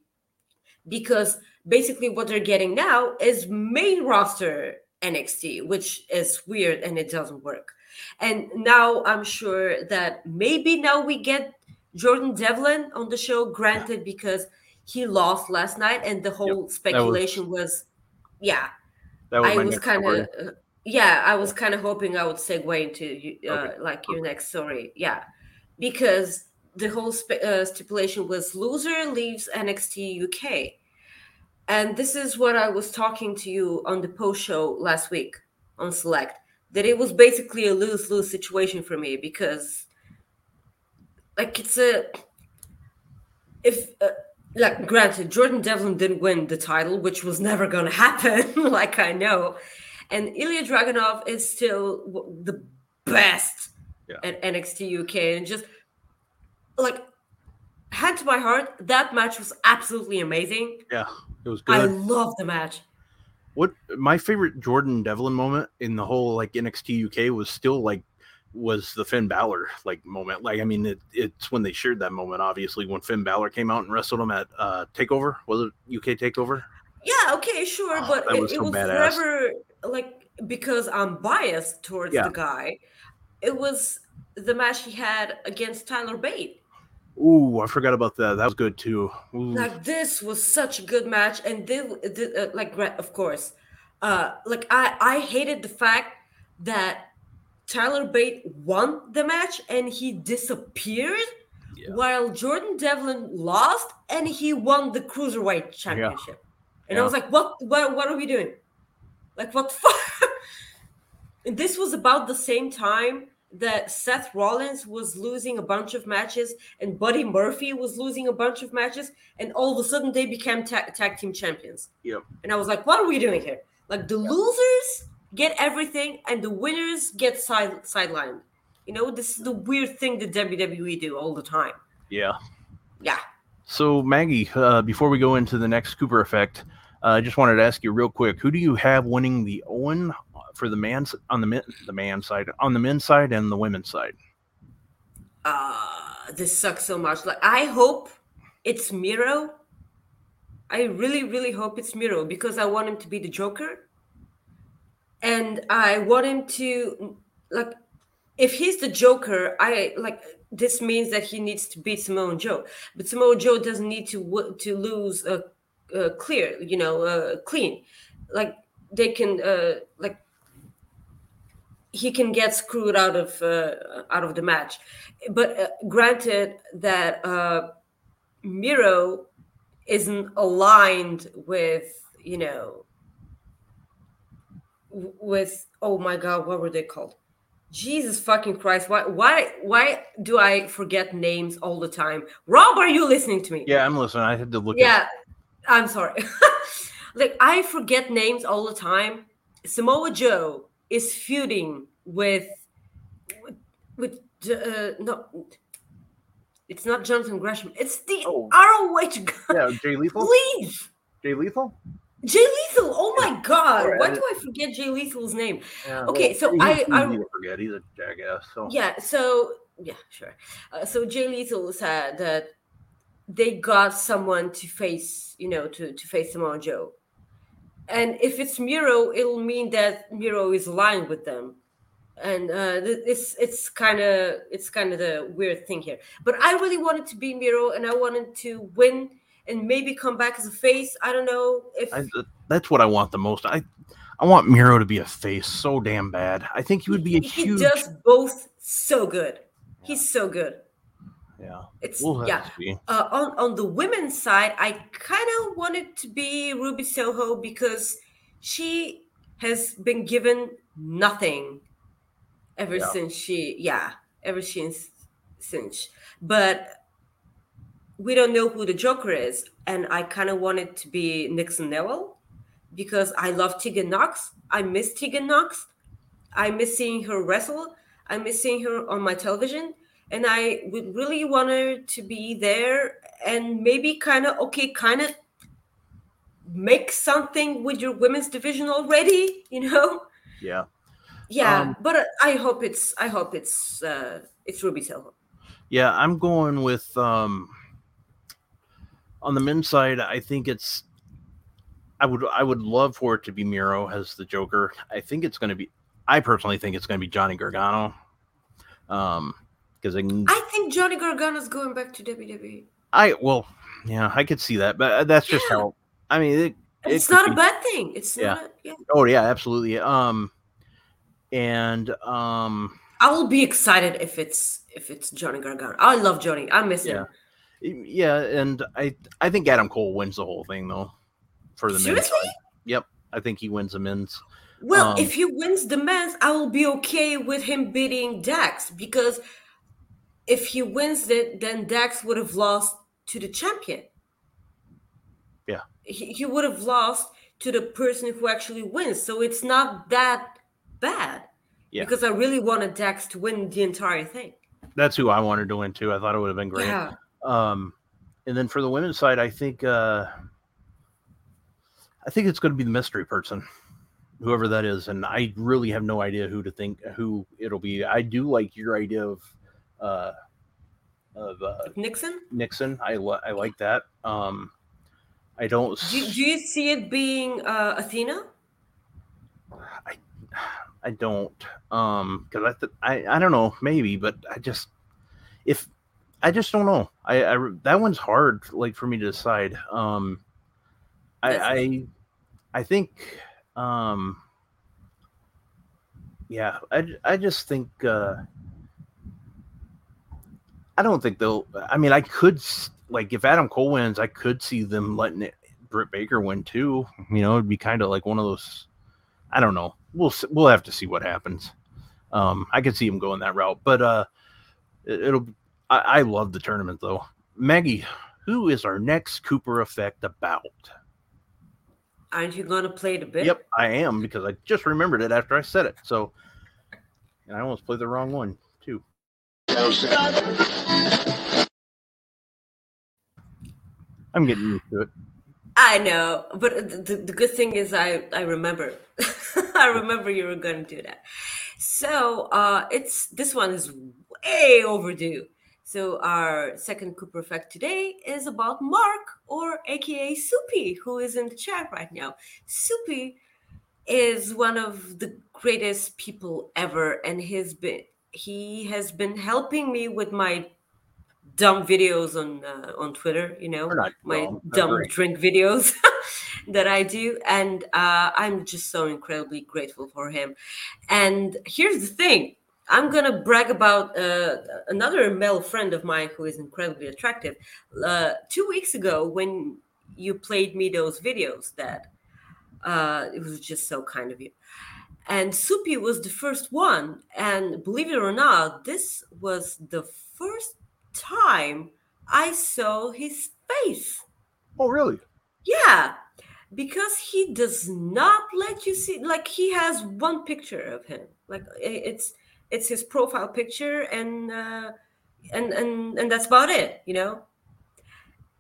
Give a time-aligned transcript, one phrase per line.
[0.89, 7.11] because basically what they're getting now is main roster NXT, which is weird and it
[7.11, 7.73] doesn't work.
[8.21, 11.55] And now I'm sure that maybe now we get
[11.95, 14.47] Jordan Devlin on the show, granted, because
[14.85, 17.85] he lost last night and the whole speculation was,
[18.41, 18.69] yeah,
[19.31, 20.29] That was I was kind of,
[20.85, 23.79] yeah, I was kind of hoping I would segue into uh, Okay.
[23.81, 25.25] like your next story, yeah,
[25.79, 26.47] because
[26.77, 30.79] the whole spe- uh, stipulation was loser leaves NXT UK,
[31.69, 35.37] and this is what I was talking to you on the post show last week
[35.79, 36.39] on Select
[36.73, 39.87] that it was basically a lose lose situation for me because,
[41.39, 42.07] like, it's a
[43.63, 43.91] if.
[44.01, 44.09] Uh,
[44.55, 48.99] like granted jordan devlin didn't win the title which was never going to happen like
[48.99, 49.57] i know
[50.13, 52.05] and ilja dragunov is still
[52.45, 52.63] the
[53.07, 53.71] best
[54.09, 54.17] Yeah.
[54.23, 55.65] at nxt uk and just
[56.79, 57.03] like
[57.91, 61.07] hand to my heart that match was absolutely amazing Yeah,
[61.45, 61.77] it was good.
[61.81, 62.81] i love the match
[63.55, 68.03] what my favorite Jordan Devlin moment in the whole like NXT UK was still like
[68.55, 70.43] was the Finn Balor like moment.
[70.43, 72.41] Like I mean, it, it's when they shared that moment.
[72.41, 76.17] Obviously, when Finn Balor came out and wrestled him at uh, Takeover, was it UK
[76.19, 76.63] Takeover?
[77.05, 79.51] yeah okay sure Oh, but it, was it was badass.
[79.85, 82.25] Like because i'm biased towards Yeah.
[82.25, 82.79] the guy
[83.41, 84.01] it was
[84.37, 86.59] the match he had against tyler bate
[87.21, 88.39] Ooh, I forgot about that.
[88.39, 89.11] That was good too.
[89.35, 89.53] Ooh.
[89.55, 93.53] like this was such a good match and they, they uh, like of course
[94.01, 96.17] uh like i i hated the fact
[96.61, 97.09] that
[97.67, 101.29] tyler bate won the match and he disappeared
[101.77, 101.95] Yeah.
[101.95, 106.43] while jordan devlin lost and he won the cruiserweight championship
[106.89, 108.53] and i was like what what what are we doing
[109.37, 110.31] like what the fuck
[111.47, 116.07] and this was about the same time that Seth Rollins was losing a bunch of
[116.07, 120.13] matches and Buddy Murphy was losing a bunch of matches, and all of a sudden
[120.13, 121.91] they became ta- tag team champions.
[122.03, 122.23] Yep.
[122.43, 123.59] And I was like, what are we doing here?
[123.89, 125.05] Like the losers
[125.35, 128.41] get everything and the winners get side sidelined.
[128.87, 131.73] You know, this is the weird thing that WWE do all the time.
[132.11, 132.33] Yeah.
[133.01, 133.19] Yeah.
[133.65, 136.65] So Maggie, uh, before we go into the next Cooper effect,
[137.05, 139.63] uh, I just wanted to ask you real quick: Who do you have winning the
[139.67, 140.13] Owen
[140.55, 143.57] for the man's on the men, the man side, on the men's side, and the
[143.57, 144.15] women's side?
[145.45, 147.25] uh this sucks so much.
[147.27, 148.09] Like i hope
[148.65, 149.55] it's miro.
[150.71, 153.89] I really really hope it's miro because i want him to be the joker.
[155.23, 157.17] And i want him to
[157.51, 157.75] like
[158.39, 162.67] if he's the joker i like this means that he needs to beat Samoa Joe,
[162.95, 165.41] but Samoa Joe doesn't need to to lose uh,
[165.95, 167.85] uh, clear, you know, uh, clean.
[168.33, 168.57] Like
[168.91, 170.19] they can, uh, like
[171.93, 173.75] he can get screwed out of uh,
[174.11, 174.81] out of the match.
[175.31, 177.69] But uh, granted that uh,
[178.43, 179.27] Miro
[179.87, 182.85] isn't aligned with you know
[184.91, 187.15] with oh my god what were they called
[187.73, 192.89] jesus fucking christ why why why do i forget names all the time rob are
[192.89, 194.25] you listening to me Yeah, I'm listening.
[194.25, 194.77] I had to look.
[194.79, 195.07] yeah
[195.69, 196.23] i'm sorry
[197.15, 199.25] like i forget names all the time
[199.65, 202.47] samoa joe is feuding with
[203.97, 204.19] with,
[204.51, 205.25] uh, no
[206.69, 208.49] it's not jonathan gresham it's the Oh.
[208.53, 209.55] ROH guy.
[209.55, 210.27] Yeah, Jay Lethal.
[210.27, 210.89] Please.
[211.23, 211.79] Jay Lethal.
[212.25, 212.93] Jay Lethal.
[212.95, 213.87] Oh my god!
[213.87, 215.61] I Why do I forget Jay Lethal's name?
[215.87, 217.59] Yeah, Okay, so he's I- I- forget.
[217.59, 218.47] He's a jackass.
[218.55, 218.97] So Yeah.
[218.99, 220.37] So yeah, sure.
[220.73, 222.49] Uh, so Jay Lethal said that
[223.29, 226.93] they got someone to face, you know, to to face Samoa Joe,
[227.89, 231.57] and if it's Miro, it'll mean that Miro is aligned with them,
[232.23, 235.99] and uh, it's it's kind of it's kind of the weird thing here.
[236.25, 239.11] But I really wanted to be Miro, and I wanted to win
[239.49, 240.97] and maybe come back as a face.
[241.03, 242.05] I don't know if I,
[242.49, 243.47] that's what I want the most.
[243.47, 243.63] I
[244.19, 246.47] I want Miro to be a face so damn bad.
[246.55, 247.61] I think he would be a he huge.
[247.61, 249.41] does both so good.
[249.83, 250.61] He's so good.
[251.43, 252.49] Yeah, It's we'll yeah.
[252.87, 257.99] uh, on on the women's side, I kind of wanted to be Ruby Soho because
[258.41, 259.03] she
[259.39, 261.61] has been given nothing
[262.57, 262.87] ever Yeah.
[262.93, 264.91] since she yeah ever since
[265.41, 265.89] since
[266.21, 266.85] but
[267.99, 271.71] we don't know who the Joker is, and I kind of wanted to be Nixon
[271.71, 272.19] Newell
[272.75, 274.33] because I love Tegan Nox.
[274.51, 275.67] I miss Tegan Nox.
[276.33, 277.77] I miss seeing her wrestle.
[278.09, 279.75] I miss seeing her on my television.
[280.13, 285.01] And I would really want her to be there and maybe kind of, okay, kind
[285.01, 285.11] of
[286.53, 290.03] make something with your women's division already, you know?
[290.41, 290.65] Yeah,
[291.31, 295.15] Yeah, Um, but I hope it's, I hope it's, uh, it's Ruby Soho.
[295.71, 295.93] yeah.
[295.97, 297.49] I'm going with um
[299.23, 300.01] on the men's side.
[300.01, 300.83] I think it's.
[302.01, 304.75] I would I would love for it to be Miro as the Joker.
[304.91, 305.71] I think it's going to be.
[306.09, 307.95] I personally think it's going to be Johnny Gargano.
[308.89, 309.33] Um,
[309.83, 312.65] because I can I think Johnny Gargano's going back to WWE.
[312.93, 313.47] I well,
[313.85, 315.57] yeah, I could see that, but uh, that's just Yeah.
[315.57, 315.75] how.
[316.09, 316.45] I mean, it,
[316.87, 317.93] it It's could not be- a bad thing.
[317.97, 318.35] It's Yeah.
[318.35, 318.53] not.
[318.63, 318.73] Yeah.
[318.95, 319.79] Oh yeah, absolutely.
[319.79, 320.31] Um,
[321.33, 325.75] and um, I will be excited if it's if it's Johnny Gargano.
[325.79, 326.51] I love Johnny.
[326.53, 327.07] I miss him.
[327.61, 330.91] yeah, and I I think Adam Cole wins the whole thing though.
[331.57, 332.19] For the men's Seriously?
[332.23, 332.33] side.
[332.65, 334.21] Yep, I think he wins the men's.
[334.63, 338.71] Well, Um, if he wins the men's, I will be okay with him beating Dax
[338.71, 339.21] because
[340.27, 342.77] if he wins it, then Dax would have lost
[343.07, 343.83] to the champion.
[345.47, 345.61] Yeah.
[345.83, 347.09] He, he would have lost
[347.41, 349.03] to the person who actually wins.
[349.03, 350.39] So it's not that
[350.81, 351.23] bad.
[351.71, 351.85] Yeah.
[351.85, 354.35] Because I really wanted Dax to win the entire thing.
[354.77, 355.93] That's who I wanted to win too.
[355.93, 356.67] I thought it would have been great.
[356.69, 356.93] Yeah.
[357.25, 357.73] Um,
[358.27, 360.07] and then for the women's side, I think uh,
[362.07, 363.47] I think it's going to be the mystery person,
[364.21, 367.85] whoever that is, and I really have no idea who to think who it'll be.
[367.85, 369.21] I do like your idea of
[369.83, 370.13] uh,
[371.17, 372.21] of uh, Nixon?
[372.31, 372.79] Nixon.
[372.83, 373.83] I I like that.
[374.05, 374.51] Um,
[375.39, 375.79] I don't.
[375.91, 378.23] Do, do you see it being uh, Athena?
[379.87, 379.95] I
[380.83, 381.33] I don't.
[381.71, 384.69] Um, because I, th- I I don't know, maybe, but I just
[385.45, 385.69] if
[386.23, 386.91] I just don't know.
[387.05, 389.57] I, I that one's hard, like for me to decide.
[389.71, 390.21] Um,
[391.23, 391.87] I I
[392.55, 393.19] I think
[393.57, 394.17] um.
[396.29, 398.15] Yeah, I, I just think uh
[400.79, 402.41] I don't think they'll I mean I could
[402.89, 405.35] like if Adam Cole wins, I could see them letting it
[405.69, 406.87] Britt Baker win too.
[407.11, 408.67] You know, it'd be kind of like one of those
[409.33, 409.75] I don't know.
[409.95, 411.53] We'll we'll have to see what happens.
[412.13, 414.05] Um, I could see him going that route, but uh,
[414.85, 415.27] it, it'll.
[415.71, 417.05] I, I love the tournament though.
[417.37, 417.85] Maggie,
[418.27, 420.45] who is our next Cooper effect about?
[422.13, 423.25] Aren't you going to play the bit?
[423.25, 425.77] Yep, I am because I just remembered it after I said it.
[425.83, 426.13] So,
[427.27, 428.37] and I almost played the wrong one.
[434.15, 434.89] I'm getting used to it.
[435.57, 438.75] I know, but the, the, good thing is I I remember,
[439.55, 441.03] I remember you were going to do that.
[441.59, 443.73] So uh, it's this one is
[444.25, 445.27] way overdue.
[445.65, 451.29] So our second Cooper effect today is about Mark, or AKA Soupy, who is in
[451.29, 452.17] the chat right now.
[452.47, 453.17] Soupy
[453.87, 457.83] is one of the greatest people ever, and he's been
[458.13, 460.47] he has been helping me with my
[461.37, 463.37] dumb videos on uh, on Twitter.
[463.41, 465.75] You know, my dumb, drink videos
[466.49, 470.35] that I do, and uh, I'm just so incredibly grateful for him.
[470.89, 472.37] And here's the thing:
[472.69, 474.37] I'm gonna brag about uh,
[474.69, 477.37] another male friend of mine who is incredibly attractive.
[477.85, 479.59] Uh, two weeks ago, when
[479.97, 481.93] you played me those videos, that
[482.65, 484.31] uh, it was just so kind of you.
[485.09, 489.83] And Soupy was the first one, and believe it or not, this was the
[490.15, 490.55] first
[490.95, 491.71] time
[492.09, 494.01] I saw his face.
[494.59, 494.99] Oh, really?
[495.45, 495.95] Yeah,
[496.55, 499.03] because he does not let you see.
[499.03, 501.01] Like he has one picture of him.
[501.29, 502.15] Like it's
[502.51, 504.73] it's his profile picture, and uh,
[505.33, 506.83] and and and that's about it.
[506.87, 507.23] You know.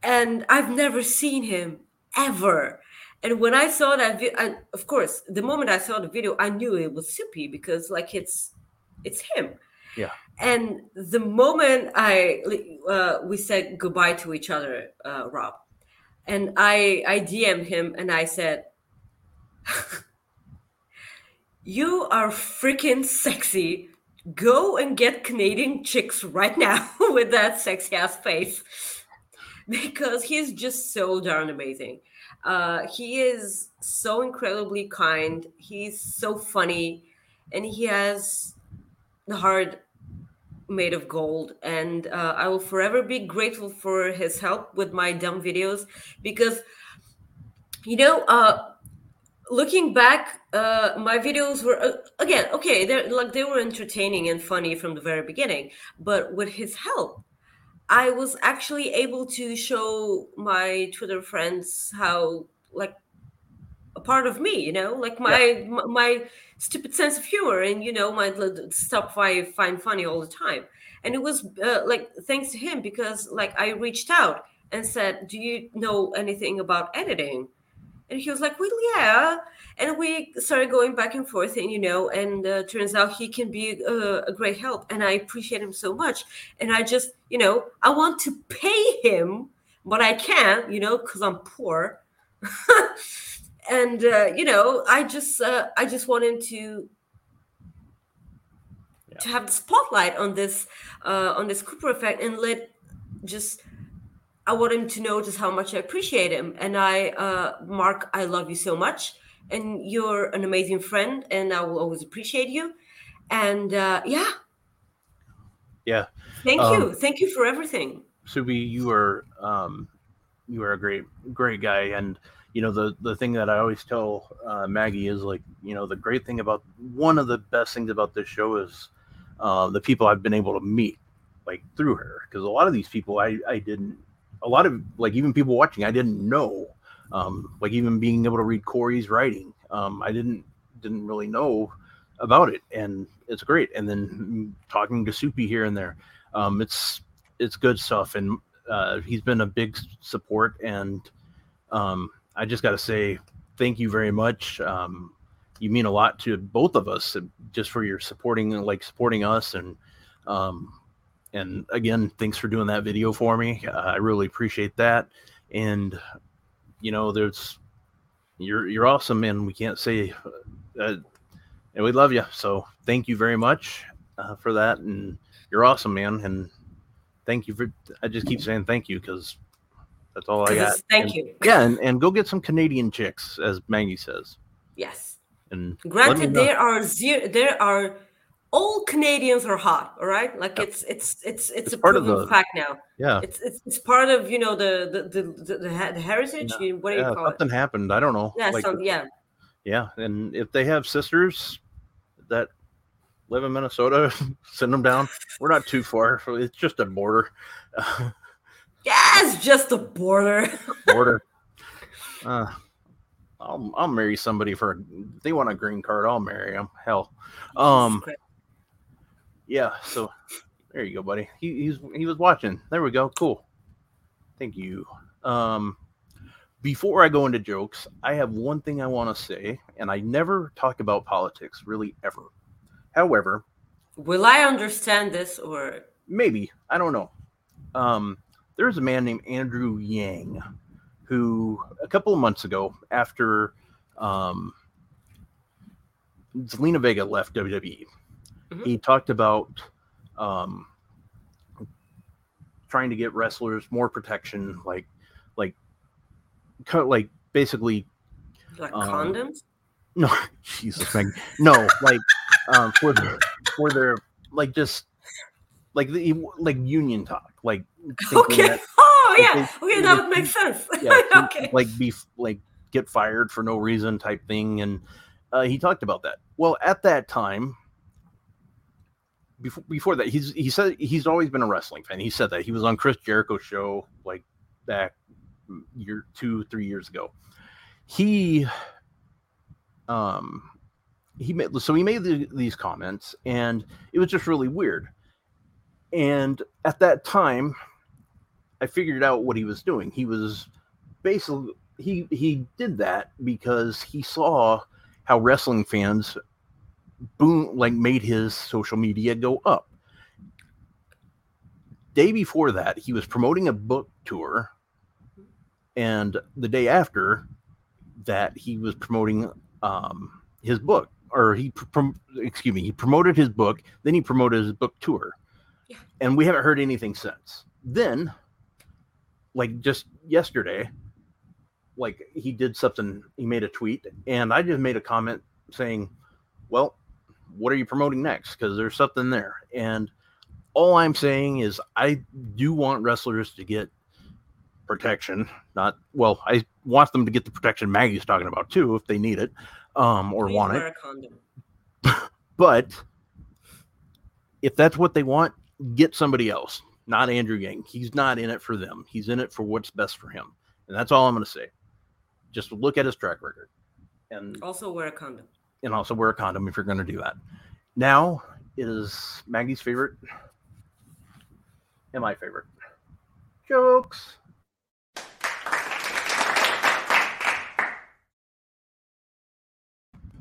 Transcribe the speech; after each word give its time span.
And 0.04 0.44
I've 0.48 0.70
never 0.70 1.02
seen 1.02 1.44
him 1.44 1.80
ever. 2.16 2.80
And 3.22 3.38
when 3.38 3.54
I 3.54 3.68
saw 3.68 3.94
that, 3.96 4.18
vi- 4.18 4.34
I, 4.36 4.56
of 4.72 4.86
course, 4.86 5.22
the 5.28 5.42
moment 5.42 5.70
I 5.70 5.78
saw 5.78 6.00
the 6.00 6.08
video, 6.08 6.34
I 6.38 6.48
knew 6.48 6.76
it 6.76 6.92
was 6.92 7.14
Soupy 7.14 7.46
because 7.48 7.88
like 7.90 8.14
it's 8.14 8.52
it's 9.04 9.22
him. 9.34 9.54
Yeah. 9.96 10.10
And 10.40 10.82
the 10.94 11.20
moment 11.20 11.92
I 11.94 12.42
uh, 12.88 13.18
we 13.24 13.36
said 13.36 13.78
goodbye 13.78 14.14
to 14.14 14.34
each 14.34 14.50
other, 14.50 14.88
uh, 15.04 15.28
Rob, 15.30 15.54
and 16.26 16.52
I 16.56 17.04
I 17.06 17.20
DM'd 17.20 17.66
him 17.66 17.94
and 17.96 18.10
I 18.10 18.24
said, 18.24 18.64
"You 21.62 22.08
are 22.10 22.28
freaking 22.28 23.04
sexy. 23.04 23.88
Go 24.34 24.76
and 24.78 24.96
get 24.96 25.24
Canadian 25.24 25.84
chicks 25.84 26.24
right 26.24 26.56
now 26.56 26.90
with 27.00 27.30
that 27.30 27.60
sexy 27.60 27.94
ass 27.94 28.16
face." 28.16 28.64
Because 29.68 30.24
he's 30.24 30.52
just 30.52 30.92
so 30.92 31.20
darn 31.20 31.48
amazing. 31.48 32.00
Uh, 32.44 32.86
he 32.88 33.20
is 33.20 33.68
so 33.80 34.22
incredibly 34.22 34.88
kind. 34.88 35.46
He's 35.56 36.00
so 36.00 36.36
funny, 36.36 37.04
and 37.52 37.64
he 37.64 37.84
has 37.84 38.54
the 39.26 39.36
heart 39.36 39.84
made 40.68 40.94
of 40.94 41.08
gold. 41.08 41.54
And 41.62 42.06
uh, 42.08 42.34
I 42.36 42.48
will 42.48 42.58
forever 42.58 43.02
be 43.02 43.20
grateful 43.20 43.70
for 43.70 44.10
his 44.10 44.40
help 44.40 44.74
with 44.74 44.92
my 44.92 45.12
dumb 45.12 45.42
videos 45.42 45.86
because, 46.22 46.60
you 47.84 47.96
know, 47.96 48.22
uh, 48.22 48.72
looking 49.50 49.92
back, 49.92 50.40
uh, 50.52 50.94
my 50.98 51.18
videos 51.18 51.62
were 51.62 51.80
uh, 51.80 51.92
again 52.18 52.46
okay. 52.52 52.84
They're 52.84 53.10
like 53.10 53.32
they 53.32 53.44
were 53.44 53.60
entertaining 53.60 54.28
and 54.30 54.42
funny 54.42 54.74
from 54.74 54.94
the 54.94 55.00
very 55.00 55.22
beginning, 55.22 55.70
but 56.00 56.34
with 56.34 56.48
his 56.48 56.74
help. 56.74 57.22
I 57.92 58.08
was 58.08 58.38
actually 58.40 58.88
able 58.94 59.26
to 59.26 59.54
show 59.54 60.28
my 60.34 60.90
Twitter 60.94 61.20
friends 61.20 61.92
how 61.94 62.46
like 62.72 62.94
a 63.94 64.00
part 64.00 64.26
of 64.26 64.40
me, 64.40 64.64
you 64.64 64.72
know, 64.72 64.94
like 64.94 65.20
my 65.20 65.66
my, 65.68 65.84
my 65.84 66.24
stupid 66.56 66.94
sense 66.94 67.18
of 67.18 67.24
humor 67.26 67.60
and 67.60 67.84
you 67.84 67.92
know 67.92 68.10
my 68.10 68.32
stuff 68.70 69.18
I 69.18 69.44
find 69.52 69.80
funny 69.80 70.06
all 70.06 70.22
the 70.22 70.26
time. 70.26 70.64
And 71.04 71.14
it 71.14 71.20
was 71.20 71.44
uh, 71.62 71.82
like 71.84 72.08
thanks 72.26 72.50
to 72.52 72.58
him 72.58 72.80
because 72.80 73.28
like 73.30 73.52
I 73.60 73.72
reached 73.72 74.08
out 74.08 74.46
and 74.72 74.86
said, 74.86 75.28
"Do 75.28 75.36
you 75.36 75.68
know 75.74 76.12
anything 76.12 76.60
about 76.60 76.96
editing?" 76.96 77.48
And 78.08 78.18
he 78.18 78.30
was 78.30 78.40
like, 78.40 78.58
"Well, 78.58 78.70
yeah." 78.96 79.36
And 79.78 79.96
we 79.98 80.32
started 80.36 80.70
going 80.70 80.94
back 80.94 81.14
and 81.14 81.26
forth, 81.28 81.56
and 81.56 81.70
you 81.70 81.78
know, 81.78 82.10
and 82.10 82.46
uh, 82.46 82.62
turns 82.64 82.94
out 82.94 83.14
he 83.14 83.28
can 83.28 83.50
be 83.50 83.82
uh, 83.86 84.22
a 84.22 84.32
great 84.32 84.58
help, 84.58 84.90
and 84.92 85.02
I 85.02 85.12
appreciate 85.12 85.62
him 85.62 85.72
so 85.72 85.94
much. 85.94 86.24
And 86.60 86.72
I 86.72 86.82
just, 86.82 87.12
you 87.30 87.38
know, 87.38 87.64
I 87.82 87.90
want 87.90 88.20
to 88.20 88.36
pay 88.48 89.00
him, 89.02 89.48
but 89.84 90.00
I 90.00 90.12
can't, 90.14 90.70
you 90.70 90.80
know, 90.80 90.98
because 90.98 91.22
I'm 91.22 91.36
poor. 91.38 92.00
and 93.70 94.04
uh, 94.04 94.26
you 94.36 94.44
know, 94.44 94.84
I 94.88 95.04
just, 95.04 95.40
uh, 95.40 95.68
I 95.76 95.86
just 95.86 96.08
want 96.08 96.24
him 96.24 96.40
to 96.42 96.88
Yeah. 99.12 99.18
to 99.18 99.28
have 99.28 99.46
the 99.46 99.52
spotlight 99.52 100.16
on 100.16 100.34
this, 100.34 100.66
uh, 101.04 101.34
on 101.36 101.46
this 101.46 101.60
Cooper 101.62 101.90
effect, 101.90 102.22
and 102.22 102.38
let 102.38 102.70
just. 103.24 103.62
I 104.44 104.54
want 104.54 104.72
him 104.72 104.88
to 104.88 105.00
know 105.00 105.22
just 105.22 105.38
how 105.38 105.52
much 105.52 105.72
I 105.72 105.78
appreciate 105.78 106.32
him. 106.32 106.56
And 106.58 106.76
I, 106.76 107.10
uh, 107.10 107.58
Mark, 107.64 108.10
I 108.12 108.24
love 108.24 108.50
you 108.50 108.56
so 108.56 108.74
much. 108.74 109.14
And 109.50 109.90
you're 109.90 110.30
an 110.30 110.44
amazing 110.44 110.80
friend, 110.80 111.24
and 111.30 111.52
I 111.52 111.62
will 111.62 111.78
always 111.78 112.02
appreciate 112.02 112.48
you. 112.48 112.72
And 113.30 113.74
uh, 113.74 114.02
yeah, 114.06 114.30
Yeah. 115.84 116.06
thank 116.44 116.60
Um, 116.60 116.72
you. 116.72 116.94
Thank 116.94 117.20
you 117.20 117.30
for 117.34 117.44
everything. 117.44 118.02
Soupy, 118.24 118.54
you 118.56 118.90
are 118.90 119.24
um, 119.40 119.88
you 120.48 120.62
are 120.62 120.72
a 120.72 120.78
great 120.78 121.04
great 121.34 121.60
guy, 121.60 121.92
and 121.96 122.18
you 122.54 122.62
know 122.62 122.70
the 122.70 122.96
the 123.00 123.16
thing 123.16 123.32
that 123.32 123.50
I 123.50 123.58
always 123.58 123.84
tell 123.84 124.36
uh, 124.46 124.66
Maggie 124.66 125.08
is 125.08 125.22
like 125.22 125.42
you 125.62 125.74
know 125.74 125.86
the 125.86 125.96
great 125.96 126.24
thing 126.24 126.40
about 126.40 126.62
one 126.94 127.18
of 127.18 127.26
the 127.26 127.38
best 127.38 127.74
things 127.74 127.90
about 127.90 128.14
this 128.14 128.28
show 128.28 128.56
is 128.56 128.88
uh, 129.40 129.68
the 129.70 129.80
people 129.80 130.06
I've 130.06 130.22
been 130.22 130.34
able 130.34 130.54
to 130.54 130.64
meet 130.64 130.98
like 131.46 131.62
through 131.76 131.96
her 131.96 132.22
because 132.28 132.44
a 132.44 132.48
lot 132.48 132.68
of 132.68 132.72
these 132.72 132.88
people 132.88 133.18
I 133.18 133.38
I 133.48 133.58
didn't 133.58 133.98
a 134.42 134.48
lot 134.48 134.66
of 134.66 134.80
like 134.98 135.14
even 135.14 135.32
people 135.32 135.56
watching 135.56 135.84
I 135.84 135.90
didn't 135.90 136.20
know 136.26 136.68
um, 137.12 137.56
like 137.60 137.72
even 137.72 138.00
being 138.00 138.24
able 138.24 138.38
to 138.38 138.42
read 138.42 138.64
Corey's 138.64 139.08
writing 139.08 139.54
um, 139.70 140.02
I 140.02 140.12
didn't 140.12 140.44
didn't 140.80 141.06
really 141.06 141.28
know 141.28 141.72
about 142.18 142.48
it 142.48 142.62
and 142.70 143.06
it's 143.28 143.42
great. 143.42 143.70
And 143.74 143.88
then 143.88 144.54
talking 144.68 145.04
to 145.04 145.12
Soupy 145.12 145.46
here 145.46 145.64
and 145.64 145.76
there 145.76 145.96
um, 146.34 146.60
it's 146.60 147.00
it's 147.38 147.56
good 147.56 147.78
stuff. 147.78 148.14
And 148.14 148.38
uh, 148.70 149.00
he's 149.00 149.20
been 149.20 149.40
a 149.40 149.46
big 149.46 149.76
support 150.00 150.54
and 150.62 151.00
um, 151.72 152.10
i 152.36 152.44
just 152.44 152.62
got 152.62 152.70
to 152.70 152.78
say 152.78 153.18
thank 153.56 153.78
you 153.78 153.90
very 153.90 154.10
much. 154.10 154.60
Um, 154.60 155.12
you 155.58 155.70
mean 155.70 155.86
a 155.86 155.90
lot 155.90 156.18
to 156.20 156.36
both 156.36 156.74
of 156.74 156.88
us 156.88 157.16
just 157.52 157.70
for 157.70 157.84
your 157.84 158.00
supporting 158.00 158.50
like 158.50 158.82
supporting 158.82 159.24
us 159.24 159.54
and 159.54 159.76
um, 160.26 160.72
and 161.32 161.66
again 161.70 162.10
thanks 162.18 162.38
for 162.38 162.48
doing 162.48 162.66
that 162.66 162.84
video 162.84 163.12
for 163.12 163.36
me. 163.36 163.64
Uh, 163.66 163.80
i 163.80 163.96
really 163.96 164.26
appreciate 164.26 164.76
that. 164.76 165.08
And 165.50 165.98
you 166.82 166.92
know 166.92 167.10
there's 167.12 167.58
you're 168.38 168.68
you're 168.68 168.86
awesome 168.86 169.24
and 169.24 169.46
we 169.46 169.54
can't 169.54 169.78
say 169.78 170.12
uh, 170.78 170.96
and 171.74 171.84
we 171.84 171.92
love 171.92 172.12
you 172.12 172.24
so 172.30 172.66
thank 172.84 173.08
you 173.08 173.16
very 173.16 173.36
much 173.36 173.84
uh, 174.18 174.34
for 174.36 174.52
that 174.52 174.78
and 174.78 175.16
you're 175.50 175.64
awesome 175.64 175.94
man 175.94 176.20
and 176.24 176.50
thank 177.24 177.46
you 177.48 177.54
for 177.54 177.72
i 178.02 178.08
just 178.08 178.26
keep 178.26 178.40
saying 178.42 178.64
thank 178.64 178.88
you 178.88 179.00
because 179.00 179.38
that's 180.14 180.28
all 180.28 180.42
i 180.50 180.54
got 180.54 180.74
Thank 180.90 181.06
And- 181.06 181.14
you. 181.14 181.34
yeah 181.44 181.62
and, 181.62 181.78
and 181.80 182.00
go 182.00 182.10
get 182.10 182.26
some 182.28 182.40
canadian 182.40 182.90
chicks 182.90 183.38
as 183.42 183.60
maggie 183.68 183.96
says 183.96 184.36
Yes. 184.76 185.18
and 185.50 185.78
Granted, 185.80 186.32
there 186.34 186.58
are 186.58 186.82
zero. 186.82 187.28
There 187.28 187.60
are 187.62 187.96
all 188.52 188.84
Canadians 188.84 189.44
are 189.46 189.56
hot. 189.56 189.96
All 190.00 190.06
right, 190.06 190.38
like 190.38 190.58
it's 190.58 190.82
it's 190.84 191.16
it's 191.24 191.50
it's, 191.50 191.50
It's 191.50 191.72
a 191.72 191.78
part 191.78 191.96
of 191.96 192.04
proven 192.04 192.20
the- 192.22 192.28
fact 192.28 192.48
now. 192.54 192.76
yeah 192.98 193.20
It's, 193.22 193.40
it's 193.40 193.60
it's 193.66 193.78
part 193.78 194.08
of 194.10 194.30
you 194.30 194.38
know 194.38 194.54
the 194.54 194.88
the 194.92 195.02
the 195.22 195.22
the, 195.44 195.58
the, 195.58 196.00
heritage. 196.00 196.52
Yeah, 196.60 196.72
What 196.72 196.90
do 196.90 196.96
you 196.96 197.02
yeah 197.02 197.14
call 197.14 197.26
it? 197.26 197.38
something 197.38 197.48
happened 197.48 197.92
i 197.92 197.98
don't 197.98 198.12
know 198.12 198.32
Yeah, 198.36 198.50
like, 198.50 198.64
some, 198.64 198.80
yeah. 198.80 199.04
yeah 199.64 199.88
and 199.96 200.36
if 200.36 200.52
they 200.52 200.64
have 200.66 200.86
sisters 200.86 201.60
that 202.28 202.48
live 203.30 203.44
in 203.44 203.52
minnesota 203.52 204.12
send 204.52 204.72
them 204.72 204.82
down 204.82 205.08
we're 205.40 205.48
not 205.50 205.66
too 205.66 205.82
far 205.82 206.20
it's 206.28 206.56
just 206.56 206.78
a 206.80 206.84
border 206.84 207.30
Yeah, 208.84 208.94
it's 209.22 209.42
just 209.44 209.70
a 209.70 209.78
border. 209.78 210.50
border 210.86 211.22
uh, 212.26 212.46
I'll, 213.40 213.72
I'll 213.76 213.88
marry 213.88 214.16
somebody 214.16 214.54
for 214.54 214.80
if 215.16 215.22
they 215.22 215.32
want 215.32 215.48
a 215.50 215.54
green 215.54 215.80
card 215.82 216.04
i'll 216.06 216.20
marry 216.20 216.52
them 216.52 216.68
hell 216.84 217.12
um. 217.56 218.02
Yeah 219.52 219.72
so 219.84 220.10
there 220.72 220.82
you 220.82 220.94
go 220.94 221.02
buddy. 221.02 221.28
He, 221.38 221.64
he's 221.64 221.78
he 221.94 222.06
was 222.06 222.16
watching. 222.16 222.58
There 222.70 222.82
we 222.82 222.90
go. 222.90 223.10
Cool. 223.10 223.44
Thank 224.38 224.56
you. 224.56 224.86
Um 225.22 225.76
before 226.62 227.02
i 227.02 227.08
go 227.08 227.26
into 227.26 227.40
jokes 227.40 227.88
i 228.04 228.14
have 228.14 228.30
one 228.30 228.60
thing 228.60 228.80
i 228.80 228.86
want 228.86 229.14
to 229.14 229.20
say 229.20 229.58
and 229.78 229.90
i 229.90 229.98
never 229.98 230.52
talk 230.54 230.80
about 230.80 231.04
politics 231.04 231.64
really 231.66 231.94
ever. 232.02 232.22
However 232.92 233.44
Will 233.96 234.24
I 234.24 234.40
understand 234.40 235.12
this 235.12 235.38
or? 235.38 235.80
Maybe. 236.08 236.50
I 236.70 236.78
don't 236.78 236.94
know. 236.94 237.10
Um 237.74 238.16
there's 238.56 238.78
a 238.78 238.80
man 238.80 239.04
named 239.04 239.26
andrew 239.26 239.78
yang 239.78 240.42
who 241.02 241.60
a 241.82 241.88
couple 241.88 242.14
of 242.14 242.18
months 242.18 242.44
ago 242.44 242.74
after 242.90 243.52
um 243.98 244.54
zelina 246.36 246.80
vega 246.80 247.04
left 247.04 247.34
wwe 247.34 247.84
Mhm. 248.52 248.64
he 248.64 248.78
talked 248.78 249.10
about 249.10 249.48
um 250.18 250.66
trying 252.68 252.90
to 252.90 252.96
get 252.96 253.12
wrestlers 253.14 253.64
more 253.70 253.88
protection 253.88 254.58
like 254.64 254.86
like 255.36 255.54
cut 256.64 256.86
like 256.88 257.08
basically 257.32 257.86
like 258.58 258.72
Um, 258.72 258.88
condoms? 259.12 259.42
no 259.94 260.10
jesus 260.42 260.94
Meg. 260.94 261.06
no 261.38 261.68
like 261.82 262.00
um 262.56 262.72
for 262.72 262.92
their 262.92 263.18
for 263.56 263.70
their 263.70 263.96
like 264.32 264.52
just 264.54 264.86
like 265.74 265.90
the 265.90 266.14
like 266.38 266.56
union 266.60 267.04
talk 267.04 267.32
like 267.42 267.64
Okay. 268.12 268.48
that- 268.48 268.60
Oh 268.78 269.16
like 269.18 269.20
yeah. 269.34 269.34
they- 269.60 269.66
Okay, 269.66 269.82
that 269.82 269.96
would 269.96 270.08
would 270.08 270.16
make 270.16 270.26
sense. 270.26 270.66
yeah, 270.80 271.00
okay. 271.24 271.50
like 271.52 271.66
be 271.78 271.92
like 272.16 272.38
get 272.70 272.88
fired 272.88 273.30
for 273.30 273.42
no 273.42 273.56
reason 273.56 273.98
type 273.98 274.26
thing 274.26 274.62
and 274.62 274.80
uh, 275.32 275.42
he 275.42 275.58
talked 275.58 275.82
about 275.82 276.02
that 276.02 276.16
well 276.38 276.56
at 276.62 276.82
that 276.82 277.08
time 277.08 277.54
before 279.42 279.64
before 279.68 279.96
that 279.96 280.08
he's 280.08 280.32
he 280.32 280.48
said 280.48 280.76
he's 280.78 281.06
always 281.06 281.28
been 281.28 281.42
a 281.42 281.46
wrestling 281.46 281.82
fan. 281.82 282.00
He 282.00 282.10
said 282.10 282.30
that. 282.30 282.42
He 282.42 282.52
was 282.52 282.64
on 282.64 282.76
chris 282.76 282.96
jericho's 282.98 283.42
show 283.42 283.86
like 284.04 284.22
back 284.66 284.92
year 285.76 286.06
two 286.14 286.44
three 286.44 286.66
years 286.66 286.88
ago. 286.88 287.12
He 287.86 288.46
um 289.88 290.42
he 291.18 291.32
made 291.32 291.54
so 291.60 291.74
he 291.74 291.82
made 291.82 292.02
the, 292.04 292.28
these 292.32 292.56
comments 292.56 293.14
and 293.26 293.64
it 293.92 293.98
was 293.98 294.10
just 294.10 294.26
really 294.26 294.48
weird. 294.48 294.88
And 295.92 296.40
at 296.64 296.78
that 296.78 297.04
time 297.04 297.54
i 298.60 298.66
figured 298.66 299.02
out 299.02 299.24
what 299.24 299.36
he 299.36 299.44
was 299.44 299.62
doing. 299.62 299.90
He 299.90 300.06
was 300.06 300.48
basically 301.02 301.52
he 301.78 302.06
he 302.10 302.46
did 302.56 302.78
that 302.78 303.12
because 303.24 303.82
he 303.82 304.02
saw 304.02 304.60
how 305.04 305.18
wrestling 305.18 305.64
fans 305.64 306.16
boom 307.18 307.56
like 307.56 307.72
made 307.72 308.02
his 308.02 308.34
social 308.34 308.76
media 308.76 309.14
go 309.14 309.40
up. 309.44 309.68
Day 311.94 312.12
before 312.12 312.52
that, 312.52 312.78
he 312.78 312.92
was 312.92 313.06
promoting 313.06 313.48
a 313.48 313.52
book 313.52 313.90
tour, 314.04 314.50
and 315.76 316.16
the 316.36 316.48
day 316.48 316.68
after 316.68 317.28
that, 318.04 318.36
he 318.36 318.56
was 318.58 318.74
promoting 318.74 319.30
um, 319.62 320.22
his 320.42 320.58
book, 320.58 320.90
or 321.10 321.34
he 321.34 321.50
prom- 321.50 322.00
excuse 322.16 322.54
me, 322.54 322.62
he 322.62 322.72
promoted 322.72 323.16
his 323.16 323.28
book, 323.28 323.62
then 323.82 323.92
he 323.94 324.00
promoted 324.00 324.42
his 324.42 324.52
book 324.54 324.74
tour, 324.80 325.12
Yeah. 325.68 325.76
and 326.00 326.16
we 326.16 326.24
haven't 326.24 326.44
heard 326.44 326.58
anything 326.58 326.94
since. 326.94 327.44
Then, 327.62 328.12
like 329.34 329.60
just 329.60 329.84
yesterday, 330.06 330.70
like 331.76 332.00
he 332.14 332.32
did 332.32 332.56
something, 332.56 333.02
he 333.18 333.26
made 333.26 333.42
a 333.44 333.48
tweet, 333.48 333.86
and 334.06 334.32
I 334.32 334.40
just 334.42 334.60
made 334.60 334.76
a 334.76 334.80
comment 334.80 335.22
saying, 335.50 335.90
"Well, 336.48 336.78
what 337.36 337.52
are 337.52 337.56
you 337.56 337.66
promoting 337.66 338.02
next? 338.02 338.36
Because 338.36 338.56
there's 338.56 338.76
something 338.76 339.10
there." 339.10 339.36
And 339.54 339.90
all 340.54 340.74
I'm 340.74 340.94
saying 340.94 341.38
is, 341.38 341.60
I 341.76 342.02
do 342.36 342.52
want 342.52 342.82
wrestlers 342.82 343.32
to 343.34 343.44
get 343.44 343.70
protection. 344.66 345.28
Not 345.54 345.76
well, 345.92 346.20
I 346.26 346.44
want 346.64 346.92
them 346.92 347.04
to 347.04 347.10
get 347.10 347.24
the 347.24 347.30
protection 347.30 347.70
Maggie's 347.70 348.04
talking 348.04 348.26
about 348.26 348.50
too, 348.50 348.74
if 348.76 348.84
they 348.86 348.98
need 348.98 349.18
it, 349.18 349.32
um, 349.76 350.12
or 350.14 350.26
Please 350.26 350.34
want 350.36 350.54
it. 350.54 350.58
wear 350.58 350.66
a 350.68 350.74
condom. 350.74 351.18
But 352.38 352.82
if 354.40 354.56
that's 354.56 354.76
what 354.76 354.94
they 354.94 355.02
want, 355.02 355.32
get 355.74 355.94
somebody 355.94 356.30
else, 356.30 356.62
not 356.86 357.10
Andrew 357.10 357.36
Yang. 357.36 357.64
He's 357.68 357.94
not 357.94 358.18
in 358.18 358.30
it 358.30 358.40
for 358.42 358.56
them. 358.56 358.84
He's 358.90 359.08
in 359.10 359.20
it 359.20 359.32
for 359.32 359.42
what's 359.42 359.70
best 359.70 359.98
for 359.98 360.08
him. 360.08 360.32
And 360.66 360.76
that's 360.76 360.90
all 360.90 361.06
I'm 361.06 361.14
going 361.14 361.24
to 361.24 361.30
say. 361.30 361.48
Just 362.32 362.50
look 362.50 362.78
at 362.78 362.86
his 362.86 362.96
track 362.96 363.22
record 363.22 363.48
and, 364.10 364.36
Also 364.42 364.72
wear 364.72 364.86
a 364.86 364.92
condom. 364.92 365.26
And 365.62 365.74
also 365.74 365.94
wear 365.94 366.10
a 366.10 366.14
condom 366.14 366.48
if 366.48 366.56
you're 366.56 366.64
going 366.64 366.78
to 366.78 366.84
do 366.84 366.98
that. 366.98 367.14
Now 367.76 368.22
it 368.56 368.68
is 368.68 369.22
Maggie's 369.26 369.60
favorite 369.60 369.94
and 371.94 372.02
my 372.02 372.14
favorite. 372.14 372.46
Jokes. 373.48 374.16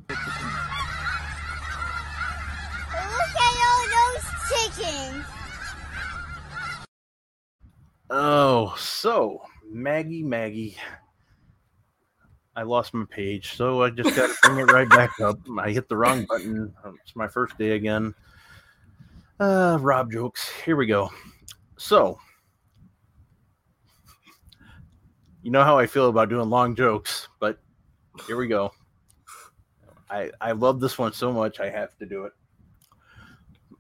Look 0.10 0.18
at 3.38 3.58
all 3.68 3.84
those 3.88 4.26
chickens. 4.50 5.26
Oh, 8.10 8.76
so 8.78 9.42
Maggie, 9.70 10.24
Maggie. 10.24 10.78
I 12.56 12.64
lost 12.64 12.94
my 12.94 13.06
page, 13.10 13.56
so 13.56 13.82
I 13.84 13.90
just 13.90 14.16
got 14.16 14.28
to 14.28 14.36
bring 14.44 14.60
it 14.60 14.72
right 14.72 14.90
back 14.90 15.20
up. 15.22 15.40
I 15.60 15.72
hit 15.72 15.88
the 15.88 15.96
wrong 15.96 16.26
button. 16.26 16.74
It's 17.04 17.16
my 17.16 17.28
first 17.28 17.58
day 17.58 17.72
again. 17.72 18.14
Uh, 19.40 19.78
Rob 19.82 20.12
jokes. 20.12 20.50
Here 20.66 20.76
we 20.76 20.86
go. 20.86 21.10
So, 21.78 22.20
you 25.42 25.50
know 25.50 25.64
how 25.64 25.80
I 25.80 25.88
feel 25.88 26.10
about 26.10 26.30
doing 26.30 26.50
long 26.50 26.76
jokes, 26.76 27.28
but 27.40 27.60
here 28.28 28.38
we 28.38 28.48
go. 28.48 28.72
I 30.10 30.30
I 30.42 30.52
love 30.52 30.80
this 30.80 30.98
one 30.98 31.14
so 31.14 31.32
much 31.32 31.60
I 31.60 31.70
have 31.70 31.98
to 31.98 32.06
do 32.06 32.26
it. 32.26 32.34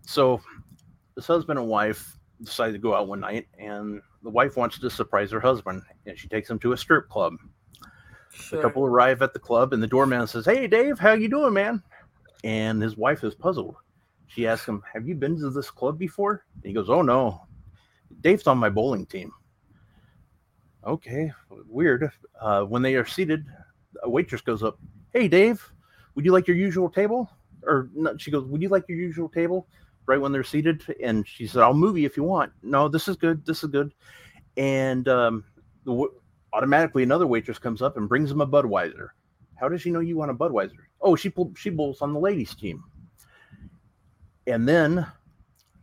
So, 0.01 0.41
this 1.15 1.27
husband 1.27 1.59
and 1.59 1.67
wife 1.67 2.17
decide 2.41 2.71
to 2.71 2.79
go 2.79 2.95
out 2.95 3.07
one 3.07 3.19
night, 3.19 3.47
and 3.59 4.01
the 4.23 4.29
wife 4.29 4.55
wants 4.55 4.79
to 4.79 4.89
surprise 4.89 5.29
her 5.31 5.41
husband, 5.41 5.83
and 6.05 6.17
she 6.17 6.27
takes 6.27 6.49
him 6.49 6.57
to 6.59 6.71
a 6.71 6.77
strip 6.77 7.09
club. 7.09 7.33
Sure. 8.33 8.61
The 8.61 8.67
couple 8.67 8.85
arrive 8.85 9.21
at 9.21 9.33
the 9.33 9.39
club, 9.39 9.73
and 9.73 9.83
the 9.83 9.87
doorman 9.87 10.27
says, 10.27 10.45
"Hey, 10.45 10.67
Dave, 10.67 10.99
how 10.99 11.13
you 11.13 11.27
doing, 11.27 11.53
man?" 11.53 11.83
And 12.43 12.81
his 12.81 12.97
wife 12.97 13.23
is 13.23 13.35
puzzled. 13.35 13.75
She 14.27 14.47
asks 14.47 14.67
him, 14.67 14.81
"Have 14.93 15.07
you 15.07 15.15
been 15.15 15.37
to 15.39 15.49
this 15.49 15.69
club 15.69 15.99
before?" 15.99 16.45
And 16.55 16.63
he 16.63 16.73
goes, 16.73 16.89
"Oh 16.89 17.01
no, 17.01 17.45
Dave's 18.21 18.47
on 18.47 18.57
my 18.57 18.69
bowling 18.69 19.05
team." 19.05 19.31
Okay, 20.85 21.31
weird. 21.67 22.09
Uh, 22.39 22.63
when 22.63 22.81
they 22.81 22.95
are 22.95 23.05
seated, 23.05 23.45
a 24.03 24.09
waitress 24.09 24.41
goes 24.41 24.63
up, 24.63 24.79
"Hey, 25.11 25.27
Dave, 25.27 25.71
would 26.15 26.25
you 26.25 26.31
like 26.31 26.47
your 26.47 26.57
usual 26.57 26.89
table?" 26.89 27.29
Or 27.63 27.89
no, 27.93 28.17
she 28.17 28.31
goes, 28.31 28.45
"Would 28.45 28.61
you 28.61 28.69
like 28.69 28.87
your 28.87 28.97
usual 28.97 29.29
table?" 29.29 29.67
Right 30.07 30.19
when 30.19 30.31
they're 30.31 30.43
seated, 30.43 30.83
and 31.03 31.27
she 31.27 31.45
said, 31.45 31.61
"I'll 31.61 31.75
move 31.75 31.97
you 31.97 32.05
if 32.05 32.17
you 32.17 32.23
want." 32.23 32.51
No, 32.63 32.87
this 32.87 33.07
is 33.07 33.17
good. 33.17 33.45
This 33.45 33.63
is 33.63 33.69
good. 33.69 33.93
And 34.57 35.07
um, 35.07 35.45
the 35.85 36.09
automatically 36.53 37.03
another 37.03 37.27
waitress 37.27 37.59
comes 37.59 37.81
up 37.81 37.97
and 37.97 38.09
brings 38.09 38.31
him 38.31 38.41
a 38.41 38.47
Budweiser. 38.47 39.09
How 39.55 39.69
does 39.69 39.81
she 39.81 39.91
know 39.91 39.99
you 39.99 40.17
want 40.17 40.31
a 40.31 40.33
Budweiser? 40.33 40.79
Oh, 41.01 41.15
she 41.15 41.29
pull, 41.29 41.53
she 41.55 41.69
bowls 41.69 42.01
on 42.01 42.13
the 42.13 42.19
ladies' 42.19 42.55
team. 42.55 42.83
And 44.47 44.67
then 44.67 45.05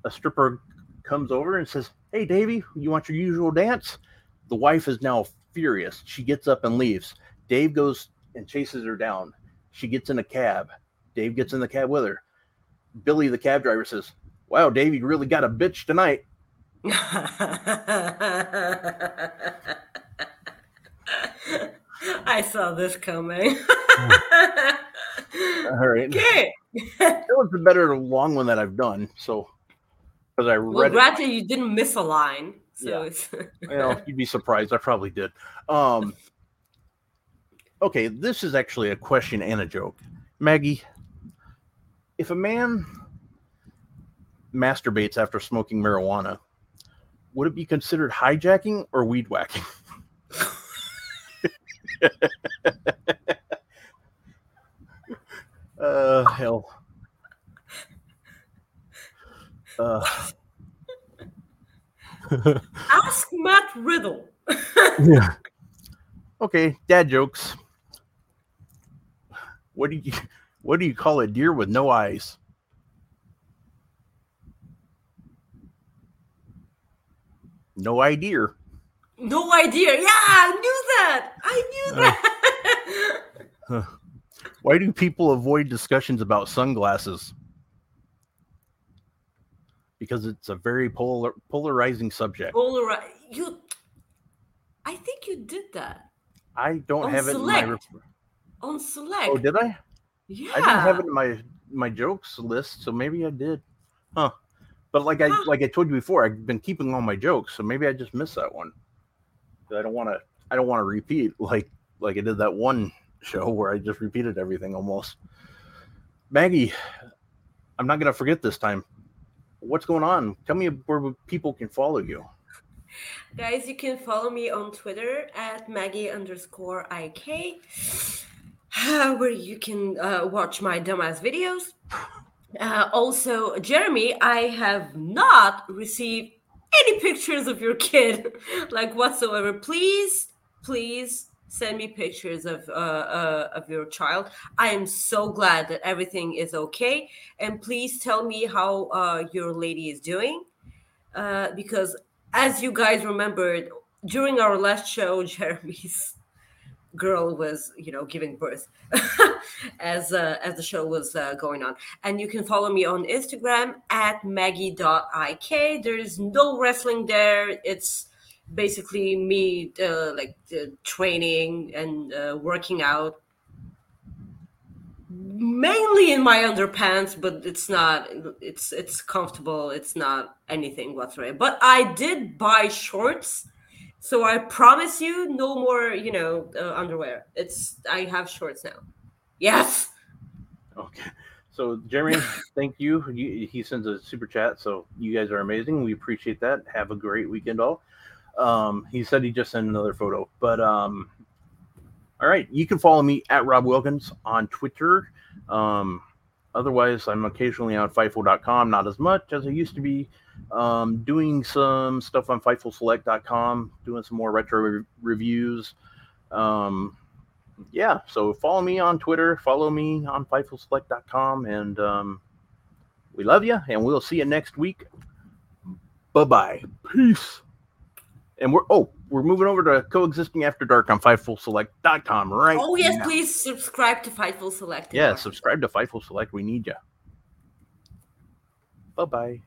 a 0.04 0.10
stripper 0.10 0.60
comes 1.04 1.30
over 1.30 1.58
and 1.58 1.68
says, 1.68 1.90
"Hey, 2.12 2.24
Davy, 2.24 2.64
you 2.74 2.90
want 2.90 3.08
your 3.08 3.16
usual 3.16 3.50
dance?" 3.50 3.98
The 4.48 4.56
wife 4.56 4.88
is 4.88 5.00
now 5.00 5.26
furious. 5.52 6.02
She 6.04 6.22
gets 6.22 6.48
up 6.48 6.64
and 6.64 6.76
leaves. 6.76 7.14
Dave 7.48 7.72
goes 7.72 8.10
and 8.34 8.48
chases 8.48 8.84
her 8.84 8.96
down. 8.96 9.32
She 9.70 9.86
gets 9.86 10.10
in 10.10 10.18
a 10.18 10.24
cab. 10.24 10.68
Dave 11.14 11.36
gets 11.36 11.52
in 11.52 11.60
the 11.60 11.68
cab 11.68 11.88
with 11.88 12.04
her. 12.04 12.22
Billy, 13.04 13.28
the 13.28 13.38
cab 13.38 13.62
driver, 13.62 13.84
says, 13.84 14.12
"Wow, 14.48 14.70
Dave, 14.70 14.94
you 14.94 15.06
really 15.06 15.26
got 15.26 15.44
a 15.44 15.48
bitch 15.48 15.84
tonight." 15.84 16.24
I 22.26 22.42
saw 22.42 22.72
this 22.72 22.96
coming. 22.96 23.58
All 23.98 25.86
right, 25.88 26.08
okay. 26.14 26.52
that 26.98 27.26
was 27.30 27.48
the 27.50 27.58
better 27.58 27.96
long 27.96 28.34
one 28.34 28.46
that 28.46 28.58
I've 28.58 28.76
done. 28.76 29.08
So, 29.16 29.48
because 30.36 30.48
I 30.50 30.58
Well, 30.58 30.82
read 30.82 30.92
it. 30.92 30.94
granted, 30.94 31.28
you 31.28 31.46
didn't 31.46 31.74
miss 31.74 31.96
a 31.96 32.00
line, 32.00 32.54
so 32.74 32.88
Yeah. 33.02 33.06
it's 33.06 33.28
well, 33.68 34.00
you'd 34.06 34.16
be 34.16 34.24
surprised. 34.24 34.72
I 34.72 34.76
probably 34.78 35.10
did. 35.10 35.32
Um, 35.68 36.14
okay, 37.82 38.06
this 38.08 38.42
is 38.44 38.54
actually 38.54 38.90
a 38.90 38.96
question 38.96 39.42
and 39.42 39.60
a 39.60 39.66
joke. 39.66 39.98
Maggie, 40.38 40.82
if 42.16 42.30
a 42.30 42.34
man 42.34 42.86
masturbates 44.54 45.18
after 45.18 45.40
smoking 45.40 45.82
marijuana, 45.82 46.38
would 47.34 47.48
it 47.48 47.54
be 47.54 47.64
considered 47.66 48.10
hijacking 48.10 48.86
or 48.92 49.04
weed 49.04 49.28
whacking? 49.28 49.62
uh, 55.80 56.24
hell. 56.24 56.68
Uh, 59.78 60.04
ask 62.90 63.28
Matt 63.32 63.70
Riddle. 63.76 64.24
yeah. 65.04 65.34
Okay, 66.40 66.76
dad 66.86 67.08
jokes. 67.08 67.56
What 69.74 69.90
do 69.90 69.96
you 69.96 70.12
what 70.62 70.78
do 70.80 70.86
you 70.86 70.94
call 70.94 71.20
a 71.20 71.26
deer 71.26 71.52
with 71.52 71.68
no 71.70 71.88
eyes? 71.88 72.36
No 77.76 78.02
idea. 78.02 78.48
No 79.18 79.52
idea. 79.52 79.94
Yeah, 79.94 80.06
I 80.06 80.50
knew 80.60 80.84
that. 80.94 81.32
I 81.42 81.62
knew 81.72 81.94
Uh. 81.94 82.12
that. 83.68 83.86
Why 84.62 84.78
do 84.78 84.92
people 84.92 85.32
avoid 85.32 85.68
discussions 85.68 86.20
about 86.20 86.48
sunglasses? 86.48 87.34
Because 89.98 90.26
it's 90.26 90.48
a 90.48 90.54
very 90.54 90.88
polar, 90.88 91.32
polarizing 91.50 92.10
subject. 92.10 92.54
Polari- 92.54 93.02
you. 93.30 93.58
I 94.84 94.94
think 94.94 95.26
you 95.26 95.44
did 95.44 95.64
that 95.74 96.06
I 96.56 96.78
don't 96.86 97.04
On 97.06 97.10
have 97.10 97.28
it 97.28 97.36
in 97.36 97.44
my. 97.44 97.60
Select. 97.62 97.86
on 98.62 98.80
Select. 98.80 99.28
Oh, 99.30 99.36
did 99.38 99.56
I? 99.56 99.76
yeah. 100.28 100.52
I 100.52 100.56
didn't 100.60 100.80
have 100.80 100.98
it 101.00 101.06
in 101.06 101.12
my 101.12 101.38
my 101.70 101.90
jokes 101.90 102.38
list, 102.38 102.82
so 102.82 102.90
maybe 102.92 103.26
I 103.26 103.30
did. 103.30 103.60
Huh. 104.16 104.30
But 104.92 105.04
like 105.04 105.20
I 105.20 105.28
Huh. 105.28 105.44
like 105.46 105.62
I 105.62 105.66
told 105.66 105.88
you 105.88 105.94
before, 105.94 106.24
I've 106.24 106.46
been 106.46 106.58
keeping 106.60 106.94
all 106.94 107.00
my 107.02 107.16
jokes, 107.16 107.54
so 107.56 107.62
maybe 107.62 107.86
I 107.86 107.92
just 107.92 108.14
missed 108.14 108.36
that 108.36 108.52
one. 108.54 108.72
I 109.76 109.82
don't 109.82 109.92
want 109.92 110.08
to 110.08 110.20
I 110.50 110.56
don't 110.56 110.66
want 110.66 110.80
to 110.80 110.84
repeat 110.84 111.32
like 111.38 111.70
like 112.00 112.16
I 112.16 112.20
did 112.20 112.38
that 112.38 112.52
one 112.52 112.92
show 113.20 113.48
where 113.50 113.72
I 113.72 113.78
just 113.78 114.00
repeated 114.00 114.38
everything 114.38 114.74
almost. 114.74 115.16
Maggie, 116.30 116.72
I'm 117.78 117.86
not 117.86 117.98
gonna 117.98 118.12
forget 118.12 118.42
this 118.42 118.58
time. 118.58 118.84
What's 119.60 119.86
going 119.86 120.04
on? 120.04 120.36
Tell 120.46 120.56
me 120.56 120.66
where 120.66 121.12
people 121.26 121.52
can 121.52 121.68
follow 121.68 121.98
you. 121.98 122.24
Guys, 123.36 123.66
you 123.68 123.76
can 123.76 123.98
follow 123.98 124.30
me 124.30 124.50
on 124.50 124.72
Twitter 124.72 125.28
at 125.34 125.68
Maggie 125.68 126.10
underscore 126.10 126.86
IK, 126.90 127.60
where 129.18 129.30
you 129.30 129.58
can 129.58 129.98
uh, 129.98 130.26
watch 130.26 130.62
my 130.62 130.80
dumbass 130.80 131.20
videos. 131.20 131.72
Uh, 132.58 132.88
also, 132.92 133.58
Jeremy, 133.58 134.18
I 134.22 134.48
have 134.48 134.96
not 134.96 135.64
received 135.68 136.32
any 136.74 137.00
pictures 137.00 137.46
of 137.46 137.60
your 137.60 137.74
kid, 137.74 138.32
like 138.70 138.94
whatsoever. 138.94 139.52
Please, 139.52 140.28
please 140.62 141.30
send 141.48 141.78
me 141.78 141.88
pictures 141.88 142.44
of 142.44 142.68
uh, 142.68 142.72
uh, 142.72 143.48
of 143.54 143.68
your 143.68 143.86
child. 143.86 144.30
I 144.58 144.68
am 144.68 144.86
so 144.86 145.30
glad 145.30 145.68
that 145.68 145.80
everything 145.82 146.34
is 146.34 146.54
okay, 146.54 147.10
and 147.38 147.60
please 147.60 147.98
tell 148.00 148.24
me 148.24 148.46
how 148.46 148.84
uh, 148.86 149.24
your 149.32 149.52
lady 149.52 149.90
is 149.90 150.00
doing, 150.00 150.44
uh, 151.14 151.48
because 151.56 151.96
as 152.34 152.62
you 152.62 152.72
guys 152.72 153.04
remembered 153.04 153.70
during 154.04 154.40
our 154.40 154.58
last 154.58 154.86
show, 154.90 155.22
Jeremy's 155.24 156.14
girl 156.96 157.36
was 157.36 157.72
you 157.76 157.92
know 157.92 158.04
giving 158.04 158.36
birth 158.36 158.68
as 159.80 160.12
uh, 160.12 160.36
as 160.42 160.56
the 160.56 160.62
show 160.62 160.86
was 160.86 161.14
uh, 161.14 161.34
going 161.34 161.62
on. 161.62 161.74
And 162.04 162.20
you 162.20 162.28
can 162.28 162.44
follow 162.44 162.72
me 162.72 162.84
on 162.84 163.04
instagram 163.04 163.74
at 163.90 164.24
maggie.ik 164.24 165.82
there's 165.82 166.18
no 166.18 166.58
wrestling 166.58 167.06
there. 167.06 167.58
It's 167.64 168.06
basically 168.54 169.16
me 169.16 169.72
uh, 169.82 170.14
like 170.14 170.36
uh, 170.52 170.70
training 170.84 171.74
and 171.74 172.12
uh, 172.12 172.38
working 172.40 172.82
out. 172.82 173.20
Mainly 175.10 176.12
in 176.12 176.22
my 176.22 176.38
underpants 176.38 177.18
but 177.20 177.44
it's 177.44 177.68
not 177.68 178.08
it's 178.40 178.72
it's 178.72 179.02
comfortable. 179.02 179.70
It's 179.70 179.94
not 179.94 180.36
anything 180.48 180.94
whatsoever. 180.94 181.36
But 181.36 181.58
i 181.60 181.92
did 181.94 182.38
buy 182.38 182.68
shorts 182.68 183.46
so 184.00 184.24
i 184.24 184.38
promise 184.38 185.00
you 185.00 185.28
no 185.34 185.54
more 185.54 185.88
you 185.90 186.12
know 186.12 186.50
uh, 186.56 186.72
underwear 186.74 187.26
it's 187.34 187.76
i 187.90 188.00
have 188.00 188.28
shorts 188.28 188.64
now 188.64 188.78
yes 189.38 189.90
Okay. 190.78 191.10
So, 191.50 191.80
Jeremy, 191.86 192.18
thank 192.54 192.76
you. 192.78 193.04
you. 193.10 193.46
He 193.46 193.62
sends 193.62 193.86
a 193.86 194.00
super 194.00 194.26
chat. 194.26 194.60
So, 194.60 194.86
you 194.98 195.12
guys 195.12 195.30
are 195.30 195.40
amazing. 195.40 195.82
We 195.82 195.92
appreciate 195.92 196.40
that. 196.40 196.62
Have 196.72 196.90
a 196.90 196.96
great 196.96 197.28
weekend, 197.28 197.60
all. 197.60 197.82
Um, 198.38 198.86
he 198.92 199.02
said 199.02 199.24
he 199.24 199.32
just 199.32 199.50
sent 199.50 199.68
another 199.68 199.92
photo. 199.92 200.28
But, 200.40 200.60
um, 200.60 201.10
all 202.20 202.28
right. 202.28 202.48
You 202.50 202.66
can 202.66 202.78
follow 202.78 203.02
me 203.02 203.22
at 203.30 203.44
Rob 203.44 203.64
Wilkins 203.64 204.12
on 204.24 204.46
Twitter. 204.48 205.10
Um, 205.48 206.02
otherwise, 206.54 207.08
I'm 207.08 207.24
occasionally 207.24 207.74
on 207.76 207.90
Fightful.com, 207.90 208.70
not 208.70 208.86
as 208.86 208.98
much 208.98 209.32
as 209.32 209.46
I 209.46 209.50
used 209.50 209.74
to 209.74 209.80
be. 209.80 210.08
Um, 210.50 210.98
doing 211.04 211.44
some 211.44 212.00
stuff 212.00 212.30
on 212.30 212.40
FightfulSelect.com, 212.40 213.70
doing 213.84 214.02
some 214.02 214.16
more 214.16 214.32
retro 214.32 214.60
re- 214.60 214.84
reviews. 215.02 215.74
Um, 216.30 216.96
yeah, 217.70 218.00
so 218.06 218.32
follow 218.32 218.62
me 218.62 218.78
on 218.78 218.98
Twitter, 218.98 219.36
follow 219.44 219.68
me 219.68 220.06
on 220.06 220.24
FightfulSelect.com, 220.24 221.44
and 221.46 221.78
um, 221.78 222.20
we 223.14 223.24
love 223.24 223.44
you, 223.44 223.60
and 223.68 223.84
we'll 223.84 224.00
see 224.00 224.16
you 224.16 224.24
next 224.24 224.56
week. 224.56 224.84
Bye 226.12 226.24
bye. 226.24 226.62
Peace. 226.92 227.42
And 228.40 228.52
we're 228.52 228.62
oh, 228.70 228.88
we're 229.10 229.22
moving 229.22 229.46
over 229.46 229.62
to 229.64 229.82
coexisting 229.88 230.44
after 230.44 230.64
dark 230.64 230.90
on 230.90 231.00
FightfulSelect.com 231.00 232.32
right 232.32 232.58
oh 232.60 232.76
yes 232.76 232.96
now. 232.96 233.04
please 233.04 233.34
subscribe 233.34 234.02
to 234.04 234.10
fightful 234.10 234.52
select 234.52 234.94
Yeah, 234.94 235.14
subscribe 235.16 235.60
to 235.62 235.68
Fightful 235.68 236.04
Select. 236.04 236.32
We 236.32 236.42
need 236.42 236.66
you. 236.66 236.74
Bye 238.96 239.04
bye. 239.04 239.40